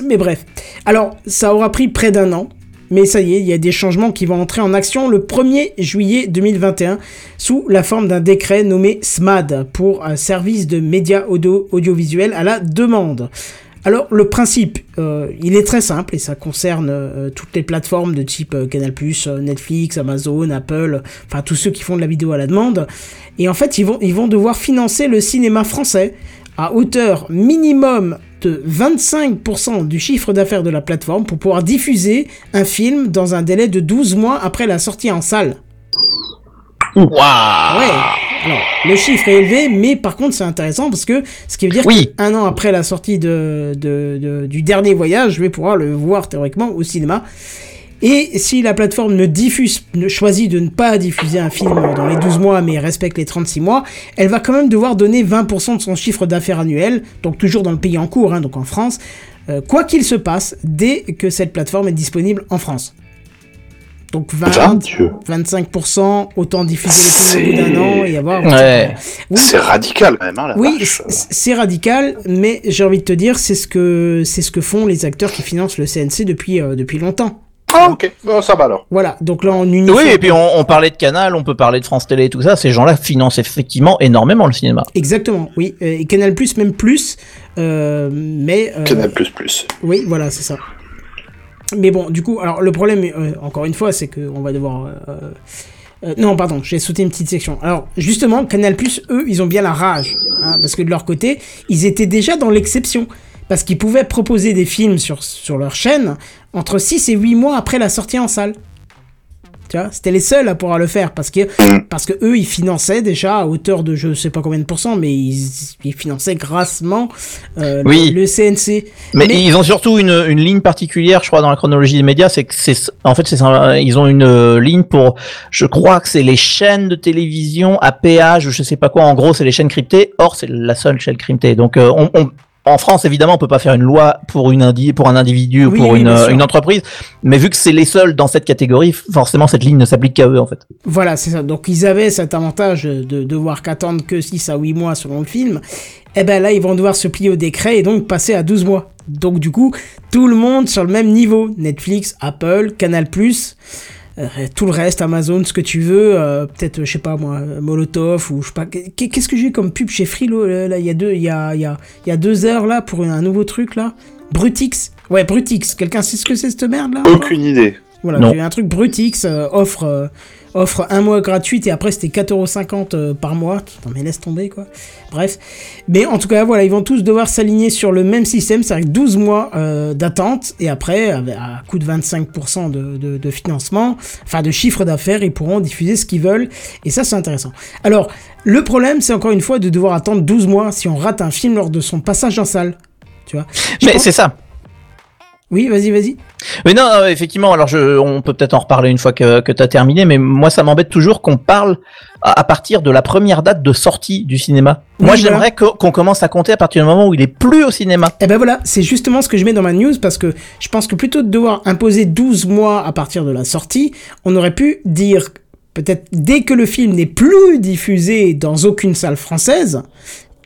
Mais 0.06 0.16
bref. 0.16 0.44
Alors, 0.86 1.16
ça 1.26 1.54
aura 1.54 1.70
pris 1.72 1.88
près 1.88 2.10
d'un 2.12 2.32
an. 2.32 2.48
Mais 2.92 3.06
ça 3.06 3.20
y 3.20 3.34
est, 3.34 3.40
il 3.40 3.46
y 3.46 3.52
a 3.52 3.58
des 3.58 3.70
changements 3.70 4.10
qui 4.10 4.26
vont 4.26 4.40
entrer 4.40 4.60
en 4.60 4.74
action 4.74 5.08
le 5.08 5.20
1er 5.20 5.74
juillet 5.78 6.26
2021 6.26 6.98
sous 7.38 7.64
la 7.68 7.84
forme 7.84 8.08
d'un 8.08 8.18
décret 8.18 8.64
nommé 8.64 8.98
SMAD 9.02 9.68
pour 9.72 10.04
un 10.04 10.16
service 10.16 10.66
de 10.66 10.80
médias 10.80 11.24
audio 11.28 11.68
audiovisuels 11.70 12.32
à 12.32 12.42
la 12.42 12.58
demande. 12.58 13.30
Alors 13.84 14.06
le 14.10 14.28
principe, 14.28 14.78
euh, 14.98 15.30
il 15.42 15.56
est 15.56 15.66
très 15.66 15.80
simple 15.80 16.14
et 16.14 16.18
ça 16.18 16.34
concerne 16.34 16.88
euh, 16.90 17.30
toutes 17.30 17.54
les 17.54 17.62
plateformes 17.62 18.14
de 18.14 18.22
type 18.22 18.54
euh, 18.54 18.66
Canal+, 18.66 18.92
euh, 19.26 19.40
Netflix, 19.40 19.96
Amazon, 19.96 20.50
Apple, 20.50 21.02
enfin 21.26 21.40
tous 21.42 21.54
ceux 21.54 21.70
qui 21.70 21.82
font 21.82 21.96
de 21.96 22.02
la 22.02 22.06
vidéo 22.06 22.32
à 22.32 22.38
la 22.38 22.46
demande. 22.46 22.86
Et 23.38 23.48
en 23.48 23.54
fait, 23.54 23.78
ils 23.78 23.86
vont, 23.86 23.98
ils 24.02 24.14
vont 24.14 24.28
devoir 24.28 24.56
financer 24.56 25.08
le 25.08 25.20
cinéma 25.20 25.64
français 25.64 26.14
à 26.58 26.74
hauteur 26.74 27.26
minimum 27.30 28.18
de 28.42 28.62
25% 28.68 29.88
du 29.88 29.98
chiffre 29.98 30.34
d'affaires 30.34 30.62
de 30.62 30.70
la 30.70 30.82
plateforme 30.82 31.24
pour 31.24 31.38
pouvoir 31.38 31.62
diffuser 31.62 32.28
un 32.52 32.64
film 32.64 33.08
dans 33.08 33.34
un 33.34 33.42
délai 33.42 33.68
de 33.68 33.80
12 33.80 34.14
mois 34.16 34.38
après 34.42 34.66
la 34.66 34.78
sortie 34.78 35.10
en 35.10 35.22
salle. 35.22 35.56
Waouh. 36.96 37.08
Ouais. 37.08 38.29
Alors, 38.44 38.58
le 38.86 38.96
chiffre 38.96 39.28
est 39.28 39.34
élevé, 39.42 39.68
mais 39.68 39.96
par 39.96 40.16
contre, 40.16 40.34
c'est 40.34 40.44
intéressant 40.44 40.88
parce 40.88 41.04
que 41.04 41.22
ce 41.46 41.58
qui 41.58 41.66
veut 41.66 41.72
dire 41.72 41.84
Oui. 41.86 42.10
qu'un 42.16 42.34
an 42.34 42.46
après 42.46 42.72
la 42.72 42.82
sortie 42.82 43.18
de, 43.18 43.72
de- 43.76 44.18
de- 44.20 44.46
du 44.46 44.62
dernier 44.62 44.94
voyage, 44.94 45.34
je 45.34 45.40
vais 45.42 45.50
pouvoir 45.50 45.76
le 45.76 45.92
voir 45.92 46.28
théoriquement 46.28 46.70
au 46.70 46.82
cinéma. 46.82 47.24
Et 48.02 48.38
si 48.38 48.62
la 48.62 48.72
plateforme 48.72 49.14
ne 49.14 49.26
diffuse, 49.26 49.84
ne 49.94 50.08
choisit 50.08 50.50
de 50.50 50.58
ne 50.58 50.70
pas 50.70 50.96
diffuser 50.96 51.38
un 51.38 51.50
film 51.50 51.74
dans 51.94 52.06
les 52.06 52.16
12 52.16 52.38
mois, 52.38 52.62
mais 52.62 52.78
respecte 52.78 53.18
les 53.18 53.26
36 53.26 53.60
mois, 53.60 53.84
elle 54.16 54.28
va 54.28 54.40
quand 54.40 54.54
même 54.54 54.70
devoir 54.70 54.96
donner 54.96 55.22
20% 55.22 55.76
de 55.76 55.82
son 55.82 55.94
chiffre 55.96 56.24
d'affaires 56.24 56.60
annuel, 56.60 57.02
donc 57.22 57.36
toujours 57.36 57.62
dans 57.62 57.72
le 57.72 57.76
pays 57.78 57.98
en 57.98 58.06
cours, 58.06 58.32
hein, 58.32 58.40
donc 58.40 58.56
en 58.56 58.64
France, 58.64 58.98
euh, 59.50 59.60
quoi 59.60 59.84
qu'il 59.84 60.02
se 60.02 60.14
passe, 60.14 60.56
dès 60.64 61.02
que 61.02 61.28
cette 61.28 61.52
plateforme 61.52 61.88
est 61.88 61.92
disponible 61.92 62.46
en 62.48 62.56
France. 62.56 62.94
Donc 64.12 64.34
20, 64.34 64.74
Dieu. 64.78 65.12
25%, 65.28 66.30
autant 66.36 66.64
diffuser 66.64 67.38
les 67.38 67.44
films 67.44 67.60
au 67.60 67.64
bout 67.68 67.72
d'un 67.74 67.80
an 67.80 68.04
et 68.04 68.16
avoir... 68.16 68.42
Ouais. 68.44 68.94
Oui, 69.30 69.36
C'est 69.38 69.58
radical 69.58 70.16
quand 70.18 70.26
même, 70.26 70.38
hein, 70.38 70.48
la 70.48 70.58
oui, 70.58 70.84
c- 70.84 71.04
c'est 71.08 71.54
radical, 71.54 72.16
mais 72.26 72.60
j'ai 72.64 72.82
envie 72.84 72.98
de 72.98 73.04
te 73.04 73.12
dire, 73.12 73.38
c'est 73.38 73.54
ce 73.54 73.68
que 73.68 74.22
c'est 74.24 74.42
ce 74.42 74.50
que 74.50 74.60
font 74.60 74.86
les 74.86 75.04
acteurs 75.04 75.30
qui 75.30 75.42
financent 75.42 75.78
le 75.78 75.86
CNC 75.86 76.24
depuis 76.24 76.60
euh, 76.60 76.74
depuis 76.74 76.98
longtemps. 76.98 77.40
Ah, 77.72 77.88
ok, 77.92 78.10
Bon, 78.24 78.42
ça 78.42 78.56
va 78.56 78.64
alors. 78.64 78.84
Voilà, 78.90 79.16
donc 79.20 79.44
là 79.44 79.52
on 79.52 79.62
unifie. 79.64 79.92
Oui, 79.96 80.02
et 80.12 80.18
puis 80.18 80.32
on, 80.32 80.58
on 80.58 80.64
parlait 80.64 80.90
de 80.90 80.96
Canal, 80.96 81.36
on 81.36 81.44
peut 81.44 81.54
parler 81.54 81.78
de 81.78 81.84
France 81.84 82.08
Télé 82.08 82.24
et 82.24 82.28
tout 82.30 82.42
ça. 82.42 82.56
Ces 82.56 82.72
gens-là 82.72 82.96
financent 82.96 83.38
effectivement 83.38 83.96
énormément 84.00 84.46
le 84.48 84.52
cinéma. 84.52 84.82
Exactement, 84.96 85.52
oui, 85.56 85.76
euh, 85.82 85.98
et 86.00 86.04
Canal 86.04 86.34
Plus 86.34 86.56
même 86.56 86.72
plus, 86.72 87.16
euh, 87.58 88.10
mais 88.12 88.72
euh, 88.76 88.82
Canal 88.82 89.10
plus 89.12 89.30
plus. 89.30 89.68
oui, 89.84 90.02
voilà, 90.04 90.30
c'est 90.32 90.42
ça. 90.42 90.56
Mais 91.76 91.90
bon, 91.90 92.10
du 92.10 92.22
coup, 92.22 92.40
alors 92.40 92.60
le 92.62 92.72
problème, 92.72 93.04
euh, 93.04 93.32
encore 93.42 93.64
une 93.64 93.74
fois, 93.74 93.92
c'est 93.92 94.08
que 94.08 94.20
on 94.34 94.40
va 94.40 94.52
devoir. 94.52 94.86
euh, 94.86 95.30
euh, 96.04 96.14
non, 96.16 96.34
pardon, 96.36 96.62
j'ai 96.62 96.78
sauté 96.78 97.02
une 97.02 97.10
petite 97.10 97.28
section. 97.28 97.58
Alors, 97.62 97.86
justement, 97.96 98.46
Canal 98.46 98.76
eux, 99.10 99.24
ils 99.28 99.42
ont 99.42 99.46
bien 99.46 99.62
la 99.62 99.72
rage. 99.72 100.16
hein, 100.42 100.56
parce 100.60 100.74
que 100.74 100.82
de 100.82 100.90
leur 100.90 101.04
côté, 101.04 101.38
ils 101.68 101.84
étaient 101.84 102.06
déjà 102.06 102.36
dans 102.36 102.50
l'exception. 102.50 103.06
Parce 103.48 103.64
qu'ils 103.64 103.78
pouvaient 103.78 104.04
proposer 104.04 104.52
des 104.52 104.64
films 104.64 104.98
sur, 104.98 105.24
sur 105.24 105.58
leur 105.58 105.74
chaîne 105.74 106.16
entre 106.52 106.78
6 106.78 107.08
et 107.08 107.14
8 107.14 107.34
mois 107.34 107.56
après 107.56 107.80
la 107.80 107.88
sortie 107.88 108.18
en 108.18 108.28
salle. 108.28 108.54
Tu 109.70 109.76
vois, 109.78 109.88
c'était 109.92 110.10
les 110.10 110.18
seuls 110.18 110.48
à 110.48 110.56
pouvoir 110.56 110.80
le 110.80 110.88
faire. 110.88 111.12
Parce 111.12 111.30
que, 111.30 111.40
parce 111.88 112.04
que 112.04 112.12
eux, 112.24 112.36
ils 112.36 112.44
finançaient 112.44 113.02
déjà 113.02 113.38
à 113.38 113.46
hauteur 113.46 113.84
de 113.84 113.94
je 113.94 114.14
sais 114.14 114.28
pas 114.30 114.42
combien 114.42 114.58
de 114.58 114.64
pourcents, 114.64 114.96
mais 114.96 115.12
ils, 115.14 115.46
ils 115.84 115.94
finançaient 115.94 116.34
grassement 116.34 117.08
euh, 117.58 117.82
Oui. 117.86 118.10
le, 118.10 118.22
le 118.22 118.26
CNC. 118.26 118.86
Mais, 119.14 119.28
Mais- 119.28 119.42
ils 119.44 119.56
ont 119.56 119.62
surtout 119.62 119.98
une, 120.00 120.10
une 120.28 120.40
ligne 120.40 120.60
particulière, 120.60 121.20
je 121.22 121.28
crois, 121.28 121.40
dans 121.40 121.50
la 121.50 121.54
chronologie 121.56 121.94
des 121.96 122.02
médias, 122.02 122.28
c'est 122.28 122.42
que 122.42 122.52
c'est, 122.54 122.74
en 123.04 123.14
fait, 123.14 123.28
c'est 123.28 123.36
ils 123.80 123.96
ont 123.96 124.06
une 124.08 124.24
euh, 124.24 124.58
ligne 124.60 124.82
pour, 124.82 125.14
je 125.52 125.66
crois 125.66 126.00
que 126.00 126.08
c'est 126.08 126.24
les 126.24 126.36
chaînes 126.36 126.88
de 126.88 126.96
télévision 126.96 127.78
à 127.78 127.92
péage, 127.92 128.48
ou 128.48 128.50
je 128.50 128.64
sais 128.64 128.76
pas 128.76 128.88
quoi. 128.88 129.04
En 129.04 129.14
gros, 129.14 129.34
c'est 129.34 129.44
les 129.44 129.52
chaînes 129.52 129.68
cryptées. 129.68 130.12
Or, 130.18 130.34
c'est 130.34 130.48
la 130.50 130.74
seule 130.74 130.98
chaîne 131.00 131.16
cryptée. 131.16 131.54
Donc, 131.54 131.76
euh, 131.76 131.92
on, 131.96 132.10
on- 132.14 132.30
en 132.66 132.76
France, 132.78 133.04
évidemment, 133.04 133.34
on 133.34 133.38
peut 133.38 133.48
pas 133.48 133.58
faire 133.58 133.74
une 133.74 133.82
loi 133.82 134.20
pour 134.28 134.52
une 134.52 134.62
indi 134.62 134.92
pour 134.92 135.08
un 135.08 135.16
individu 135.16 135.64
ou 135.64 135.70
Oui, 135.70 135.78
pour 135.78 135.90
oui, 135.90 136.00
une, 136.00 136.14
une 136.30 136.42
entreprise. 136.42 136.82
Mais 137.22 137.38
vu 137.38 137.48
que 137.48 137.56
c'est 137.56 137.72
les 137.72 137.86
seuls 137.86 138.14
dans 138.14 138.26
cette 138.26 138.44
catégorie, 138.44 138.92
forcément, 138.92 139.46
cette 139.46 139.64
ligne 139.64 139.78
ne 139.78 139.84
s'applique 139.86 140.14
qu'à 140.14 140.28
eux, 140.28 140.38
en 140.38 140.46
fait. 140.46 140.60
Voilà, 140.84 141.16
c'est 141.16 141.30
ça. 141.30 141.42
Donc 141.42 141.68
ils 141.68 141.86
avaient 141.86 142.10
cet 142.10 142.34
avantage 142.34 142.84
de 142.84 143.22
devoir 143.24 143.62
qu'attendre 143.62 144.04
que 144.06 144.20
6 144.20 144.50
à 144.50 144.56
8 144.56 144.74
mois 144.74 144.94
selon 144.94 145.20
le 145.20 145.26
film. 145.26 145.60
Et 146.16 146.24
ben 146.24 146.42
là, 146.42 146.52
ils 146.52 146.60
vont 146.60 146.74
devoir 146.74 146.96
se 146.96 147.08
plier 147.08 147.30
au 147.30 147.36
décret 147.36 147.78
et 147.78 147.82
donc 147.82 148.06
passer 148.06 148.34
à 148.34 148.42
12 148.42 148.64
mois. 148.64 148.90
Donc 149.08 149.38
du 149.38 149.50
coup, 149.50 149.72
tout 150.10 150.26
le 150.26 150.36
monde 150.36 150.68
sur 150.68 150.84
le 150.84 150.92
même 150.92 151.08
niveau. 151.08 151.50
Netflix, 151.56 152.16
Apple, 152.20 152.72
Canal+, 152.76 153.06
tout 154.54 154.66
le 154.66 154.72
reste, 154.72 155.02
Amazon, 155.02 155.42
ce 155.44 155.52
que 155.52 155.60
tu 155.60 155.80
veux, 155.80 156.14
euh, 156.18 156.46
peut-être, 156.46 156.84
je 156.84 156.90
sais 156.92 156.98
pas 156.98 157.16
moi, 157.16 157.36
euh, 157.36 157.60
Molotov 157.60 158.30
ou 158.32 158.42
je 158.42 158.48
sais 158.48 158.52
pas. 158.54 158.66
Qu'est- 158.66 158.92
Qu'est-ce 159.08 159.28
que 159.28 159.36
j'ai 159.36 159.46
eu 159.48 159.52
comme 159.52 159.72
pub 159.72 159.88
chez 159.88 160.04
Frilo 160.04 160.42
euh, 160.44 160.68
là, 160.68 160.78
il 160.78 160.84
y 160.86 160.90
a 160.90 160.94
deux, 160.94 161.12
il 161.12 161.22
y 161.22 161.28
a, 161.28 161.54
il 161.54 161.60
y 161.60 161.64
a, 161.64 161.76
il 162.06 162.08
y 162.08 162.12
a 162.12 162.16
deux 162.16 162.44
heures 162.44 162.66
là 162.66 162.82
pour 162.82 163.04
un 163.04 163.22
nouveau 163.22 163.44
truc 163.44 163.76
là? 163.76 163.94
Brutix. 164.32 164.92
Ouais, 165.10 165.24
Brutix. 165.24 165.74
Quelqu'un 165.74 166.02
sait 166.02 166.16
ce 166.16 166.24
que 166.24 166.34
c'est 166.34 166.50
cette 166.50 166.62
merde 166.64 166.94
là? 166.94 167.02
Aucune 167.12 167.42
idée. 167.42 167.76
voilà, 168.02 168.30
j'ai 168.30 168.36
eu 168.36 168.40
un 168.40 168.48
truc 168.48 168.66
Brutix, 168.66 169.24
euh, 169.24 169.48
offre, 169.52 169.84
euh, 169.84 170.06
offre 170.54 170.86
un 170.90 171.00
mois 171.00 171.20
gratuit 171.20 171.60
et 171.66 171.70
après 171.70 171.92
c'était 171.92 172.08
4,50€ 172.22 172.94
euh, 172.94 173.14
par 173.14 173.34
mois. 173.34 173.60
Putain, 173.60 173.90
mais 173.94 174.02
laisse 174.02 174.20
tomber 174.20 174.48
quoi. 174.48 174.66
Bref. 175.10 175.38
Mais 175.88 176.06
en 176.06 176.18
tout 176.18 176.28
cas, 176.28 176.44
voilà, 176.44 176.64
ils 176.64 176.70
vont 176.70 176.82
tous 176.82 177.02
devoir 177.02 177.28
s'aligner 177.28 177.70
sur 177.70 177.92
le 177.92 178.04
même 178.04 178.24
système, 178.24 178.62
c'est-à-dire 178.62 178.88
12 178.90 179.16
mois 179.16 179.50
euh, 179.54 179.94
d'attente 179.94 180.54
et 180.60 180.68
après, 180.68 181.10
avec- 181.10 181.34
à 181.34 181.62
coût 181.68 181.78
de 181.78 181.84
25% 181.86 182.70
de, 182.70 182.96
de, 182.96 183.18
de 183.18 183.30
financement, 183.30 183.96
enfin 184.24 184.42
de 184.42 184.50
chiffre 184.50 184.84
d'affaires, 184.84 185.22
ils 185.22 185.32
pourront 185.32 185.60
diffuser 185.60 185.96
ce 185.96 186.06
qu'ils 186.06 186.20
veulent 186.22 186.48
et 186.84 186.90
ça 186.90 187.04
c'est 187.04 187.16
intéressant. 187.16 187.52
Alors, 187.84 188.08
le 188.44 188.62
problème 188.64 189.00
c'est 189.00 189.12
encore 189.12 189.30
une 189.32 189.40
fois 189.40 189.58
de 189.58 189.68
devoir 189.68 189.94
attendre 189.94 190.22
12 190.22 190.46
mois 190.46 190.72
si 190.72 190.88
on 190.88 190.96
rate 190.96 191.20
un 191.20 191.30
film 191.30 191.54
lors 191.54 191.70
de 191.70 191.80
son 191.80 192.00
passage 192.00 192.38
en 192.38 192.44
salle. 192.44 192.76
Tu 193.26 193.36
vois? 193.36 193.46
Je 193.80 193.86
Mais 193.86 193.92
pense- 193.92 194.02
c'est 194.02 194.12
ça. 194.12 194.36
Oui, 195.50 195.68
vas-y, 195.68 195.90
vas-y. 195.90 196.16
Mais 196.64 196.74
non, 196.74 196.84
euh, 196.84 197.08
effectivement, 197.08 197.52
alors 197.52 197.66
je, 197.66 197.98
on 197.98 198.22
peut 198.22 198.34
peut-être 198.34 198.54
en 198.54 198.60
reparler 198.60 198.88
une 198.88 198.98
fois 198.98 199.12
que, 199.12 199.40
que 199.40 199.50
tu 199.50 199.62
as 199.62 199.66
terminé, 199.66 200.04
mais 200.04 200.16
moi 200.16 200.48
ça 200.48 200.62
m'embête 200.62 200.88
toujours 200.88 201.22
qu'on 201.22 201.36
parle 201.36 201.78
à, 202.22 202.38
à 202.38 202.44
partir 202.44 202.82
de 202.82 202.90
la 202.90 203.02
première 203.02 203.42
date 203.42 203.60
de 203.62 203.72
sortie 203.72 204.24
du 204.24 204.38
cinéma. 204.38 204.84
Oui, 205.00 205.06
moi 205.06 205.16
voilà. 205.16 205.22
j'aimerais 205.22 205.54
qu'on 205.54 205.90
commence 205.90 206.22
à 206.22 206.28
compter 206.28 206.52
à 206.52 206.56
partir 206.56 206.84
du 206.84 206.88
moment 206.88 207.08
où 207.08 207.14
il 207.14 207.20
est 207.20 207.26
plus 207.26 207.64
au 207.64 207.72
cinéma. 207.72 208.10
Eh 208.20 208.28
ben 208.28 208.36
voilà, 208.36 208.60
c'est 208.62 208.82
justement 208.82 209.22
ce 209.22 209.28
que 209.28 209.36
je 209.36 209.44
mets 209.44 209.52
dans 209.52 209.62
ma 209.62 209.72
news 209.72 209.98
parce 210.00 210.18
que 210.18 210.34
je 210.60 210.68
pense 210.68 210.86
que 210.86 210.94
plutôt 210.94 211.22
de 211.22 211.28
devoir 211.28 211.62
imposer 211.64 212.04
12 212.04 212.46
mois 212.46 212.86
à 212.86 212.92
partir 212.92 213.24
de 213.24 213.32
la 213.32 213.44
sortie, 213.44 213.92
on 214.24 214.36
aurait 214.36 214.54
pu 214.54 214.82
dire 214.84 215.30
peut-être 215.74 216.06
dès 216.12 216.42
que 216.42 216.54
le 216.54 216.66
film 216.66 216.92
n'est 216.92 217.06
plus 217.06 217.58
diffusé 217.58 218.34
dans 218.34 218.56
aucune 218.56 218.94
salle 218.94 219.16
française. 219.16 219.82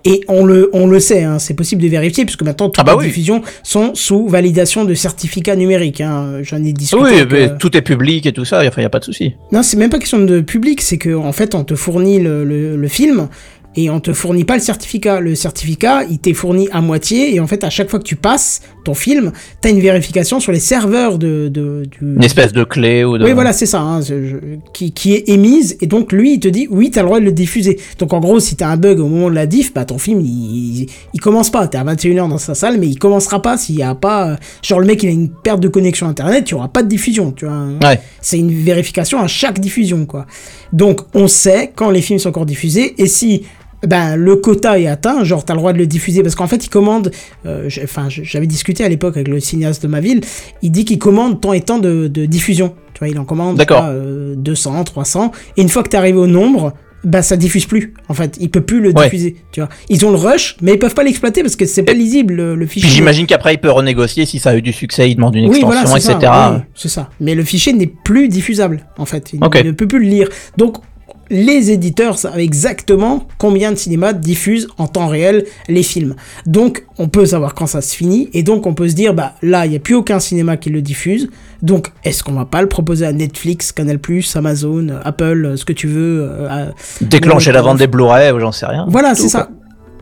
Et 0.06 0.20
on 0.28 0.44
le, 0.44 0.68
on 0.74 0.86
le 0.86 1.00
sait, 1.00 1.22
hein, 1.22 1.38
c'est 1.38 1.54
possible 1.54 1.80
de 1.82 1.88
vérifier 1.88 2.24
puisque 2.26 2.42
maintenant 2.42 2.68
toutes 2.68 2.78
Ah 2.78 2.84
bah 2.84 2.92
les 2.92 2.98
oui. 2.98 3.06
diffusions 3.06 3.40
sont 3.62 3.94
sous 3.94 4.28
validation 4.28 4.84
de 4.84 4.92
certificat 4.94 5.56
numérique. 5.56 6.00
Hein. 6.02 6.40
J'en 6.42 6.62
ai 6.62 6.72
discuté. 6.74 7.02
Oui, 7.02 7.10
avec, 7.20 7.32
mais 7.32 7.50
euh, 7.50 7.56
tout 7.58 7.74
est 7.76 7.80
public 7.82 8.26
et 8.26 8.32
tout 8.32 8.44
ça, 8.44 8.62
enfin 8.66 8.82
y 8.82 8.84
a 8.84 8.90
pas 8.90 8.98
de 8.98 9.04
souci. 9.04 9.34
Non, 9.50 9.62
c'est 9.62 9.78
même 9.78 9.88
pas 9.90 9.98
question 9.98 10.18
de 10.18 10.40
public, 10.40 10.82
c'est 10.82 10.98
que 10.98 11.14
en 11.14 11.32
fait, 11.32 11.54
on 11.54 11.64
te 11.64 11.74
fournit 11.74 12.18
le, 12.20 12.44
le, 12.44 12.76
le 12.76 12.88
film 12.88 13.28
et 13.76 13.90
on 13.90 14.00
te 14.00 14.12
fournit 14.12 14.44
pas 14.44 14.54
le 14.54 14.60
certificat. 14.60 15.20
Le 15.20 15.34
certificat, 15.34 16.04
il 16.04 16.18
t'est 16.18 16.34
fourni 16.34 16.68
à 16.72 16.80
moitié 16.80 17.34
et 17.34 17.40
en 17.40 17.46
fait, 17.46 17.64
à 17.64 17.70
chaque 17.70 17.90
fois 17.90 17.98
que 17.98 18.04
tu 18.04 18.16
passes 18.16 18.60
ton 18.84 18.94
film, 18.94 19.32
t'as 19.60 19.70
une 19.70 19.80
vérification 19.80 20.40
sur 20.40 20.52
les 20.52 20.60
serveurs 20.60 21.18
de, 21.18 21.48
de 21.48 21.84
du. 21.90 22.14
Une 22.16 22.22
espèce 22.24 22.52
de 22.52 22.64
clé 22.64 23.04
ou 23.04 23.16
de. 23.18 23.24
Oui, 23.24 23.32
voilà, 23.32 23.52
c'est 23.52 23.66
ça, 23.66 23.80
hein, 23.80 24.00
qui, 24.72 24.92
qui 24.92 25.14
est 25.14 25.28
émise, 25.28 25.76
et 25.80 25.86
donc 25.86 26.12
lui, 26.12 26.34
il 26.34 26.40
te 26.40 26.48
dit, 26.48 26.66
oui, 26.70 26.90
t'as 26.90 27.00
le 27.00 27.06
droit 27.06 27.20
de 27.20 27.24
le 27.24 27.32
diffuser. 27.32 27.78
Donc 27.98 28.12
en 28.12 28.20
gros, 28.20 28.40
si 28.40 28.56
t'as 28.56 28.68
un 28.68 28.76
bug 28.76 29.00
au 29.00 29.08
moment 29.08 29.30
de 29.30 29.34
la 29.34 29.46
diff, 29.46 29.72
bah 29.72 29.84
ton 29.84 29.98
film, 29.98 30.20
il, 30.20 30.26
il, 30.82 30.86
il 31.14 31.20
commence 31.20 31.50
pas. 31.50 31.66
T'es 31.66 31.78
à 31.78 31.84
21h 31.84 32.28
dans 32.28 32.38
sa 32.38 32.54
salle, 32.54 32.78
mais 32.78 32.86
il 32.88 32.98
commencera 32.98 33.40
pas 33.40 33.56
s'il 33.56 33.76
y 33.76 33.82
a 33.82 33.94
pas... 33.94 34.28
euh, 34.30 34.36
Genre 34.62 34.80
le 34.80 34.86
mec, 34.86 35.02
il 35.02 35.08
a 35.08 35.12
une 35.12 35.30
perte 35.30 35.60
de 35.60 35.68
connexion 35.68 36.06
Internet, 36.06 36.44
tu 36.44 36.54
auras 36.54 36.68
pas 36.68 36.82
de 36.82 36.88
diffusion, 36.88 37.32
tu 37.32 37.46
vois. 37.46 37.66
Ouais. 37.82 38.00
C'est 38.20 38.38
une 38.38 38.52
vérification 38.52 39.18
à 39.20 39.26
chaque 39.26 39.58
diffusion, 39.60 40.04
quoi. 40.06 40.26
Donc 40.72 41.00
on 41.14 41.26
sait 41.28 41.72
quand 41.74 41.90
les 41.90 42.02
films 42.02 42.18
sont 42.18 42.28
encore 42.28 42.46
diffusés, 42.46 42.94
et 42.98 43.06
si... 43.06 43.42
Ben, 43.86 44.16
le 44.16 44.36
quota 44.36 44.78
est 44.78 44.86
atteint, 44.86 45.24
genre 45.24 45.44
t'as 45.44 45.54
le 45.54 45.58
droit 45.58 45.72
de 45.72 45.78
le 45.78 45.86
diffuser 45.86 46.22
parce 46.22 46.34
qu'en 46.34 46.46
fait 46.46 46.64
il 46.64 46.68
commande, 46.68 47.10
euh, 47.46 47.68
enfin 47.82 48.06
j'avais 48.08 48.46
discuté 48.46 48.84
à 48.84 48.88
l'époque 48.88 49.16
avec 49.16 49.28
le 49.28 49.40
cinéaste 49.40 49.82
de 49.82 49.88
ma 49.88 50.00
ville, 50.00 50.20
il 50.62 50.70
dit 50.70 50.84
qu'il 50.84 50.98
commande 50.98 51.40
tant 51.40 51.52
et 51.52 51.60
tant 51.60 51.78
de, 51.78 52.08
de 52.08 52.26
diffusion, 52.26 52.74
tu 52.94 53.00
vois, 53.00 53.08
il 53.08 53.18
en 53.18 53.24
commande 53.24 53.56
D'accord. 53.56 53.82
je 53.82 53.86
sais 53.86 53.90
pas, 53.90 53.94
euh, 53.94 54.34
200, 54.36 54.84
300, 54.84 55.32
et 55.56 55.62
une 55.62 55.68
fois 55.68 55.82
que 55.82 55.88
t'es 55.88 55.96
arrivé 55.96 56.18
au 56.18 56.26
nombre, 56.26 56.72
bah 57.04 57.20
ça 57.20 57.36
diffuse 57.36 57.66
plus, 57.66 57.92
en 58.08 58.14
fait, 58.14 58.38
il 58.40 58.50
peut 58.50 58.62
plus 58.62 58.80
le 58.80 58.88
Ouais. 58.88 59.04
diffuser, 59.04 59.36
tu 59.52 59.60
vois. 59.60 59.68
Ils 59.90 60.06
ont 60.06 60.10
le 60.10 60.16
rush, 60.16 60.56
mais 60.62 60.72
ils 60.72 60.78
peuvent 60.78 60.94
pas 60.94 61.04
l'exploiter 61.04 61.42
parce 61.42 61.54
que 61.54 61.66
c'est 61.66 61.82
pas 61.82 61.92
lisible 61.92 62.32
le, 62.32 62.54
le 62.54 62.66
fichier. 62.66 62.88
J'imagine 62.88 63.26
qu'après 63.26 63.52
il 63.52 63.58
peut 63.58 63.70
renégocier 63.70 64.24
si 64.24 64.38
ça 64.38 64.50
a 64.50 64.56
eu 64.56 64.62
du 64.62 64.72
succès, 64.72 65.10
il 65.10 65.16
demande 65.16 65.34
une 65.36 65.50
Oui, 65.50 65.58
extension, 65.58 65.84
voilà, 65.98 65.98
etc. 65.98 66.64
c'est 66.74 66.88
ça. 66.88 67.10
Mais 67.20 67.34
le 67.34 67.44
fichier 67.44 67.74
n'est 67.74 67.92
plus 68.04 68.28
diffusable, 68.28 68.86
en 68.96 69.04
fait. 69.04 69.34
Il 69.34 69.40
ne 69.40 69.72
peut 69.72 69.86
plus 69.86 69.98
le 69.98 70.06
lire. 70.08 70.28
Donc, 70.56 70.78
les 71.30 71.70
éditeurs 71.70 72.18
savent 72.18 72.38
exactement 72.38 73.26
combien 73.38 73.70
de 73.72 73.76
cinémas 73.76 74.12
diffusent 74.12 74.68
en 74.78 74.86
temps 74.86 75.08
réel 75.08 75.44
les 75.68 75.82
films. 75.82 76.14
Donc, 76.46 76.84
on 76.98 77.08
peut 77.08 77.26
savoir 77.26 77.54
quand 77.54 77.66
ça 77.66 77.80
se 77.80 77.94
finit. 77.94 78.28
Et 78.32 78.42
donc, 78.42 78.66
on 78.66 78.74
peut 78.74 78.88
se 78.88 78.94
dire, 78.94 79.14
bah 79.14 79.32
là, 79.42 79.66
il 79.66 79.70
n'y 79.70 79.76
a 79.76 79.80
plus 79.80 79.94
aucun 79.94 80.20
cinéma 80.20 80.56
qui 80.56 80.70
le 80.70 80.82
diffuse. 80.82 81.28
Donc, 81.62 81.92
est-ce 82.04 82.22
qu'on 82.22 82.32
va 82.32 82.44
pas 82.44 82.60
le 82.62 82.68
proposer 82.68 83.06
à 83.06 83.12
Netflix, 83.12 83.72
Canal+, 83.72 83.98
Amazon, 84.34 84.86
Apple, 85.04 85.54
ce 85.56 85.64
que 85.64 85.72
tu 85.72 85.86
veux 85.86 86.28
euh, 86.30 86.48
à- 86.48 86.66
Déclencher 87.00 87.52
la 87.52 87.62
vente 87.62 87.78
des 87.78 87.86
Blu-ray 87.86 88.30
ou 88.32 88.40
j'en 88.40 88.52
sais 88.52 88.66
rien. 88.66 88.86
voilà, 88.88 89.14
c'est 89.14 89.28
ça. 89.28 89.42
quoi. 89.44 89.50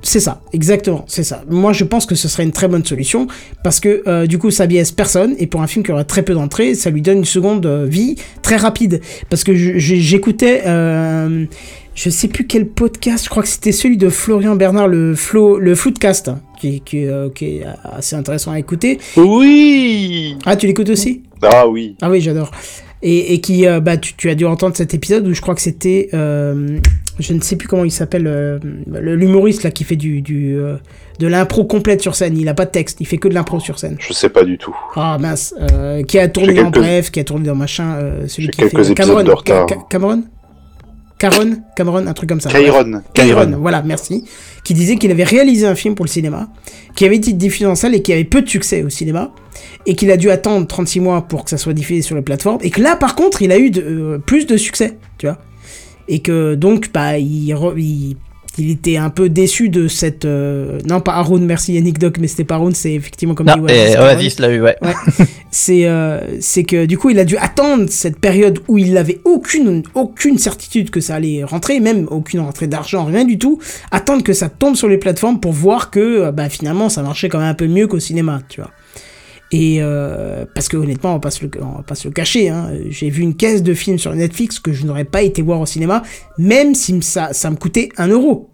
C'est 0.05 0.19
ça, 0.21 0.43
exactement, 0.53 1.05
c'est 1.07 1.23
ça. 1.23 1.45
Moi, 1.49 1.73
je 1.73 1.85
pense 1.85 2.07
que 2.07 2.17
ce 2.17 2.27
serait 2.27 2.43
une 2.43 2.51
très 2.51 2.67
bonne 2.67 2.85
solution 2.85 3.29
parce 3.63 3.79
que 3.79 4.03
euh, 4.09 4.27
du 4.27 4.37
coup, 4.39 4.51
ça 4.51 4.67
biaise 4.67 4.91
personne 4.91 5.35
et 5.39 5.47
pour 5.47 5.63
un 5.63 5.69
film 5.69 5.85
qui 5.85 5.93
aurait 5.93 6.05
très 6.05 6.23
peu 6.23 6.35
d'entrées, 6.35 6.75
ça 6.75 6.91
lui 6.91 7.03
donne 7.03 7.19
une 7.19 7.25
seconde 7.25 7.65
euh, 7.67 7.87
vie 7.87 8.17
très 8.43 8.57
rapide. 8.57 9.01
Parce 9.31 9.45
que 9.45 9.55
j'écoutais, 9.55 10.63
euh, 10.67 11.47
je 11.95 12.11
sais 12.11 12.27
plus 12.27 12.49
quel 12.49 12.67
podcast, 12.67 13.25
je 13.25 13.31
crois 13.31 13.45
que 13.45 13.49
c'était 13.49 13.71
celui 13.71 13.97
de 13.97 14.09
Florian 14.09 14.57
Bernard, 14.57 14.89
le 14.89 15.15
Flo, 15.15 15.59
le 15.59 15.75
Floodcast, 15.77 16.29
hein, 16.29 16.41
qui, 16.59 16.81
qui, 16.81 17.07
euh, 17.07 17.29
qui 17.31 17.59
est 17.59 17.65
assez 17.85 18.17
intéressant 18.17 18.51
à 18.51 18.59
écouter. 18.59 18.99
Oui 19.17 20.37
Ah, 20.45 20.57
tu 20.57 20.67
l'écoutes 20.67 20.91
aussi? 20.91 21.23
Ah 21.43 21.69
oui. 21.69 21.97
ah 22.03 22.11
oui, 22.11 22.21
j'adore. 22.21 22.51
Et, 23.05 23.35
et 23.35 23.41
qui, 23.41 23.67
euh, 23.67 23.81
bah, 23.81 23.97
tu, 23.97 24.15
tu 24.15 24.31
as 24.31 24.35
dû 24.37 24.45
entendre 24.47 24.77
cet 24.77 24.95
épisode 24.95 25.27
où 25.27 25.35
je 25.35 25.41
crois 25.41 25.57
que 25.57 25.61
c'était, 25.61 26.09
euh, 26.15 26.79
je 27.19 27.33
ne 27.33 27.41
sais 27.41 27.57
plus 27.57 27.67
comment 27.67 27.85
il 27.85 27.91
s'appelle, 27.91 28.29
euh, 28.29 28.59
l'humoriste 28.87 29.65
là 29.65 29.73
qui 29.73 29.83
fait 29.83 29.97
du, 29.97 30.23
du 30.23 30.57
euh, 30.57 30.77
de 31.19 31.27
l'impro 31.27 31.65
complète 31.65 32.01
sur 32.01 32.15
scène. 32.15 32.39
Il 32.39 32.49
a 32.49 32.55
pas 32.55 32.65
de 32.65 32.71
texte, 32.71 33.01
il 33.01 33.07
fait 33.07 33.19
que 33.19 33.27
de 33.27 33.35
l'impro 33.35 33.59
sur 33.59 33.79
scène. 33.81 33.97
Je 33.99 34.13
sais 34.13 34.29
pas 34.29 34.45
du 34.45 34.57
tout. 34.57 34.75
Ah 34.95 35.19
mince, 35.21 35.53
euh, 35.73 36.03
qui 36.05 36.19
a 36.21 36.29
tourné 36.29 36.55
dans 36.55 36.71
quelques- 36.71 36.79
Bref, 36.85 37.11
qui 37.11 37.19
a 37.19 37.25
tourné 37.25 37.47
dans 37.49 37.57
machin, 37.57 37.97
euh, 37.97 38.29
celui 38.29 38.49
qui 38.51 38.59
quelques 38.59 38.71
fait 38.71 38.77
épisodes 38.93 38.97
Cameron, 38.97 39.25
de 39.25 39.31
retard. 39.33 39.67
Ca- 39.69 39.77
Ca- 39.77 39.87
Cameron, 39.91 40.23
Cameron, 41.31 41.57
Cameron, 41.77 42.07
un 42.07 42.13
truc 42.13 42.29
comme 42.29 42.41
ça. 42.41 42.51
Kyron. 42.51 43.03
Kyron, 43.15 43.59
voilà, 43.61 43.83
merci. 43.83 44.25
Qui 44.65 44.75
disait 44.75 44.97
qu'il 44.97 45.11
avait 45.11 45.25
réalisé 45.25 45.67
un 45.67 45.75
film 45.77 45.95
pour 45.95 46.05
le 46.05 46.11
cinéma, 46.11 46.49
qui 46.97 47.05
avait 47.05 47.17
été 47.17 47.33
diffusé 47.33 47.67
en 47.67 47.75
salle 47.77 47.95
et 47.95 48.03
qui 48.03 48.13
avait 48.13 48.25
peu 48.25 48.43
de 48.43 48.49
succès 48.49 48.83
au 48.83 48.89
cinéma, 48.91 49.33
et 49.87 49.95
qu'il 49.95 50.11
a 50.11 50.17
dû 50.17 50.31
attendre 50.31 50.67
36 50.67 51.01
mois 51.01 51.23
pour 51.23 51.45
que 51.45 51.51
ça 51.51 51.59
soit 51.59 51.73
diffusé 51.75 52.03
sur 52.03 52.17
les 52.17 52.23
plateformes, 52.23 52.59
et 52.63 52.71
que 52.71 52.81
là, 52.81 52.97
par 52.97 53.15
contre, 53.15 53.41
il 53.43 53.53
a 53.53 53.59
eu 53.59 53.71
de- 53.71 53.83
euh, 53.83 54.19
plus 54.19 54.47
de 54.47 54.57
succès, 54.57 54.99
tu 55.19 55.27
vois. 55.27 55.39
Et 56.09 56.19
que 56.19 56.55
donc, 56.57 56.91
bah, 56.93 57.19
il, 57.19 57.53
re- 57.55 57.79
il, 57.79 58.17
il 58.59 58.71
était 58.71 58.97
un 58.97 59.11
peu 59.11 59.29
déçu 59.29 59.69
de 59.69 59.89
cette. 59.89 60.25
euh, 60.25 60.79
non, 60.87 61.01
pas 61.01 61.15
Haroun, 61.15 61.45
merci 61.45 61.73
Yannick 61.75 61.99
Doc, 61.99 62.19
mais 62.19 62.29
c'était 62.29 62.45
pas 62.45 62.57
Haroun, 62.57 62.75
c'est 62.75 62.93
effectivement 62.93 63.35
comme 63.35 63.47
Non, 63.47 63.57
dit 63.57 63.61
Oasis 63.63 63.97
Oasis 63.97 64.39
l'a 64.41 64.51
eu, 64.51 64.61
ouais. 64.61 64.77
c'est 65.51 65.87
euh, 65.87 66.41
c'est 66.41 66.65
que 66.65 66.87
du 66.87 66.99
coup 66.99 67.11
il 67.11 67.19
a 67.19 67.25
dû 67.25 67.37
attendre 67.37 67.87
cette 67.89 68.19
période 68.19 68.59
où 68.69 68.79
il 68.79 68.95
n'avait 68.95 69.21
aucune 69.25 69.83
aucune 69.95 70.39
certitude 70.39 70.91
que 70.91 71.01
ça 71.01 71.17
allait 71.17 71.45
rentrer 71.45 71.79
même 71.81 72.07
aucune 72.11 72.41
rentrée 72.41 72.67
d'argent 72.67 73.05
rien 73.05 73.25
du 73.25 73.39
tout 73.39 73.59
attendre 73.91 74.23
que 74.23 74.33
ça 74.33 74.49
tombe 74.49 74.77
sur 74.77 74.89
les 74.89 74.99
plateformes 74.99 75.41
pour 75.41 75.53
voir 75.53 75.91
que 75.91 76.01
euh, 76.01 76.33
bah 76.33 76.49
finalement 76.49 76.89
ça 76.89 77.03
marchait 77.03 77.29
quand 77.29 77.39
même 77.39 77.49
un 77.49 77.55
peu 77.55 77.67
mieux 77.67 77.87
qu'au 77.87 78.01
cinéma 78.01 78.41
tu 78.49 78.61
vois 78.61 78.71
et 79.53 79.79
euh, 79.81 80.45
parce 80.55 80.69
que 80.69 80.77
honnêtement 80.77 81.11
on 81.11 81.15
va 81.15 81.21
pas 81.21 81.31
se 81.31 81.45
le, 81.45 81.51
on 81.61 81.77
va 81.77 81.83
pas 81.87 81.95
se 81.95 82.09
le 82.09 82.13
cacher 82.15 82.49
hein, 82.49 82.71
j'ai 82.89 83.11
vu 83.11 83.23
une 83.23 83.35
caisse 83.35 83.63
de 83.63 83.75
films 83.75 83.99
sur 83.99 84.15
Netflix 84.15 84.59
que 84.59 84.73
je 84.73 84.85
n'aurais 84.87 85.05
pas 85.05 85.23
été 85.23 85.43
voir 85.43 85.61
au 85.61 85.67
cinéma 85.67 86.03
même 86.39 86.75
si 86.75 87.01
ça 87.03 87.33
ça 87.33 87.51
me 87.51 87.57
coûtait 87.57 87.91
un 87.99 88.09
euro 88.09 88.49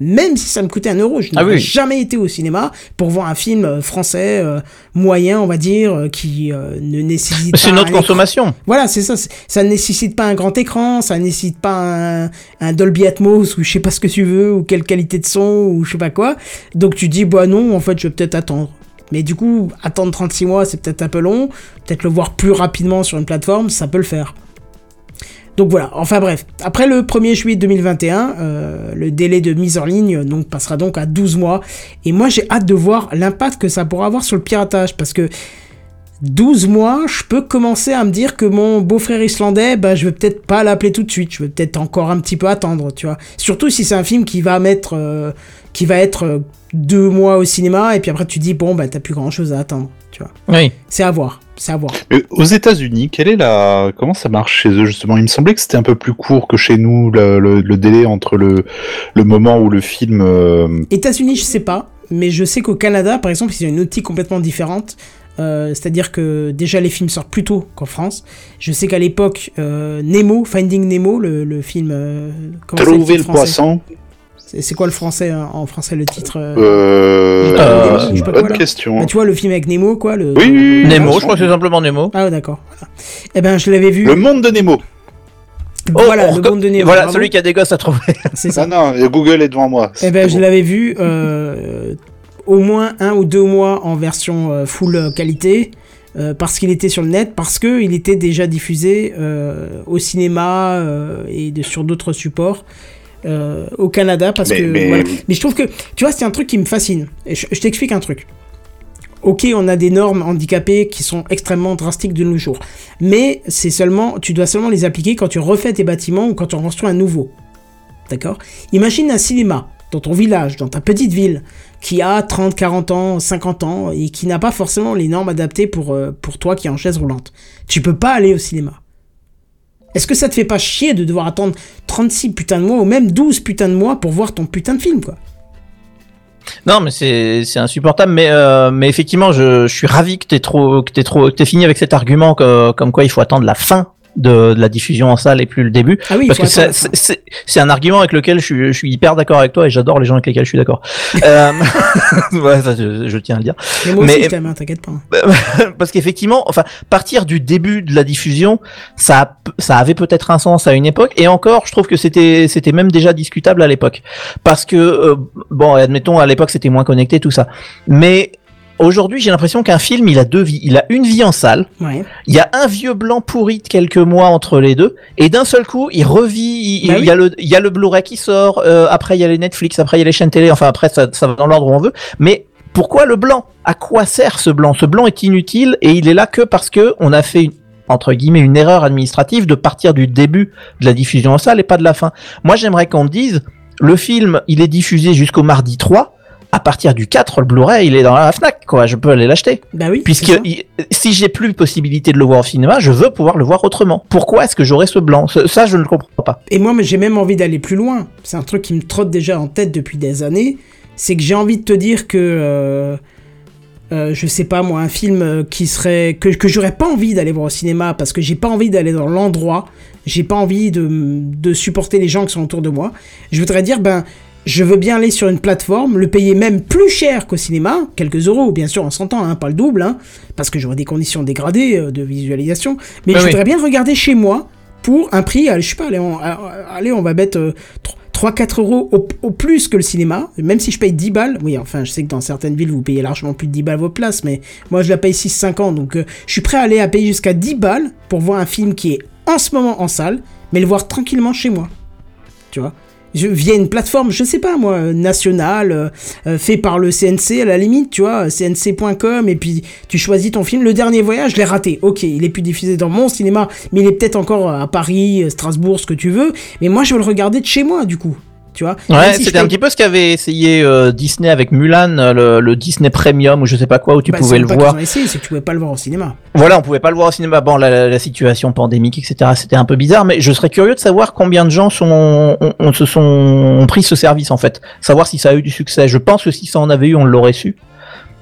même 0.00 0.36
si 0.36 0.46
ça 0.48 0.60
me 0.60 0.66
coûtait 0.66 0.90
un 0.90 0.96
euro, 0.98 1.20
je 1.22 1.30
Ah 1.36 1.42
n'aurais 1.42 1.54
oui. 1.54 1.60
jamais 1.60 2.00
été 2.00 2.16
au 2.16 2.26
cinéma 2.26 2.72
pour 2.96 3.10
voir 3.10 3.28
un 3.28 3.36
film 3.36 3.64
euh, 3.64 3.80
français 3.80 4.40
euh, 4.42 4.58
moyen, 4.92 5.40
on 5.40 5.46
va 5.46 5.56
dire, 5.56 5.94
euh, 5.94 6.08
qui 6.08 6.52
euh, 6.52 6.78
ne 6.80 7.00
nécessite 7.00 7.56
C'est 7.56 7.70
pas 7.70 7.76
un 7.76 7.84
écran- 7.84 7.98
consommation. 8.00 8.54
Voilà, 8.66 8.88
c'est 8.88 9.02
ça. 9.02 9.16
c'est- 9.16 9.30
Ça 9.46 9.62
ne 9.62 9.68
nécessite 9.68 10.16
pas 10.16 10.24
un 10.26 10.34
grand 10.34 10.58
écran, 10.58 11.00
ça 11.00 11.16
ne 11.16 11.22
nécessite 11.24 11.58
pas 11.60 12.24
un, 12.24 12.30
un 12.60 12.72
Dolby 12.72 13.06
Atmos 13.06 13.56
ou 13.56 13.62
je 13.62 13.70
sais 13.70 13.78
pas 13.78 13.92
ce 13.92 14.00
que 14.00 14.08
tu 14.08 14.24
veux 14.24 14.52
ou 14.52 14.64
quelle 14.64 14.82
qualité 14.82 15.20
de 15.20 15.26
son 15.26 15.68
ou 15.72 15.84
je 15.84 15.92
sais 15.92 15.98
pas 15.98 16.10
quoi. 16.10 16.34
Donc 16.74 16.96
tu 16.96 17.08
dis 17.08 17.24
bah 17.24 17.46
non, 17.46 17.74
en 17.76 17.80
fait, 17.80 17.96
je 17.96 18.08
vais 18.08 18.12
peut-être 18.14 18.34
attendre. 18.34 18.70
Mais 19.12 19.22
du 19.22 19.34
coup, 19.34 19.70
attendre 19.82 20.10
36 20.10 20.46
mois, 20.46 20.64
c'est 20.64 20.80
peut-être 20.80 21.02
un 21.02 21.08
peu 21.08 21.20
long. 21.20 21.48
Peut-être 21.86 22.02
le 22.02 22.10
voir 22.10 22.34
plus 22.34 22.52
rapidement 22.52 23.02
sur 23.02 23.18
une 23.18 23.24
plateforme, 23.24 23.70
ça 23.70 23.86
peut 23.88 23.98
le 23.98 24.04
faire. 24.04 24.34
Donc 25.56 25.70
voilà, 25.70 25.90
enfin 25.92 26.18
bref. 26.18 26.46
Après 26.64 26.86
le 26.86 27.02
1er 27.02 27.34
juillet 27.34 27.56
2021, 27.56 28.34
euh, 28.38 28.94
le 28.94 29.10
délai 29.12 29.40
de 29.40 29.52
mise 29.54 29.78
en 29.78 29.84
ligne 29.84 30.24
passera 30.44 30.76
donc 30.76 30.98
à 30.98 31.06
12 31.06 31.36
mois. 31.36 31.60
Et 32.04 32.12
moi 32.12 32.28
j'ai 32.28 32.50
hâte 32.50 32.66
de 32.66 32.74
voir 32.74 33.08
l'impact 33.12 33.60
que 33.60 33.68
ça 33.68 33.84
pourra 33.84 34.06
avoir 34.06 34.24
sur 34.24 34.36
le 34.36 34.42
piratage. 34.42 34.96
Parce 34.96 35.12
que 35.12 35.28
12 36.22 36.68
mois, 36.68 37.02
je 37.06 37.22
peux 37.28 37.42
commencer 37.42 37.92
à 37.92 38.04
me 38.04 38.10
dire 38.10 38.36
que 38.36 38.46
mon 38.46 38.80
beau-frère 38.80 39.22
islandais, 39.22 39.76
bah, 39.76 39.94
je 39.94 40.06
vais 40.06 40.12
peut-être 40.12 40.46
pas 40.46 40.62
l'appeler 40.64 40.92
tout 40.92 41.02
de 41.02 41.10
suite. 41.10 41.32
Je 41.34 41.42
vais 41.42 41.48
peut-être 41.48 41.76
encore 41.76 42.10
un 42.10 42.20
petit 42.20 42.36
peu 42.36 42.46
attendre, 42.48 42.92
tu 42.92 43.06
vois. 43.06 43.18
Surtout 43.36 43.68
si 43.68 43.84
c'est 43.84 43.94
un 43.94 44.04
film 44.04 44.24
qui 44.24 44.40
va 44.40 44.58
mettre, 44.58 44.94
euh, 44.96 45.32
qui 45.72 45.86
va 45.86 45.96
être 45.96 46.24
euh, 46.24 46.38
deux 46.72 47.08
mois 47.08 47.36
au 47.38 47.44
cinéma 47.44 47.94
et 47.96 48.00
puis 48.00 48.10
après 48.10 48.26
tu 48.26 48.38
dis 48.40 48.52
bon 48.54 48.74
bah 48.74 48.88
t'as 48.88 48.98
plus 49.00 49.14
grand 49.14 49.30
chose 49.30 49.52
à 49.52 49.58
attendre, 49.60 49.90
tu 50.12 50.22
vois. 50.22 50.30
Oui. 50.48 50.72
C'est 50.88 51.02
à 51.02 51.10
voir, 51.10 51.40
c'est 51.56 51.72
à 51.72 51.76
voir. 51.76 51.92
Mais 52.10 52.22
aux 52.30 52.44
États-Unis, 52.44 53.10
quelle 53.10 53.28
est 53.28 53.36
la 53.36 53.92
comment 53.96 54.14
ça 54.14 54.28
marche 54.28 54.62
chez 54.62 54.70
eux 54.70 54.84
justement? 54.86 55.16
Il 55.16 55.22
me 55.24 55.28
semblait 55.28 55.54
que 55.54 55.60
c'était 55.60 55.76
un 55.76 55.82
peu 55.82 55.94
plus 55.94 56.14
court 56.14 56.48
que 56.48 56.56
chez 56.56 56.76
nous 56.78 57.10
le, 57.10 57.38
le- 57.38 57.60
le 57.60 57.76
délai 57.76 58.06
entre 58.06 58.36
le 58.36 58.64
le 59.14 59.24
moment 59.24 59.58
où 59.60 59.68
le 59.68 59.80
film. 59.80 60.20
euh, 60.20 60.82
États-Unis, 60.90 61.36
je 61.36 61.42
sais 61.44 61.60
pas, 61.60 61.90
mais 62.10 62.30
je 62.30 62.44
sais 62.44 62.60
qu'au 62.60 62.74
Canada, 62.76 63.18
par 63.18 63.30
exemple, 63.30 63.52
ils 63.58 63.66
ont 63.66 63.68
une 63.68 63.80
optique 63.80 64.04
complètement 64.04 64.40
différente. 64.40 64.96
Euh, 65.40 65.68
C'est-à-dire 65.74 66.12
que 66.12 66.50
déjà 66.52 66.80
les 66.80 66.88
films 66.90 67.08
sortent 67.08 67.28
plus 67.30 67.44
tôt 67.44 67.66
qu'en 67.74 67.86
France. 67.86 68.24
Je 68.60 68.70
sais 68.72 68.86
qu'à 68.86 68.98
l'époque, 68.98 69.50
euh, 69.58 70.00
Nemo, 70.04 70.44
Finding 70.44 70.86
Nemo, 70.86 71.18
le, 71.18 71.44
le 71.44 71.60
film. 71.62 71.90
euh, 71.92 72.30
Trouver 72.76 73.16
le 73.18 73.24
poisson. 73.24 73.80
C'est 74.36 74.74
quoi 74.76 74.86
le 74.86 74.92
français 74.92 75.30
hein, 75.30 75.48
en 75.52 75.66
français 75.66 75.96
le 75.96 76.04
titre 76.06 76.38
euh, 76.38 76.54
Euh, 76.56 77.56
Euh, 77.58 78.20
bonne 78.20 78.32
quoi, 78.32 78.48
là. 78.50 78.56
question. 78.56 79.00
bah, 79.00 79.06
Tu 79.06 79.14
vois 79.16 79.24
le 79.24 79.34
film 79.34 79.50
avec 79.52 79.66
Nemo, 79.66 79.96
quoi 79.96 80.14
le, 80.16 80.26
Oui, 80.36 80.44
oui, 80.48 80.82
oui. 80.84 80.86
Nemo, 80.86 81.12
je 81.18 81.20
crois 81.22 81.34
que 81.34 81.40
c'est 81.40 81.48
simplement 81.48 81.80
Nemo. 81.80 82.10
Ah 82.14 82.24
ouais, 82.24 82.30
d'accord. 82.30 82.60
Voilà. 82.70 82.92
Eh 83.34 83.40
ben, 83.40 83.58
je 83.58 83.70
l'avais 83.72 83.90
vu. 83.90 84.04
Le 84.04 84.14
monde 84.14 84.42
de 84.44 84.50
Nemo. 84.50 84.78
Voilà, 85.92 86.30
Oh, 86.32 86.36
le 86.40 86.48
monde 86.50 86.60
de 86.60 86.68
Nemo. 86.68 86.84
Voilà, 86.86 87.02
bravo. 87.02 87.14
celui 87.14 87.30
qui 87.30 87.36
a 87.36 87.42
des 87.42 87.52
gosses 87.52 87.72
à 87.72 87.76
trouver. 87.78 87.98
C'est 88.34 88.52
ça. 88.52 88.62
Ah 88.62 88.66
non, 88.66 89.08
Google 89.08 89.42
est 89.42 89.48
devant 89.48 89.68
moi. 89.68 89.90
Eh 90.02 90.10
ben, 90.12 90.28
je 90.28 90.38
l'avais 90.38 90.62
vu 90.62 90.94
euh, 91.00 91.94
au 92.46 92.58
moins 92.58 92.94
un 93.00 93.12
ou 93.14 93.24
deux 93.24 93.42
mois 93.42 93.84
en 93.84 93.94
version 93.96 94.52
euh, 94.52 94.66
full 94.66 94.96
euh, 94.96 95.10
qualité. 95.10 95.70
euh, 96.16 96.32
parce 96.32 96.58
qu'il 96.60 96.70
était 96.70 96.88
sur 96.88 97.02
le 97.02 97.08
net, 97.08 97.32
parce 97.34 97.58
qu'il 97.58 97.92
était 97.92 98.14
déjà 98.14 98.46
diffusé 98.46 99.12
au 99.86 99.98
cinéma 99.98 100.80
et 101.28 101.50
de- 101.50 101.62
sur 101.62 101.82
d'autres 101.82 102.12
supports 102.12 102.64
euh, 103.24 103.66
au 103.78 103.88
Canada. 103.88 104.32
Parce 104.32 104.50
Mais- 104.50 104.58
que, 104.60 104.64
mais- 104.66 104.88
voilà. 104.88 105.04
mais 105.28 105.34
je 105.34 105.40
trouve 105.40 105.54
que, 105.54 105.64
tu 105.96 106.04
vois, 106.04 106.12
c'est 106.12 106.24
un 106.24 106.30
truc 106.30 106.46
qui 106.46 106.56
me 106.58 106.66
fascine. 106.66 107.08
Et 107.26 107.34
je, 107.34 107.46
je 107.50 107.60
t'explique 107.60 107.90
un 107.90 107.98
truc. 108.00 108.26
Ok, 109.22 109.46
on 109.56 109.66
a 109.68 109.74
des 109.76 109.90
normes 109.90 110.22
handicapées 110.22 110.86
qui 110.88 111.02
sont 111.02 111.24
extrêmement 111.30 111.74
drastiques 111.76 112.12
de 112.12 112.22
nos 112.24 112.36
jours. 112.36 112.58
Mais 113.00 113.40
c'est 113.48 113.70
seulement, 113.70 114.18
tu 114.20 114.34
dois 114.34 114.46
seulement 114.46 114.68
les 114.68 114.84
appliquer 114.84 115.16
quand 115.16 115.28
tu 115.28 115.38
refais 115.40 115.72
tes 115.72 115.82
bâtiments 115.82 116.28
ou 116.28 116.34
quand 116.34 116.46
tu 116.48 116.54
en 116.54 116.62
construis 116.62 116.90
un 116.90 116.94
nouveau. 116.94 117.30
D'accord? 118.10 118.38
Imagine 118.72 119.10
un 119.10 119.18
cinéma 119.18 119.68
dans 119.90 120.00
ton 120.00 120.12
village, 120.12 120.56
dans 120.58 120.68
ta 120.68 120.80
petite 120.82 121.12
ville, 121.12 121.42
qui 121.84 122.00
a 122.00 122.22
30, 122.22 122.54
40 122.54 122.90
ans, 122.92 123.20
50 123.20 123.62
ans 123.62 123.90
et 123.92 124.08
qui 124.08 124.26
n'a 124.26 124.38
pas 124.38 124.52
forcément 124.52 124.94
les 124.94 125.06
normes 125.06 125.28
adaptées 125.28 125.66
pour, 125.66 125.92
euh, 125.92 126.16
pour 126.18 126.38
toi 126.38 126.56
qui 126.56 126.66
es 126.66 126.70
en 126.70 126.78
chaise 126.78 126.96
roulante. 126.96 127.34
Tu 127.68 127.82
peux 127.82 127.94
pas 127.94 128.14
aller 128.14 128.32
au 128.32 128.38
cinéma. 128.38 128.80
Est-ce 129.94 130.06
que 130.06 130.14
ça 130.14 130.30
te 130.30 130.34
fait 130.34 130.46
pas 130.46 130.56
chier 130.56 130.94
de 130.94 131.04
devoir 131.04 131.26
attendre 131.26 131.54
36 131.86 132.32
putains 132.32 132.58
de 132.58 132.64
mois 132.64 132.80
ou 132.80 132.86
même 132.86 133.12
12 133.12 133.40
putains 133.40 133.68
de 133.68 133.74
mois 133.74 134.00
pour 134.00 134.12
voir 134.12 134.32
ton 134.32 134.46
putain 134.46 134.76
de 134.76 134.80
film, 134.80 135.04
quoi? 135.04 135.16
Non, 136.66 136.80
mais 136.80 136.90
c'est 136.90 137.44
c'est 137.44 137.58
insupportable. 137.58 138.12
Mais 138.12 138.30
euh, 138.30 138.70
mais 138.70 138.88
effectivement, 138.88 139.32
je, 139.32 139.66
je 139.66 139.74
suis 139.74 139.86
ravi 139.86 140.18
que 140.18 140.26
t'aies 140.26 140.40
trop 140.40 140.82
que 140.82 140.90
t'aies 140.90 141.04
trop 141.04 141.30
que 141.30 141.36
t'aies 141.36 141.44
fini 141.44 141.66
avec 141.66 141.76
cet 141.76 141.92
argument 141.92 142.34
que, 142.34 142.72
comme 142.72 142.92
quoi 142.92 143.04
il 143.04 143.10
faut 143.10 143.20
attendre 143.20 143.44
la 143.44 143.54
fin 143.54 143.88
de, 144.16 144.54
de 144.54 144.60
la 144.60 144.68
diffusion 144.68 145.10
en 145.10 145.16
salle 145.16 145.40
et 145.40 145.46
plus 145.46 145.64
le 145.64 145.70
début. 145.70 145.98
Ah 146.10 146.14
oui, 146.18 146.26
Parce 146.26 146.38
que 146.38 146.46
c'est- 146.46 147.60
un 147.60 147.70
argument 147.70 148.00
avec 148.00 148.12
lequel 148.12 148.40
je 148.40 148.44
suis, 148.44 148.66
je 148.72 148.72
suis 148.78 148.90
hyper 148.92 149.16
d'accord 149.16 149.38
avec 149.38 149.52
toi 149.52 149.66
et 149.66 149.70
j'adore 149.70 149.98
les 150.00 150.04
gens 150.04 150.14
avec 150.14 150.26
lesquels 150.26 150.44
je 150.44 150.48
suis 150.50 150.58
d'accord. 150.58 150.82
euh, 151.24 151.52
ouais, 152.32 152.60
ça, 152.60 152.74
je, 152.76 153.08
je 153.08 153.18
tiens 153.18 153.36
à 153.36 153.38
le 153.38 153.44
dire. 153.44 153.54
Mais 153.86 153.92
moi 153.94 154.04
aussi, 154.04 154.34
hein, 154.34 154.54
t'inquiète 154.54 154.82
pas. 154.82 154.92
Parce 155.78 155.90
qu'effectivement, 155.90 156.44
enfin, 156.48 156.64
partir 156.90 157.24
du 157.24 157.40
début 157.40 157.82
de 157.82 157.94
la 157.94 158.04
diffusion, 158.04 158.60
ça, 158.96 159.38
ça 159.58 159.78
avait 159.78 159.94
peut-être 159.94 160.30
un 160.30 160.38
sens 160.38 160.66
à 160.66 160.72
une 160.74 160.86
époque, 160.86 161.12
et 161.16 161.28
encore, 161.28 161.66
je 161.66 161.72
trouve 161.72 161.86
que 161.86 161.96
c'était, 161.96 162.46
c'était 162.48 162.72
même 162.72 162.90
déjà 162.90 163.12
discutable 163.12 163.62
à 163.62 163.66
l'époque, 163.66 164.02
parce 164.42 164.64
que 164.64 164.76
euh, 164.76 165.14
bon, 165.50 165.74
admettons, 165.74 166.18
à 166.18 166.26
l'époque, 166.26 166.50
c'était 166.50 166.68
moins 166.70 166.84
connecté 166.84 167.20
tout 167.20 167.30
ça, 167.30 167.48
mais 167.86 168.32
aujourd'hui, 168.78 169.20
j'ai 169.20 169.30
l'impression 169.30 169.62
qu'un 169.62 169.78
film, 169.78 170.08
il 170.08 170.18
a 170.18 170.24
deux 170.24 170.42
vies, 170.42 170.60
il 170.62 170.76
a 170.76 170.84
une 170.88 171.04
vie 171.04 171.22
en 171.24 171.32
salle, 171.32 171.66
Ouais. 171.80 172.04
il 172.26 172.34
y 172.34 172.38
a 172.40 172.48
un 172.52 172.66
vieux 172.66 172.94
blanc 172.94 173.20
pourri 173.20 173.58
de 173.58 173.68
quelques 173.68 173.96
mois 173.98 174.26
entre 174.28 174.60
les 174.60 174.74
deux, 174.74 174.96
et 175.18 175.28
d'un 175.28 175.44
seul 175.44 175.64
coup, 175.66 175.88
il 175.92 176.04
revit, 176.04 176.80
il, 176.82 176.88
Bah 176.88 176.94
il 176.96 177.00
oui. 177.00 177.06
y 177.06 177.10
a 177.10 177.14
le, 177.14 177.30
il 177.38 177.48
y 177.48 177.54
a 177.56 177.60
le 177.60 177.70
Blu-ray 177.70 178.02
qui 178.02 178.16
sort, 178.16 178.62
euh, 178.64 178.86
après 178.90 179.16
il 179.16 179.20
y 179.20 179.24
a 179.24 179.28
les 179.28 179.38
Netflix, 179.38 179.78
après 179.78 179.96
il 179.98 180.00
y 180.00 180.02
a 180.02 180.06
les 180.06 180.12
chaînes 180.12 180.30
télé, 180.30 180.50
enfin 180.50 180.66
après 180.66 180.88
ça, 180.88 181.08
ça 181.12 181.26
va 181.26 181.34
dans 181.34 181.46
l'ordre 181.46 181.66
où 181.66 181.74
on 181.74 181.78
veut, 181.78 181.92
mais 182.18 182.46
pourquoi 182.72 183.06
le 183.06 183.14
blanc? 183.16 183.44
À 183.64 183.74
quoi 183.74 184.04
sert 184.04 184.40
ce 184.40 184.50
blanc? 184.50 184.74
Ce 184.74 184.84
blanc 184.84 185.06
est 185.06 185.22
inutile 185.22 185.78
et 185.80 185.92
il 185.92 186.08
est 186.08 186.14
là 186.14 186.26
que 186.26 186.42
parce 186.42 186.70
que 186.70 186.94
on 186.98 187.12
a 187.12 187.22
fait 187.22 187.44
une, 187.44 187.52
entre 187.86 188.12
guillemets 188.14 188.40
une 188.40 188.56
erreur 188.56 188.82
administrative 188.82 189.46
de 189.46 189.54
partir 189.54 189.94
du 189.94 190.08
début 190.08 190.52
de 190.80 190.86
la 190.86 190.92
diffusion 190.92 191.34
en 191.34 191.38
salle 191.38 191.60
et 191.60 191.62
pas 191.62 191.76
de 191.76 191.84
la 191.84 191.94
fin. 191.94 192.10
Moi, 192.42 192.56
j'aimerais 192.56 192.86
qu'on 192.86 193.04
me 193.04 193.08
dise 193.08 193.42
le 193.80 193.94
film, 193.94 194.40
il 194.48 194.60
est 194.60 194.66
diffusé 194.68 195.14
jusqu'au 195.14 195.42
mardi 195.44 195.76
3. 195.76 196.16
À 196.54 196.60
partir 196.60 196.94
du 196.94 197.08
4, 197.08 197.40
le 197.40 197.46
Blu-ray, 197.46 197.88
il 197.88 197.96
est 197.96 198.04
dans 198.04 198.14
la 198.14 198.30
Fnac, 198.30 198.64
quoi. 198.64 198.86
Je 198.86 198.94
peux 198.94 199.10
aller 199.10 199.26
l'acheter. 199.26 199.60
Bah 199.72 199.86
oui. 199.90 200.02
Puisque 200.04 200.30
il- 200.44 200.62
si 200.92 201.12
j'ai 201.12 201.28
plus 201.28 201.52
possibilité 201.52 202.12
de 202.12 202.18
le 202.18 202.24
voir 202.24 202.40
au 202.40 202.42
cinéma, 202.44 202.78
je 202.78 202.92
veux 202.92 203.10
pouvoir 203.10 203.36
le 203.36 203.44
voir 203.44 203.64
autrement. 203.64 204.04
Pourquoi 204.08 204.44
est-ce 204.44 204.54
que 204.54 204.62
j'aurais 204.62 204.86
ce 204.86 205.00
blanc? 205.00 205.26
Ça, 205.26 205.66
je 205.66 205.76
ne 205.76 205.82
le 205.82 205.88
comprends 205.88 206.22
pas. 206.22 206.42
Et 206.52 206.60
moi, 206.60 206.72
j'ai 206.80 206.96
même 206.96 207.18
envie 207.18 207.34
d'aller 207.34 207.58
plus 207.58 207.74
loin. 207.74 208.06
C'est 208.22 208.36
un 208.36 208.42
truc 208.42 208.62
qui 208.62 208.72
me 208.74 208.82
trotte 208.82 209.10
déjà 209.10 209.40
en 209.40 209.48
tête 209.48 209.72
depuis 209.72 209.98
des 209.98 210.22
années. 210.22 210.58
C'est 210.94 211.16
que 211.16 211.22
j'ai 211.22 211.34
envie 211.34 211.56
de 211.58 211.64
te 211.64 211.72
dire 211.72 212.06
que, 212.06 212.18
euh, 212.18 212.96
euh, 213.90 214.14
je 214.14 214.26
sais 214.28 214.44
pas 214.44 214.62
moi, 214.62 214.80
un 214.80 214.88
film 214.88 215.22
euh, 215.22 215.42
qui 215.42 215.66
serait 215.66 216.14
que 216.20 216.28
que 216.28 216.46
j'aurais 216.46 216.76
pas 216.76 216.86
envie 216.86 217.14
d'aller 217.14 217.32
voir 217.32 217.46
au 217.46 217.50
cinéma 217.50 217.94
parce 217.94 218.12
que 218.12 218.20
j'ai 218.20 218.36
pas 218.36 218.48
envie 218.48 218.70
d'aller 218.70 218.92
dans 218.92 219.08
l'endroit, 219.08 219.66
j'ai 220.06 220.22
pas 220.22 220.36
envie 220.36 220.70
de 220.70 220.86
de 221.20 221.52
supporter 221.52 221.98
les 221.98 222.08
gens 222.08 222.24
qui 222.26 222.32
sont 222.32 222.44
autour 222.44 222.62
de 222.62 222.68
moi. 222.68 222.92
Je 223.32 223.40
voudrais 223.40 223.64
dire 223.64 223.80
ben 223.80 224.04
je 224.46 224.62
veux 224.64 224.76
bien 224.76 224.96
aller 224.96 225.10
sur 225.10 225.28
une 225.28 225.38
plateforme, 225.38 225.98
le 225.98 226.08
payer 226.08 226.34
même 226.34 226.60
plus 226.60 226.88
cher 226.90 227.26
qu'au 227.26 227.36
cinéma, 227.36 227.88
quelques 227.96 228.26
euros, 228.28 228.52
bien 228.52 228.66
sûr, 228.66 228.84
on 228.84 228.90
s'entend, 228.90 229.24
hein, 229.24 229.34
pas 229.36 229.48
le 229.48 229.54
double, 229.54 229.82
hein, 229.82 229.98
parce 230.36 230.50
que 230.50 230.58
j'aurai 230.58 230.76
des 230.76 230.84
conditions 230.84 231.22
dégradées 231.22 231.76
euh, 231.78 231.90
de 231.90 232.02
visualisation, 232.02 232.76
mais 233.06 233.14
Ah 233.16 233.18
je 233.20 233.24
oui. 233.24 233.30
voudrais 233.30 233.44
bien 233.44 233.56
le 233.56 233.62
regarder 233.62 233.94
chez 233.94 234.14
moi 234.14 234.48
pour 234.82 235.08
un 235.12 235.22
prix, 235.22 235.48
allez, 235.48 235.62
je 235.62 235.70
sais 235.70 235.76
pas, 235.76 235.86
allez, 235.86 235.98
on, 235.98 236.20
euh, 236.20 236.34
allez, 236.70 236.92
on 236.92 237.00
va 237.00 237.14
mettre 237.14 237.38
euh, 237.38 237.54
3-4 238.12 238.60
euros 238.60 238.88
au, 238.92 239.08
au 239.22 239.30
plus 239.30 239.66
que 239.66 239.76
le 239.78 239.82
cinéma, 239.82 240.30
même 240.36 240.60
si 240.60 240.70
je 240.70 240.78
paye 240.78 240.92
10 240.92 241.10
balles, 241.10 241.38
oui, 241.42 241.56
enfin, 241.58 241.84
je 241.84 241.90
sais 241.90 242.02
que 242.02 242.08
dans 242.08 242.20
certaines 242.20 242.54
villes, 242.54 242.70
vous 242.70 242.82
payez 242.82 243.00
largement 243.02 243.32
plus 243.32 243.46
de 243.46 243.52
10 243.52 243.62
balles 243.62 243.78
vos 243.78 243.88
places, 243.88 244.24
mais 244.24 244.40
moi, 244.70 244.82
je 244.82 244.90
la 244.90 244.98
paye 244.98 245.12
6-50, 245.12 245.74
donc 245.74 245.96
euh, 245.96 246.04
je 246.26 246.32
suis 246.32 246.42
prêt 246.42 246.58
à 246.58 246.60
aller 246.62 246.80
à 246.80 246.88
payer 246.88 247.06
jusqu'à 247.06 247.32
10 247.32 247.54
balles 247.54 247.90
pour 248.10 248.20
voir 248.20 248.38
un 248.40 248.46
film 248.46 248.74
qui 248.74 248.92
est 248.92 248.98
en 249.26 249.38
ce 249.38 249.54
moment 249.54 249.80
en 249.80 249.88
salle, 249.88 250.20
mais 250.52 250.60
le 250.60 250.66
voir 250.66 250.86
tranquillement 250.86 251.32
chez 251.32 251.48
moi, 251.50 251.68
tu 252.50 252.60
vois? 252.60 252.74
Je, 253.14 253.26
via 253.26 253.54
une 253.54 253.68
plateforme, 253.68 254.10
je 254.10 254.24
sais 254.24 254.38
pas 254.38 254.56
moi, 254.56 254.92
nationale, 254.92 255.72
euh, 255.72 255.88
euh, 256.26 256.38
fait 256.38 256.56
par 256.56 256.78
le 256.78 256.90
CNC 256.90 257.40
à 257.40 257.44
la 257.44 257.58
limite, 257.58 257.90
tu 257.90 258.02
vois, 258.02 258.28
cnc.com, 258.28 259.28
et 259.28 259.36
puis 259.36 259.62
tu 259.88 259.98
choisis 259.98 260.32
ton 260.32 260.44
film. 260.44 260.62
Le 260.62 260.74
dernier 260.74 261.02
voyage, 261.02 261.32
je 261.32 261.36
l'ai 261.36 261.44
raté. 261.44 261.78
Ok, 261.82 262.02
il 262.02 262.24
est 262.24 262.28
plus 262.28 262.42
diffusé 262.42 262.76
dans 262.76 262.88
mon 262.88 263.08
cinéma, 263.08 263.48
mais 263.72 263.80
il 263.80 263.86
est 263.86 263.92
peut-être 263.92 264.16
encore 264.16 264.50
à 264.50 264.70
Paris, 264.70 265.24
euh, 265.24 265.30
Strasbourg, 265.30 265.80
ce 265.80 265.86
que 265.86 265.94
tu 265.94 266.10
veux. 266.10 266.32
Mais 266.60 266.68
moi, 266.68 266.84
je 266.84 266.94
veux 266.94 267.00
le 267.00 267.06
regarder 267.06 267.40
de 267.40 267.46
chez 267.46 267.64
moi, 267.64 267.84
du 267.84 267.96
coup. 267.96 268.16
Tu 268.54 268.64
vois 268.64 268.76
Même 268.88 268.98
Ouais, 268.98 269.12
si 269.14 269.24
c'était 269.24 269.38
un 269.40 269.46
petit 269.46 269.58
peu 269.58 269.68
ce 269.68 269.76
qu'avait 269.76 270.12
essayé 270.12 270.62
euh, 270.62 270.92
Disney 270.92 271.28
avec 271.28 271.50
Mulan, 271.52 271.98
euh, 271.98 272.12
le, 272.12 272.40
le 272.40 272.56
Disney 272.56 272.88
Premium 272.88 273.42
ou 273.42 273.46
je 273.46 273.56
sais 273.56 273.66
pas 273.66 273.78
quoi 273.80 273.96
où 273.96 274.00
tu 274.02 274.12
Bah, 274.12 274.18
pouvais 274.18 274.38
le 274.38 274.46
pas 274.46 274.54
voir. 274.54 274.78
essayé, 274.78 275.06
c'est 275.08 275.18
que 275.18 275.24
tu 275.24 275.28
pouvais 275.28 275.40
pas 275.40 275.52
le 275.52 275.58
voir 275.58 275.72
au 275.72 275.76
cinéma. 275.76 276.14
Voilà, 276.34 276.58
on 276.58 276.62
pouvait 276.62 276.78
pas 276.80 276.90
le 276.90 276.96
voir 276.96 277.08
au 277.08 277.12
cinéma. 277.12 277.40
Bon, 277.40 277.56
la, 277.56 277.68
la- 277.68 277.88
la 277.88 277.98
situation 277.98 278.52
pandémique, 278.52 278.96
etc., 278.98 279.32
c'était 279.34 279.56
un 279.56 279.64
peu 279.64 279.76
bizarre, 279.76 280.04
mais 280.04 280.20
je 280.20 280.32
serais 280.32 280.50
curieux 280.50 280.74
de 280.74 280.80
savoir 280.80 281.12
combien 281.14 281.44
de 281.44 281.50
gens 281.50 281.68
sont, 281.68 281.90
ont, 282.40 282.54
ont- 282.58 282.72
se 282.72 282.86
sont 282.86 283.00
ont 283.02 283.66
pris 283.66 283.82
ce 283.82 283.96
service 283.96 284.30
en 284.30 284.36
fait, 284.36 284.60
savoir 284.80 285.06
si 285.08 285.18
ça 285.18 285.30
a 285.30 285.34
eu 285.34 285.42
du 285.42 285.50
succès. 285.50 285.88
Je 285.88 285.98
pense 285.98 286.22
que 286.24 286.30
si 286.30 286.46
ça 286.46 286.60
en 286.60 286.70
avait 286.70 286.88
eu, 286.88 286.94
on 286.96 287.04
l'aurait 287.04 287.32
su, 287.32 287.56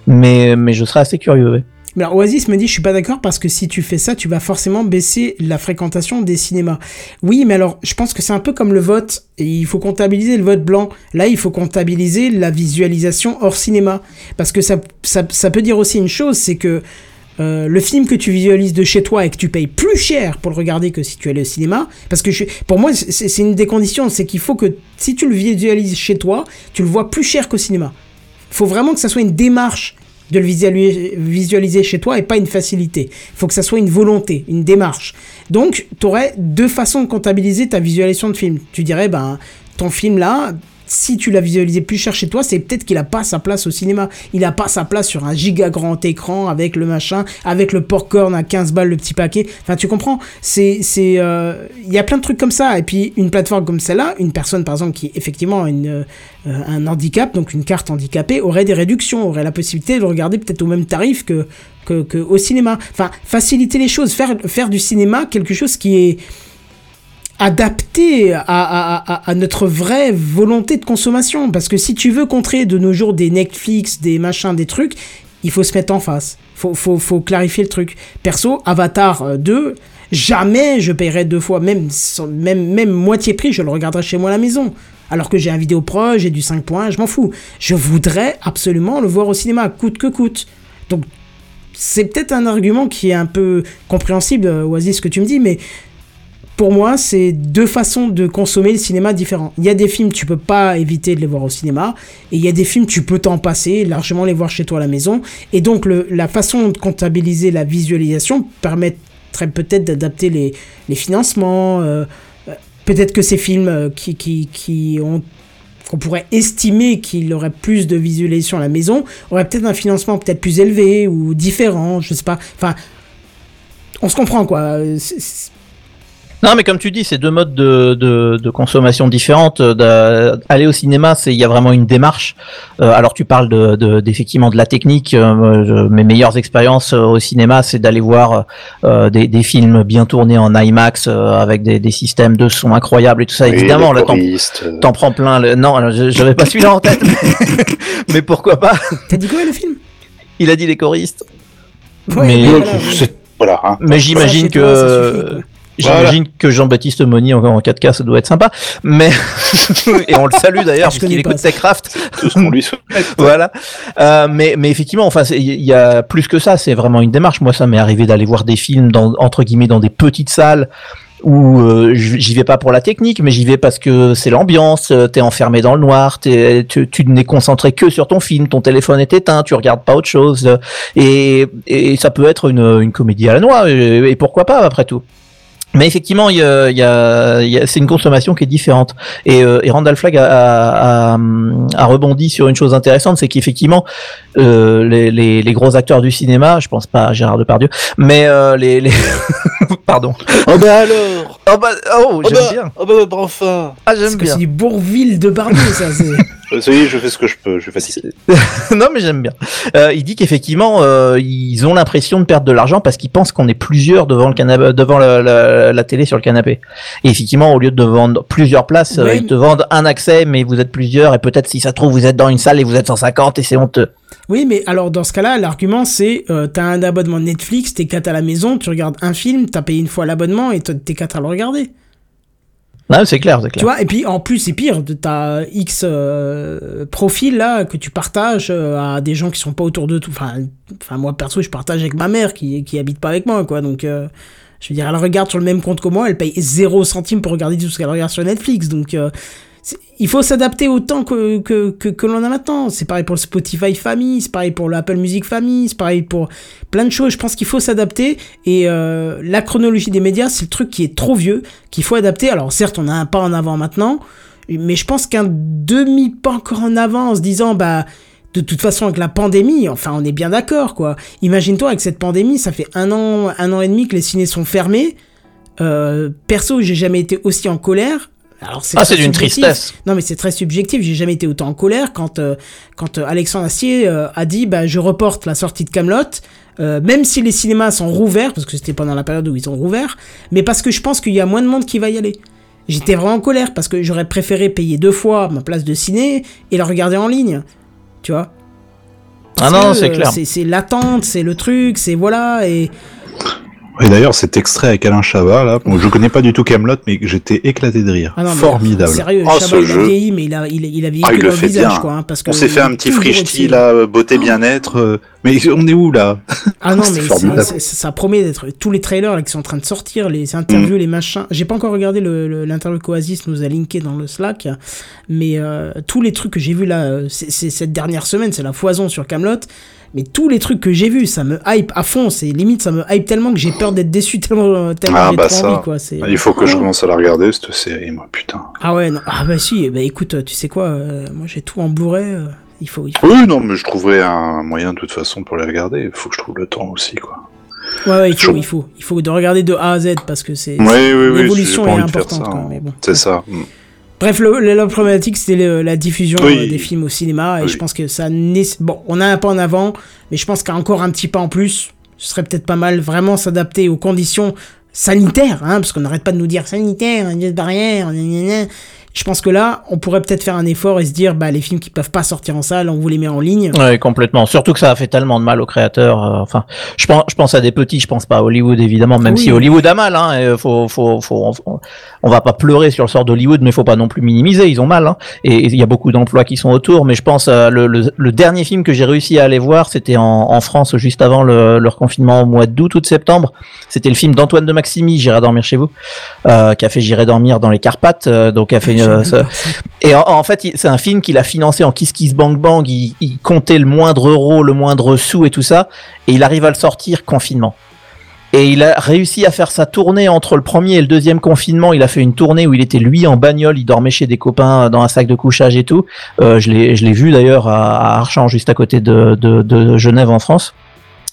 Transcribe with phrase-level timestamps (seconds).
[0.07, 1.51] mais mais je serais assez curieux.
[1.53, 1.65] ouais.
[1.97, 4.15] Mais alors, Oasis me dit, je suis pas d'accord parce que si tu fais ça,
[4.15, 6.79] tu vas forcément baisser la fréquentation des cinémas.
[7.23, 9.25] Oui, mais alors, je pense que c'est un peu comme le vote.
[9.39, 10.89] Il faut comptabiliser le vote blanc.
[11.13, 14.03] Là, il faut comptabiliser la visualisation hors cinéma.
[14.37, 16.83] Parce que ça, ça, ça peut dire aussi une chose, c'est que
[17.41, 20.37] euh, le film que tu visualises de chez toi et que tu payes plus cher
[20.39, 23.29] pour le regarder que si tu allais au cinéma, parce que je, pour moi, c'est
[23.29, 26.45] c'est une des conditions, c'est qu'il faut que si tu le visualises chez toi,
[26.75, 27.93] tu le vois plus cher qu'au cinéma.
[28.51, 29.97] faut vraiment que ça soit une démarche
[30.33, 33.11] de le visualiser, chez toi et pas une facilité.
[33.11, 35.15] Il faut que ça soit une volonté, une démarche.
[35.51, 38.59] Donc, tu aurais deux façons de comptabiliser ta visualisation de film.
[38.73, 39.39] Tu dirais, ben,
[39.77, 40.55] ton film là,
[40.93, 43.67] si tu l'as visualisé plus cher chez toi, c'est peut-être qu'il a pas sa place
[43.67, 44.11] au cinéma.
[44.35, 47.81] Il a pas sa place sur un giga grand écran avec le machin, avec le
[47.81, 49.47] popcorn à 15 balles le petit paquet.
[49.63, 50.19] Enfin, tu comprends?
[50.43, 52.79] C'est, c'est, euh, il y a plein de trucs comme ça.
[52.79, 56.05] Et puis, une plateforme comme celle-là, une personne par exemple qui effectivement a une, euh,
[56.45, 60.61] un handicap, donc une carte handicapée, aurait des réductions, aurait la possibilité de regarder peut-être
[60.61, 61.47] au même tarif que,
[61.87, 62.79] que, que au cinéma.
[62.91, 66.19] Enfin, faciliter les choses, faire, faire du cinéma quelque chose qui est
[67.43, 71.51] adapté à, notre vraie volonté de consommation.
[71.51, 74.95] Parce que si tu veux contrer de nos jours des Netflix, des machins, des trucs,
[75.43, 76.39] il faut se mettre en face.
[76.55, 77.97] Faut, faut, faut clarifier le truc.
[78.23, 79.75] Perso, Avatar euh, 2,
[80.13, 81.89] jamais je paierai deux fois, même,
[82.31, 84.73] même, même moitié prix, je le regarderai chez moi à la maison.
[85.11, 87.33] Alors que j'ai un vidéo pro, j'ai du 5 points, je m'en fous.
[87.59, 90.47] Je voudrais absolument le voir au cinéma, coûte que coûte.
[90.89, 91.03] Donc,
[91.73, 95.27] c'est peut-être un argument qui est un peu compréhensible, euh, Oasis, ce que tu me
[95.27, 95.59] dis, mais
[96.57, 99.53] pour moi, c'est deux façons de consommer le cinéma différents.
[99.59, 101.95] Il y a des films, tu peux pas éviter de les voir au cinéma,
[102.31, 104.79] et il y a des films, tu peux t'en passer, largement les voir chez toi
[104.79, 105.23] à la maison.
[105.53, 111.81] Et donc, la façon de comptabiliser la visualisation permettrait peut-être d'adapter les, financements.
[111.81, 112.05] euh,
[112.49, 112.55] euh,
[112.85, 115.23] peut-être que ces films euh, qui, ont
[115.89, 120.17] qu'on pourrait estimer qu'il aurait plus de visualisation à la maison, aurait peut-être un financement
[120.17, 122.39] peut-être plus élevé ou différent, je sais pas.
[122.57, 122.75] Enfin,
[124.01, 124.79] on se comprend quoi.
[126.45, 129.61] Non, mais comme tu dis, c'est deux modes de, de, de consommation différentes.
[129.61, 132.35] Euh, Aller au cinéma, c'est il y a vraiment une démarche.
[132.81, 135.15] Euh, alors tu parles de, de d'effectivement de la technique.
[135.15, 138.47] Euh, je- mes meilleures expériences au cinéma, c'est d'aller voir
[138.83, 142.73] euh, des, des films bien tournés en IMAX euh, avec des, des systèmes de son
[142.75, 143.47] incroyables et tout ça.
[143.49, 145.39] Oui, Évidemment, les là, t'en, choristes, t'en prends plein.
[145.39, 145.55] Le...
[145.55, 145.77] Non,
[146.11, 147.01] j'avais pas celui-là en tête.
[147.05, 147.65] mais-
[148.15, 148.73] mais pourquoi pas
[149.09, 149.75] T'as dit quoi le film?
[150.41, 151.25] Il a dit les choristes.
[152.17, 152.47] Ouais, Mais-
[153.39, 153.77] voilà, hein.
[153.81, 155.41] Mais j'imagine que
[155.79, 158.51] j'imagine que Jean-Baptiste Monny en, en 4K ça doit être sympa.
[158.83, 159.11] Mais
[160.09, 161.43] et on le salue d'ailleurs Je parce connais qu'il pas écoute.
[161.43, 161.99] Techcraft.
[162.21, 162.81] tout ce qu'on lui souhaite.
[163.19, 163.51] voilà.
[164.01, 166.57] Euh, mais mais effectivement, enfin il y a plus que ça.
[166.57, 167.41] C'est vraiment une démarche.
[167.41, 170.69] Moi, ça m'est arrivé d'aller voir des films dans entre guillemets dans des petites salles
[171.25, 174.91] où euh, j'y vais pas pour la technique, mais j'y vais parce que c'est l'ambiance.
[174.91, 178.49] euh, T'es enfermé dans le noir, t'es- tu, tu n'es concentré que sur ton film,
[178.49, 180.57] ton téléphone est éteint, tu regardes pas autre chose, euh,
[180.97, 183.71] et, et ça peut être une, une comédie à la noix.
[183.71, 185.03] Et, et pourquoi pas après tout.
[185.75, 188.95] Mais effectivement, il y a, y a, y a- c'est une consommation qui est différente.
[189.25, 191.19] Et, euh, et Randall Flagg a, a, a,
[191.77, 193.85] a rebondi sur une chose intéressante, c'est qu'effectivement,
[194.39, 198.27] euh, les, les, les gros acteurs du cinéma, je pense pas à Gérard Depardieu, mais
[198.27, 198.91] euh, les, les...
[199.87, 200.15] pardon.
[200.47, 201.69] Oh bah alors Oh bah,
[201.99, 202.73] oh, Oh j'aime bah, bien.
[202.77, 204.33] oh bah, bah, enfin Ah, Parce j'aime que bien.
[204.35, 205.93] c'est du Bourville de Barbier, ça.
[205.93, 206.05] c'est-
[206.53, 208.11] Euh, Ça y est, je fais ce que je peux, je fatigué.
[208.77, 209.33] non, mais j'aime bien.
[209.75, 213.33] Euh, il dit qu'effectivement, euh, ils ont l'impression de perdre de l'argent parce qu'ils pensent
[213.33, 216.61] qu'on est plusieurs devant le canapé, devant la, la, la télé sur le canapé.
[217.05, 219.17] Et effectivement, au lieu de vendre plusieurs places, euh, Ouais.
[219.17, 221.91] ils te vendent un accès, mais vous êtes plusieurs et peut-être si ça se trouve
[221.93, 223.89] vous êtes dans une salle et vous êtes 150 et c'est honteux.
[224.29, 228.09] Oui, mais alors dans ce cas-là, l'argument c'est euh, t'as un abonnement Netflix, t'es quatre
[228.09, 231.17] à la maison, tu regardes un film, t'as payé une fois l'abonnement et t'es quatre
[231.17, 231.71] à le regarder.
[232.91, 233.65] Non, c'est clair, c'est Tu clair.
[233.65, 238.49] vois, et puis en plus, c'est pire, t'as X euh, profils là que tu partages
[238.51, 240.11] euh, à des gens qui sont pas autour de tout.
[240.11, 240.35] Enfin,
[240.83, 243.63] enfin moi perso, je partage avec ma mère qui, qui habite pas avec moi, quoi.
[243.63, 244.09] Donc, euh,
[244.61, 247.23] je veux dire, elle regarde sur le même compte que moi, elle paye 0 centime
[247.23, 248.69] pour regarder tout ce qu'elle regarde sur Netflix.
[248.69, 248.95] Donc,
[249.99, 252.69] il faut s'adapter au temps que, que, que, que l'on a maintenant.
[252.71, 256.29] C'est pareil pour le Spotify Family, c'est pareil pour l'Apple Music Family, c'est pareil pour
[256.71, 257.13] plein de choses.
[257.13, 258.19] Je pense qu'il faut s'adapter.
[258.45, 261.95] Et euh, la chronologie des médias, c'est le truc qui est trop vieux, qu'il faut
[261.95, 262.31] adapter.
[262.31, 264.01] Alors certes, on a un pas en avant maintenant,
[264.49, 267.85] mais je pense qu'un demi-pas encore en avant en se disant, bah...
[268.35, 270.97] De toute façon, avec la pandémie, enfin, on est bien d'accord, quoi.
[271.21, 274.25] Imagine-toi, avec cette pandémie, ça fait un an, un an et demi que les ciné
[274.25, 274.97] sont fermés.
[275.61, 278.11] Euh, perso, j'ai jamais été aussi en colère.
[278.43, 279.73] Alors, Ah, c'est d'une tristesse.
[279.87, 280.83] Non, mais c'est très subjectif.
[280.83, 282.35] J'ai jamais été autant en colère quand euh,
[282.77, 286.11] quand euh, Alexandre Astier euh, a dit bah je reporte la sortie de Camelot,
[286.59, 289.55] même si les cinémas sont rouverts parce que c'était pendant la période où ils ont
[289.55, 289.97] rouvert,
[290.33, 292.17] mais parce que je pense qu'il y a moins de monde qui va y aller.
[292.69, 296.25] J'étais vraiment en colère parce que j'aurais préféré payer deux fois ma place de ciné
[296.51, 297.43] et la regarder en ligne,
[298.03, 298.33] tu vois.
[299.41, 300.11] Ah non, c'est clair.
[300.13, 302.71] C'est l'attente, c'est le truc, c'est voilà et
[303.81, 306.77] Et d'ailleurs, cet extrait avec Alain Chabat, là, bon, je connais pas du tout Camelot,
[306.87, 308.13] mais j'étais éclaté de rire.
[308.19, 308.93] Ah non, mais Formidable.
[308.93, 309.83] Sérieux, Oh, Chabat, il a jeu.
[309.85, 311.79] vieilli, mais il a, il, a- il a vieilli Ah, il le fait visage, bien.
[311.81, 311.93] quoi.
[311.95, 313.49] hein, parce que On s'est fait un petit grossi.
[313.49, 314.79] là, euh, beauté bien-être.
[314.79, 316.19] euh, Mais on est où, là
[316.61, 319.43] Ah non, C'est mais c'est- ça promet d'être tous les trailers là, qui sont en
[319.43, 321.25] train de sortir, les interviews, les machins.
[321.31, 324.49] J'ai pas encore regardé le- le- l'interview qu'Oasis nous a linké dans le Slack,
[325.09, 328.53] mais euh, tous les trucs que j'ai vus là, c'est cette dernière semaine, c'est la
[328.53, 329.41] foison sur Camelot.
[329.95, 332.09] Mais tous les trucs que j'ai vus, ça me hype à fond.
[332.09, 335.29] C'est limite, ça me hype tellement que j'ai peur d'être déçu tellement, tellement Ah, bah
[335.29, 335.51] ça.
[335.51, 335.79] envie quoi.
[335.79, 338.43] C'est Il faut que je commence à la regarder, cette série, moi, putain.
[338.63, 339.01] ah ouais, non.
[339.07, 339.69] ah bah si.
[339.71, 342.05] Bah écoute, tu sais quoi, euh, moi j'ai tout en Blu-ray.
[342.15, 342.27] euh,
[342.61, 343.07] il faut, il faut.
[343.07, 345.83] Oui, non, mais je trouverai un moyen de toute façon pour les regarder.
[345.83, 347.29] Il faut que je trouve le temps aussi, quoi.
[347.87, 350.23] Ouais, ouais, il faut, il faut, il faut de regarder de A à Z parce
[350.23, 352.25] que c'est Oui, oui, l'évolution est importante.
[352.25, 352.59] quoi, hein.
[352.63, 352.73] bon.
[352.81, 353.25] C'est ça.
[354.03, 356.37] Bref, le, le- la problématique, c'était la diffusion Oui.
[356.37, 357.49] euh, des films au cinéma, et Oui.
[357.49, 358.09] je pense que ça...
[358.59, 359.75] Bon, on a un pas en avant,
[360.11, 363.17] mais je pense qu'encore un petit pas en plus, ce serait peut-être pas mal vraiment
[363.17, 364.35] s'adapter aux conditions
[364.73, 368.49] sanitaires, hein, parce qu'on n'arrête pas de nous dire sanitaire, barrière, gna, gna, gna.
[368.95, 371.41] Je pense que là, on pourrait peut-être faire un effort et se dire, bah, les
[371.41, 373.51] films qui peuvent pas sortir en salle, on vous les met en ligne.
[373.59, 374.27] Ouais, complètement.
[374.27, 376.03] Surtout que ça a fait tellement de mal aux créateurs.
[376.05, 376.45] euh, enfin,
[376.77, 379.21] je pense, je pense à des petits, je pense pas à Hollywood évidemment, même Oui.
[379.21, 379.97] si Hollywood a mal.
[379.97, 381.61] Hein, faut, faut, faut, on,
[382.03, 384.49] on va pas pleurer sur le sort d'Hollywood, mais faut pas non plus minimiser.
[384.49, 384.87] Ils ont mal.
[384.87, 386.85] Hein, et il y a beaucoup d'emplois qui sont autour.
[386.85, 389.69] Mais je pense euh, le, le, le dernier film que j'ai réussi à aller voir,
[389.71, 393.33] c'était en, en France juste avant le, leur confinement au mois d'août ou de septembre.
[393.71, 395.71] C'était le film d'Antoine de Maximi, J'irai dormir chez vous,
[396.29, 399.25] euh, qui a fait J'irai dormir dans les Carpates, euh, donc a fait euh,
[399.81, 402.69] et en, en fait, c'est un film qu'il a financé en Kiss Kiss Bang Bang.
[402.69, 405.69] Il, il comptait le moindre euro, le moindre sou et tout ça.
[406.07, 407.55] Et il arrive à le sortir confinement.
[408.35, 411.75] Et il a réussi à faire sa tournée entre le premier et le deuxième confinement.
[411.75, 414.17] Il a fait une tournée où il était lui en bagnole, il dormait chez des
[414.17, 415.85] copains dans un sac de couchage et tout.
[416.23, 419.43] Euh, je l'ai, je l'ai vu d'ailleurs à, à Archamps, juste à côté de, de,
[419.43, 420.55] de Genève en France.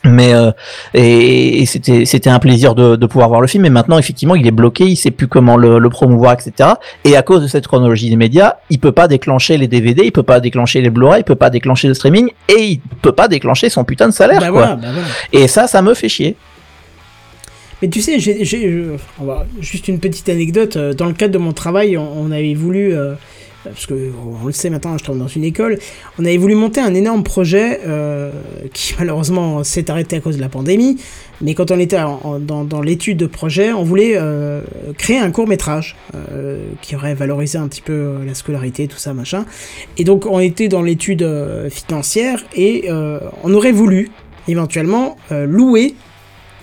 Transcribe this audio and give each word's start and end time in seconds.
Mais 0.10 0.34
euh, 0.34 0.52
et, 0.94 1.61
et 1.61 1.65
c'était 1.65 2.06
c'était 2.06 2.30
un 2.30 2.40
plaisir 2.40 2.76
de, 2.76 2.95
de 2.95 3.06
pouvoir 3.06 3.30
voir 3.30 3.41
le 3.41 3.48
film. 3.48 3.65
Et 3.65 3.69
maintenant, 3.69 3.98
effectivement, 3.98 4.36
il 4.36 4.45
est 4.48 4.52
bloqué, 4.52 4.86
il 4.86 4.95
sait 4.95 5.11
plus 5.11 5.27
comment 5.27 5.57
le, 5.57 5.80
le 5.80 5.90
promouvoir, 5.90 6.34
etc. 6.34 6.72
Et 7.06 7.15
à 7.15 7.22
cause 7.22 7.41
de 7.41 7.48
cette 7.48 7.68
chronologie 7.68 8.10
des 8.10 8.15
médias, 8.15 8.56
il 8.69 8.80
peut 8.80 8.91
pas 8.91 9.07
déclencher 9.07 9.57
les 9.57 9.68
DVD, 9.68 10.03
il 10.06 10.11
peut 10.11 10.23
pas 10.23 10.40
déclencher 10.40 10.81
les 10.81 10.90
Blu-ray, 10.90 11.22
il 11.22 11.23
peut 11.23 11.36
pas 11.36 11.49
déclencher 11.49 11.88
le 11.88 11.94
streaming, 11.94 12.30
et 12.48 12.61
il 12.64 12.80
peut 13.02 13.11
pas 13.11 13.27
déclencher 13.27 13.69
son 13.69 13.84
putain 13.84 14.07
de 14.07 14.14
salaire, 14.14 14.40
Bah 14.40 14.49
quoi. 14.49 14.61
voilà, 14.61 14.76
bah 14.76 14.88
voilà. 14.94 15.07
Et 15.34 15.48
ça, 15.48 15.68
ça 15.68 15.81
me 15.81 15.94
fait 15.94 16.10
chier. 16.10 16.36
Mais 17.81 17.88
tu 17.88 18.02
sais, 18.02 18.19
j'ai, 18.19 18.65
euh, 18.68 18.98
juste 19.61 19.88
une 19.88 19.99
petite 19.99 20.27
anecdote. 20.27 20.76
euh, 20.76 20.94
Dans 20.94 21.06
le 21.06 21.14
cadre 21.14 21.34
de 21.34 21.38
mon 21.38 21.53
travail, 21.53 21.98
on, 21.98 22.11
on 22.23 22.30
avait 22.31 22.53
voulu, 22.53 22.94
euh, 22.94 23.14
parce 23.64 23.86
que 23.86 24.11
on 24.41 24.45
le 24.45 24.52
sait 24.52 24.69
maintenant, 24.69 24.98
je 24.98 25.03
travaille 25.03 25.22
dans 25.22 25.27
une 25.27 25.44
école, 25.44 25.80
on 26.18 26.26
avait 26.26 26.38
voulu 26.38 26.56
monter 26.56 26.81
un 26.81 26.94
énorme 26.94 27.23
projet 27.23 27.81
euh, 27.86 28.31
qui 28.73 28.95
malheureusement 28.99 29.64
s'est 29.64 29.90
arrêté 29.90 30.18
à 30.18 30.19
cause 30.19 30.38
de 30.38 30.41
la 30.41 30.49
pandémie. 30.49 30.98
Mais 31.41 31.53
quand 31.53 31.72
on 31.72 31.80
était 31.80 31.99
dans, 32.41 32.81
l'étude 32.81 33.18
de 33.18 33.26
projet, 33.26 33.72
on 33.72 33.84
voulait 33.84 34.18
euh, 34.18 34.60
créer 34.98 35.19
un 35.19 35.31
court 35.31 35.48
métrage 35.48 35.95
qui 36.81 36.98
aurait 36.98 37.14
valorisé 37.14 37.57
un 37.57 37.69
petit 37.69 37.81
peu 37.81 37.94
euh, 37.94 38.26
la 38.26 38.34
scolarité, 38.34 38.90
tout 38.90 38.98
ça, 38.98 39.14
machin. 39.14 39.45
Et 39.98 40.03
donc 40.03 40.26
on 40.26 40.40
était 40.40 40.68
dans 40.68 40.81
l'étude 40.81 41.23
euh, 41.23 41.69
financière 41.69 42.44
et 42.56 42.86
euh, 42.90 43.19
on 43.44 43.53
aurait 43.53 43.72
voulu 43.72 44.10
éventuellement 44.48 45.18
euh, 45.31 45.45
louer 45.45 45.95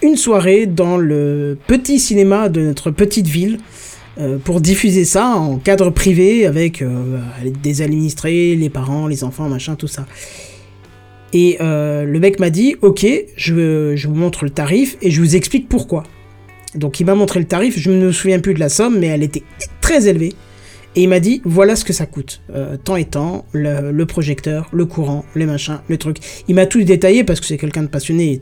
une 0.02 0.16
soirée 0.16 0.66
dans 0.66 0.96
le 0.96 1.56
petit 1.66 1.98
cinéma 1.98 2.48
de 2.48 2.60
notre 2.60 2.90
petite 2.90 3.26
ville 3.26 3.58
euh, 4.18 4.38
pour 4.38 4.62
diffuser 4.62 5.04
ça 5.04 5.28
en 5.28 5.58
cadre 5.58 5.90
privé 5.90 6.46
avec 6.46 6.80
euh, 6.80 7.18
des 7.62 7.82
administrés, 7.82 8.56
les 8.56 8.70
parents, 8.70 9.06
les 9.06 9.24
enfants, 9.24 9.48
machin, 9.48 9.74
tout 9.74 9.88
ça. 9.88 10.06
Et 11.34 11.58
euh, 11.60 12.04
le 12.04 12.18
mec 12.18 12.40
m'a 12.40 12.48
dit, 12.48 12.76
ok, 12.80 13.06
je, 13.36 13.94
je 13.94 14.08
vous 14.08 14.14
montre 14.14 14.44
le 14.44 14.50
tarif 14.50 14.96
et 15.02 15.10
je 15.10 15.20
vous 15.20 15.36
explique 15.36 15.68
pourquoi. 15.68 16.04
Donc 16.74 16.98
il 16.98 17.04
m'a 17.04 17.14
montré 17.14 17.40
le 17.40 17.46
tarif, 17.46 17.78
je 17.78 17.90
ne 17.90 18.06
me 18.06 18.12
souviens 18.12 18.38
plus 18.38 18.54
de 18.54 18.60
la 18.60 18.70
somme, 18.70 18.98
mais 18.98 19.08
elle 19.08 19.22
était 19.22 19.42
très 19.80 20.08
élevée. 20.08 20.32
Et 20.94 21.02
il 21.02 21.08
m'a 21.10 21.20
dit, 21.20 21.42
voilà 21.44 21.76
ce 21.76 21.84
que 21.84 21.92
ça 21.92 22.06
coûte. 22.06 22.40
Temps 22.84 22.96
et 22.96 23.04
temps, 23.04 23.44
le, 23.52 23.90
le 23.90 24.06
projecteur, 24.06 24.66
le 24.72 24.86
courant, 24.86 25.26
les 25.34 25.44
machins, 25.44 25.80
le 25.88 25.98
truc. 25.98 26.16
Il 26.48 26.54
m'a 26.54 26.64
tout 26.64 26.82
détaillé 26.82 27.22
parce 27.22 27.38
que 27.38 27.44
c'est 27.44 27.58
quelqu'un 27.58 27.82
de 27.82 27.88
passionné 27.88 28.40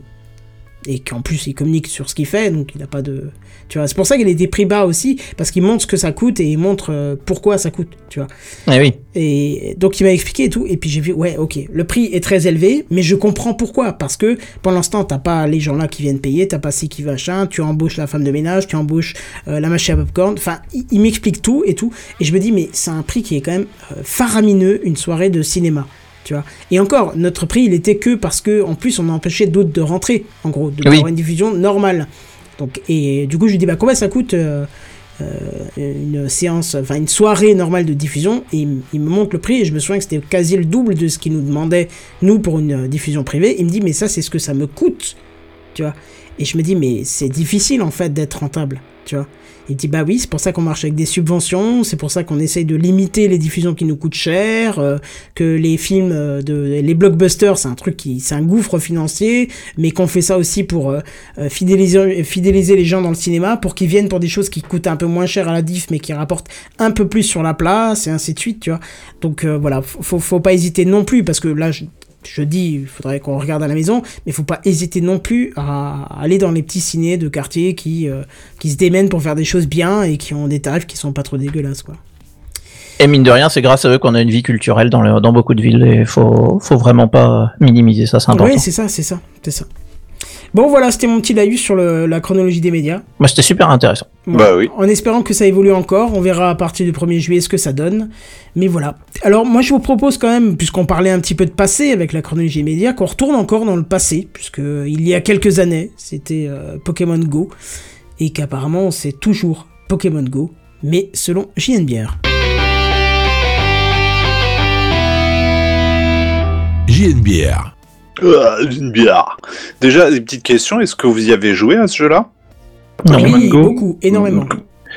et 0.87 0.99
qu'en 0.99 1.21
plus 1.21 1.47
il 1.47 1.53
communique 1.53 1.87
sur 1.87 2.09
ce 2.09 2.15
qu'il 2.15 2.25
fait, 2.25 2.51
donc 2.51 2.71
il 2.75 2.79
n'a 2.79 2.87
pas 2.87 3.01
de... 3.01 3.29
Tu 3.67 3.79
vois, 3.79 3.87
c'est 3.87 3.95
pour 3.95 4.05
ça 4.05 4.15
qu'il 4.17 4.27
a 4.27 4.33
des 4.33 4.47
prix 4.47 4.65
bas 4.65 4.85
aussi, 4.85 5.19
parce 5.37 5.49
qu'il 5.49 5.63
montre 5.63 5.81
ce 5.81 5.87
que 5.87 5.97
ça 5.97 6.11
coûte 6.11 6.39
et 6.39 6.45
il 6.45 6.57
montre 6.57 6.91
euh, 6.91 7.15
pourquoi 7.25 7.57
ça 7.57 7.71
coûte, 7.71 7.89
tu 8.09 8.19
vois. 8.19 8.27
Eh 8.71 8.79
oui. 8.79 8.93
Et 9.15 9.75
donc 9.77 9.99
il 9.99 10.03
m'a 10.03 10.11
expliqué 10.11 10.43
et 10.43 10.49
tout, 10.49 10.65
et 10.67 10.77
puis 10.77 10.89
j'ai 10.89 11.01
vu, 11.01 11.13
ouais, 11.13 11.37
ok, 11.37 11.57
le 11.71 11.83
prix 11.83 12.09
est 12.13 12.23
très 12.23 12.47
élevé, 12.47 12.85
mais 12.91 13.01
je 13.01 13.15
comprends 13.15 13.53
pourquoi, 13.53 13.93
parce 13.93 14.17
que 14.17 14.37
pour 14.61 14.71
l'instant 14.71 15.03
t'as 15.03 15.17
pas 15.17 15.47
les 15.47 15.59
gens 15.59 15.75
là 15.75 15.87
qui 15.87 16.03
viennent 16.03 16.19
payer, 16.19 16.47
t'as 16.47 16.59
pas 16.59 16.71
ci 16.71 16.89
qui 16.89 17.01
machin, 17.03 17.47
tu 17.47 17.61
embauches 17.61 17.97
la 17.97 18.07
femme 18.07 18.23
de 18.23 18.31
ménage, 18.31 18.67
tu 18.67 18.75
embauches 18.75 19.13
euh, 19.47 19.59
la 19.59 19.69
machine 19.69 19.95
à 19.95 19.97
popcorn, 19.97 20.35
enfin 20.37 20.59
il, 20.73 20.85
il 20.91 21.01
m'explique 21.01 21.41
tout 21.41 21.63
et 21.65 21.73
tout, 21.73 21.91
et 22.19 22.25
je 22.25 22.33
me 22.33 22.39
dis, 22.39 22.51
mais 22.51 22.69
c'est 22.71 22.91
un 22.91 23.01
prix 23.01 23.23
qui 23.23 23.35
est 23.35 23.41
quand 23.41 23.53
même 23.53 23.67
euh, 23.91 24.01
faramineux, 24.03 24.81
une 24.85 24.95
soirée 24.95 25.29
de 25.29 25.41
cinéma. 25.41 25.87
Tu 26.25 26.33
vois. 26.33 26.43
Et 26.71 26.79
encore, 26.79 27.13
notre 27.15 27.45
prix, 27.45 27.65
il 27.65 27.73
était 27.73 27.97
que 27.97 28.15
parce 28.15 28.41
que, 28.41 28.61
en 28.63 28.73
plus, 28.75 28.97
on 28.99 29.07
a 29.09 29.11
empêché 29.11 29.45
d'autres 29.45 29.71
de 29.71 29.79
rentrer, 29.81 30.25
en 30.43 30.49
gros, 30.49 30.71
de 30.71 30.81
Oui. 30.83 30.95
avoir 30.95 31.07
une 31.07 31.15
diffusion 31.15 31.53
normale. 31.53 32.07
Donc, 32.57 32.81
et 32.89 33.27
du 33.27 33.37
coup, 33.37 33.45
je 33.47 33.51
lui 33.51 33.57
dis, 33.59 33.67
bah, 33.67 33.75
combien 33.75 33.93
ça 33.93 34.07
coûte 34.07 34.33
euh, 34.33 34.65
euh, 35.21 35.29
une 35.77 36.27
séance, 36.27 36.73
enfin, 36.73 36.95
une 36.95 37.07
soirée 37.07 37.53
normale 37.53 37.85
de 37.85 37.93
diffusion? 37.93 38.43
Et 38.53 38.57
il, 38.57 38.79
il 38.91 39.01
me 39.01 39.09
montre 39.09 39.29
le 39.33 39.39
prix, 39.39 39.61
et 39.61 39.65
je 39.65 39.73
me 39.73 39.77
souviens 39.79 39.97
que 39.99 40.03
c'était 40.03 40.19
quasi 40.19 40.57
le 40.57 40.65
double 40.65 40.95
de 40.95 41.07
ce 41.07 41.19
qu'il 41.19 41.33
nous 41.33 41.41
demandait, 41.41 41.89
nous, 42.23 42.39
pour 42.39 42.57
une 42.57 42.85
euh, 42.85 42.87
diffusion 42.87 43.23
privée. 43.23 43.55
Il 43.59 43.65
me 43.65 43.69
dit, 43.69 43.81
mais 43.81 43.93
ça, 43.93 44.07
c'est 44.07 44.23
ce 44.23 44.31
que 44.31 44.39
ça 44.39 44.55
me 44.55 44.65
coûte, 44.65 45.15
tu 45.75 45.83
vois. 45.83 45.93
Et 46.39 46.45
je 46.45 46.57
me 46.57 46.63
dis, 46.63 46.75
mais 46.75 47.03
c'est 47.03 47.29
difficile, 47.29 47.81
en 47.81 47.91
fait, 47.91 48.13
d'être 48.13 48.39
rentable, 48.39 48.81
tu 49.05 49.15
vois. 49.15 49.27
Il 49.67 49.75
dit 49.75 49.87
bah 49.87 50.03
oui, 50.05 50.19
c'est 50.19 50.29
pour 50.29 50.39
ça 50.39 50.51
qu'on 50.51 50.61
marche 50.61 50.83
avec 50.83 50.93
des 50.93 51.07
subventions, 51.07 51.83
c'est 51.83 51.95
pour 51.95 52.11
ça 52.11 52.23
qu'on 52.23 52.39
essaye 52.39 52.65
de 52.65 52.75
limiter 52.75 53.27
les 53.27 53.39
diffusions 53.39 53.73
qui 53.73 53.85
nous 53.85 53.95
coûtent 53.95 54.13
cher, 54.13 54.77
euh, 54.77 54.97
que 55.33 55.43
les 55.43 55.77
films 55.77 56.11
euh, 56.11 56.43
de 56.43 56.79
les 56.83 56.93
blockbusters, 56.93 57.57
c'est 57.57 57.67
un 57.67 57.73
truc 57.73 57.97
qui 57.97 58.19
c'est 58.19 58.35
un 58.35 58.43
gouffre 58.43 58.77
financier, 58.77 59.49
mais 59.77 59.89
qu'on 59.89 60.05
fait 60.05 60.21
ça 60.21 60.37
aussi 60.37 60.63
pour 60.63 60.91
euh, 60.91 60.99
fidéliser 61.49 62.23
fidéliser 62.23 62.75
les 62.75 62.85
gens 62.85 63.01
dans 63.01 63.09
le 63.09 63.15
cinéma 63.15 63.57
pour 63.57 63.73
qu'ils 63.73 63.87
viennent 63.87 64.09
pour 64.09 64.19
des 64.19 64.27
choses 64.27 64.49
qui 64.49 64.61
coûtent 64.61 64.87
un 64.87 64.97
peu 64.97 65.07
moins 65.07 65.25
cher 65.25 65.49
à 65.49 65.53
la 65.53 65.63
diff 65.63 65.87
mais 65.89 65.99
qui 65.99 66.13
rapportent 66.13 66.47
un 66.77 66.91
peu 66.91 67.07
plus 67.07 67.23
sur 67.23 67.41
la 67.41 67.55
place 67.55 68.05
et 68.05 68.11
ainsi 68.11 68.35
de 68.35 68.39
suite, 68.39 68.59
tu 68.59 68.69
vois. 68.69 68.79
Donc 69.21 69.45
voilà, 69.45 69.81
faut 69.81 70.19
faut 70.19 70.39
pas 70.39 70.53
hésiter 70.53 70.85
non 70.85 71.03
plus 71.03 71.23
parce 71.23 71.39
que 71.39 71.47
là 71.47 71.71
je 71.71 71.85
je 72.27 72.41
dis, 72.41 72.79
il 72.81 72.87
faudrait 72.87 73.19
qu'on 73.19 73.37
regarde 73.37 73.63
à 73.63 73.67
la 73.67 73.75
maison, 73.75 74.01
mais 74.25 74.31
faut 74.31 74.43
pas 74.43 74.59
hésiter 74.65 75.01
non 75.01 75.19
plus 75.19 75.53
à 75.55 76.21
aller 76.21 76.37
dans 76.37 76.51
les 76.51 76.63
petits 76.63 76.81
cinés 76.81 77.17
de 77.17 77.27
quartier 77.27 77.75
qui, 77.75 78.09
euh, 78.09 78.23
qui 78.59 78.69
se 78.69 78.77
démènent 78.77 79.09
pour 79.09 79.21
faire 79.21 79.35
des 79.35 79.45
choses 79.45 79.67
bien 79.67 80.03
et 80.03 80.17
qui 80.17 80.33
ont 80.33 80.47
des 80.47 80.59
tarifs 80.59 80.85
qui 80.85 80.97
sont 80.97 81.13
pas 81.13 81.23
trop 81.23 81.37
dégueulasses, 81.37 81.83
quoi. 81.83 81.95
Et 82.99 83.07
mine 83.07 83.23
de 83.23 83.31
rien, 83.31 83.49
c'est 83.49 83.61
grâce 83.61 83.83
à 83.83 83.89
eux 83.89 83.97
qu'on 83.97 84.15
a 84.15 84.21
une 84.21 84.29
vie 84.29 84.41
culturelle 84.41 84.89
dans, 84.89 85.01
le, 85.01 85.19
dans 85.19 85.33
beaucoup 85.33 85.53
de 85.53 85.61
villes 85.61 85.83
et 85.83 86.05
faut, 86.05 86.59
faut 86.61 86.77
vraiment 86.77 87.09
pas 87.09 87.51
minimiser 87.59 88.05
ça, 88.05 88.21
c'est 88.21 88.31
important. 88.31 88.53
Oui, 88.53 88.59
c'est 88.59 88.71
ça, 88.71 88.87
c'est 88.87 89.03
ça, 89.03 89.19
c'est 89.41 89.51
ça. 89.51 89.65
Bon, 90.55 90.69
voilà, 90.69 90.89
c'était 90.89 91.07
mon 91.07 91.19
petit 91.19 91.33
laïus 91.33 91.59
sur 91.59 91.75
le- 91.75 92.05
la 92.05 92.21
chronologie 92.21 92.61
des 92.61 92.71
médias. 92.71 93.01
Moi, 93.19 93.27
c'était 93.27 93.41
super 93.41 93.69
intéressant. 93.69 94.05
Bon, 94.25 94.37
Bah 94.37 94.55
oui. 94.55 94.69
En 94.77 94.83
espérant 94.87 95.21
que 95.21 95.33
ça 95.33 95.45
évolue 95.45 95.73
encore, 95.73 96.13
on 96.15 96.21
verra 96.21 96.49
à 96.49 96.55
partir 96.55 96.85
du 96.85 96.93
1er 96.93 97.19
juillet 97.19 97.41
ce 97.41 97.49
que 97.49 97.57
ça 97.57 97.73
donne. 97.73 98.09
Mais 98.55 98.67
voilà. 98.67 98.95
Alors 99.23 99.45
moi 99.45 99.61
je 99.61 99.71
vous 99.73 99.79
propose 99.79 100.17
quand 100.17 100.29
même, 100.29 100.55
puisqu'on 100.55 100.85
parlait 100.85 101.09
un 101.09 101.19
petit 101.19 101.35
peu 101.35 101.45
de 101.45 101.51
passé 101.51 101.91
avec 101.91 102.13
la 102.13 102.21
chronologie 102.21 102.59
des 102.63 102.71
médias, 102.71 102.93
qu'on 102.93 103.03
retourne 103.05 103.35
encore 103.35 103.65
dans 103.65 103.75
le 103.75 103.83
passé, 103.83 104.29
puisque 104.31 104.59
il 104.87 105.05
y 105.05 105.13
a 105.13 105.19
quelques 105.19 105.59
années, 105.59 105.91
c'était 105.97 106.45
euh, 106.47 106.77
Pokémon 106.83 107.17
Go, 107.19 107.49
et 108.21 108.29
qu'apparemment 108.29 108.91
c'est 108.91 109.11
toujours 109.19 109.67
Pokémon 109.89 110.23
Go, 110.23 110.51
mais 110.83 111.09
selon 111.13 111.47
JNBR. 111.57 112.15
JNBR. 116.87 117.74
Ah, 118.23 118.57
une 118.61 118.91
bière. 118.91 119.37
Déjà, 119.81 120.09
des 120.09 120.21
petites 120.21 120.43
questions. 120.43 120.79
Est-ce 120.79 120.95
que 120.95 121.07
vous 121.07 121.27
y 121.27 121.33
avez 121.33 121.53
joué 121.53 121.77
à 121.77 121.87
ce 121.87 121.97
jeu-là? 121.97 122.29
Pokémon 122.97 123.37
oui, 123.37 123.49
Go 123.49 123.61
beaucoup, 123.63 123.99
énormément. 124.01 124.45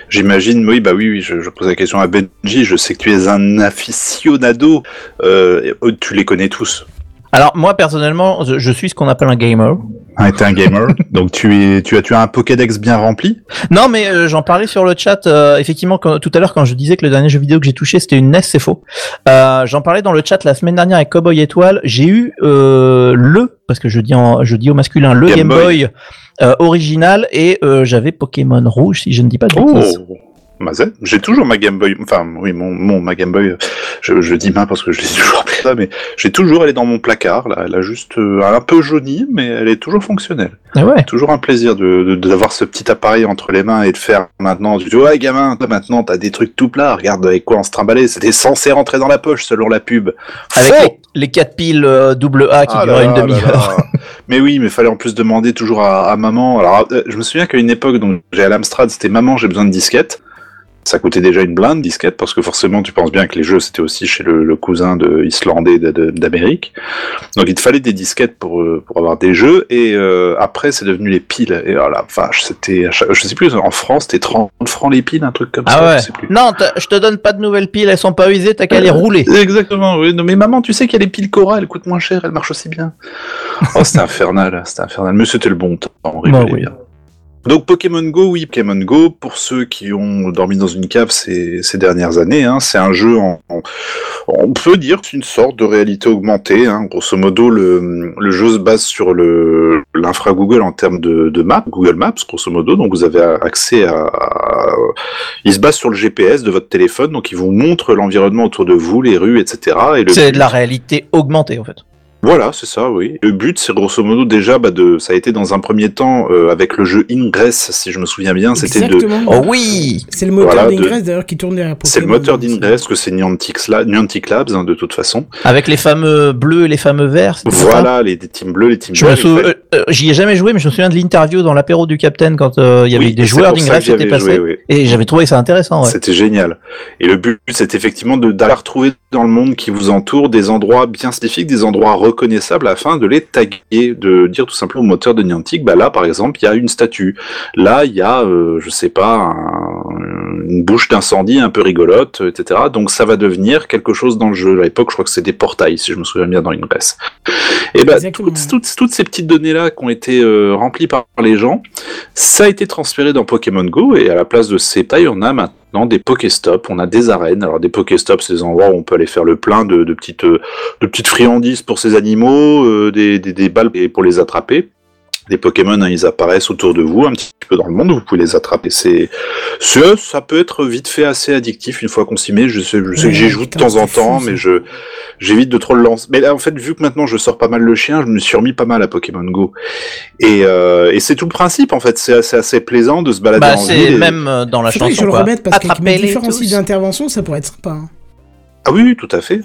J'imagine, 0.09 0.67
oui, 0.69 0.81
bah 0.81 0.93
oui, 0.95 1.11
oui, 1.11 1.21
je, 1.21 1.41
je 1.41 1.51
pose 1.51 1.67
la 1.67 1.75
question 1.75 1.99
à 1.99 2.07
Benji. 2.07 2.65
Je 2.65 2.77
sais 2.77 2.95
que 2.95 3.01
tu 3.01 3.13
es 3.13 3.29
un 3.29 3.59
aficionado. 3.59 4.83
Euh, 5.23 5.75
euh, 5.83 5.93
tu 6.01 6.15
les 6.15 6.25
connais 6.25 6.49
tous. 6.49 6.87
Alors, 7.33 7.57
moi, 7.57 7.75
personnellement, 7.75 8.45
je, 8.45 8.59
je 8.59 8.73
suis 8.73 8.89
ce 8.91 8.95
qu'on 8.95 9.09
appelle 9.09 9.29
un 9.29 9.37
gamer. 9.37 9.77
Ah, 10.21 10.33
t'es 10.33 10.45
un 10.45 10.53
gamer, 10.53 10.89
donc 11.13 11.31
tu 11.31 11.55
es, 11.77 11.83
tu 11.83 11.97
as, 11.97 12.03
tu 12.03 12.13
as 12.13 12.21
un 12.21 12.27
Pokédex 12.27 12.79
bien 12.79 12.97
rempli? 12.97 13.39
Non, 13.71 13.89
mais 13.89 14.09
euh, 14.09 14.27
j'en 14.27 14.43
parlais 14.43 14.67
sur 14.67 14.85
le 14.85 14.95
chat. 14.99 15.27
euh, 15.29 15.59
effectivement, 15.59 15.97
quand- 15.97 16.19
tout 16.19 16.31
à 16.35 16.41
l'heure, 16.41 16.53
quand 16.55 16.65
je 16.65 16.75
disais 16.75 16.97
que 16.97 17.05
le 17.05 17.11
dernier 17.11 17.29
jeu 17.29 17.39
vidéo 17.39 17.61
que 17.61 17.67
j'ai 17.67 17.73
touché, 17.73 18.01
c'était 18.01 18.19
une 18.19 18.31
NES, 18.33 18.43
c'est 18.43 18.59
faux. 18.59 18.83
Euh, 19.29 19.65
j'en 19.67 19.81
parlais 19.81 20.03
dans 20.03 20.13
le 20.13 20.23
chat 20.25 20.43
la 20.45 20.55
semaine 20.55 20.75
dernière 20.75 20.97
avec 20.97 21.11
Cowboy 21.11 21.41
Étoile. 21.41 21.81
J'ai 21.85 22.07
eu 22.07 22.33
euh, 22.43 23.15
le, 23.17 23.59
parce 23.69 23.79
que 23.79 23.89
je 23.89 24.01
dis, 24.01 24.15
en, 24.15 24.43
je 24.45 24.57
dis 24.57 24.71
au 24.71 24.75
masculin, 24.75 25.15
le 25.15 25.29
Game 25.29 25.37
Game, 25.37 25.49
Boy. 25.49 25.65
Boy, 25.85 25.89
euh, 26.43 26.55
original 26.59 27.27
et 27.33 27.59
euh, 27.63 27.85
j'avais 27.85 28.13
Pokémon 28.13 28.63
Rouge, 28.67 29.03
si 29.03 29.13
je 29.13 29.23
ne 29.23 29.29
dis 29.29 29.39
pas 29.39 29.47
de 29.47 29.55
Oh. 29.57 29.83
Ma 30.61 30.73
Z. 30.75 30.93
J'ai 31.03 31.21
toujours 31.21 31.47
ma 31.47 31.57
Game 31.57 31.79
Boy, 31.79 31.97
enfin 32.03 32.27
oui, 32.39 32.53
mon, 32.53 32.71
mon 32.73 33.01
ma 33.01 33.15
Game 33.15 33.33
Boy, 33.33 33.57
je, 34.01 34.21
je 34.21 34.35
dis 34.35 34.51
main 34.51 34.67
parce 34.67 34.83
que 34.83 34.93
je 34.93 35.01
l'ai 35.01 35.07
toujours 35.07 35.41
appelé 35.41 35.57
ça, 35.63 35.75
mais 35.75 35.89
j'ai 36.17 36.31
toujours, 36.33 36.65
elle 36.65 36.71
est 36.71 36.75
dans 36.75 36.85
mon 36.85 36.99
placard, 36.99 37.49
là, 37.49 37.65
elle 37.67 37.75
a 37.75 37.81
juste 37.83 38.19
euh, 38.19 38.43
un 38.43 38.61
peu 38.61 38.83
jauni, 38.83 39.27
mais 39.33 39.47
elle 39.47 39.69
est 39.69 39.77
toujours 39.77 40.03
fonctionnelle. 40.03 40.53
Ah 40.77 40.85
ouais. 40.85 41.03
Toujours 41.05 41.31
un 41.31 41.39
plaisir 41.39 41.77
de 41.77 42.05
de- 42.05 42.15
d'avoir 42.15 42.53
ce 42.53 42.65
petit 42.65 42.91
appareil 42.91 43.25
entre 43.25 43.53
les 43.53 43.63
mains 43.63 43.83
et 43.83 43.93
de 43.93 43.97
faire 43.97 44.27
maintenant. 44.39 44.79
Tu 44.79 44.89
dis 44.89 44.97
ouais 44.97 45.19
gamin, 45.19 45.57
toi, 45.57 45.67
maintenant 45.67 46.03
t'as 46.03 46.17
des 46.17 46.31
trucs 46.31 46.55
tout 46.57 46.69
plats. 46.69 46.95
Regarde 46.97 47.25
avec 47.27 47.45
quoi 47.45 47.57
on 47.59 47.63
se 47.63 47.71
trimballait. 47.71 48.09
C'était 48.09 48.33
censé 48.33 48.71
rentrer 48.73 48.99
dans 48.99 49.09
la 49.09 49.19
poche 49.19 49.45
selon 49.45 49.69
la 49.69 49.81
pub. 49.81 50.11
Avec 50.57 50.73
Faux 50.75 50.99
les, 51.15 51.21
les 51.23 51.29
4 51.29 51.57
piles 51.57 51.85
euh, 51.85 52.15
double 52.15 52.49
A 52.51 52.67
qui 52.67 52.75
Ah 52.79 52.85
durent 52.85 52.95
là 52.97 53.03
une 53.05 53.15
là 53.15 53.21
demi-heure. 53.23 53.47
là 53.47 53.77
là. 53.79 53.85
mais 54.29 54.41
oui, 54.41 54.59
mais 54.59 54.69
fallait 54.69 54.89
en 54.89 54.97
plus 54.97 55.15
demander 55.15 55.53
toujours 55.55 55.83
à, 55.83 56.11
à 56.11 56.17
maman. 56.17 56.59
Alors 56.61 56.87
euh, 56.93 57.03
je 57.07 57.17
me 57.17 57.23
souviens 57.23 57.47
qu'à 57.47 57.57
une 57.59 57.71
époque, 57.71 57.97
donc 57.97 58.21
j'ai 58.33 58.45
à 58.45 58.49
l'Amstrad, 58.49 58.91
c'était 58.91 59.09
maman, 59.09 59.37
j'ai 59.39 59.49
besoin 59.49 59.65
de 59.65 59.71
disquettes. 59.71 60.21
Ça 60.89 60.99
coûtait 60.99 61.21
déjà 61.21 61.43
une 61.43 61.55
blinde 61.55 61.83
disquette 61.83 62.17
parce 62.17 62.33
que 62.33 62.41
forcément 62.41 62.83
tu 62.83 62.93
penses 62.93 63.13
bien 63.13 63.27
que 63.27 63.37
les 63.37 63.43
jeux 63.43 63.61
c'était 63.61 63.81
aussi 63.81 64.07
chez 64.07 64.23
le, 64.25 64.43
le 64.43 64.57
cousin 64.57 64.97
de 64.97 65.23
islandais 65.25 65.79
d'Amérique. 65.79 66.73
Donc 67.37 67.47
il 67.49 67.55
te 67.55 67.61
fallait 67.61 67.81
des 67.81 67.93
disquettes 67.93 68.39
pour 68.39 68.63
euh, 68.63 68.83
pour 68.87 68.97
avoir 68.97 69.19
des 69.19 69.35
jeux 69.35 69.67
et 69.69 69.93
euh, 69.95 70.35
après 70.39 70.73
c'est 70.73 70.87
devenu 70.87 71.11
les 71.11 71.21
piles 71.21 71.63
et 71.67 71.77
oh 71.77 71.89
la 71.91 72.07
vache 72.17 72.43
c'était 72.45 72.89
je 72.91 73.27
sais 73.29 73.35
plus 73.35 73.55
en 73.55 73.71
France 73.71 74.05
c'était 74.05 74.19
30 74.19 74.51
francs 74.67 74.93
les 74.93 75.03
piles 75.03 75.25
un 75.25 75.33
truc 75.33 75.53
comme 75.53 75.67
ça 75.67 75.79
Ah 75.79 75.87
ouais. 75.89 75.99
je 75.99 76.05
sais 76.07 76.13
plus. 76.13 76.27
Non, 76.31 76.53
je 76.77 76.87
te 76.87 76.95
donne 76.95 77.19
pas 77.19 77.33
de 77.35 77.41
nouvelles 77.43 77.69
piles, 77.69 77.89
elles 77.91 77.99
sont 77.99 78.15
pas 78.15 78.31
usées, 78.31 78.55
t'as 78.55 78.67
qu'à 78.67 78.81
les 78.81 78.91
rouler. 78.91 79.27
Exactement, 79.41 79.97
oui. 79.99 80.15
Non, 80.15 80.25
mais 80.25 80.37
maman, 80.37 80.63
tu 80.63 80.73
sais 80.73 80.87
qu'il 80.87 80.99
y 80.99 81.03
a 81.03 81.05
les 81.05 81.11
piles 81.11 81.31
Cora, 81.31 81.59
elles 81.59 81.67
coûtent 81.67 81.87
moins 81.87 81.99
cher, 81.99 82.21
elles 82.25 82.31
marchent 82.31 82.51
aussi 82.51 82.69
bien. 82.71 82.93
Oh, 83.75 83.85
c'était 83.85 83.99
infernal, 84.09 84.63
c'était 84.65 84.83
infernal. 84.83 85.13
Mais 85.15 85.25
c'était 85.27 85.49
le 85.51 85.55
bon 85.55 85.77
temps, 85.77 85.91
on 86.05 86.21
rigolait 86.21 86.45
Bah 86.45 86.51
oui. 86.53 86.61
bien. 86.61 86.73
Donc 87.47 87.65
Pokémon 87.67 88.03
Go, 88.03 88.27
oui, 88.33 88.45
Pokémon 88.47 88.77
Go, 88.77 89.09
pour 89.11 89.39
ceux 89.39 89.65
qui 89.65 89.93
ont 89.93 90.29
dormi 90.31 90.57
dans 90.59 90.67
une 90.67 90.87
cave 90.87 91.11
ces, 91.11 91.63
ces 91.63 91.79
dernières 91.79 92.19
années, 92.19 92.45
hein, 92.45 92.61
c'est 92.61 92.77
un 92.79 92.93
jeu, 92.93 93.17
en, 93.17 93.41
en- 93.49 93.63
on 94.27 94.53
peut 94.53 94.77
dire 94.77 95.01
que 95.01 95.07
c'est 95.07 95.17
une 95.17 95.23
sorte 95.23 95.57
de 95.57 95.65
réalité 95.65 96.09
augmentée. 96.11 96.67
Hein. 96.67 96.85
Grosso 96.91 97.17
modo, 97.17 97.49
le, 97.49 98.13
le 98.19 98.31
jeu 98.31 98.51
se 98.53 98.59
base 98.59 98.83
sur 98.83 99.15
le 99.15 99.83
l'infra 99.95 100.33
Google 100.33 100.61
en 100.61 100.73
termes 100.73 101.01
de, 101.01 101.31
de 101.31 101.43
map, 101.43 101.65
Google 101.69 101.95
Maps, 101.95 102.13
grosso 102.29 102.51
modo. 102.51 102.77
Donc 102.77 102.91
vous 102.93 103.05
avez 103.05 103.21
accès 103.41 103.85
à, 103.85 103.95
à- 104.07 104.77
il 105.45 105.55
se 105.55 105.59
base 105.61 105.77
sur 105.77 105.89
le 105.89 105.97
GPS 105.97 106.43
de 106.43 106.51
votre 106.51 106.69
téléphone, 106.69 107.13
donc 107.13 107.31
il 107.33 107.37
vous 107.39 107.51
montre 107.53 107.95
l'environnement 107.95 108.45
autour 108.45 108.67
de 108.67 108.75
vous, 108.75 109.01
les 109.01 109.17
rues, 109.17 109.41
etc. 109.41 109.77
Et 109.97 110.05
le 110.05 110.13
C'est 110.13 110.33
de 110.33 110.39
la 110.39 110.49
réalité 110.49 111.07
augmentée 111.13 111.59
en 111.59 111.65
fait. 111.65 111.77
Voilà, 112.21 112.51
c'est 112.53 112.67
ça, 112.67 112.91
oui. 112.91 113.17
Le 113.23 113.31
but, 113.31 113.59
c'est 113.59 113.73
grosso 113.73 114.03
modo 114.03 114.25
déjà, 114.25 114.59
bah, 114.59 114.71
de, 114.73 114.99
ça 114.99 115.13
a 115.13 115.17
été 115.17 115.31
dans 115.31 115.55
un 115.55 115.61
premier 115.61 115.89
temps 115.91 116.27
euh, 116.31 116.51
avec 116.51 116.77
le 116.77 116.85
jeu 116.85 117.07
Ingress, 117.11 117.71
si 117.73 117.93
je 117.93 117.99
me 118.01 118.07
souviens 118.07 118.35
bien, 118.35 118.55
c'était 118.57 118.81
de, 118.81 118.95
Exactement. 118.97 119.21
Oh 119.27 119.43
oui 119.47 120.05
C'est 120.11 120.27
le 120.27 120.33
moteur 120.33 120.53
Voilà, 120.55 120.69
de- 120.71 120.75
d'Ingress 120.77 121.03
d'ailleurs 121.05 121.27
qui 121.27 121.37
tourne 121.37 121.55
derrière 121.55 121.77
c'est 121.85 122.01
le 122.01 122.07
moteur 122.07 122.39
d'Ingress 122.39 122.87
que 122.89 122.95
c'est 122.97 123.13
Niantic, 123.13 123.69
La- 123.69 123.85
Niantic 123.85 124.31
Labs 124.31 124.51
hein, 124.53 124.65
de 124.65 124.75
toute 124.75 124.95
façon. 124.95 125.27
Avec 125.45 125.69
les 125.69 125.77
fameux 125.77 126.33
bleus 126.33 126.65
et 126.65 126.69
les 126.69 126.77
fameux 126.77 127.07
verts. 127.07 127.39
Voilà, 127.47 128.03
les, 128.03 128.17
les 128.17 128.29
teams 128.29 128.53
bleus, 128.53 128.69
les 128.69 128.79
teams 128.79 128.97
Je 128.97 129.05
me 129.07 129.11
verts. 129.15 129.25
euh, 129.47 129.55
euh, 129.77 129.85
j'y 129.89 130.11
ai 130.11 130.15
jamais 130.15 130.35
joué, 130.35 130.53
mais 130.53 130.59
je 130.59 130.67
me 130.67 130.71
souviens 130.71 130.89
de 130.89 130.95
l'interview 130.97 131.43
dans 131.43 131.55
l'apéro 131.55 131.87
du 131.87 131.99
Capitaine 131.99 132.37
quand 132.37 132.59
euh, 132.59 132.83
il 132.87 132.93
y 132.93 132.97
avait 132.97 133.07
Oui, 133.07 133.15
des 133.15 133.27
joueurs 133.27 133.53
d'Ingress 133.53 133.85
qui 133.85 133.93
étaient 133.93 134.07
passés. 134.07 134.37
joué, 134.37 134.39
oui. 134.41 134.57
Et 134.69 134.87
j'avais 134.87 135.05
trouvé 135.05 135.25
ça 135.27 135.39
intéressant. 135.39 135.83
Ouais. 135.85 135.89
C'était 135.91 136.13
génial. 136.13 136.59
Et 137.01 137.07
le 137.07 137.17
but, 137.17 137.39
c'est 137.49 137.75
effectivement 137.77 138.17
de- 138.17 138.33
d'aller 138.33 138.55
retrouver 138.55 138.93
dans 139.13 139.23
le 139.23 139.29
monde 139.29 139.55
qui 139.57 139.71
vous 139.71 139.89
entoure 139.91 140.29
des 140.29 140.51
endroits 140.51 140.87
bien 140.87 141.13
spécifiques, 141.13 141.47
des 141.47 141.65
endroits 141.65 141.95
reconnaissables 142.09 142.67
afin 142.69 142.97
de 142.97 143.07
les 143.07 143.21
taguer, 143.21 143.95
de 143.95 144.27
dire 144.27 144.47
tout 144.47 144.55
simplement 144.55 144.85
au 144.85 144.87
moteur 144.87 145.15
de 145.15 145.23
Niantic, 145.23 145.65
bah 145.65 145.77
là, 145.77 145.91
par 145.91 146.05
exemple, 146.05 146.39
il 146.43 146.45
y 146.47 146.49
a 146.49 146.55
une 146.55 146.69
statue. 146.69 147.17
Là, 147.55 147.85
il 147.85 147.93
y 147.95 148.03
a, 148.03 148.23
euh, 148.23 148.59
je 148.61 148.71
sais 148.71 148.89
pas, 148.89 149.15
un- 149.17 150.45
une 150.49 150.65
bouche 150.65 150.89
d'incendie 150.89 151.39
un 151.41 151.51
peu 151.51 151.61
rigolote, 151.63 152.23
etc. 152.27 152.61
Donc 152.73 152.91
ça 152.91 153.05
va 153.05 153.17
devenir 153.17 153.69
quelque 153.69 153.93
chose 153.93 154.17
dans 154.19 154.29
le 154.29 154.35
jeu. 154.35 154.61
À 154.61 154.65
l'époque, 154.65 154.89
je 154.91 154.95
crois 154.95 155.05
que 155.05 155.11
c'est 155.11 155.23
des 155.23 155.33
portails, 155.33 155.79
si 155.79 155.93
je 155.93 155.99
me 155.99 156.05
souviens 156.05 156.27
bien, 156.27 156.43
dans 156.43 156.53
une 156.53 156.67
presse. 156.67 156.97
Et 157.75 157.85
bah, 157.85 158.01
toutes, 158.13 158.49
toutes, 158.49 158.75
toutes 158.77 158.93
ces 158.93 159.05
petites 159.05 159.27
données-là 159.27 159.71
qui 159.71 159.85
ont 159.85 159.89
été 159.91 160.21
euh, 160.21 160.55
remplies 160.55 160.87
par 160.87 161.07
les 161.23 161.37
gens, 161.37 161.63
ça 162.15 162.45
a 162.45 162.49
été 162.49 162.67
transféré 162.67 163.13
dans 163.13 163.25
Pokémon 163.25 163.65
Go 163.65 163.95
et 163.97 164.09
à 164.11 164.15
la 164.15 164.25
place 164.25 164.49
de 164.49 164.57
ces 164.59 164.85
tailles, 164.87 165.09
on 165.09 165.21
a 165.23 165.33
maintenant 165.33 165.55
des 165.87 165.99
Pokéstops, 165.99 166.69
on 166.71 166.79
a 166.79 166.87
des 166.87 167.11
arènes. 167.11 167.43
Alors 167.43 167.61
des 167.61 167.69
Pokéstops, 167.69 168.25
c'est 168.25 168.35
des 168.35 168.43
endroits 168.43 168.71
où 168.71 168.75
on 168.75 168.83
peut 168.83 168.95
aller 168.95 169.07
faire 169.07 169.25
le 169.25 169.37
plein 169.37 169.65
de, 169.65 169.85
petites 169.95 170.25
euh, 170.25 170.41
de 170.81 170.87
petites 170.87 171.09
friandises 171.09 171.63
pour 171.63 171.79
ces 171.79 171.95
animaux, 171.95 172.65
euh, 172.65 172.91
des 172.93 173.49
balles 173.49 173.71
pour 173.93 174.03
les 174.03 174.19
attraper. 174.19 174.71
Des 175.31 175.37
Pokémon, 175.39 175.81
hein, 175.83 175.89
ils 175.91 176.07
apparaissent 176.07 176.51
autour 176.51 176.73
de 176.75 176.83
vous, 176.83 177.05
un 177.05 177.13
petit 177.13 177.31
peu 177.49 177.57
dans 177.57 177.67
le 177.67 177.73
monde, 177.73 177.91
vous 177.91 178.01
pouvez 178.01 178.21
les 178.21 178.35
attraper. 178.37 178.71
C'est, 178.71 179.11
ça 179.61 180.21
peut 180.21 180.39
être 180.39 180.65
vite 180.65 180.89
fait 180.89 181.05
assez 181.05 181.35
addictif 181.35 181.83
une 181.83 181.89
fois 181.89 182.05
qu'on 182.07 182.17
s'y 182.17 182.33
met. 182.33 182.49
Je 182.49 182.61
sais, 182.61 182.79
je 182.79 182.95
sais 182.95 183.07
Ouais, 183.07 183.13
que 183.13 183.17
j'y 183.17 183.29
joue 183.29 183.45
de 183.45 183.51
temps 183.51 183.77
en 183.77 183.87
fou, 183.87 184.01
temps, 184.01 184.21
mais 184.21 184.37
je, 184.37 184.63
j'évite 185.19 185.49
de 185.51 185.59
trop 185.59 185.75
le 185.75 185.83
lancer. 185.83 186.07
Mais 186.11 186.21
là, 186.21 186.35
en 186.35 186.39
fait, 186.39 186.57
vu 186.59 186.75
que 186.75 186.83
maintenant 186.83 187.07
je 187.07 187.17
sors 187.19 187.37
pas 187.39 187.49
mal 187.49 187.61
le 187.63 187.75
chien, 187.75 188.03
je 188.03 188.07
me 188.07 188.19
suis 188.19 188.37
remis 188.37 188.53
pas 188.53 188.65
mal 188.65 188.83
à 188.83 188.89
Pokémon 188.89 189.25
Go. 189.25 189.53
Et, 190.21 190.45
euh, 190.45 190.93
et 190.93 191.01
c'est 191.01 191.15
tout 191.15 191.27
le 191.27 191.31
principe, 191.33 191.73
en 191.73 191.81
fait. 191.81 191.99
C'est 191.99 192.15
assez, 192.15 192.37
assez 192.37 192.61
plaisant 192.61 193.03
de 193.03 193.13
se 193.13 193.21
balader 193.21 193.41
Bah, 193.41 193.55
en 193.57 193.65
ville. 193.65 193.67
c'est 193.67 193.93
et- 193.93 193.97
même 193.99 194.27
euh, 194.29 194.45
dans 194.47 194.63
la 194.63 194.71
Faudrait 194.71 194.91
que 194.91 194.95
chanson. 194.97 195.07
je 195.11 195.11
le 195.13 195.19
remette 195.23 195.43
parce 195.43 195.59
qu'avec 195.59 195.81
mes 195.81 195.99
différents 195.99 196.29
d'intervention, 196.29 197.09
ça 197.09 197.23
pourrait 197.23 197.39
être 197.39 197.47
sympa. 197.53 197.71
hein. 197.71 197.89
Ah 198.65 198.73
oui, 198.73 198.83
oui, 198.83 198.97
tout 198.97 199.09
à 199.13 199.21
fait. 199.21 199.41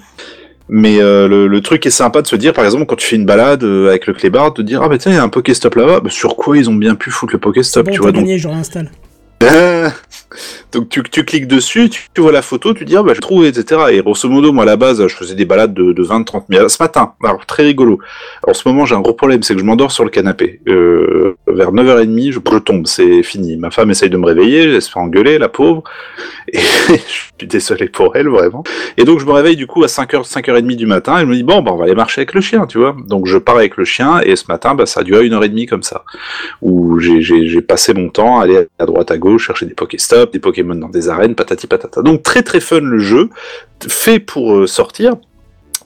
Mais 0.68 0.98
euh, 1.00 1.28
le, 1.28 1.46
le 1.46 1.60
truc 1.60 1.84
est 1.84 1.90
sympa 1.90 2.22
de 2.22 2.26
se 2.26 2.36
dire, 2.36 2.52
par 2.54 2.64
exemple, 2.64 2.86
quand 2.86 2.96
tu 2.96 3.06
fais 3.06 3.16
une 3.16 3.26
balade 3.26 3.64
euh, 3.64 3.88
avec 3.88 4.06
le 4.06 4.14
clébard, 4.14 4.52
de 4.54 4.62
dire 4.62 4.80
ah 4.82 4.88
bah 4.88 4.96
tiens 4.96 5.12
il 5.12 5.16
y 5.16 5.18
a 5.18 5.22
un 5.22 5.28
Pokéstop 5.28 5.74
là-bas, 5.74 6.00
bah, 6.00 6.10
sur 6.10 6.36
quoi 6.36 6.56
ils 6.56 6.70
ont 6.70 6.74
bien 6.74 6.94
pu 6.94 7.10
foutre 7.10 7.34
le 7.34 7.38
Pokéstop, 7.38 7.84
Bon, 7.86 7.92
tu 7.92 8.00
vois 8.00 8.12
donc. 8.12 8.22
gagné, 8.22 8.38
je 8.38 8.48
réinstalle. 8.48 8.90
donc 10.72 10.88
tu, 10.88 11.02
cliques 11.02 11.46
dessus, 11.46 11.90
tu, 11.90 12.20
vois 12.20 12.32
la 12.32 12.42
photo, 12.42 12.74
tu 12.74 12.84
dis 12.84 12.96
ah 12.96 13.02
bah 13.02 13.12
je 13.14 13.20
trouve 13.20 13.44
etc. 13.44 13.82
Et 13.90 14.02
grosso 14.02 14.28
modo 14.28 14.52
moi 14.52 14.64
à 14.64 14.66
la 14.66 14.76
base 14.76 15.06
je 15.06 15.14
faisais 15.14 15.34
des 15.34 15.44
balades 15.44 15.74
de, 15.74 15.92
de 15.92 16.02
20-30 16.04 16.44
minutes. 16.48 16.68
Ce 16.68 16.82
matin, 16.82 17.14
alors 17.22 17.46
très 17.46 17.62
rigolo. 17.62 17.98
En 18.46 18.54
ce 18.54 18.66
moment 18.68 18.84
j'ai 18.84 18.94
un 18.94 19.00
gros 19.00 19.14
problème, 19.14 19.42
c'est 19.42 19.54
que 19.54 19.60
je 19.60 19.64
m'endors 19.64 19.92
sur 19.92 20.04
le 20.04 20.10
canapé. 20.10 20.60
Euh, 20.68 21.36
vers 21.46 21.72
9h30 21.72 22.32
je, 22.32 22.40
je 22.40 22.58
tombe, 22.58 22.86
c'est 22.86 23.22
fini. 23.22 23.56
Ma 23.56 23.70
femme 23.70 23.90
essaye 23.90 24.10
de 24.10 24.16
me 24.16 24.26
réveiller, 24.26 24.64
elle 24.64 24.82
se 24.82 24.90
fait 24.90 24.98
engueuler 24.98 25.38
la 25.38 25.48
pauvre. 25.48 25.82
Et 26.52 26.58
je 26.88 26.94
suis 26.96 27.46
désolé 27.46 27.88
pour 27.88 28.16
elle 28.16 28.28
vraiment. 28.28 28.64
Et 28.96 29.04
donc 29.04 29.20
je 29.20 29.26
me 29.26 29.32
réveille 29.32 29.56
du 29.56 29.66
coup 29.66 29.82
à 29.84 29.86
5h, 29.86 30.28
5h30 30.28 30.76
du 30.76 30.86
matin 30.86 31.18
et 31.18 31.20
je 31.22 31.26
me 31.26 31.34
dis 31.34 31.42
bon 31.42 31.62
bah 31.62 31.72
on 31.72 31.76
va 31.76 31.84
aller 31.84 31.94
marcher 31.94 32.20
avec 32.20 32.34
le 32.34 32.40
chien, 32.40 32.66
tu 32.66 32.78
vois. 32.78 32.96
Donc 33.06 33.26
je 33.26 33.38
pars 33.38 33.56
avec 33.56 33.76
le 33.76 33.84
chien 33.84 34.20
et 34.20 34.36
ce 34.36 34.44
matin 34.48 34.74
bah 34.74 34.86
ça 34.86 35.00
a 35.00 35.02
duré 35.02 35.26
une 35.26 35.32
heure 35.32 35.44
et 35.44 35.48
demie 35.48 35.66
comme 35.66 35.82
ça. 35.82 36.04
Où 36.62 36.98
j'ai- 37.00 37.24
passé 37.62 37.94
mon 37.94 38.08
temps 38.08 38.40
à 38.40 38.44
aller 38.44 38.66
à 38.78 38.86
droite 38.86 39.10
à 39.10 39.18
gauche 39.18 39.46
chercher 39.46 39.66
des 39.66 39.74
Des 40.32 40.38
Pokémon 40.38 40.74
dans 40.74 40.88
des 40.88 41.08
arènes, 41.08 41.34
patati 41.34 41.66
patata. 41.66 42.02
Donc 42.02 42.22
très 42.22 42.42
très 42.42 42.60
fun 42.60 42.80
le 42.80 42.98
jeu, 42.98 43.30
fait 43.88 44.18
pour 44.18 44.54
euh, 44.54 44.66
sortir. 44.66 45.14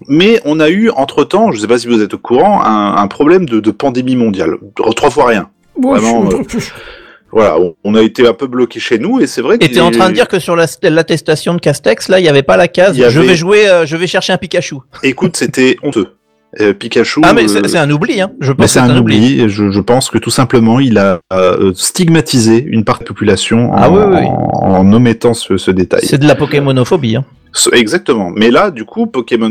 Mais 0.07 0.41
on 0.45 0.61
a 0.61 0.69
eu 0.71 0.91
entre-temps, 0.91 1.51
je 1.51 1.61
sais 1.61 1.67
pas 1.67 1.79
si 1.79 1.89
vous 1.89 2.01
êtes 2.03 2.15
au 2.15 2.19
courant, 2.19 2.63
un, 2.63 2.97
un 2.97 3.07
problème 3.09 3.47
de, 3.47 3.59
de 3.59 3.71
pandémie 3.73 4.15
mondiale. 4.17 4.57
Trois 4.95 5.11
fois 5.11 5.27
rien. 5.27 5.51
Bon, 5.77 5.95
Vraiment, 5.97 6.31
je- 6.31 6.37
euh, 6.37 6.61
Voilà, 7.33 7.59
on, 7.59 7.75
on 7.85 7.95
a 7.95 8.01
été 8.03 8.27
un 8.27 8.33
peu 8.33 8.47
bloqué 8.47 8.81
chez 8.81 8.99
nous 8.99 9.21
et 9.21 9.27
c'est 9.27 9.43
vrai 9.43 9.59
que... 9.59 9.65
Et 9.65 9.71
t'es 9.71 9.81
en 9.81 9.91
train 9.91 10.09
de 10.09 10.15
dire 10.15 10.29
que 10.29 10.39
sur 10.39 10.57
la- 10.57 10.67
l'attestation 10.85 11.53
de 11.55 11.61
Castex, 11.61 12.09
là, 12.09 12.21
il 12.21 12.23
n'y 12.23 12.29
avait 12.29 12.43
pas 12.45 12.57
la 12.57 12.69
case. 12.69 12.97
Je 13.11 13.21
vais 13.21 13.35
jouer, 13.35 13.69
euh, 13.69 13.87
je 13.87 13.97
vais 13.97 14.07
chercher 14.07 14.33
un 14.33 14.39
Pikachu. 14.39 14.77
Écoute, 15.03 15.37
c'était 15.37 15.77
honteux. 15.83 16.07
Euh, 16.61 16.73
Pikachu... 16.73 17.21
Ah, 17.25 17.33
mais 17.35 17.45
euh, 17.45 17.63
c'est 17.67 17.79
un 17.79 17.91
oubli, 17.91 18.21
hein. 18.21 18.31
Je 18.41 18.53
pense 18.53 18.73
c'est 18.73 18.81
que 18.81 18.85
un 18.85 18.97
oubli. 18.97 19.41
et 19.41 19.49
Je, 19.49 19.71
je 19.71 19.81
pense 19.81 20.09
que 20.09 20.19
tout 20.19 20.31
simplement, 20.31 20.81
il 20.81 20.99
a 20.99 21.21
euh, 21.33 21.73
stigmatisé 21.75 22.65
une 22.67 22.85
partie 22.85 23.05
de 23.05 23.09
la 23.09 23.15
population 23.15 23.73
en, 23.73 23.77
Ah 23.77 23.91
oui, 23.91 24.01
oui, 24.07 24.17
oui. 24.21 24.27
en, 24.27 24.71
en 24.77 24.93
omettant 24.93 25.35
ce, 25.35 25.57
ce 25.59 25.71
détail. 25.71 26.01
C'est 26.05 26.19
de 26.19 26.27
la 26.27 26.35
Pokémonophobie. 26.35 27.17
Hein. 27.17 27.25
Exactement. 27.73 28.31
Mais 28.31 28.51
là, 28.51 28.71
du 28.71 28.85
coup, 28.85 29.07
Pokémon, 29.07 29.51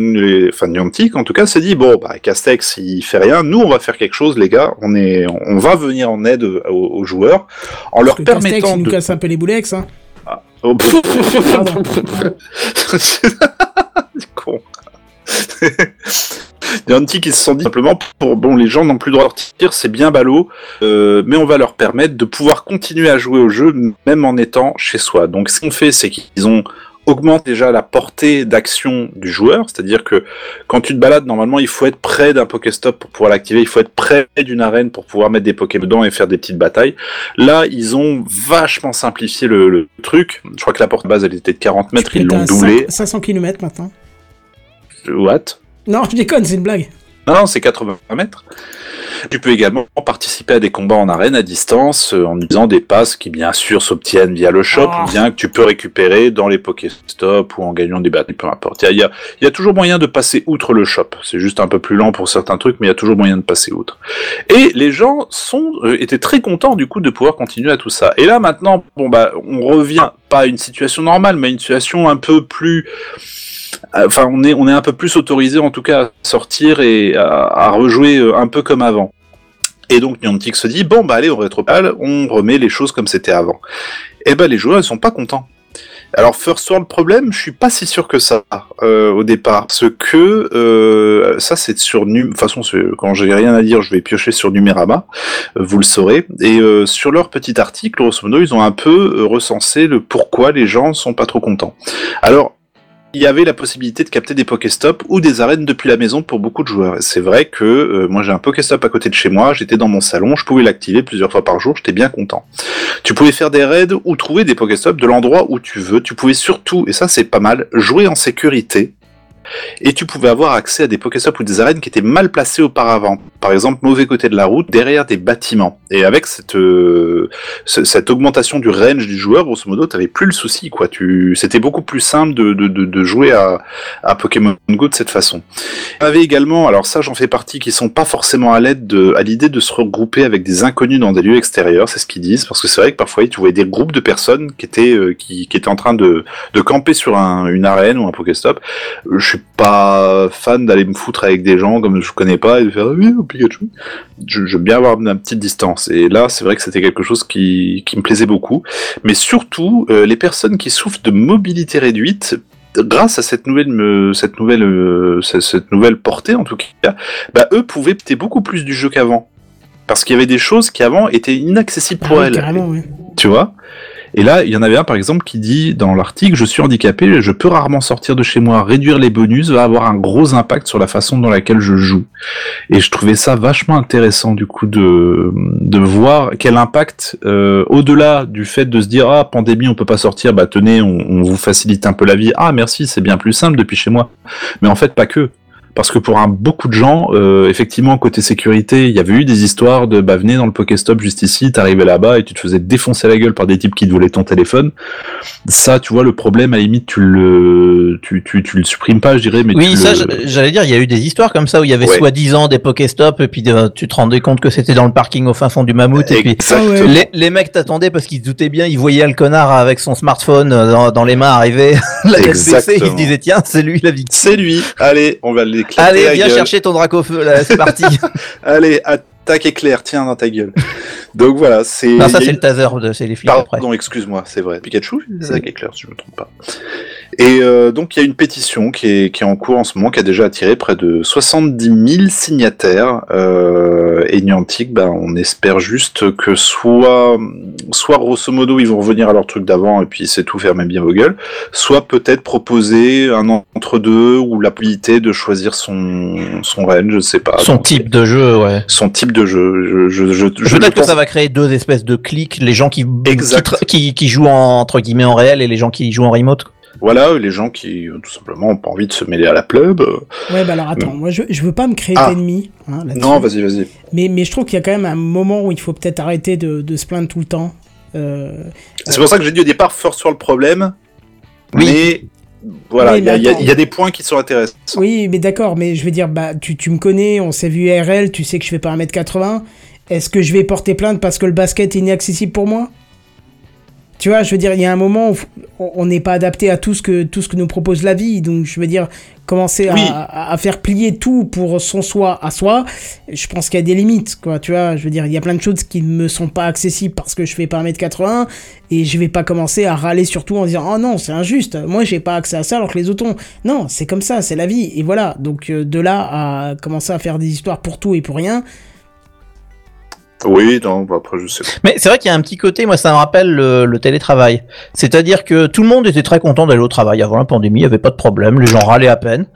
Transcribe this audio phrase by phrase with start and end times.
[0.49, 3.43] enfin Niantic, en tout cas, s'est dit bon, bah Castex, il fait rien.
[3.43, 4.73] Nous, on va faire quelque chose, les gars.
[4.81, 7.47] On est, on va venir en aide aux, aux joueurs
[7.91, 8.91] en leur que Castex, permettant il nous de.
[8.91, 9.73] casse un peu les boulex.
[9.73, 9.85] Hein.
[10.63, 11.01] Oh, pff,
[16.87, 16.99] Con.
[16.99, 19.39] Niantic, ils se sont dit simplement pour bon, les gens n'ont plus le droit de
[19.39, 20.49] sortir, c'est bien ballot,
[20.81, 23.73] euh, mais on va leur permettre de pouvoir continuer à jouer au jeu
[24.05, 25.27] même en étant chez soi.
[25.27, 26.63] Donc, ce qu'on fait, c'est qu'ils ont
[27.07, 30.25] augmenté déjà la portée d'action du joueur, c'est-à-dire que
[30.67, 33.67] quand tu te balades, normalement, il faut être près d'un Pokéstop pour pouvoir l'activer, il
[33.67, 36.57] faut être près d'une arène pour pouvoir mettre des Pokémon dedans et faire des petites
[36.57, 36.95] batailles.
[37.37, 40.41] Là, ils ont vachement simplifié le, le truc.
[40.57, 42.85] Je crois que la porte base, elle était de 40 mètres, ils l'ont doublé.
[42.89, 43.91] 500 km maintenant.
[45.07, 45.59] What?
[45.87, 46.89] Non, je déconne, c'est une blague.
[47.27, 48.45] Non, non, c'est 80 mètres.
[49.29, 52.79] Tu peux également participer à des combats en arène à distance euh, en utilisant des
[52.79, 55.03] passes qui bien sûr s'obtiennent via le shop Oh.
[55.03, 58.47] ou bien que tu peux récupérer dans les Pokéstop ou en gagnant des batailles, peu
[58.47, 58.83] importe.
[58.83, 59.11] Il y a, il y a-
[59.41, 61.09] il y a toujours moyen de passer outre le shop.
[61.23, 63.35] C'est juste un peu plus lent pour certains trucs, mais il y a toujours moyen
[63.35, 63.97] de passer outre.
[64.49, 67.89] Et les gens sont euh, étaient très contents du coup de pouvoir continuer à tout
[67.89, 68.13] ça.
[68.17, 71.59] Et là maintenant, bon bah on revient pas à une situation normale, mais à une
[71.59, 72.87] situation un peu plus
[73.93, 77.15] enfin on est on est un peu plus autorisé en tout cas à sortir et
[77.15, 79.11] à, rejouer euh, un peu comme avant.
[79.89, 83.07] Et donc Niantic se dit bon bah allez au rétropal, on remet les choses comme
[83.07, 83.61] c'était avant.
[84.25, 85.47] Et ben les joueurs ils sont pas contents.
[86.13, 88.45] Alors First World Problem, je suis pas si sûr que ça
[88.81, 92.61] euh, au départ, parce que euh, ça c'est sur de toute façon
[92.97, 95.05] quand j'ai rien à dire, je vais piocher sur Numérama,
[95.55, 96.25] vous le saurez.
[96.39, 100.01] Et euh, sur leur petit article, grosso modo, ils ont un peu euh, recensé le
[100.01, 101.75] pourquoi les gens sont pas trop contents.
[102.21, 102.56] Alors
[103.13, 106.21] il y avait la possibilité de capter des Pokéstop ou des arènes depuis la maison
[106.21, 106.97] pour beaucoup de joueurs.
[106.99, 109.87] C'est vrai que euh, moi j'ai un Pokéstop à côté de chez moi, j'étais dans
[109.87, 112.45] mon salon, je pouvais l'activer plusieurs fois par jour, j'étais bien content.
[113.03, 116.01] Tu pouvais faire des raids ou trouver des Pokéstop de l'endroit où tu veux.
[116.01, 118.93] Tu pouvais surtout, et ça c'est pas mal, jouer en sécurité.
[119.81, 122.61] Et tu pouvais avoir accès à des Pokéstop ou des arènes qui étaient mal placées
[122.61, 123.17] auparavant.
[123.39, 125.79] Par exemple, mauvais côté de la route, derrière des bâtiments.
[125.91, 127.29] Et avec cette, euh,
[127.65, 130.87] ce- cette augmentation du range du joueur, grosso modo, t'avais plus le souci, quoi.
[130.87, 133.61] Tu, c'était beaucoup plus simple de, de, de, jouer à,
[134.03, 135.41] à Pokémon Go de cette façon.
[136.01, 139.13] Y avait également, alors ça j'en fais partie, qui sont pas forcément à l'aide de,
[139.15, 142.21] à l'idée de se regrouper avec des inconnus dans des lieux extérieurs, c'est ce qu'ils
[142.21, 144.91] disent, parce que c'est vrai que parfois tu voyais des groupes de personnes qui étaient,
[144.93, 148.59] euh, qui, étaient en train de, de camper sur un, une arène ou un Pokéstop.
[149.17, 152.69] Je pas fan d'aller me foutre avec des gens comme je connais pas et de
[152.69, 153.69] faire oui, Pikachu.
[154.35, 155.89] Veux bien avoir une petite distance.
[155.89, 158.63] Et là, c'est vrai que c'était quelque chose qui, qui me plaisait beaucoup.
[159.03, 162.39] Mais surtout, euh, les personnes qui souffrent de mobilité réduite,
[162.75, 166.95] grâce à cette nouvelle, cette nouvelle, euh, cette, nouvelle portée en tout cas,
[167.33, 169.29] bah, eux pouvaient péter beaucoup plus du jeu qu'avant.
[169.87, 172.45] Parce qu'il y avait des choses qui avant étaient inaccessibles Ah pour elles.
[172.67, 172.81] oui.
[173.15, 173.53] Tu vois?
[174.13, 176.61] Et là, il y en avait un par exemple qui dit dans l'article Je suis
[176.61, 178.63] handicapé, je peux rarement sortir de chez moi.
[178.63, 182.05] Réduire les bonus va avoir un gros impact sur la façon dans laquelle je joue.
[182.69, 188.25] Et je trouvais ça vachement intéressant du coup de, de voir quel impact, euh, au-delà
[188.25, 191.21] du fait de se dire Ah, pandémie, on peut pas sortir, bah tenez, on, on
[191.23, 192.31] vous facilite un peu la vie.
[192.35, 194.09] Ah, merci, c'est bien plus simple depuis chez moi.
[194.61, 195.29] Mais en fait, pas que.
[195.77, 199.25] Parce que pour un beaucoup de gens, euh, effectivement, côté sécurité, il y avait eu
[199.25, 202.39] des histoires de bah venez dans le Pokéstop juste ici, t'arrivais là-bas et tu te
[202.39, 204.71] faisais défoncer la gueule par des types qui te volaient ton téléphone.
[205.47, 209.01] Ça, tu vois, le problème, à la limite, tu le, tu, tu, tu le supprimes
[209.01, 210.21] pas, je dirais, mais Oui, ça, le...
[210.25, 211.97] j'allais dire, il y a eu des histoires comme ça où il y avait Ouais.
[211.99, 215.27] soi-disant des Pokéstop et puis euh, tu te rendais compte que c'était dans le parking
[215.27, 216.35] au fin fond du mammouth et puis
[216.87, 219.93] les, les mecs t'attendaient parce qu'ils se doutaient bien, ils voyaient le connard avec son
[219.93, 223.91] smartphone euh, dans, dans les mains arriver, la ils se disaient tiens, c'est lui la
[223.91, 224.07] victime.
[224.09, 224.63] C'est lui.
[224.79, 225.45] Allez, on va
[225.77, 227.83] Allez, viens chercher ton dracofeu, là, c'est parti.
[228.43, 230.53] Allez, attaque éclair, tiens dans ta gueule.
[231.15, 231.87] Donc voilà, c'est.
[231.87, 233.57] non, ça c'est le taser, de- c'est les flics après.
[233.57, 234.59] Pardon, excuse-moi, c'est vrai.
[234.59, 236.29] Pikachu, c'est attaque éclair, si je me trompe pas.
[237.19, 239.63] Et euh, donc il y a une pétition qui est, qui est en cours en
[239.63, 241.65] ce moment, qui a déjà attiré près de 70
[241.97, 243.01] 000 signataires.
[243.11, 247.17] Euh, et Niantic, ben, on espère juste que soit,
[247.71, 250.65] soit grosso modo ils vont revenir à leur truc d'avant et puis c'est tout, fermez
[250.65, 251.15] bien vos gueules,
[251.51, 257.19] soit peut-être proposer un entre-deux ou la possibilité de choisir son, son range, je sais
[257.19, 257.37] pas.
[257.39, 258.63] Son Donc, type de jeu, ouais.
[258.67, 259.63] son type de jeu.
[259.89, 262.69] Je, je, je, je- Peut-être que ça va créer deux espèces de clics, les gens
[262.69, 266.05] qui, qui, qui, qui jouent en, entre guillemets en réel et les gens qui jouent
[266.05, 266.45] en remote.
[266.81, 269.45] Voilà, les gens qui euh, tout simplement ont pas envie de se mêler à la
[269.55, 269.73] euh,
[270.31, 272.09] Ouais, bah alors attends, moi je, je veux pas me créer Ah.
[272.13, 272.51] d'ennemis.
[272.67, 272.99] hein, là-dessus.
[272.99, 273.67] Non, vas-y, vas-y.
[273.93, 275.99] Mais, mais je trouve qu'il y a quand même un moment où il faut peut-être
[275.99, 277.53] arrêter de, de se plaindre tout le temps.
[277.95, 278.43] Euh,
[278.85, 280.73] C'est pour ça que j'ai dit au départ force sur le problème.
[281.53, 281.65] Oui.
[281.65, 282.01] Mais
[282.69, 284.55] voilà, y, y il y a des points qui sont intéressants.
[284.75, 287.69] Oui, mais d'accord, mais je veux dire, bah, tu, tu me connais, on s'est vu
[287.71, 289.41] RL, tu sais que je fais pas 1m80.
[289.89, 292.69] Est-ce que je vais porter plainte parce que le basket est inaccessible pour moi?
[293.99, 295.15] Tu vois, je veux dire, il y a un moment où
[295.59, 298.21] on- n'est pas adapté à tout ce, que, tout ce que nous propose la vie.
[298.21, 298.87] Donc, je veux dire,
[299.25, 299.81] commencer à- Oui.
[299.91, 302.63] à, à faire plier tout pour son soi à soi,
[303.11, 304.37] je pense qu'il y a des limites, quoi.
[304.37, 306.27] Tu vois, je veux dire, il y a plein de choses qui ne me sont
[306.27, 308.27] pas accessibles parce que je fais pas 1m80
[308.69, 311.83] et je vais pas commencer à râler surtout en disant oh non, c'est injuste, moi
[311.83, 313.15] j'ai pas accès à ça alors que les autres ont.
[313.45, 314.71] Non, c'est comme ça, c'est la vie.
[314.75, 318.01] Et voilà, donc euh, de là à commencer à faire des histoires pour tout et
[318.01, 318.43] pour rien,
[320.25, 321.49] Oui, non, bah, après, je sais pas.
[321.63, 323.79] Mais c'est vrai qu'il y a un petit côté, moi ça me rappelle le, le
[323.79, 324.43] télétravail.
[324.73, 327.63] C'est-à-dire que tout le monde était très content d'aller au travail avant la pandémie, il
[327.63, 329.27] n'y avait pas de problème, les gens râlaient à peine.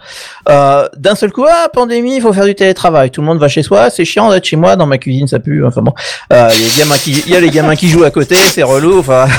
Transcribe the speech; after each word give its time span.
Euh, 0.50 0.88
D'un 0.98 1.14
seul 1.16 1.32
coup, 1.32 1.46
ah, 1.48 1.68
pandémie, 1.72 2.16
il 2.16 2.22
faut 2.22 2.34
faire 2.34 2.46
du 2.46 2.56
télétravail, 2.56 3.12
tout 3.12 3.22
le 3.22 3.28
monde 3.28 3.38
va 3.40 3.48
chez 3.48 3.62
soi, 3.64 3.90
c'est 3.92 4.06
chiant 4.06 4.32
d'être 4.32 4.46
chez 4.46 4.56
moi, 4.56 4.76
dans 4.76 4.88
ma 4.88 4.98
cuisine 4.98 5.28
ça 5.28 5.40
pue, 5.40 5.64
enfin 5.66 5.82
bon. 5.82 5.94
Euh, 6.34 6.50
Il 6.56 6.62
y, 6.62 6.64
a 6.64 6.66
les 6.66 6.80
gamins 6.80 6.98
qui- 6.98 7.24
il 7.28 7.32
y 7.32 7.36
a 7.36 7.40
les 7.40 7.50
gamins 7.52 7.76
qui 7.76 7.88
jouent 7.88 8.04
à 8.04 8.12
côté, 8.12 8.36
c'est 8.36 8.64
relou, 8.64 9.00
enfin... 9.00 9.28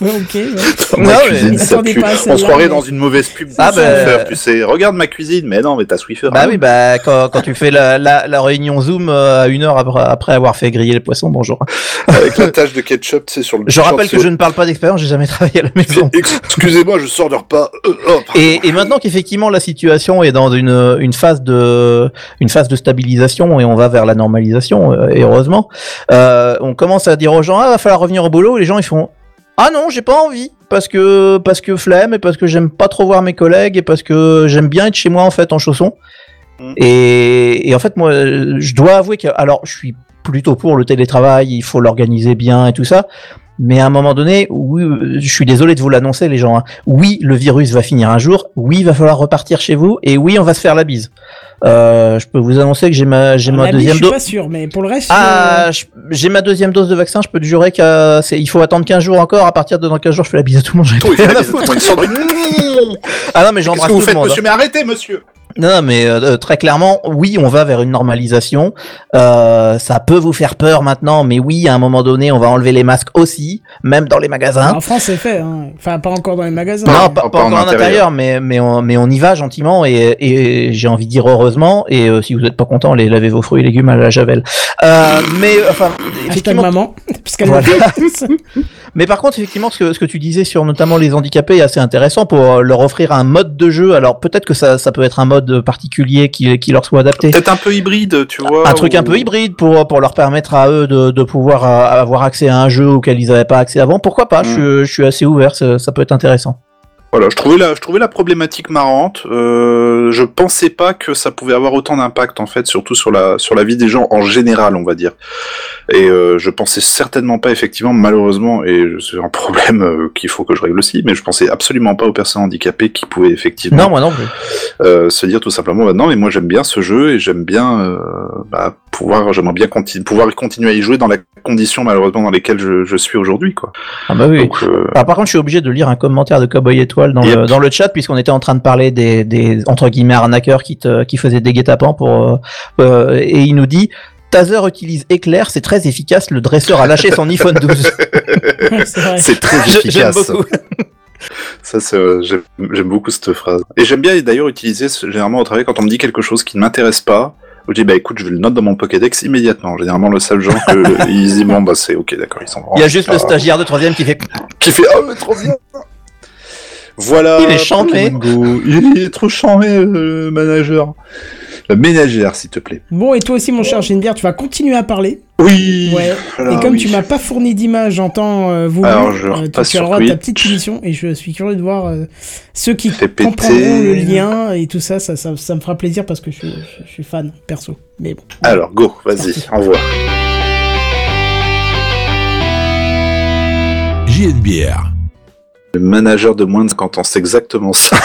Ouais, 0.00 0.08
ok. 0.16 0.34
ouais. 0.34 0.44
Dans 0.92 0.98
ma 0.98 1.04
Non, 1.04 1.18
mais- 1.24 1.28
cuisine, 1.28 1.58
Je 1.58 1.64
ça 1.64 1.82
pue. 1.82 2.02
On 2.28 2.36
se 2.36 2.42
croirait 2.42 2.64
mais- 2.64 2.68
dans 2.68 2.80
une 2.80 2.96
mauvaise 2.96 3.28
pub 3.28 3.48
Ah, 3.58 3.70
bah, 3.74 3.82
Swiffer, 4.04 4.24
tu 4.28 4.36
sais. 4.36 4.62
Regarde 4.62 4.94
ma 4.96 5.06
cuisine, 5.06 5.46
mais 5.46 5.60
non, 5.60 5.76
mais 5.76 5.84
t'as 5.84 5.96
Swiffer. 5.96 6.28
Bah 6.32 6.42
hein. 6.42 6.46
oui, 6.48 6.56
bah 6.58 6.98
quand, 6.98 7.28
quand 7.30 7.40
tu 7.42 7.54
fais 7.54 7.70
la, 7.70 7.98
la, 7.98 8.26
la 8.26 8.40
réunion 8.42 8.80
Zoom 8.80 9.08
euh, 9.08 9.42
à 9.42 9.48
une 9.48 9.62
heure 9.62 9.78
après, 9.78 10.02
après 10.02 10.32
fait 10.56 10.70
griller 10.70 10.94
les 10.94 11.00
poissons, 11.00 11.30
bonjour. 11.30 11.58
Avec 12.06 12.36
la 12.38 12.50
tache 12.52 12.72
de 12.72 12.80
ketchup, 12.80 13.30
sais, 13.30 13.42
sur 13.42 13.58
le 13.58 13.64
Je 13.66 13.80
rappelle 13.80 14.08
que 14.08 14.18
je 14.18 14.28
ne 14.28 14.36
parle 14.36 14.52
pas 14.52 14.66
d'expérience, 14.66 15.00
j'ai 15.00 15.06
jamais 15.06 15.26
travaillé 15.26 15.60
à 15.60 15.64
la 15.64 15.70
maison. 15.74 16.10
Excusez-moi, 16.12 16.98
je 16.98 17.06
sors 17.06 17.28
de 17.28 17.36
repas. 17.36 17.70
Euh, 17.86 17.94
hop. 18.06 18.22
Et, 18.34 18.60
et 18.66 18.72
maintenant 18.72 18.98
qu'effectivement 18.98 19.50
la 19.50 19.60
situation 19.60 20.22
est 20.22 20.32
dans 20.32 20.52
une, 20.52 20.96
une 21.00 21.12
phase 21.12 21.42
de 21.42 22.10
une 22.40 22.48
phase 22.48 22.68
de 22.68 22.76
stabilisation 22.76 23.60
et 23.60 23.64
on 23.64 23.74
va 23.74 23.88
vers 23.88 24.06
la 24.06 24.14
normalisation 24.14 24.92
euh, 24.92 25.08
et 25.08 25.22
heureusement, 25.22 25.68
euh, 26.12 26.56
on 26.60 26.74
commence 26.74 27.08
à 27.08 27.16
dire 27.16 27.32
aux 27.32 27.42
gens 27.42 27.58
ah 27.58 27.70
va 27.70 27.78
falloir 27.78 28.00
revenir 28.00 28.24
au 28.24 28.30
boulot 28.30 28.56
et 28.56 28.60
les 28.60 28.66
gens 28.66 28.78
ils 28.78 28.84
font 28.84 29.10
ah 29.56 29.70
non 29.72 29.90
j'ai 29.90 30.02
pas 30.02 30.14
envie 30.14 30.50
parce 30.68 30.88
que 30.88 31.38
parce 31.38 31.60
que 31.60 31.76
flemme 31.76 32.14
et 32.14 32.18
parce 32.18 32.36
que 32.36 32.46
j'aime 32.46 32.70
pas 32.70 32.88
trop 32.88 33.06
voir 33.06 33.22
mes 33.22 33.34
collègues 33.34 33.76
et 33.76 33.82
parce 33.82 34.02
que 34.02 34.46
j'aime 34.48 34.68
bien 34.68 34.86
être 34.86 34.94
chez 34.94 35.08
moi 35.08 35.22
en 35.22 35.30
fait 35.30 35.52
en 35.52 35.58
chaussons 35.58 35.94
Mm. 36.60 36.72
et, 36.76 37.68
et 37.70 37.74
en 37.74 37.78
fait 37.78 37.96
moi 37.96 38.10
euh, 38.12 38.56
je 38.58 38.74
dois 38.74 38.96
avouer 38.96 39.16
que 39.16 39.28
alors 39.34 39.60
je 39.64 39.72
suis 39.76 39.94
plutôt 40.22 40.54
pour 40.56 40.76
le 40.76 40.84
télétravail 40.84 41.48
il 41.54 41.62
faut 41.62 41.80
l'organiser 41.80 42.34
bien 42.34 42.66
et 42.66 42.72
tout 42.74 42.84
ça 42.84 43.06
mais 43.62 43.78
à 43.78 43.84
un 43.84 43.90
moment 43.90 44.14
donné, 44.14 44.46
oui, 44.48 44.82
euh, 44.82 45.16
je 45.20 45.28
suis 45.30 45.44
désolé 45.44 45.74
de 45.74 45.82
vous 45.82 45.90
l'annoncer, 45.90 46.30
les 46.30 46.38
gens. 46.38 46.56
hein. 46.56 46.64
Oui, 46.86 47.18
le 47.20 47.36
virus 47.36 47.72
va 47.72 47.82
finir 47.82 48.08
un 48.08 48.16
jour. 48.16 48.46
Oui, 48.56 48.78
il 48.78 48.86
va 48.86 48.94
falloir 48.94 49.18
repartir 49.18 49.60
chez 49.60 49.74
vous. 49.74 49.98
Et 50.02 50.16
oui, 50.16 50.38
on 50.38 50.44
va 50.44 50.54
se 50.54 50.60
faire 50.62 50.74
la 50.74 50.84
bise. 50.84 51.10
Euh, 51.62 52.18
je 52.18 52.26
peux 52.26 52.38
vous 52.38 52.58
annoncer 52.58 52.88
que 52.88 52.96
j'ai 52.96 53.04
ma, 53.04 53.36
j'ai 53.36 53.52
ma 53.52 53.70
deuxième 53.70 53.90
je 53.90 53.96
suis 53.96 54.02
dose. 54.02 54.10
pas 54.12 54.18
sûr, 54.18 54.48
mais 54.48 54.66
pour 54.66 54.80
le 54.80 54.88
reste. 54.88 55.10
Ah, 55.12 55.70
je- 55.72 55.84
j'ai 56.10 56.30
ma 56.30 56.40
deuxième 56.40 56.72
dose 56.72 56.88
de 56.88 56.94
vaccin. 56.94 57.20
Je 57.22 57.28
peux 57.28 57.38
te 57.38 57.44
jurer 57.44 57.70
qu'il 57.70 58.48
faut 58.48 58.62
attendre 58.62 58.86
15 58.86 59.04
jours 59.04 59.20
encore. 59.20 59.44
À 59.46 59.52
partir 59.52 59.78
de 59.78 59.86
dans 59.88 59.98
15 59.98 60.14
jours, 60.14 60.24
je 60.24 60.30
fais 60.30 60.38
la 60.38 60.42
bise 60.42 60.56
à 60.56 60.62
tout 60.62 60.78
le 60.78 60.82
monde. 60.82 60.98
Toi, 60.98 61.10
il 61.12 61.16
fait 61.18 61.24
à 61.28 61.34
la 61.34 61.40
bise, 61.42 61.82
Sandrine. 61.82 62.10
Ah 63.34 63.44
non, 63.44 63.50
mais 63.52 63.60
Qu'est-ce 63.60 63.66
j'embrasse 63.66 63.82
que 63.82 63.86
tout 63.88 63.92
vous 63.94 64.00
le 64.00 64.06
faites, 64.06 64.14
monde. 64.14 64.24
hein. 64.24 64.28
monsieur 64.28 64.42
Mais 64.42 64.48
arrêtez, 64.48 64.84
monsieur 64.84 65.22
Non, 65.56 65.82
mais 65.82 66.06
euh, 66.06 66.36
très 66.36 66.56
clairement, 66.56 67.00
oui, 67.04 67.36
on 67.40 67.48
va 67.48 67.64
vers 67.64 67.82
une 67.82 67.90
normalisation. 67.90 68.72
Euh, 69.14 69.78
ça 69.78 70.00
peut 70.00 70.16
vous 70.16 70.32
faire 70.32 70.54
peur 70.54 70.82
maintenant, 70.82 71.24
mais 71.24 71.38
oui, 71.38 71.66
à 71.68 71.74
un 71.74 71.78
moment 71.78 72.02
donné, 72.02 72.30
on 72.32 72.38
va 72.38 72.48
enlever 72.48 72.72
les 72.72 72.84
masques 72.84 73.08
aussi, 73.18 73.62
même 73.82 74.06
dans 74.08 74.18
les 74.18 74.28
magasins. 74.28 74.72
En 74.74 74.80
France, 74.80 75.04
c'est 75.04 75.16
fait. 75.16 75.38
Hein. 75.38 75.70
Enfin, 75.76 75.98
pas 75.98 76.10
encore 76.10 76.36
dans 76.36 76.44
les 76.44 76.50
magasins. 76.50 76.86
Non, 76.86 77.08
pas- 77.10 77.22
pas, 77.22 77.22
pas 77.22 77.30
pas 77.30 77.38
en 77.44 77.46
encore 77.48 77.58
en 77.58 77.68
intérieur. 77.68 78.10
mais, 78.10 78.40
mais, 78.40 78.60
on, 78.60 78.82
mais 78.82 78.96
on 78.96 79.08
y 79.08 79.18
va 79.18 79.34
gentiment 79.34 79.84
et, 79.84 80.16
et 80.20 80.72
j'ai 80.72 80.88
envie 80.88 81.06
de 81.06 81.10
dire 81.10 81.28
heureusement. 81.28 81.84
Et 81.88 82.08
euh, 82.08 82.22
si 82.22 82.34
vous 82.34 82.40
n'êtes 82.40 82.56
pas 82.56 82.64
content, 82.64 82.92
allez 82.92 83.08
laver 83.08 83.28
vos 83.28 83.42
fruits 83.42 83.62
et 83.62 83.64
légumes 83.64 83.88
à 83.88 83.96
la 83.96 84.10
javel. 84.10 84.44
Euh, 84.84 85.20
mais 85.40 85.54
enfin, 85.68 85.90
effectivement, 86.28 86.62
maman. 86.62 86.94
Parce 87.24 87.36
qu'elle 87.36 87.48
Voilà. 87.48 87.66
mais 88.94 89.06
par 89.06 89.18
contre, 89.18 89.38
effectivement, 89.38 89.70
ce 89.70 89.78
que, 89.78 89.92
ce 89.92 89.98
que 89.98 90.04
tu 90.04 90.18
disais 90.18 90.44
sur 90.44 90.64
notamment 90.64 90.96
les 90.96 91.12
handicapés 91.14 91.56
est 91.58 91.62
assez 91.62 91.80
intéressant 91.80 92.26
pour 92.26 92.40
euh, 92.40 92.62
leur 92.62 92.80
offrir 92.80 93.12
un 93.12 93.24
mode 93.24 93.56
de 93.56 93.70
jeu. 93.70 93.94
Alors 93.94 94.20
peut-être 94.20 94.44
que 94.44 94.54
ça, 94.54 94.78
ça 94.78 94.92
peut 94.92 95.02
être 95.02 95.18
un 95.20 95.24
mode 95.24 95.39
particulier 95.60 96.30
qui, 96.30 96.58
qui 96.58 96.72
leur 96.72 96.84
soit 96.84 97.00
adapté. 97.00 97.30
Peut-être 97.30 97.52
un 97.52 97.56
peu 97.56 97.74
hybride, 97.74 98.26
tu 98.28 98.42
vois. 98.42 98.68
Un 98.68 98.72
truc 98.74 98.94
un 98.94 99.02
peu 99.02 99.18
hybride 99.18 99.56
pour, 99.56 99.86
pour 99.88 100.00
leur 100.00 100.14
permettre 100.14 100.54
à 100.54 100.68
eux 100.70 100.86
de, 100.86 101.10
de 101.10 101.22
pouvoir 101.22 101.64
euh, 101.64 102.00
avoir 102.00 102.22
accès 102.22 102.48
à 102.48 102.60
un 102.60 102.68
jeu 102.68 102.86
auquel 102.88 103.20
ils 103.20 103.28
n'avaient 103.28 103.44
pas 103.44 103.58
accès 103.58 103.80
avant. 103.80 103.98
Pourquoi 103.98 104.28
pas 104.28 104.42
je, 104.42 104.48
suis- 104.50 104.84
je 104.86 104.92
suis 104.92 105.06
assez 105.06 105.26
ouvert, 105.26 105.54
ça, 105.54 105.78
ça 105.78 105.92
peut 105.92 106.02
être 106.02 106.12
intéressant. 106.12 106.60
Voilà, 107.12 107.28
je 107.28 107.34
trouvais 107.34 107.58
la, 107.58 107.74
je 107.74 107.80
trouvais 107.80 107.98
la 107.98 108.06
problématique 108.06 108.70
marrante. 108.70 109.22
Euh, 109.26 110.12
je 110.12 110.22
pensais 110.22 110.70
pas 110.70 110.94
que 110.94 111.12
ça 111.12 111.32
pouvait 111.32 111.54
avoir 111.54 111.72
autant 111.72 111.96
d'impact 111.96 112.38
en 112.38 112.46
fait, 112.46 112.68
surtout 112.68 112.94
sur 112.94 113.10
la 113.10 113.36
sur 113.38 113.56
la 113.56 113.64
vie 113.64 113.76
des 113.76 113.88
gens 113.88 114.06
en 114.10 114.22
général, 114.22 114.76
on 114.76 114.84
va 114.84 114.94
dire. 114.94 115.12
Et 115.92 116.08
euh, 116.08 116.38
je 116.38 116.50
pensais 116.50 116.80
certainement 116.80 117.40
pas 117.40 117.50
effectivement, 117.50 117.92
malheureusement, 117.92 118.62
et 118.62 118.86
c'est 119.00 119.18
un 119.18 119.28
problème 119.28 119.82
euh, 119.82 120.08
qu'il 120.14 120.28
faut 120.28 120.44
que 120.44 120.54
je 120.54 120.62
règle 120.62 120.78
aussi, 120.78 121.02
mais 121.04 121.16
je 121.16 121.22
pensais 121.24 121.48
absolument 121.48 121.96
pas 121.96 122.06
aux 122.06 122.12
personnes 122.12 122.42
handicapées 122.42 122.90
qui 122.90 123.06
pouvaient 123.06 123.30
effectivement 123.32 123.82
Non, 123.84 123.90
moi 123.90 124.00
non 124.00 124.12
plus. 124.12 124.24
euh, 124.82 125.10
se 125.10 125.26
dire 125.26 125.40
tout 125.40 125.50
simplement, 125.50 125.86
bah 125.86 125.92
non, 125.92 126.06
mais 126.06 126.16
moi 126.16 126.30
j'aime 126.30 126.46
bien 126.46 126.62
ce 126.62 126.80
jeu 126.80 127.10
et 127.10 127.18
j'aime 127.18 127.42
bien 127.44 127.80
euh, 127.80 127.98
bah, 128.50 128.76
pouvoir, 128.90 129.32
j'aimerais 129.32 129.52
bien 129.54 129.66
continu- 129.66 130.02
pouvoir 130.04 130.34
continuer 130.34 130.70
à 130.70 130.72
y 130.72 130.82
jouer 130.82 130.98
dans 130.98 131.06
la 131.06 131.16
condition 131.42 131.84
malheureusement 131.84 132.22
dans 132.22 132.30
lesquelles 132.30 132.58
je, 132.58 132.84
je 132.84 132.96
suis 132.96 133.16
aujourd'hui, 133.16 133.54
quoi. 133.54 133.72
Ah 134.08 134.14
bah 134.14 134.26
oui. 134.28 134.38
Donc, 134.38 134.62
euh, 134.62 134.84
Alors, 134.94 135.06
par 135.06 135.16
contre, 135.16 135.26
je 135.26 135.30
suis 135.30 135.38
obligé 135.38 135.60
de 135.60 135.70
lire 135.70 135.88
un 135.88 135.96
commentaire 135.96 136.40
de 136.40 136.46
Cowboy 136.46 136.80
Étoile 136.80 137.12
dans, 137.12 137.22
Yep. 137.22 137.36
le, 137.38 137.46
dans 137.46 137.58
le 137.58 137.70
chat, 137.70 137.88
puisqu'on 137.88 138.16
était 138.16 138.30
en 138.30 138.40
train 138.40 138.54
de 138.54 138.60
parler 138.60 138.90
des, 138.90 139.24
des 139.24 139.62
entre 139.66 139.88
guillemets 139.88 140.14
arnaqueurs 140.14 140.62
qui, 140.62 140.76
te, 140.76 141.04
qui 141.04 141.16
faisaient 141.16 141.40
des 141.40 141.52
guet-apens 141.52 141.94
pour, 141.94 142.08
euh, 142.10 142.36
euh, 142.80 143.18
et 143.20 143.40
il 143.42 143.54
nous 143.54 143.66
dit 143.66 143.90
Taser 144.30 144.60
utilise 144.66 145.06
éclair, 145.10 145.50
c'est 145.50 145.60
très 145.60 145.88
efficace, 145.88 146.30
le 146.30 146.40
dresseur 146.40 146.80
a 146.80 146.86
lâché 146.86 147.10
son 147.10 147.28
iPhone 147.28 147.54
12. 147.60 147.90
Ouais, 148.70 148.84
c'est 149.18 149.40
très 149.40 149.56
efficace. 149.68 150.30
beaucoup. 150.30 150.44
Ça, 151.62 151.80
c'est, 151.80 151.96
euh, 151.96 152.22
j'aime 152.22 152.88
beaucoup 152.88 153.10
cette 153.10 153.32
phrase. 153.34 153.62
Et 153.76 153.84
j'aime 153.84 154.00
bien 154.00 154.18
d'ailleurs 154.22 154.48
utiliser 154.48 154.86
généralement 155.10 155.38
au 155.38 155.44
travail 155.44 155.64
quand 155.64 155.78
on 155.78 155.82
me 155.82 155.88
dit 155.88 155.98
quelque 155.98 156.22
chose 156.22 156.42
qui 156.44 156.56
ne 156.56 156.62
m'intéresse 156.62 157.00
pas. 157.00 157.34
Je 157.70 157.74
dis 157.74 157.84
bah 157.84 157.94
écoute, 157.94 158.18
je 158.18 158.24
vais 158.24 158.30
le 158.30 158.38
note 158.38 158.54
dans 158.54 158.62
mon 158.62 158.74
Pokédex 158.74 159.22
immédiatement. 159.22 159.78
Généralement, 159.78 160.08
le 160.08 160.18
seul 160.18 160.40
genre 160.40 160.58
que 160.66 161.08
ils 161.08 161.22
disent 161.22 161.44
bon 161.44 161.62
bah 161.62 161.74
c'est 161.76 161.94
ok 161.94 162.16
d'accord, 162.18 162.42
ils 162.42 162.48
sont. 162.48 162.64
Il 162.76 162.80
y 162.80 162.84
a 162.84 162.88
juste 162.88 163.10
le 163.10 163.18
stagiaire 163.18 163.58
de 163.58 163.64
troisième 163.64 163.94
qui 163.94 164.04
fait 164.04 164.18
qui 164.58 164.72
fait 164.72 164.82
oh 164.96 165.04
mais 165.06 165.14
trop 165.14 165.34
bien. 165.34 165.54
Voilà. 166.96 167.38
Il 167.40 167.50
est 167.50 168.10
Go. 168.10 168.60
Il 168.66 168.98
est 168.98 169.10
trop 169.10 169.28
chambé 169.28 169.68
le 169.68 170.30
manager. 170.30 170.94
Le 171.70 171.76
ménagère 171.76 172.34
s'il 172.34 172.50
te 172.50 172.58
plaît. 172.58 172.82
Bon, 172.90 173.14
et 173.14 173.20
toi 173.20 173.36
aussi, 173.36 173.52
mon 173.52 173.62
cher 173.62 173.80
Geneviève, 173.80 174.14
tu 174.14 174.22
vas 174.22 174.32
continuer 174.32 174.74
à 174.74 174.82
parler. 174.82 175.20
Oui. 175.38 175.92
Ouais. 175.94 176.12
Alors, 176.36 176.58
et 176.58 176.60
comme 176.60 176.72
oui. 176.72 176.80
tu 176.80 176.88
m'as 176.88 177.04
pas 177.04 177.16
fourni 177.16 177.54
d'image 177.54 178.00
en 178.00 178.10
temps 178.10 178.50
euh, 178.50 178.66
voulu, 178.66 178.88
Alors, 178.88 179.12
je 179.12 179.28
euh, 179.28 179.32
repasse 179.34 179.44
tu, 179.44 179.50
tu 179.52 179.58
as 179.58 179.60
le 179.60 179.64
sur 179.66 179.82
droit 179.84 180.02
à 180.02 180.06
ta 180.08 180.16
petite 180.16 180.36
punition. 180.40 180.80
Et 180.82 180.92
je 180.92 181.14
suis 181.14 181.32
curieux 181.32 181.54
de 181.54 181.62
voir 181.62 181.86
euh, 181.86 182.06
ceux 182.54 182.74
qui 182.74 182.90
péter. 182.90 183.22
comprendront 183.22 183.82
le 183.84 183.94
lien 183.94 184.52
et 184.52 184.66
tout 184.66 184.80
ça, 184.80 184.98
ça, 184.98 185.14
ça. 185.14 185.36
ça 185.36 185.54
me 185.54 185.60
fera 185.60 185.78
plaisir 185.78 186.04
parce 186.04 186.20
que 186.20 186.32
je, 186.32 186.38
suis- 186.38 186.48
je- 186.50 186.84
je 186.84 186.90
suis 186.90 187.04
fan, 187.04 187.30
perso. 187.46 187.76
Mais 188.00 188.14
bon. 188.14 188.22
Alors 188.42 188.72
go, 188.72 188.92
vas-y, 189.04 189.32
envoie. 189.52 189.76
JNBR. 194.08 194.90
Le 195.74 195.80
manager 195.80 196.34
de 196.34 196.44
moins 196.44 196.64
de 196.64 196.70
50 196.70 196.98
ans, 196.98 197.04
c'est 197.04 197.20
exactement 197.20 197.72
ça. 197.72 197.96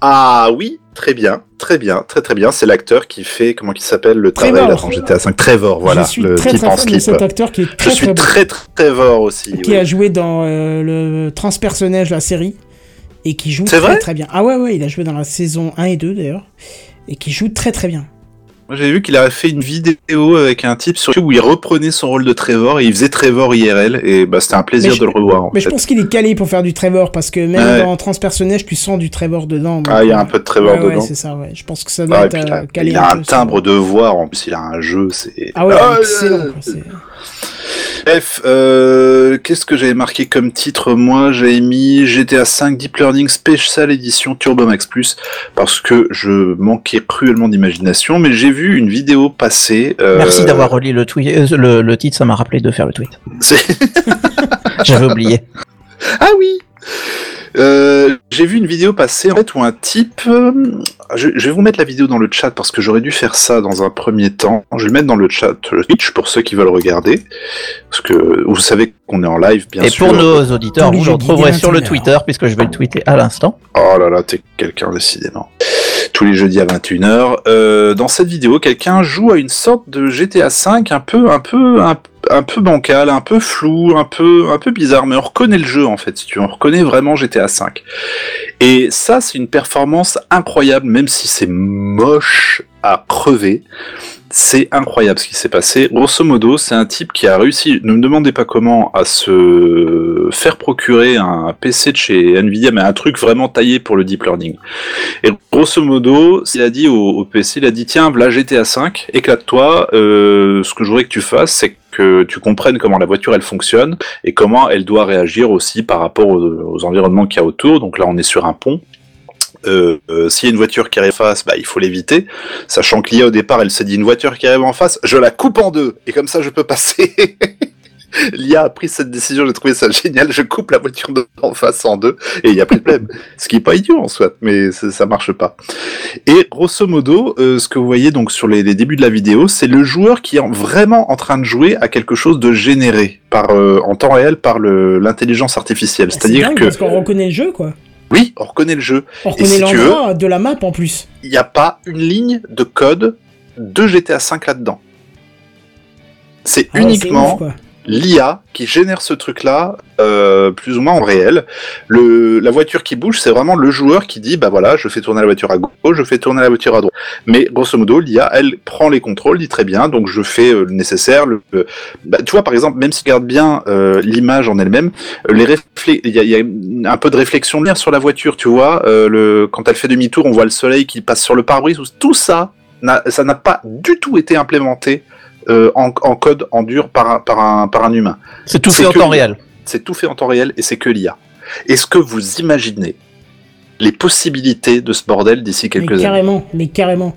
ah 0.00 0.48
oui, 0.56 0.78
très 0.94 1.14
bien, 1.14 1.42
très 1.58 1.78
bien, 1.78 2.04
très 2.06 2.22
très 2.22 2.34
bien. 2.34 2.52
C'est 2.52 2.66
l'acteur 2.66 3.06
qui 3.06 3.24
fait, 3.24 3.54
comment 3.54 3.72
il 3.74 3.80
s'appelle, 3.80 4.18
le 4.18 4.32
travail 4.32 4.66
dans 4.68 4.90
GTA 4.90 5.18
5. 5.18 5.36
Trevor, 5.36 5.80
voilà, 5.80 6.04
je 6.04 6.08
suis 6.08 6.22
le 6.22 6.34
très 6.36 6.50
type 6.50 6.60
très 6.60 6.68
en 6.68 6.76
fan 6.76 6.86
de 6.86 6.90
slip. 6.90 7.00
cet 7.00 7.22
acteur 7.22 7.52
qui 7.52 7.62
est 7.62 7.64
Je 7.70 7.76
très 7.76 7.90
suis 7.90 8.14
très 8.14 8.46
Trevor 8.46 9.20
aussi. 9.20 9.60
qui 9.62 9.76
a 9.76 9.84
joué 9.84 10.08
dans 10.10 10.44
euh, 10.44 10.82
le 10.82 11.30
transpersonnage 11.32 12.10
la 12.10 12.20
série 12.20 12.56
et 13.24 13.34
qui 13.34 13.52
joue 13.52 13.64
très 13.64 13.98
très 13.98 14.14
bien. 14.14 14.26
Ah 14.30 14.44
ouais 14.44 14.56
ouais, 14.56 14.76
il 14.76 14.82
a 14.82 14.88
joué 14.88 15.04
dans 15.04 15.12
la 15.12 15.24
saison 15.24 15.72
1 15.76 15.84
et 15.84 15.96
2 15.96 16.14
d'ailleurs 16.14 16.46
et 17.08 17.16
qui 17.16 17.30
joue 17.32 17.48
très 17.48 17.72
très 17.72 17.88
bien. 17.88 18.06
Moi 18.66 18.78
j'ai 18.78 18.90
vu 18.90 19.02
qu'il 19.02 19.14
avait 19.18 19.28
fait 19.28 19.50
une 19.50 19.60
vidéo 19.60 20.36
avec 20.36 20.64
un 20.64 20.74
type 20.74 20.96
sur 20.96 21.12
YouTube 21.12 21.26
où 21.26 21.32
il 21.32 21.40
reprenait 21.40 21.90
son 21.90 22.08
rôle 22.08 22.24
de 22.24 22.32
Trevor 22.32 22.80
et 22.80 22.84
il 22.86 22.94
faisait 22.94 23.10
Trevor 23.10 23.54
IRL 23.54 24.00
et 24.02 24.24
bah 24.24 24.40
c'était 24.40 24.54
un 24.54 24.62
plaisir 24.62 24.94
je- 24.94 25.00
de 25.00 25.04
le 25.04 25.10
revoir 25.10 25.44
en 25.44 25.50
Mais 25.52 25.60
je 25.60 25.68
pense 25.68 25.84
qu'il 25.84 26.00
est 26.00 26.08
calé 26.08 26.34
pour 26.34 26.48
faire 26.48 26.62
du 26.62 26.72
Trevor 26.72 27.12
parce 27.12 27.30
que 27.30 27.40
même 27.40 27.62
Ouais. 27.62 27.82
dans 27.84 27.94
transpersonnage 27.98 28.64
tu 28.64 28.74
sens 28.74 28.98
du 28.98 29.10
Trevor 29.10 29.46
dedans. 29.46 29.82
donc, 29.82 29.88
Ah, 29.90 30.02
il 30.02 30.08
y 30.08 30.12
a 30.12 30.18
euh, 30.18 30.22
un 30.22 30.24
peu 30.24 30.38
de 30.38 30.44
Trevor 30.44 30.76
ouais, 30.78 30.84
ouais, 30.86 30.90
dedans. 30.94 31.00
c'est 31.02 31.14
ça 31.14 31.36
ouais. 31.36 31.50
Je 31.52 31.62
pense 31.64 31.84
que 31.84 31.90
ça 31.90 32.06
doit 32.06 32.16
Ah, 32.20 32.24
être 32.24 32.32
puis, 32.32 32.50
euh, 32.50 32.62
a, 32.62 32.66
calé 32.66 32.90
il 32.92 32.96
a 32.96 33.10
un 33.12 33.16
peu, 33.18 33.24
ça. 33.24 33.36
timbre 33.36 33.60
de 33.60 33.70
voix, 33.72 34.12
en 34.12 34.28
plus 34.28 34.46
il 34.46 34.54
a 34.54 34.60
un 34.60 34.80
jeu, 34.80 35.08
c'est... 35.10 35.52
Ah 35.54 35.66
ouais, 35.66 35.74
Ah, 35.78 35.96
excellent. 36.00 36.44
Bref, 38.04 38.40
euh, 38.44 39.38
qu'est-ce 39.38 39.64
que 39.66 39.76
j'avais 39.76 39.94
marqué 39.94 40.26
comme 40.26 40.52
titre? 40.52 40.92
Moi, 40.94 41.32
j'avais 41.32 41.60
mis 41.60 42.06
GTA 42.06 42.44
5 42.44 42.76
Deep 42.76 42.96
Learning 42.98 43.28
Special 43.28 43.90
Edition 43.90 44.34
Turbo 44.34 44.66
Max 44.66 44.86
Plus 44.86 45.16
parce 45.54 45.80
que 45.80 46.06
je 46.10 46.30
manquais 46.58 47.00
cruellement 47.06 47.48
d'imagination, 47.48 48.18
mais 48.18 48.32
j'ai 48.32 48.50
vu 48.50 48.76
une 48.76 48.88
vidéo 48.90 49.30
passer. 49.30 49.96
euh, 50.00 50.18
Merci 50.18 50.44
d'avoir 50.44 50.70
relié 50.70 50.92
le, 50.92 51.06
tweet, 51.06 51.28
euh, 51.52 51.56
le, 51.56 51.82
le 51.82 51.96
titre, 51.96 52.16
ça 52.16 52.24
m'a 52.24 52.34
rappelé 52.34 52.60
de 52.60 52.70
faire 52.70 52.86
le 52.86 52.92
tweet. 52.92 53.10
J'avais 54.84 55.06
oublié. 55.06 55.40
Ah 56.20 56.28
oui 56.38 56.58
Euh, 57.56 58.16
j'ai 58.30 58.46
vu 58.46 58.56
une 58.56 58.66
vidéo 58.66 58.92
passer 58.92 59.30
en 59.30 59.36
fait 59.36 59.54
où 59.54 59.62
un 59.62 59.72
type, 59.72 60.22
euh, 60.26 60.52
je, 61.14 61.28
je 61.34 61.46
vais 61.46 61.52
vous 61.52 61.60
mettre 61.62 61.78
la 61.78 61.84
vidéo 61.84 62.06
dans 62.06 62.18
le 62.18 62.28
chat 62.30 62.50
parce 62.50 62.72
que 62.72 62.80
j'aurais 62.82 63.00
dû 63.00 63.12
faire 63.12 63.34
ça 63.36 63.60
dans 63.60 63.82
un 63.82 63.90
premier 63.90 64.30
temps. 64.30 64.64
Je 64.76 64.82
vais 64.82 64.86
le 64.88 64.92
mettre 64.92 65.06
dans 65.06 65.16
le 65.16 65.28
chat 65.28 65.54
le 65.70 65.84
Twitch 65.84 66.10
pour 66.10 66.26
ceux 66.28 66.42
qui 66.42 66.54
veulent 66.56 66.68
regarder, 66.68 67.22
parce 67.90 68.02
que 68.02 68.44
vous 68.44 68.56
savez 68.56 68.94
qu'on 69.06 69.22
est 69.22 69.26
en 69.28 69.38
live, 69.38 69.66
bien 69.70 69.82
Et 69.82 69.88
sûr. 69.88 70.06
pour 70.08 70.16
nos 70.16 70.50
auditeurs, 70.50 70.90
Tous 70.90 70.92
les 70.92 70.98
vous 70.98 71.04
le 71.04 71.10
jeudis 71.12 71.24
retrouverez 71.26 71.52
dès 71.52 71.58
sur 71.58 71.70
le 71.70 71.80
21h. 71.80 71.84
Twitter, 71.86 72.16
puisque 72.24 72.46
je 72.46 72.56
vais 72.56 72.64
le 72.64 72.70
tweeter 72.70 73.02
à 73.06 73.16
l'instant. 73.16 73.58
Oh 73.76 73.98
là 73.98 74.10
là, 74.10 74.22
t'es 74.22 74.40
quelqu'un 74.56 74.90
décidément. 74.90 75.48
Tous 76.12 76.24
les 76.24 76.34
jeudis 76.34 76.60
à 76.60 76.66
21h. 76.66 77.36
Euh, 77.46 77.94
dans 77.94 78.08
cette 78.08 78.28
vidéo, 78.28 78.58
quelqu'un 78.58 79.02
joue 79.02 79.32
à 79.32 79.38
une 79.38 79.48
sorte 79.48 79.88
de 79.88 80.08
GTA 80.08 80.48
V 80.48 80.82
un 80.90 81.00
peu, 81.00 81.30
un 81.30 81.40
peu, 81.40 81.82
un, 81.82 81.96
un 82.30 82.42
peu 82.42 82.60
bancal, 82.60 83.08
un 83.08 83.20
peu 83.20 83.40
flou, 83.40 83.96
un 83.96 84.04
peu, 84.04 84.50
un 84.50 84.58
peu 84.58 84.70
bizarre, 84.70 85.06
mais 85.06 85.16
on 85.16 85.20
reconnaît 85.20 85.58
le 85.58 85.66
jeu 85.66 85.86
en 85.86 85.96
fait, 85.96 86.16
si 86.18 86.26
tu 86.26 86.38
veux. 86.38 86.44
On 86.44 86.48
reconnaît 86.48 86.82
vraiment 86.82 87.16
GTA 87.16 87.46
V. 87.46 87.82
Et 88.60 88.88
ça, 88.90 89.20
c'est 89.20 89.38
une 89.38 89.48
performance 89.48 90.18
incroyable, 90.30 90.86
même 90.86 91.08
si 91.08 91.28
c'est 91.28 91.48
moche 91.48 92.62
à 92.82 93.04
crever. 93.08 93.62
C'est 94.30 94.68
incroyable 94.72 95.20
ce 95.20 95.28
qui 95.28 95.36
s'est 95.36 95.48
passé. 95.48 95.88
Grosso 95.92 96.24
modo, 96.24 96.58
c'est 96.58 96.74
un 96.74 96.86
type 96.86 97.12
qui 97.12 97.28
a 97.28 97.38
réussi, 97.38 97.80
ne 97.84 97.92
me 97.92 98.00
demandez 98.00 98.32
pas 98.32 98.44
comment, 98.44 98.90
à 98.92 99.04
se 99.04 100.28
faire 100.32 100.56
procurer 100.56 101.16
un 101.16 101.54
PC 101.58 101.92
de 101.92 101.96
chez 101.96 102.36
Nvidia, 102.36 102.72
mais 102.72 102.80
un 102.80 102.92
truc 102.92 103.16
vraiment 103.16 103.48
taillé 103.48 103.78
pour 103.78 103.96
le 103.96 104.02
deep 104.02 104.24
learning. 104.24 104.56
Et 105.22 105.30
grosso 105.52 105.82
modo, 105.82 106.42
il 106.52 106.62
a 106.62 106.70
dit 106.70 106.88
au, 106.88 107.24
PC, 107.24 107.60
il 107.60 107.66
a 107.66 107.70
dit 107.70 107.86
tiens, 107.86 108.10
voilà 108.10 108.28
GTA 108.28 108.64
5, 108.64 109.06
éclate-toi. 109.12 109.88
euh, 109.94 110.62
ce 110.64 110.74
que 110.74 110.82
je 110.82 110.88
voudrais 110.88 111.04
que 111.04 111.10
tu 111.10 111.20
fasses, 111.20 111.52
c'est 111.52 111.76
que 111.94 112.24
tu 112.24 112.40
comprennes 112.40 112.78
comment 112.78 112.98
la 112.98 113.06
voiture 113.06 113.34
elle 113.34 113.42
fonctionne 113.42 113.96
et 114.24 114.34
comment 114.34 114.68
elle 114.68 114.84
doit 114.84 115.04
réagir 115.04 115.50
aussi 115.50 115.82
par 115.82 116.00
rapport 116.00 116.28
aux, 116.28 116.84
environnements 116.84 117.26
qu'il 117.26 117.40
y 117.40 117.42
a 117.42 117.46
autour. 117.46 117.80
Donc 117.80 117.98
là, 117.98 118.04
on 118.06 118.16
est 118.16 118.22
sur 118.22 118.44
un 118.44 118.52
pont. 118.52 118.80
Euh, 119.66 119.98
euh, 120.10 120.28
S'il 120.28 120.48
y 120.48 120.50
a 120.50 120.52
une 120.52 120.58
voiture 120.58 120.90
qui 120.90 120.98
arrive 120.98 121.12
en 121.12 121.24
face, 121.24 121.44
bah, 121.44 121.54
il 121.56 121.64
faut 121.64 121.80
l'éviter, 121.80 122.26
sachant 122.68 123.00
que 123.00 123.10
l'IA 123.10 123.26
au 123.26 123.30
départ, 123.30 123.62
elle 123.62 123.70
s'est 123.70 123.84
dit 123.84 123.94
une 123.94 124.04
voiture 124.04 124.36
qui 124.36 124.46
arrive 124.46 124.62
en 124.62 124.74
face, 124.74 124.98
je 125.02 125.16
la 125.16 125.30
coupe 125.30 125.58
en 125.58 125.70
deux, 125.70 125.96
et 126.06 126.12
comme 126.12 126.28
ça 126.28 126.42
je 126.42 126.50
peux 126.50 126.64
passer. 126.64 127.14
L'IA 128.32 128.62
a 128.64 128.70
pris 128.70 128.88
cette 128.88 129.10
décision, 129.10 129.46
j'ai 129.46 129.52
trouvé 129.52 129.74
ça 129.74 129.90
génial, 129.90 130.32
je 130.32 130.42
coupe 130.42 130.70
la 130.70 130.78
voiture 130.78 131.12
de 131.12 131.26
en 131.42 131.54
face 131.54 131.84
en 131.84 131.96
deux, 131.96 132.16
et 132.42 132.48
il 132.50 132.54
n'y 132.54 132.60
a 132.60 132.66
plus 132.66 132.76
de 132.78 132.82
problème. 132.82 133.08
Ce 133.36 133.48
qui 133.48 133.56
est 133.56 133.60
pas 133.60 133.74
idiot 133.74 133.98
en 133.98 134.08
soi, 134.08 134.32
mais 134.40 134.72
ça, 134.72 134.90
ça 134.90 135.06
marche 135.06 135.32
pas. 135.32 135.56
Et 136.26 136.46
grosso 136.50 136.86
modo, 136.86 137.34
euh, 137.38 137.58
ce 137.58 137.68
que 137.68 137.78
vous 137.78 137.86
voyez 137.86 138.10
donc 138.10 138.30
sur 138.32 138.46
les, 138.48 138.62
les 138.62 138.74
débuts 138.74 138.96
de 138.96 139.02
la 139.02 139.08
vidéo, 139.10 139.48
c'est 139.48 139.66
le 139.66 139.84
joueur 139.84 140.22
qui 140.22 140.36
est 140.36 140.40
en- 140.40 140.50
vraiment 140.50 141.10
en 141.10 141.16
train 141.16 141.38
de 141.38 141.44
jouer 141.44 141.76
à 141.80 141.88
quelque 141.88 142.14
chose 142.14 142.38
de 142.38 142.52
généré 142.52 143.20
par, 143.30 143.50
euh, 143.50 143.80
en 143.84 143.94
temps 143.96 144.12
réel 144.12 144.36
par 144.36 144.58
l'intelligence 144.58 145.56
artificielle. 145.56 146.12
C'est 146.12 146.20
C'est-à-dire 146.20 146.54
que, 146.54 146.64
parce 146.64 146.76
qu'on 146.76 146.90
reconnaît 146.90 147.26
le 147.26 147.32
jeu, 147.32 147.52
quoi. 147.52 147.74
oui, 148.10 148.32
on 148.36 148.44
reconnaît 148.44 148.74
le 148.76 148.80
jeu. 148.80 149.04
On 149.24 149.30
reconnaît 149.30 149.48
si 149.48 149.60
l'endroit 149.60 150.14
de 150.14 150.26
la 150.26 150.38
map 150.38 150.54
en 150.62 150.70
plus. 150.72 151.08
il 151.22 151.30
n'y 151.30 151.36
a 151.36 151.44
pas 151.44 151.80
une 151.86 151.98
ligne 151.98 152.40
de 152.48 152.62
code 152.64 153.16
de 153.58 153.86
GTA 153.86 154.18
V 154.18 154.36
là-dedans. 154.46 154.80
C'est 156.44 156.68
Ah 156.74 156.80
uniquement 156.80 157.36
ouf. 157.40 157.52
l'IA 157.86 158.42
qui 158.52 158.66
génère 158.66 159.02
ce 159.02 159.14
truc-là, 159.14 159.76
euh, 160.00 160.50
plus 160.50 160.78
ou 160.78 160.80
moins 160.80 160.94
en 160.94 161.02
réel. 161.02 161.44
Le, 161.88 162.38
la 162.38 162.50
voiture 162.50 162.82
qui 162.82 162.96
bouge, 162.96 163.20
c'est 163.20 163.30
vraiment 163.30 163.56
le 163.56 163.70
joueur 163.70 164.06
qui 164.06 164.20
dit, 164.20 164.36
bah 164.36 164.48
voilà, 164.48 164.76
je 164.76 164.88
fais 164.88 165.00
tourner 165.00 165.20
la 165.20 165.26
voiture 165.26 165.50
à 165.50 165.58
gauche, 165.58 165.96
je 165.96 166.04
fais 166.04 166.18
tourner 166.18 166.40
la 166.40 166.48
voiture 166.48 166.74
à 166.74 166.80
droite. 166.80 166.94
Mais 167.26 167.48
grosso 167.52 167.76
modo, 167.76 168.00
l'IA, 168.00 168.30
elle 168.32 168.58
prend 168.58 168.88
les 168.88 169.00
contrôles, 169.00 169.38
dit 169.38 169.48
très 169.48 169.64
bien, 169.64 169.88
donc 169.88 170.08
je 170.08 170.22
fais 170.22 170.52
euh, 170.52 170.64
le 170.64 170.72
nécessaire. 170.72 171.26
Bah, 172.04 172.18
tu 172.24 172.32
vois, 172.32 172.42
par 172.42 172.54
exemple, 172.54 172.78
même 172.78 172.92
si 172.92 173.04
tu 173.04 173.10
regardes 173.10 173.26
bien 173.26 173.62
euh, 173.66 174.00
l'image 174.02 174.48
en 174.48 174.58
elle-même, 174.58 174.90
euh, 175.28 175.34
les 175.34 175.44
il 175.86 176.16
y, 176.16 176.28
y 176.30 176.36
a 176.36 176.92
un 176.92 176.96
peu 176.96 177.10
de 177.10 177.16
réflexion 177.16 177.60
de 177.60 177.74
sur 177.74 177.90
la 177.90 177.98
voiture, 177.98 178.36
tu 178.36 178.48
vois. 178.48 178.82
le, 178.86 179.48
quand 179.50 179.68
elle 179.68 179.74
fait 179.74 179.88
demi-tour, 179.88 180.26
on 180.26 180.30
voit 180.30 180.44
le 180.44 180.50
soleil 180.50 180.86
qui 180.86 181.00
passe 181.00 181.22
sur 181.22 181.34
le 181.34 181.42
pare-brise. 181.42 181.78
Tout 181.98 182.14
ça, 182.14 182.52
ça 183.06 183.24
n'a 183.24 183.34
pas 183.34 183.60
du 183.64 183.98
tout 183.98 184.16
été 184.16 184.36
implémenté 184.36 185.02
euh, 185.48 185.70
en, 185.74 185.92
en 186.02 186.16
code 186.16 186.46
en 186.50 186.62
dur 186.62 186.88
par 186.88 187.10
un, 187.10 187.20
par 187.20 187.38
un, 187.38 187.68
par 187.68 187.84
un 187.84 187.92
humain. 187.92 188.18
C'est 188.46 188.60
tout 188.60 188.70
fait 188.70 188.86
en 188.86 188.92
temps 188.92 189.08
réel. 189.08 189.36
C'est 189.64 189.82
tout 189.84 189.94
fait 189.94 190.06
en 190.06 190.14
temps 190.14 190.26
réel 190.26 190.52
et 190.56 190.62
c'est 190.62 190.76
que 190.76 190.90
l'IA. 190.90 191.16
Est-ce 191.68 191.86
que 191.86 191.98
vous 191.98 192.36
imaginez 192.36 192.96
les 193.80 193.92
possibilités 193.92 194.80
de 194.80 194.92
ce 194.92 195.02
bordel 195.04 195.42
d'ici 195.42 195.66
Mais 195.66 195.70
quelques 195.70 195.92
années? 195.92 196.02
carrément, 196.02 196.46
mais 196.54 196.68
carrément. 196.68 197.16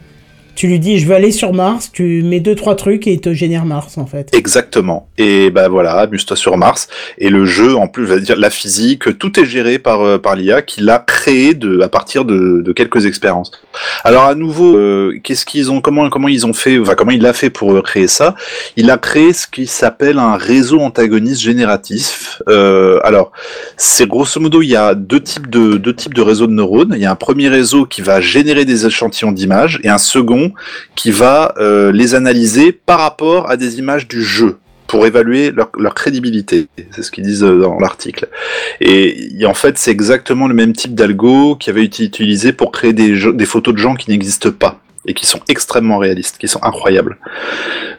Tu 0.58 0.66
lui 0.66 0.80
dis, 0.80 0.98
je 0.98 1.06
veux 1.06 1.14
aller 1.14 1.32
sur 1.32 1.54
Mars, 1.54 1.92
tu 1.94 2.24
mets 2.24 2.40
deux 2.40 2.56
trois 2.56 2.76
trucs 2.76 3.06
et 3.06 3.14
il 3.14 3.22
te 3.22 3.32
génère 3.32 3.64
Mars 3.64 4.00
en 4.00 4.08
fait. 4.08 4.28
Exactement. 4.34 5.08
Et 5.20 5.52
ben 5.52 5.70
voilà, 5.70 6.00
amuse-toi 6.00 6.36
sur 6.36 6.58
Mars. 6.58 6.88
Et 7.20 7.30
le 7.30 7.46
jeu, 7.46 7.76
en 7.76 7.88
plus, 7.88 8.08
la 8.08 8.50
physique, 8.50 9.20
tout 9.20 9.40
est 9.40 9.46
géré 9.46 9.78
par 9.78 10.02
euh, 10.02 10.18
par 10.18 10.36
l'IA 10.36 10.64
qui 10.64 10.82
l'a 10.82 10.98
créé 10.98 11.54
de 11.54 11.82
à 11.82 11.90
partir 11.90 12.26
de, 12.26 12.72
quelques 12.72 13.06
expériences. 13.06 13.52
Alors 14.04 14.24
à 14.24 14.34
nouveau, 14.34 14.76
euh, 14.76 15.20
qu'est-ce 15.24 15.46
qu'ils 15.46 15.70
ont, 15.70 15.80
comment 15.80 16.10
comment 16.10 16.28
ils 16.28 16.48
ont 16.48 16.54
fait, 16.54 16.80
enfin 16.80 16.96
comment 16.96 17.12
il 17.12 17.22
l'a 17.22 17.34
fait 17.34 17.52
pour 17.52 17.84
créer 17.84 18.08
ça? 18.08 18.34
Il 18.78 18.90
a 18.90 18.98
créé 18.98 19.34
ce 19.34 19.46
qui 19.46 19.68
s'appelle 19.68 20.18
un 20.18 20.38
réseau 20.38 20.80
antagoniste 20.80 21.42
génératif. 21.42 22.42
Euh, 22.50 23.00
alors 23.04 23.32
c'est 23.76 24.08
grosso 24.08 24.40
modo, 24.40 24.64
il 24.64 24.70
y 24.70 24.76
a 24.76 24.96
deux 24.96 25.22
types 25.22 25.52
de 25.52 25.78
deux 25.78 25.94
types 25.94 26.16
de 26.16 26.22
réseaux 26.24 26.48
de 26.48 26.54
neurones. 26.54 26.94
Il 26.96 27.02
y 27.04 27.06
a 27.06 27.12
un 27.12 27.16
premier 27.16 27.48
réseau 27.48 27.86
qui 27.86 28.02
va 28.02 28.22
générer 28.22 28.66
des 28.66 28.88
échantillons 28.88 29.32
d'images 29.32 29.80
et 29.84 29.90
un 29.90 30.00
second 30.00 30.47
qui 30.96 31.12
va 31.12 31.54
euh, 31.58 31.92
les 31.92 32.16
analyser 32.16 32.72
par 32.72 33.00
rapport 33.00 33.50
à 33.50 33.58
des 33.58 33.80
images 33.80 34.08
du 34.08 34.24
jeu 34.24 34.58
pour 34.88 35.06
évaluer 35.06 35.52
leur, 35.52 35.70
leur 35.78 35.94
crédibilité. 35.94 36.68
C'est 36.92 37.04
ce 37.04 37.12
qu'ils 37.12 37.26
disent 37.26 37.44
euh, 37.44 37.60
dans 37.60 37.78
l'article. 37.80 38.28
Et, 38.80 39.42
et 39.42 39.46
en 39.46 39.54
fait, 39.54 39.78
c'est 39.78 39.92
exactement 39.92 40.48
le 40.48 40.54
même 40.54 40.72
type 40.74 40.96
d'algo 40.96 41.56
qui 41.58 41.70
avait 41.70 41.84
été 41.84 42.04
utilisé 42.06 42.54
pour 42.54 42.72
créer 42.72 42.94
des, 42.94 43.16
jeux- 43.16 43.34
des 43.34 43.46
photos 43.46 43.74
de 43.74 43.80
gens 43.80 43.96
qui 43.96 44.10
n'existent 44.10 44.52
pas 44.52 44.80
et 45.06 45.14
qui 45.14 45.26
sont 45.26 45.40
extrêmement 45.48 45.98
réalistes, 46.00 46.38
qui 46.38 46.48
sont 46.50 46.62
incroyables. 46.64 47.18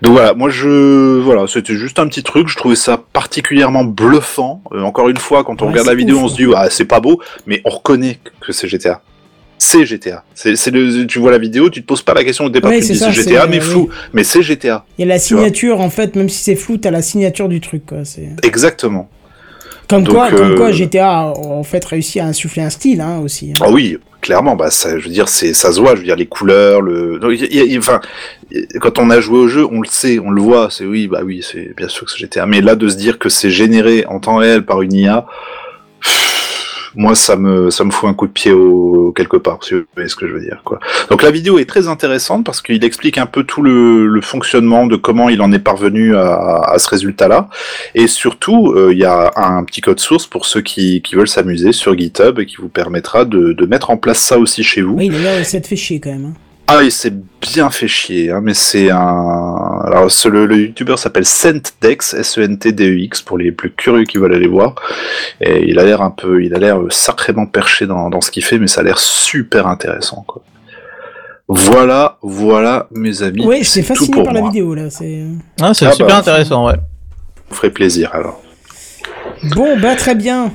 Donc 0.03 0.13
voilà, 0.13 0.35
moi 0.35 0.51
je 0.51 1.19
voilà, 1.21 1.47
c'était 1.47 1.75
juste 1.75 1.99
un 1.99 2.07
petit 2.07 2.23
truc, 2.23 2.49
je 2.49 2.57
trouvais 2.57 2.75
ça 2.77 3.03
particulièrement 3.13 3.83
bluffant. 3.85 4.63
Euh, 4.73 4.83
encore 4.83 5.09
une 5.09 5.17
fois, 5.17 5.43
quand 5.45 5.61
on 5.63 5.67
Ouais, 5.67 5.73
regarde 5.73 5.89
la 5.89 5.95
vidéo, 5.95 6.17
ouf, 6.19 6.23
on 6.25 6.29
se 6.29 6.37
dit 6.37 6.47
ah 6.55 6.69
c'est 6.71 6.85
pas 6.85 7.01
beau, 7.01 7.21
mais 7.47 7.63
on 7.65 7.71
reconnaît 7.71 8.19
que 8.41 8.53
c'est 8.53 8.69
GTA. 8.69 9.01
C'est 9.59 9.85
GTA. 9.85 10.25
C'est 10.35 10.71
le 10.71 11.05
tu 11.07 11.19
vois 11.19 11.33
la 11.33 11.39
vidéo, 11.39 11.69
tu 11.69 11.83
te 11.83 11.87
poses 11.87 12.03
pas 12.03 12.15
la 12.15 12.25
question 12.25 12.45
au 12.45 12.49
départ, 12.49 12.71
Ouais, 12.71 12.81
tu 12.81 12.89
te 12.89 12.95
c'est 12.95 13.09
dis 13.09 13.13
GTA, 13.13 13.47
mais 13.47 13.61
flou, 13.61 13.89
mais 14.13 14.25
c'est 14.25 14.43
GTA. 14.43 14.85
Il 14.97 15.03
y 15.03 15.05
a 15.05 15.09
la 15.09 15.19
signature 15.19 15.81
en 15.81 15.91
fait, 15.91 16.17
même 16.17 16.29
si 16.29 16.43
c'est 16.45 16.57
flou, 16.57 16.79
t'as 16.79 16.91
la 16.91 17.03
signature 17.03 17.49
du 17.49 17.61
truc 17.61 17.85
quoi. 17.87 17.99
Exactement. 18.43 19.11
comme 19.89 20.05
Donc, 20.05 20.15
quoi, 20.15 20.31
comme 20.31 20.53
euh, 20.53 20.57
quoi 20.57 20.71
GTA 20.71 21.11
a 21.11 21.25
en 21.25 21.65
fait 21.65 21.85
réussi 21.85 22.21
à 22.21 22.27
insuffler 22.27 22.63
un 22.63 22.71
style 22.71 23.01
hein, 23.01 23.19
aussi. 23.19 23.53
Ah 23.61 23.71
oui, 23.71 23.99
clairement, 24.21 24.55
bah 24.55 24.71
ça, 24.71 24.99
je 24.99 25.05
veux 25.05 25.13
dire, 25.13 25.29
c'est, 25.29 25.55
ça 25.55 25.73
se 25.73 25.81
voit, 25.81 25.95
je 25.95 26.01
veux 26.01 26.07
dire, 26.07 26.17
les 26.17 26.27
couleurs, 26.27 26.81
le, 26.81 27.19
non, 27.19 27.31
y 27.31 27.45
y 27.45 27.79
enfin, 27.79 28.01
quand 28.81 28.99
on 28.99 29.11
a 29.11 29.21
joué 29.21 29.39
au 29.39 29.49
jeu, 29.49 29.67
on 29.71 29.81
le 29.81 29.89
sait, 29.89 30.19
on 30.19 30.31
le 30.31 30.41
voit, 30.41 30.69
c'est 30.71 30.85
oui, 30.85 31.09
bah 31.09 31.21
oui, 31.25 31.43
c'est 31.43 31.75
bien 31.77 31.89
sûr 31.89 32.07
que 32.07 32.13
c'est 32.13 32.19
GTA. 32.19 32.47
Mais 32.47 32.61
là, 32.61 32.77
de 32.77 32.89
se 32.89 32.97
dire 32.97 33.19
que 33.19 33.29
c'est 33.29 33.51
généré 33.51 34.05
en 34.07 34.21
temps 34.21 34.37
réel 34.37 34.65
par 34.65 34.83
une 34.83 34.93
IA, 34.93 35.27
moi, 36.95 37.15
ça 37.15 37.37
me, 37.37 37.71
ça 37.71 37.85
me 37.85 37.91
fout 37.91 38.09
un 38.09 38.15
coup 38.15 38.27
de 38.27 38.33
pied 38.33 38.53
au, 38.53 39.13
quelque 39.17 39.37
part, 39.37 39.59
si 39.63 39.75
vous 39.75 39.83
voyez 39.95 40.09
ce 40.09 40.17
que 40.17 40.27
je 40.29 40.33
veux 40.33 40.41
dire, 40.41 40.61
quoi. 40.65 40.79
Donc 41.11 41.23
la 41.23 41.31
vidéo 41.31 41.59
est 41.59 41.65
très 41.69 41.89
intéressante 41.89 42.45
parce 42.45 42.61
qu'il 42.63 42.85
explique 42.85 43.19
un 43.19 43.27
peu 43.27 43.45
tout 43.45 43.63
le, 43.63 44.21
fonctionnement 44.23 44.87
de 44.87 44.97
comment 44.97 45.29
il 45.29 45.41
en 45.43 45.53
est 45.53 45.59
parvenu 45.59 46.17
à, 46.17 46.61
à 46.67 46.79
ce 46.79 46.89
résultat-là. 46.89 47.49
Et 47.95 48.07
surtout, 48.09 48.73
euh, 48.73 48.91
il 48.93 48.99
y 48.99 49.05
a 49.05 49.31
un 49.37 49.63
petit 49.65 49.81
code 49.81 50.01
source 50.01 50.27
pour 50.27 50.45
ceux 50.45 50.61
qui, 50.61 51.03
qui 51.03 51.15
veulent 51.15 51.29
s'amuser 51.29 51.73
sur 51.73 51.97
GitHub 51.97 52.39
et 52.41 52.47
qui 52.47 52.57
vous 52.57 52.69
permettra 52.69 53.25
de, 53.25 53.53
de 53.53 53.67
mettre 53.67 53.91
en 53.91 53.97
place 53.97 54.19
ça 54.19 54.39
aussi 54.39 54.63
chez 54.65 54.83
vous. 54.83 54.95
Oui, 54.95 55.09
d'ailleurs, 55.09 55.45
ça 55.45 55.61
te 55.61 55.67
fait 55.67 55.77
chier 55.77 56.01
quand 56.01 56.11
même. 56.11 56.27
hein. 56.27 56.48
Ah, 56.71 56.83
il 56.83 56.93
s'est 56.93 57.15
bien 57.41 57.71
fait 57.71 57.89
chier, 57.89 58.31
hein, 58.31 58.41
mais 58.43 58.53
c'est 58.53 58.91
un. 58.91 59.81
Alors, 59.87 60.11
ce- 60.11 60.29
le, 60.29 60.45
le 60.45 60.57
youtubeur 60.67 60.99
s'appelle 60.99 61.25
Sentdex, 61.25 62.13
S-E-N-T-D-E-X, 62.13 63.23
pour 63.23 63.39
les 63.39 63.53
plus 63.53 63.71
curieux 63.73 64.05
qui 64.05 64.19
veulent 64.19 64.35
aller 64.35 64.47
voir. 64.49 64.75
Et 65.41 65.67
il 65.71 65.79
a 65.79 65.85
l'air 65.85 66.03
un 66.03 66.11
peu, 66.11 66.43
il 66.45 66.55
a 66.55 66.59
l'air 66.59 66.79
sacrément 66.91 67.47
perché 67.47 67.87
dans, 67.87 68.11
dans 68.11 68.21
ce 68.21 68.31
qu'il 68.31 68.45
fait, 68.45 68.59
mais 68.59 68.67
ça 68.67 68.83
a 68.83 68.85
l'air 68.85 68.99
super 68.99 69.67
intéressant, 69.67 70.25
quoi. 70.27 70.43
Voilà, 71.49 72.19
voilà, 72.21 72.87
mes 72.91 73.23
amis. 73.23 73.47
Ouais, 73.47 73.63
c'est 73.65 73.81
tout 73.81 73.87
fasciné 73.95 74.11
pour 74.11 74.25
par 74.25 74.35
la 74.35 74.43
vidéo 74.43 74.75
là. 74.75 74.91
C'est 74.91 75.23
Ah, 75.63 75.73
c'est 75.73 75.87
Ah 75.87 75.93
super 75.93 76.09
bah, 76.09 76.17
intéressant, 76.19 76.67
ouais. 76.67 76.75
Vous 77.49 77.57
ferez 77.57 77.71
plaisir, 77.71 78.11
alors. 78.13 78.43
bon, 79.55 79.79
bah 79.81 79.97
très 79.97 80.15
bien. 80.15 80.53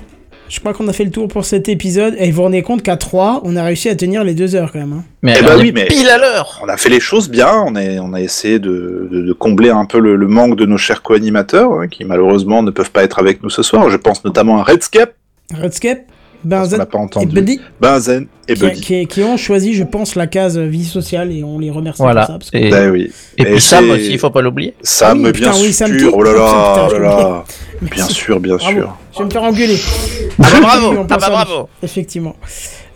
Je 0.53 0.59
crois 0.59 0.71
qu'on 0.73 0.88
a 0.88 0.93
fait 0.93 1.03
le 1.03 1.09
tour 1.09 1.27
pour 1.27 1.45
cet 1.45 1.67
épisode. 1.67 2.13
Et 2.19 2.30
vous 2.30 2.35
vous 2.38 2.43
rendez 2.43 2.61
compte 2.61 2.84
qu'à 2.84 2.95
3, 2.95 3.41
on 3.43 3.55
a 3.55 3.63
réussi 3.63 3.89
à 3.89 3.95
tenir 3.95 4.23
les 4.23 4.35
deux 4.35 4.53
heures 4.53 4.71
quand 4.71 4.77
même. 4.77 4.93
hein. 4.93 5.03
Mais 5.23 5.34
Eh 5.39 5.43
bah 5.43 5.55
oui, 5.57 5.71
mais- 5.73 5.85
pile 5.85 6.07
à 6.07 6.19
l'heure. 6.19 6.61
On 6.63 6.67
a 6.69 6.77
fait 6.77 6.89
les 6.89 6.99
choses 6.99 7.27
bien, 7.27 7.51
on 7.65 7.75
a, 7.75 7.81
on 8.01 8.13
a 8.13 8.21
essayé 8.21 8.59
de, 8.59 9.09
de, 9.11 9.21
de 9.23 9.34
combler 9.34 9.71
un 9.71 9.85
peu 9.85 9.97
le, 9.99 10.15
le 10.15 10.27
manque 10.27 10.55
de 10.55 10.67
nos 10.67 10.77
chers 10.77 11.01
co-animateurs, 11.01 11.71
hein, 11.73 11.88
qui 11.88 12.05
malheureusement 12.05 12.61
ne 12.61 12.69
peuvent 12.69 12.91
pas 12.91 13.03
être 13.03 13.17
avec 13.17 13.41
nous 13.41 13.49
ce 13.49 13.63
soir. 13.63 13.89
Je 13.89 13.97
pense 13.97 14.23
notamment 14.23 14.59
à 14.59 14.63
Redscape, 14.63 15.13
Redscape, 15.59 16.03
Benzen 16.44 16.78
n'a 16.80 16.86
pas 16.86 16.98
et 16.98 17.02
entendu. 17.02 17.60
Benzen 17.80 18.28
et 18.48 18.53
qui, 18.56 18.60
Buddy. 18.61 18.82
qui- 18.82 19.07
qui 19.07 19.24
ont 19.24 19.38
choisi, 19.38 19.74
je 19.74 19.84
pense, 19.84 20.15
la 20.15 20.28
case 20.28 20.57
vie 20.57 20.84
sociale 20.86 21.32
et 21.32 21.44
on 21.44 21.60
les 21.60 21.70
remercie 21.70 22.02
Voilà. 22.02 22.22
pour 22.22 22.28
ça. 22.34 22.40
parce 22.40 22.49
que- 22.52 22.57
Et, 22.57 22.70
Ben 22.70 22.90
oui. 22.91 23.11
et 23.38 23.41
Et 23.41 23.45
puis 23.45 23.61
Sam 23.61 23.90
aussi, 23.91 24.11
il 24.11 24.20
faut 24.20 24.30
pas 24.30 24.41
l'oublier. 24.41 24.74
Sam, 24.82 25.10
Ah 25.10 25.14
oui, 25.15 25.22
bien 25.22 25.32
putain, 25.52 25.61
oui, 25.64 25.74
Sam 25.74 25.98
sûr. 25.98 26.14
Oh 26.15 26.24
là 26.24 26.34
là, 26.34 26.40
Putain, 26.40 26.86
oh 26.86 26.90
je 26.91 26.95
là 27.02 27.10
là. 27.10 27.44
Merci. 27.82 27.95
Bien 27.95 28.07
sûr, 28.07 28.40
bien 28.40 28.56
Bravo. 28.57 28.78
sûr. 28.80 28.98
Je 29.14 29.20
vais 29.20 29.26
me 29.26 29.30
faire 29.30 29.44
engueuler. 29.44 29.78
Ah 30.40 30.44
bah 30.52 30.60
bravo, 30.61 30.88
on 30.99 31.02
ah 31.10 31.18
bah 31.18 31.30
bravo. 31.30 31.70
Effectivement. 31.82 32.36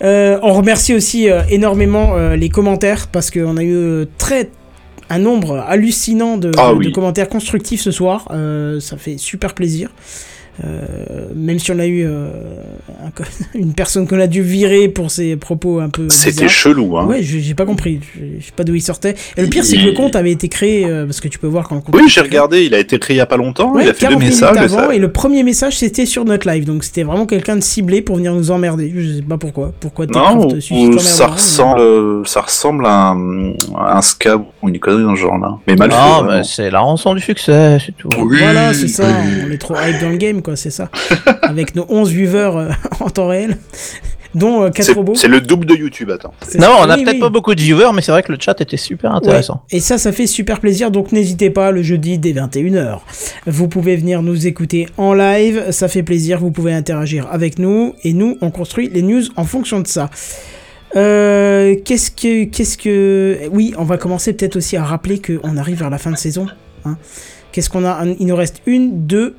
Euh, 0.04 0.38
on 0.44 0.54
remercie 0.54 0.94
aussi 0.94 1.30
euh, 1.30 1.42
énormément 1.50 2.16
euh, 2.16 2.36
les 2.36 2.50
commentaires 2.50 3.08
parce 3.08 3.32
qu'on 3.32 3.58
a 3.58 3.64
eu 3.64 4.06
très 4.18 4.50
un 5.10 5.20
nombre 5.20 5.64
hallucinant 5.68 6.38
de, 6.38 6.52
Ah 6.58 6.70
de- 6.72 6.76
oui. 6.78 6.86
de 6.88 6.92
commentaires 6.92 7.30
constructifs 7.30 7.82
ce 7.82 7.92
soir. 7.92 8.28
Euh, 8.32 8.80
ça 8.82 8.98
fait 8.98 9.18
super 9.18 9.54
plaisir. 9.54 9.90
Euh, 10.64 11.28
même 11.36 11.60
si 11.60 11.72
on 11.72 11.78
a 11.80 11.86
eu 11.86 12.04
euh, 12.06 12.30
un 13.06 13.12
une 13.60 13.74
personne 13.74 14.08
qu'on 14.08 14.20
a 14.20 14.28
dû 14.28 14.42
virer 14.42 14.88
pour 14.88 15.12
ses 15.12 15.36
propos 15.36 15.80
un 15.80 15.90
peu. 15.90 16.08
C'était 16.10 16.48
chelou, 16.48 16.98
hein. 16.98 17.06
Ouais, 17.06 17.22
j'ai 17.22 17.54
pas 17.54 17.66
compris. 17.66 18.00
Je 18.16 18.44
sais 18.46 18.52
pas 18.56 18.64
d'où 18.64 18.74
il 18.76 18.82
sortait. 18.82 19.16
Et 19.38 19.42
le 19.42 19.48
pire, 19.48 19.64
c'est 19.64 19.78
que 19.78 19.84
le 19.86 19.94
compte 19.94 20.16
avait 20.16 20.32
été 20.32 20.48
créé 20.50 20.86
euh, 20.86 21.06
parce 21.06 21.20
que 21.20 21.28
tu 21.28 21.38
peux 21.40 21.48
voir 21.48 21.68
quand 21.68 21.76
le 21.76 21.82
compte. 21.82 21.96
Oui, 21.96 22.04
j'ai 22.08 22.22
regardé, 22.22 22.64
il 22.66 22.74
a 22.74 22.80
été 22.80 22.98
créé 23.00 23.16
il 23.16 23.20
y 23.20 23.22
a 23.22 23.26
pas 23.28 23.38
longtemps, 23.38 23.74
Ouais, 23.74 23.84
il 23.86 23.90
a 23.90 23.94
fait 23.94 24.06
deux 24.08 24.16
40 24.16 24.20
minutes 24.20 24.34
messages. 24.34 24.56
et 24.56 24.60
avant, 24.60 24.88
ça- 24.90 24.96
et 24.96 25.00
le 25.00 25.12
premier 25.12 25.44
message 25.44 25.78
c'était 25.78 26.06
sur 26.06 26.26
notre 26.26 26.50
live, 26.50 26.66
donc 26.66 26.84
c'était 26.84 27.04
vraiment 27.04 27.26
quelqu'un 27.26 27.56
de 27.56 27.62
ciblé 27.62 28.02
pour 28.02 28.16
venir 28.18 28.34
nous 28.34 28.52
emmerder. 28.52 28.92
Je 28.96 29.18
sais 29.18 29.22
pas 29.22 29.38
pourquoi. 29.38 29.74
Pourquoi 29.80 30.06
Non, 30.08 30.48
ou- 30.48 30.60
ça 31.00 31.26
mais- 31.28 31.34
ressemble, 31.34 31.80
euh, 31.80 32.22
ça 32.26 32.42
ressemble 32.42 32.86
à 32.86 33.10
un, 33.12 33.52
à 33.76 33.98
un 33.98 34.02
scab 34.02 34.42
ou 34.62 34.70
une 34.70 34.80
connerie 34.80 35.04
dans 35.04 35.16
ce 35.16 35.22
genre-là. 35.22 35.58
Mais 35.68 35.76
mal 35.76 35.92
fait. 35.92 35.98
Vraiment. 35.98 36.24
bah, 36.24 36.44
c'est 36.44 36.70
la 36.72 36.80
rançon 36.80 37.14
du 37.14 37.22
succès, 37.22 37.78
c'est 37.86 37.96
tout. 37.96 38.10
Oui, 38.20 38.38
Voilà, 38.40 38.74
c'est 38.74 38.88
ça. 38.88 39.04
oui. 39.08 39.44
On 39.48 39.52
est 39.52 39.58
trop 39.58 39.76
hype 39.76 40.02
dans 40.02 40.10
le 40.10 40.18
game, 40.18 40.42
quoi, 40.42 40.47
c'est 40.56 40.70
ça. 40.72 40.90
Avec 41.42 41.76
nos 41.76 41.86
11 41.90 42.10
viewers 42.12 42.52
euh, 42.56 42.70
en 43.00 43.10
temps 43.10 43.28
réel, 43.28 43.58
dont 44.36 44.64
euh, 44.64 44.70
4 44.70 44.86
C'est 44.86 44.94
robots. 44.94 45.16
c'est 45.16 45.28
le 45.28 45.42
double 45.42 45.66
de 45.66 45.76
YouTube, 45.76 46.10
attends. 46.12 46.34
Non, 46.56 46.62
ça. 46.62 46.72
on 46.82 46.90
a 46.90 46.96
Oui, 46.96 47.04
peut-être 47.04 47.16
oui. 47.16 47.20
pas 47.22 47.30
beaucoup 47.30 47.56
de 47.56 47.62
viewers, 47.62 47.92
mais 47.94 48.02
c'est 48.02 48.12
vrai 48.12 48.24
que 48.24 48.32
le 48.32 48.38
chat 48.40 48.60
était 48.62 48.78
super 48.78 49.12
Ouais. 49.12 49.18
intéressant. 49.18 49.62
Et 49.72 49.80
ça, 49.80 49.98
ça 49.98 50.12
fait 50.12 50.28
super 50.28 50.60
plaisir, 50.60 50.92
donc 50.92 51.12
n'hésitez 51.12 51.50
pas 51.50 51.72
le 51.72 51.82
jeudi 51.82 52.18
dès 52.18 52.34
21h. 52.34 53.00
Vous 53.48 53.68
pouvez 53.68 53.96
venir 53.96 54.22
nous 54.22 54.48
écouter 54.48 54.88
en 54.98 55.14
live, 55.14 55.66
ça 55.72 55.88
fait 55.88 56.04
plaisir, 56.04 56.40
vous 56.40 56.52
pouvez 56.52 56.74
interagir 56.74 57.28
avec 57.32 57.60
nous, 57.60 57.94
et 58.04 58.14
nous, 58.14 58.38
on 58.42 58.52
construit 58.52 58.90
les 58.94 59.02
news 59.02 59.24
en 59.36 59.44
fonction 59.46 59.80
de 59.80 59.88
ça. 59.88 60.10
Euh, 60.96 61.76
qu'est-ce 61.84 62.12
que, 62.12 62.46
qu'est-ce 62.46 62.78
que, 62.78 63.40
oui, 63.52 63.74
on 63.78 63.84
va 63.84 63.98
commencer 63.98 64.34
peut-être 64.34 64.56
aussi 64.56 64.78
à 64.78 64.84
rappeler 64.84 65.20
qu'on 65.22 65.58
arrive 65.58 65.80
vers 65.80 65.90
la 65.90 65.98
fin 65.98 66.12
de 66.12 66.18
saison. 66.18 66.48
hein. 66.86 66.98
Qu'est-ce 67.52 67.70
qu'on 67.70 67.86
a 67.86 68.04
Il 68.20 68.26
nous 68.28 68.36
reste 68.36 68.62
une, 68.66 69.06
deux. 69.06 69.36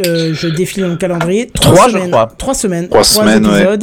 Euh, 0.00 0.32
je 0.34 0.48
défile 0.48 0.84
dans 0.84 0.88
le 0.90 0.96
calendrier. 0.96 1.48
Trois, 1.52 1.88
je 1.88 1.92
semaines, 1.94 2.10
crois. 2.10 2.32
Trois 2.38 2.54
semaines. 2.54 2.88
Trois 2.88 3.04
semaines, 3.04 3.46
ouais. 3.46 3.78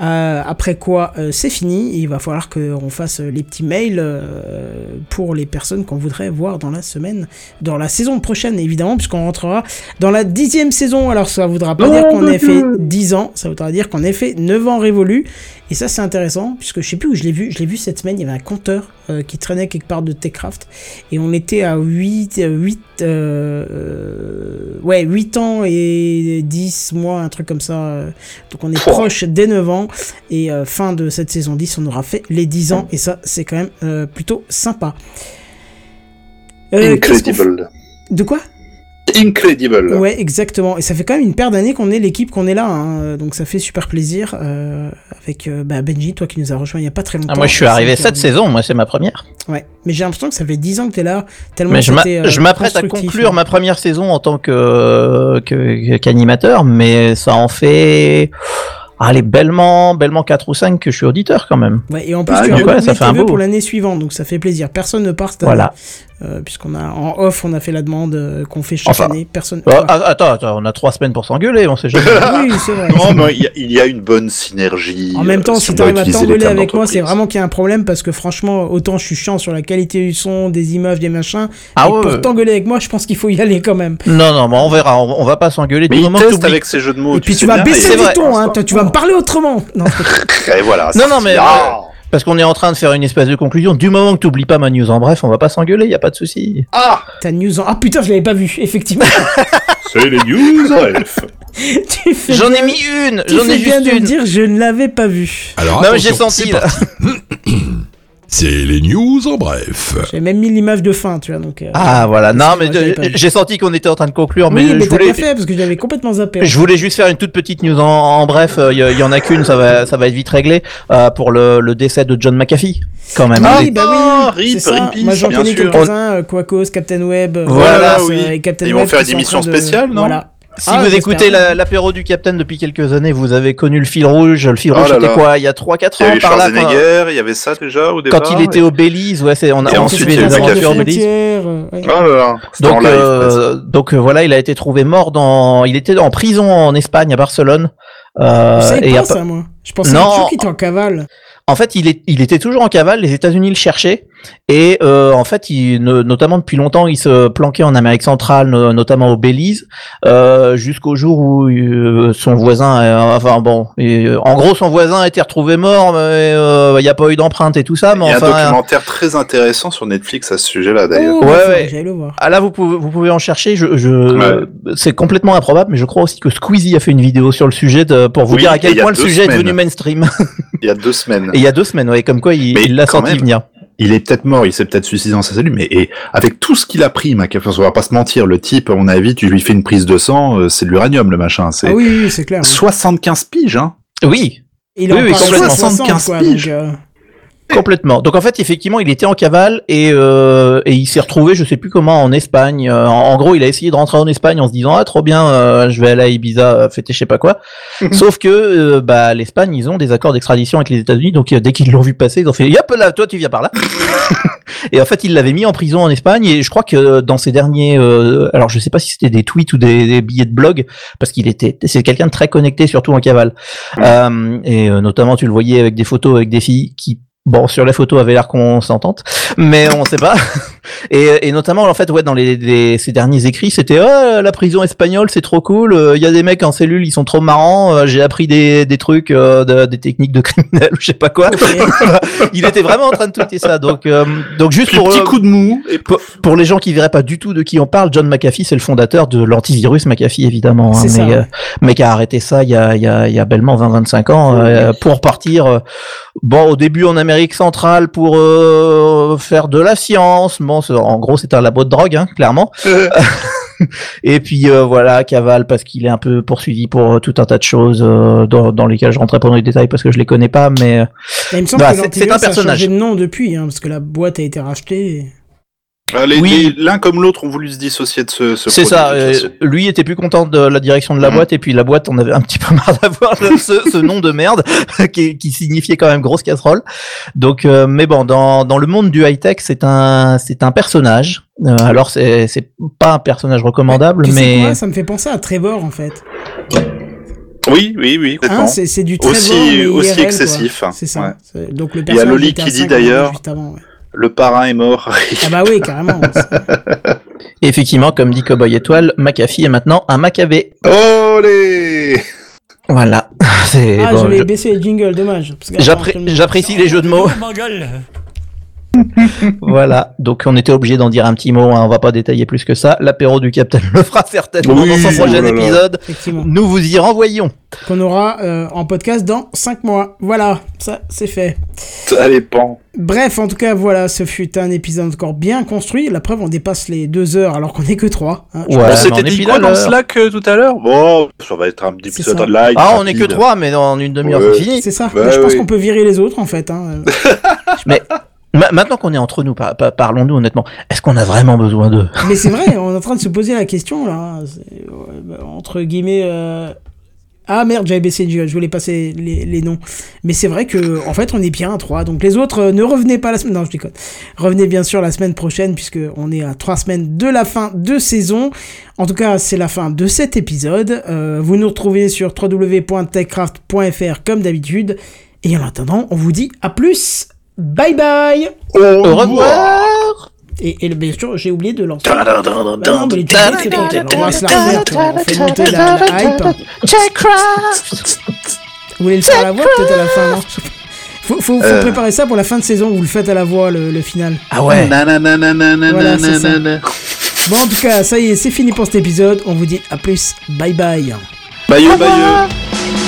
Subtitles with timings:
[0.00, 1.94] Euh, après quoi, euh, c'est fini.
[1.94, 5.96] Et il va falloir qu'on fasse euh, les petits mails euh, pour les personnes qu'on
[5.96, 7.28] voudrait voir dans la semaine,
[7.62, 9.62] dans la saison prochaine, évidemment, puisqu'on rentrera
[10.00, 11.10] dans la dixième saison.
[11.10, 14.12] Alors, ça voudra pas dire qu'on ait fait 10 ans, ça voudra dire qu'on ait
[14.12, 15.24] fait 9 ans révolus.
[15.70, 17.50] Et ça, c'est intéressant, puisque je sais plus où je l'ai vu.
[17.50, 20.02] Je l'ai vu cette semaine, il y avait un compteur euh, qui traînait quelque part
[20.02, 20.68] de Techcraft.
[21.10, 27.28] Et on était à 8, euh, 8, euh, ouais, 8 ans et 10 mois, un
[27.30, 28.04] truc comme ça.
[28.50, 29.83] Donc on est proche des 9 ans.
[30.30, 32.88] Et euh, fin de cette saison 10, on aura fait les 10 ans.
[32.92, 34.94] Et ça, c'est quand même euh, plutôt sympa.
[36.72, 37.68] Euh, Incredible.
[38.10, 38.38] De quoi?
[39.16, 39.94] Incredible.
[39.94, 40.76] Ouais, exactement.
[40.78, 42.66] Et ça fait quand même une paire d'années qu'on est l'équipe qu'on est là.
[42.66, 43.16] hein.
[43.16, 44.34] Donc ça fait super plaisir.
[44.40, 44.90] euh,
[45.22, 47.32] avec euh, bah, Benji, toi qui nous as rejoint il y a pas très longtemps.
[47.34, 49.24] Ah, moi, je suis arrivé cette saison, moi, c'est ma première.
[49.46, 49.66] Ouais.
[49.84, 51.26] Mais j'ai l'impression que ça fait 10 ans que t'es là.
[51.54, 53.32] Tellement Mais je euh, m'apprête à conclure hein.
[53.34, 58.30] ma première saison en tant que que- qu'animateur, mais ça en fait
[59.06, 61.82] allez bellement bellement 4 ou 5 que je suis auditeur quand même.
[61.90, 63.24] Ouais, et en plus, Bah, tu as ouais, ça fait un beau.
[63.24, 64.68] pour l'année suivante, donc ça fait plaisir.
[64.70, 65.50] Personne ne part cette année.
[65.54, 65.74] Voilà.
[66.24, 69.04] Euh, Puisqu'on a en off, on a fait la demande euh, qu'on fait chaque Enfin,
[69.06, 69.26] année.
[69.30, 69.62] Personne.
[69.66, 69.74] Ouais.
[69.88, 72.04] ah, attends, attends, on a trois semaines pour s'engueuler, on sait jamais.
[72.44, 72.88] oui, c'est vrai.
[72.88, 75.14] Non, mais il y a- il y, a une bonne synergie.
[75.16, 77.26] En même temps, euh, si on tu arrives doit à t'engueuler avec moi, c'est vraiment
[77.26, 80.00] qu'il y a un problème parce que franchement, autant je suis chiant sur la qualité
[80.06, 81.48] du son, des images, des machins.
[81.76, 83.96] Ah ouais, pour t'engueuler avec moi, je pense qu'il faut y aller quand même.
[84.06, 86.44] Non, non, mais on verra, on, on va pas s'engueuler Mais du il moment teste
[86.44, 87.16] avec ses jeux de mots.
[87.16, 88.12] et puis tu vas baisser vrai.
[88.14, 89.64] ton, hein, toi, tu vas me parler autrement.
[89.74, 89.84] Non,
[90.56, 90.90] Et voilà.
[90.94, 91.36] Non, non, mais-
[92.14, 93.74] Parce qu'on est en train de faire une espèce de conclusion.
[93.74, 95.98] Du moment que t'oublies pas ma news en bref, on va pas s'engueuler, y a
[95.98, 96.64] pas de souci.
[96.70, 97.64] Ah ta news en...
[97.66, 99.04] Ah putain, je l'avais pas vu, effectivement.
[99.92, 100.68] C'est les news
[101.88, 104.04] tu fais J'en ai mis une, Tu j'en ai bien de une.
[104.04, 105.54] dire, je ne l'avais pas vu.
[105.56, 106.62] Alors Non, mais j'ai senti là.
[108.36, 109.94] C'est les news en bref.
[110.10, 111.62] J'ai même mis l'image de fin, tu vois, donc...
[111.62, 114.62] euh, Ah voilà, non mais euh, j'ai senti qu'on était en train de conclure, mais,
[114.64, 116.40] oui, mais je voulais, pas fait, parce que j'avais complètement zappé.
[116.44, 118.58] je voulais juste faire une toute petite news en, en bref.
[118.72, 121.30] Il y, y en a qu'une, ça va, ça va être vite réglé euh, pour
[121.30, 122.80] le, le décès de John McAfee,
[123.16, 123.44] quand même.
[123.44, 124.90] Ah Ah, oui, bah ah, oui, rip, c'est ça.
[124.90, 128.16] rip, Moi j'en bien connais quelques-uns, euh, Quacos, Captain Web, euh, Voilà, Wallace, oui.
[128.26, 130.00] euh, et Captain Ils vont Web faire une émission de- spéciale, non?
[130.02, 130.32] Voilà.
[130.56, 133.84] Si Ah, vous écoutez la- l'apéro du Capitaine depuis quelques années, vous avez connu le
[133.84, 134.46] fil rouge.
[134.46, 136.36] Le fil Oh rouge, c'était quoi Il y a 3-4 Il y ans avait par
[136.36, 136.48] là.
[136.50, 136.70] Quand,
[137.10, 138.22] il y avait ça déjà au départ.
[138.22, 141.02] quand il était au Belize, ouais, c'est, on a a les aventures au Belize.
[141.04, 141.82] euh, ouais.
[141.84, 142.36] Oh là là.
[142.52, 145.64] C'était en Donc, live, euh, donc euh, voilà, il a été trouvé mort dans.
[145.64, 147.70] Il était en prison en Espagne, à Barcelone.
[148.20, 149.42] Euh, Je savais et pas à- ça, moi.
[149.64, 150.08] Je pensais Non.
[150.10, 151.06] toujours qu'il était en cavale.
[151.46, 153.00] En fait, il, est, il était toujours en cavale.
[153.00, 154.06] Les États-Unis le cherchaient.
[154.48, 158.48] Et euh, en fait, il, no- notamment depuis longtemps, il se planquait en Amérique centrale,
[158.48, 159.66] no- notamment au Belize,
[160.06, 164.70] euh, jusqu'au jour où euh, son voisin, euh, enfin bon, et, euh, en gros, son
[164.70, 165.92] voisin a été retrouvé mort.
[165.92, 168.16] mais euh, Il n'y a pas eu d'empreinte et tout ça, mais Il y a
[168.16, 171.16] un documentaire très intéressant sur Netflix à ce sujet-là d'ailleurs.
[171.20, 171.82] Oh, Ouais, ouais.
[171.82, 172.14] le voir.
[172.18, 173.56] Ah là, vous pouvez, vous pouvez en chercher.
[173.56, 174.46] Je, je, Ouais.
[174.76, 177.52] c'est complètement improbable, mais je crois aussi que Squeezie a fait une vidéo sur le
[177.52, 180.08] sujet de- pour vous Oui, dire à quel point le sujet est devenu mainstream.
[180.62, 181.30] Il y a deux semaines.
[181.34, 183.18] Et il y a deux semaines, ouais, comme quoi il Mais il l'a senti même.
[183.18, 183.42] venir.
[183.78, 186.54] Il est peut-être mort, il s'est peut-être suicidé dans sa cellule, mais et avec tout
[186.54, 189.16] ce qu'il a pris, Mac, on va pas se mentir, le type, à mon avis,
[189.16, 191.50] tu lui fais une prise de sang, euh, c'est de l'uranium le machin.
[191.50, 192.44] C'est Ah oui, oui, c'est clair.
[192.44, 193.74] 75 piges, hein.
[194.04, 194.42] Oui,
[194.76, 195.48] Il Oui, en oui, parle complètement.
[195.48, 196.72] 75 quoi, donc, 75 euh,
[197.52, 198.00] Complètement.
[198.00, 201.44] Donc en fait, effectivement, il était en cavale et, euh, et il s'est retrouvé, je
[201.44, 202.70] sais plus comment, en Espagne.
[202.70, 204.84] Euh, En, en gros, il a essayé de rentrer en Espagne en se disant ah
[204.84, 207.40] trop bien, euh, je vais aller à Ibiza euh, fêter je sais pas quoi.
[207.92, 211.52] Sauf que euh, bah l'Espagne, ils ont des accords d'extradition avec les États-Unis, donc dès
[211.52, 213.50] qu'ils l'ont vu passer, ils ont fait hop là, toi tu viens par là.
[214.72, 217.18] et en fait, il l'avait mis en prison en Espagne et je crois que dans
[217.18, 220.24] ses derniers, euh, alors je sais pas si c'était des tweets ou des, des billets
[220.24, 220.64] de blog,
[220.98, 223.34] parce qu'il était, c'est quelqu'un de très connecté, surtout en cavale.
[223.78, 227.64] Et euh, notamment, tu le voyais avec des photos avec des filles qui Bon, sur
[227.64, 229.02] la photo avait l'air consentantes,
[229.38, 230.14] mais on sait pas.
[230.90, 234.32] Et, et notamment, en fait, ouais, dans les, les- ces derniers écrits, c'était oh, la
[234.32, 235.92] prison espagnole, c'est trop cool.
[235.96, 237.74] Il y a des mecs en cellule, ils sont trop marrants.
[237.74, 240.92] euh, J'ai appris des, des trucs, euh, de- des techniques de criminels ou je sais
[240.94, 241.30] pas quoi.
[242.32, 243.58] Il était vraiment en train de tweeter ça.
[243.58, 244.04] Donc, euh,
[244.38, 245.62] donc juste pour petit euh, coup de mou.
[245.70, 248.08] Et pour, pour les gens qui verraient pas du tout de qui on parle, John
[248.08, 250.70] McAfee, c'est le fondateur de l'antivirus McAfee, évidemment.
[250.76, 251.18] hein, ça, mais, ouais.
[251.18, 251.22] euh,
[251.60, 253.56] mais qui a arrêté ça il y a, il y a, il y a bellement
[253.56, 255.46] 20-25 ans euh, pour partir.
[255.46, 255.58] euh,
[256.22, 260.38] bon, au début en Amérique centrale pour euh, faire de la science.
[260.40, 262.50] Bon, c'est- en gros, c'était un labo de drogue, hein, clairement.
[264.02, 267.24] Et puis euh, voilà, cavale parce qu'il est un peu poursuivi pour euh, tout un
[267.24, 269.92] tas de choses euh, dans, dans lesquelles je rentrerai pas dans les détails parce que
[269.92, 270.80] je les connais pas, mais
[271.32, 272.58] Bah, il me semble Bah, que c'est- c'est un a personnage.
[272.58, 275.06] changé de nom depuis, hein, parce que la boîte a été rachetée.
[276.06, 276.54] Les- Oui.
[276.56, 278.92] les- L'un comme l'autre ont voulu se dissocier de ce, ce C'est ça.
[278.94, 281.14] de euh, lui était plus content de la direction de la Mhm.
[281.16, 284.00] boîte et puis la boîte on avait un petit peu marre d'avoir ce, ce nom
[284.00, 284.42] de merde
[284.92, 286.62] qui, qui signifiait quand même grosse casserole.
[287.14, 290.52] Donc, euh, mais bon, dans, dans le monde du high tech, c'est un c'est un
[290.52, 291.22] personnage.
[291.46, 295.18] Euh, alors c'est c'est pas un personnage recommandable, mais quoi, ça me fait penser à
[295.18, 296.02] Trevor en fait.
[297.50, 300.64] Oui, oui, oui, Hein, c'est c'est du Trevor, Aussi- mais aussi IRL, excessif.
[300.72, 301.16] C'est ça.
[301.34, 301.46] Ouais.
[301.52, 303.12] Donc le y a personnage Loli qui dit 50 d'ailleurs-.
[303.94, 304.90] Le parrain est mort.
[305.24, 306.00] Ah bah oui, carrément.
[307.42, 310.52] effectivement, comme dit Cowboy Étoile, McAfee est maintenant un Maccabée.
[310.64, 312.02] Olé
[312.68, 313.10] Voilà.
[313.56, 315.32] Ah, bon, j'avais je- baissé le jingle, dommage.
[315.60, 317.08] J'apprécie les jeux de mots.
[319.40, 322.26] Voilà, donc on était obligé d'en dire un petit mot, hein, on va pas détailler
[322.26, 322.76] plus que ça.
[322.80, 325.78] L'apéro du Capitaine le fera certainement Oui, dans son prochain épisode.
[326.26, 327.30] Nous vous y renvoyons.
[327.68, 329.96] Qu'on aura euh, en podcast dans 5 mois.
[330.00, 331.36] Voilà, ça c'est fait.
[331.56, 332.58] Ça dépend.
[332.76, 335.88] Bref, en tout cas, voilà, ce fut un épisode encore bien construit.
[335.88, 338.26] La preuve, on dépasse les 2 heures alors qu'on est que 3.
[338.34, 338.44] Hein.
[338.48, 339.56] Ouais, on mais s'était dit quoi dans l'heure.
[339.56, 340.56] Slack euh, tout à l'heure?
[340.56, 342.54] Bon, ça va être un petit épisode de live.
[342.56, 343.16] Ah, on est que rapide.
[343.16, 344.32] trois, mais dans une demi-heure Ouais.
[344.34, 344.62] c'est fini.
[344.62, 344.90] C'est ça.
[344.92, 345.38] Bah je pense oui.
[345.38, 346.50] qu'on peut virer les autres en fait.
[346.50, 346.82] Hein.
[347.66, 347.80] Mais
[348.34, 350.44] ma- maintenant qu'on est entre nous, par- par- parlons-nous honnêtement.
[350.70, 351.88] Est-ce qu'on a vraiment besoin d'eux?
[352.08, 354.20] Mais c'est vrai, on est en train de se poser la question là.
[354.20, 356.02] Ouais, bah, entre guillemets.
[356.04, 356.52] euh,
[357.26, 359.56] Ah merde, j'avais baissé je voulais passer les, les noms.
[360.02, 361.84] Mais c'est vrai que en fait on est bien à 3.
[361.84, 363.32] Donc les autres, euh, ne revenez pas la semaine.
[363.32, 363.70] Non, je déconne.
[364.18, 367.50] Revenez bien sûr la semaine prochaine, puisque on est à 3 semaines de la fin
[367.54, 368.30] de saison.
[368.76, 370.82] En tout cas, c'est la fin de cet épisode.
[370.86, 374.76] Euh, vous nous retrouvez sur www.techcraft.fr comme d'habitude.
[375.22, 377.08] Et en attendant, on vous dit à plus.
[377.36, 381.88] Bye bye Au revoir Et, et le- bien sûr, j'ai oublié de lancer.
[381.90, 383.04] Bah non, mais les
[383.42, 383.50] c'est
[383.96, 386.22] on va se la remettre, on fait monter la, la hype.
[388.78, 390.20] Vous voulez le faire à la voix peut-être à la fin, non
[391.02, 391.60] Faut, faut, faut Euh.
[391.60, 393.80] préparer ça pour la fin de saison, vous le faites à la voix, le, le
[393.82, 394.16] final.
[394.30, 394.66] Ah ouais.
[394.68, 396.28] Voilà, c'est ça.
[397.30, 399.22] Bon, en tout cas, ça y est, c'est fini pour cet épisode.
[399.26, 400.14] On vous dit à plus.
[400.28, 400.94] Bye bye.
[401.48, 401.90] Bayeux, bayeux.
[401.90, 402.83] TechCraft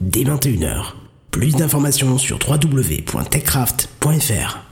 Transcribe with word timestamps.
dès 0.00 0.24
21h. 0.24 0.94
Plus 1.30 1.54
d'informations 1.54 2.18
sur 2.18 2.40
www.techcraft.fr. 2.48 4.69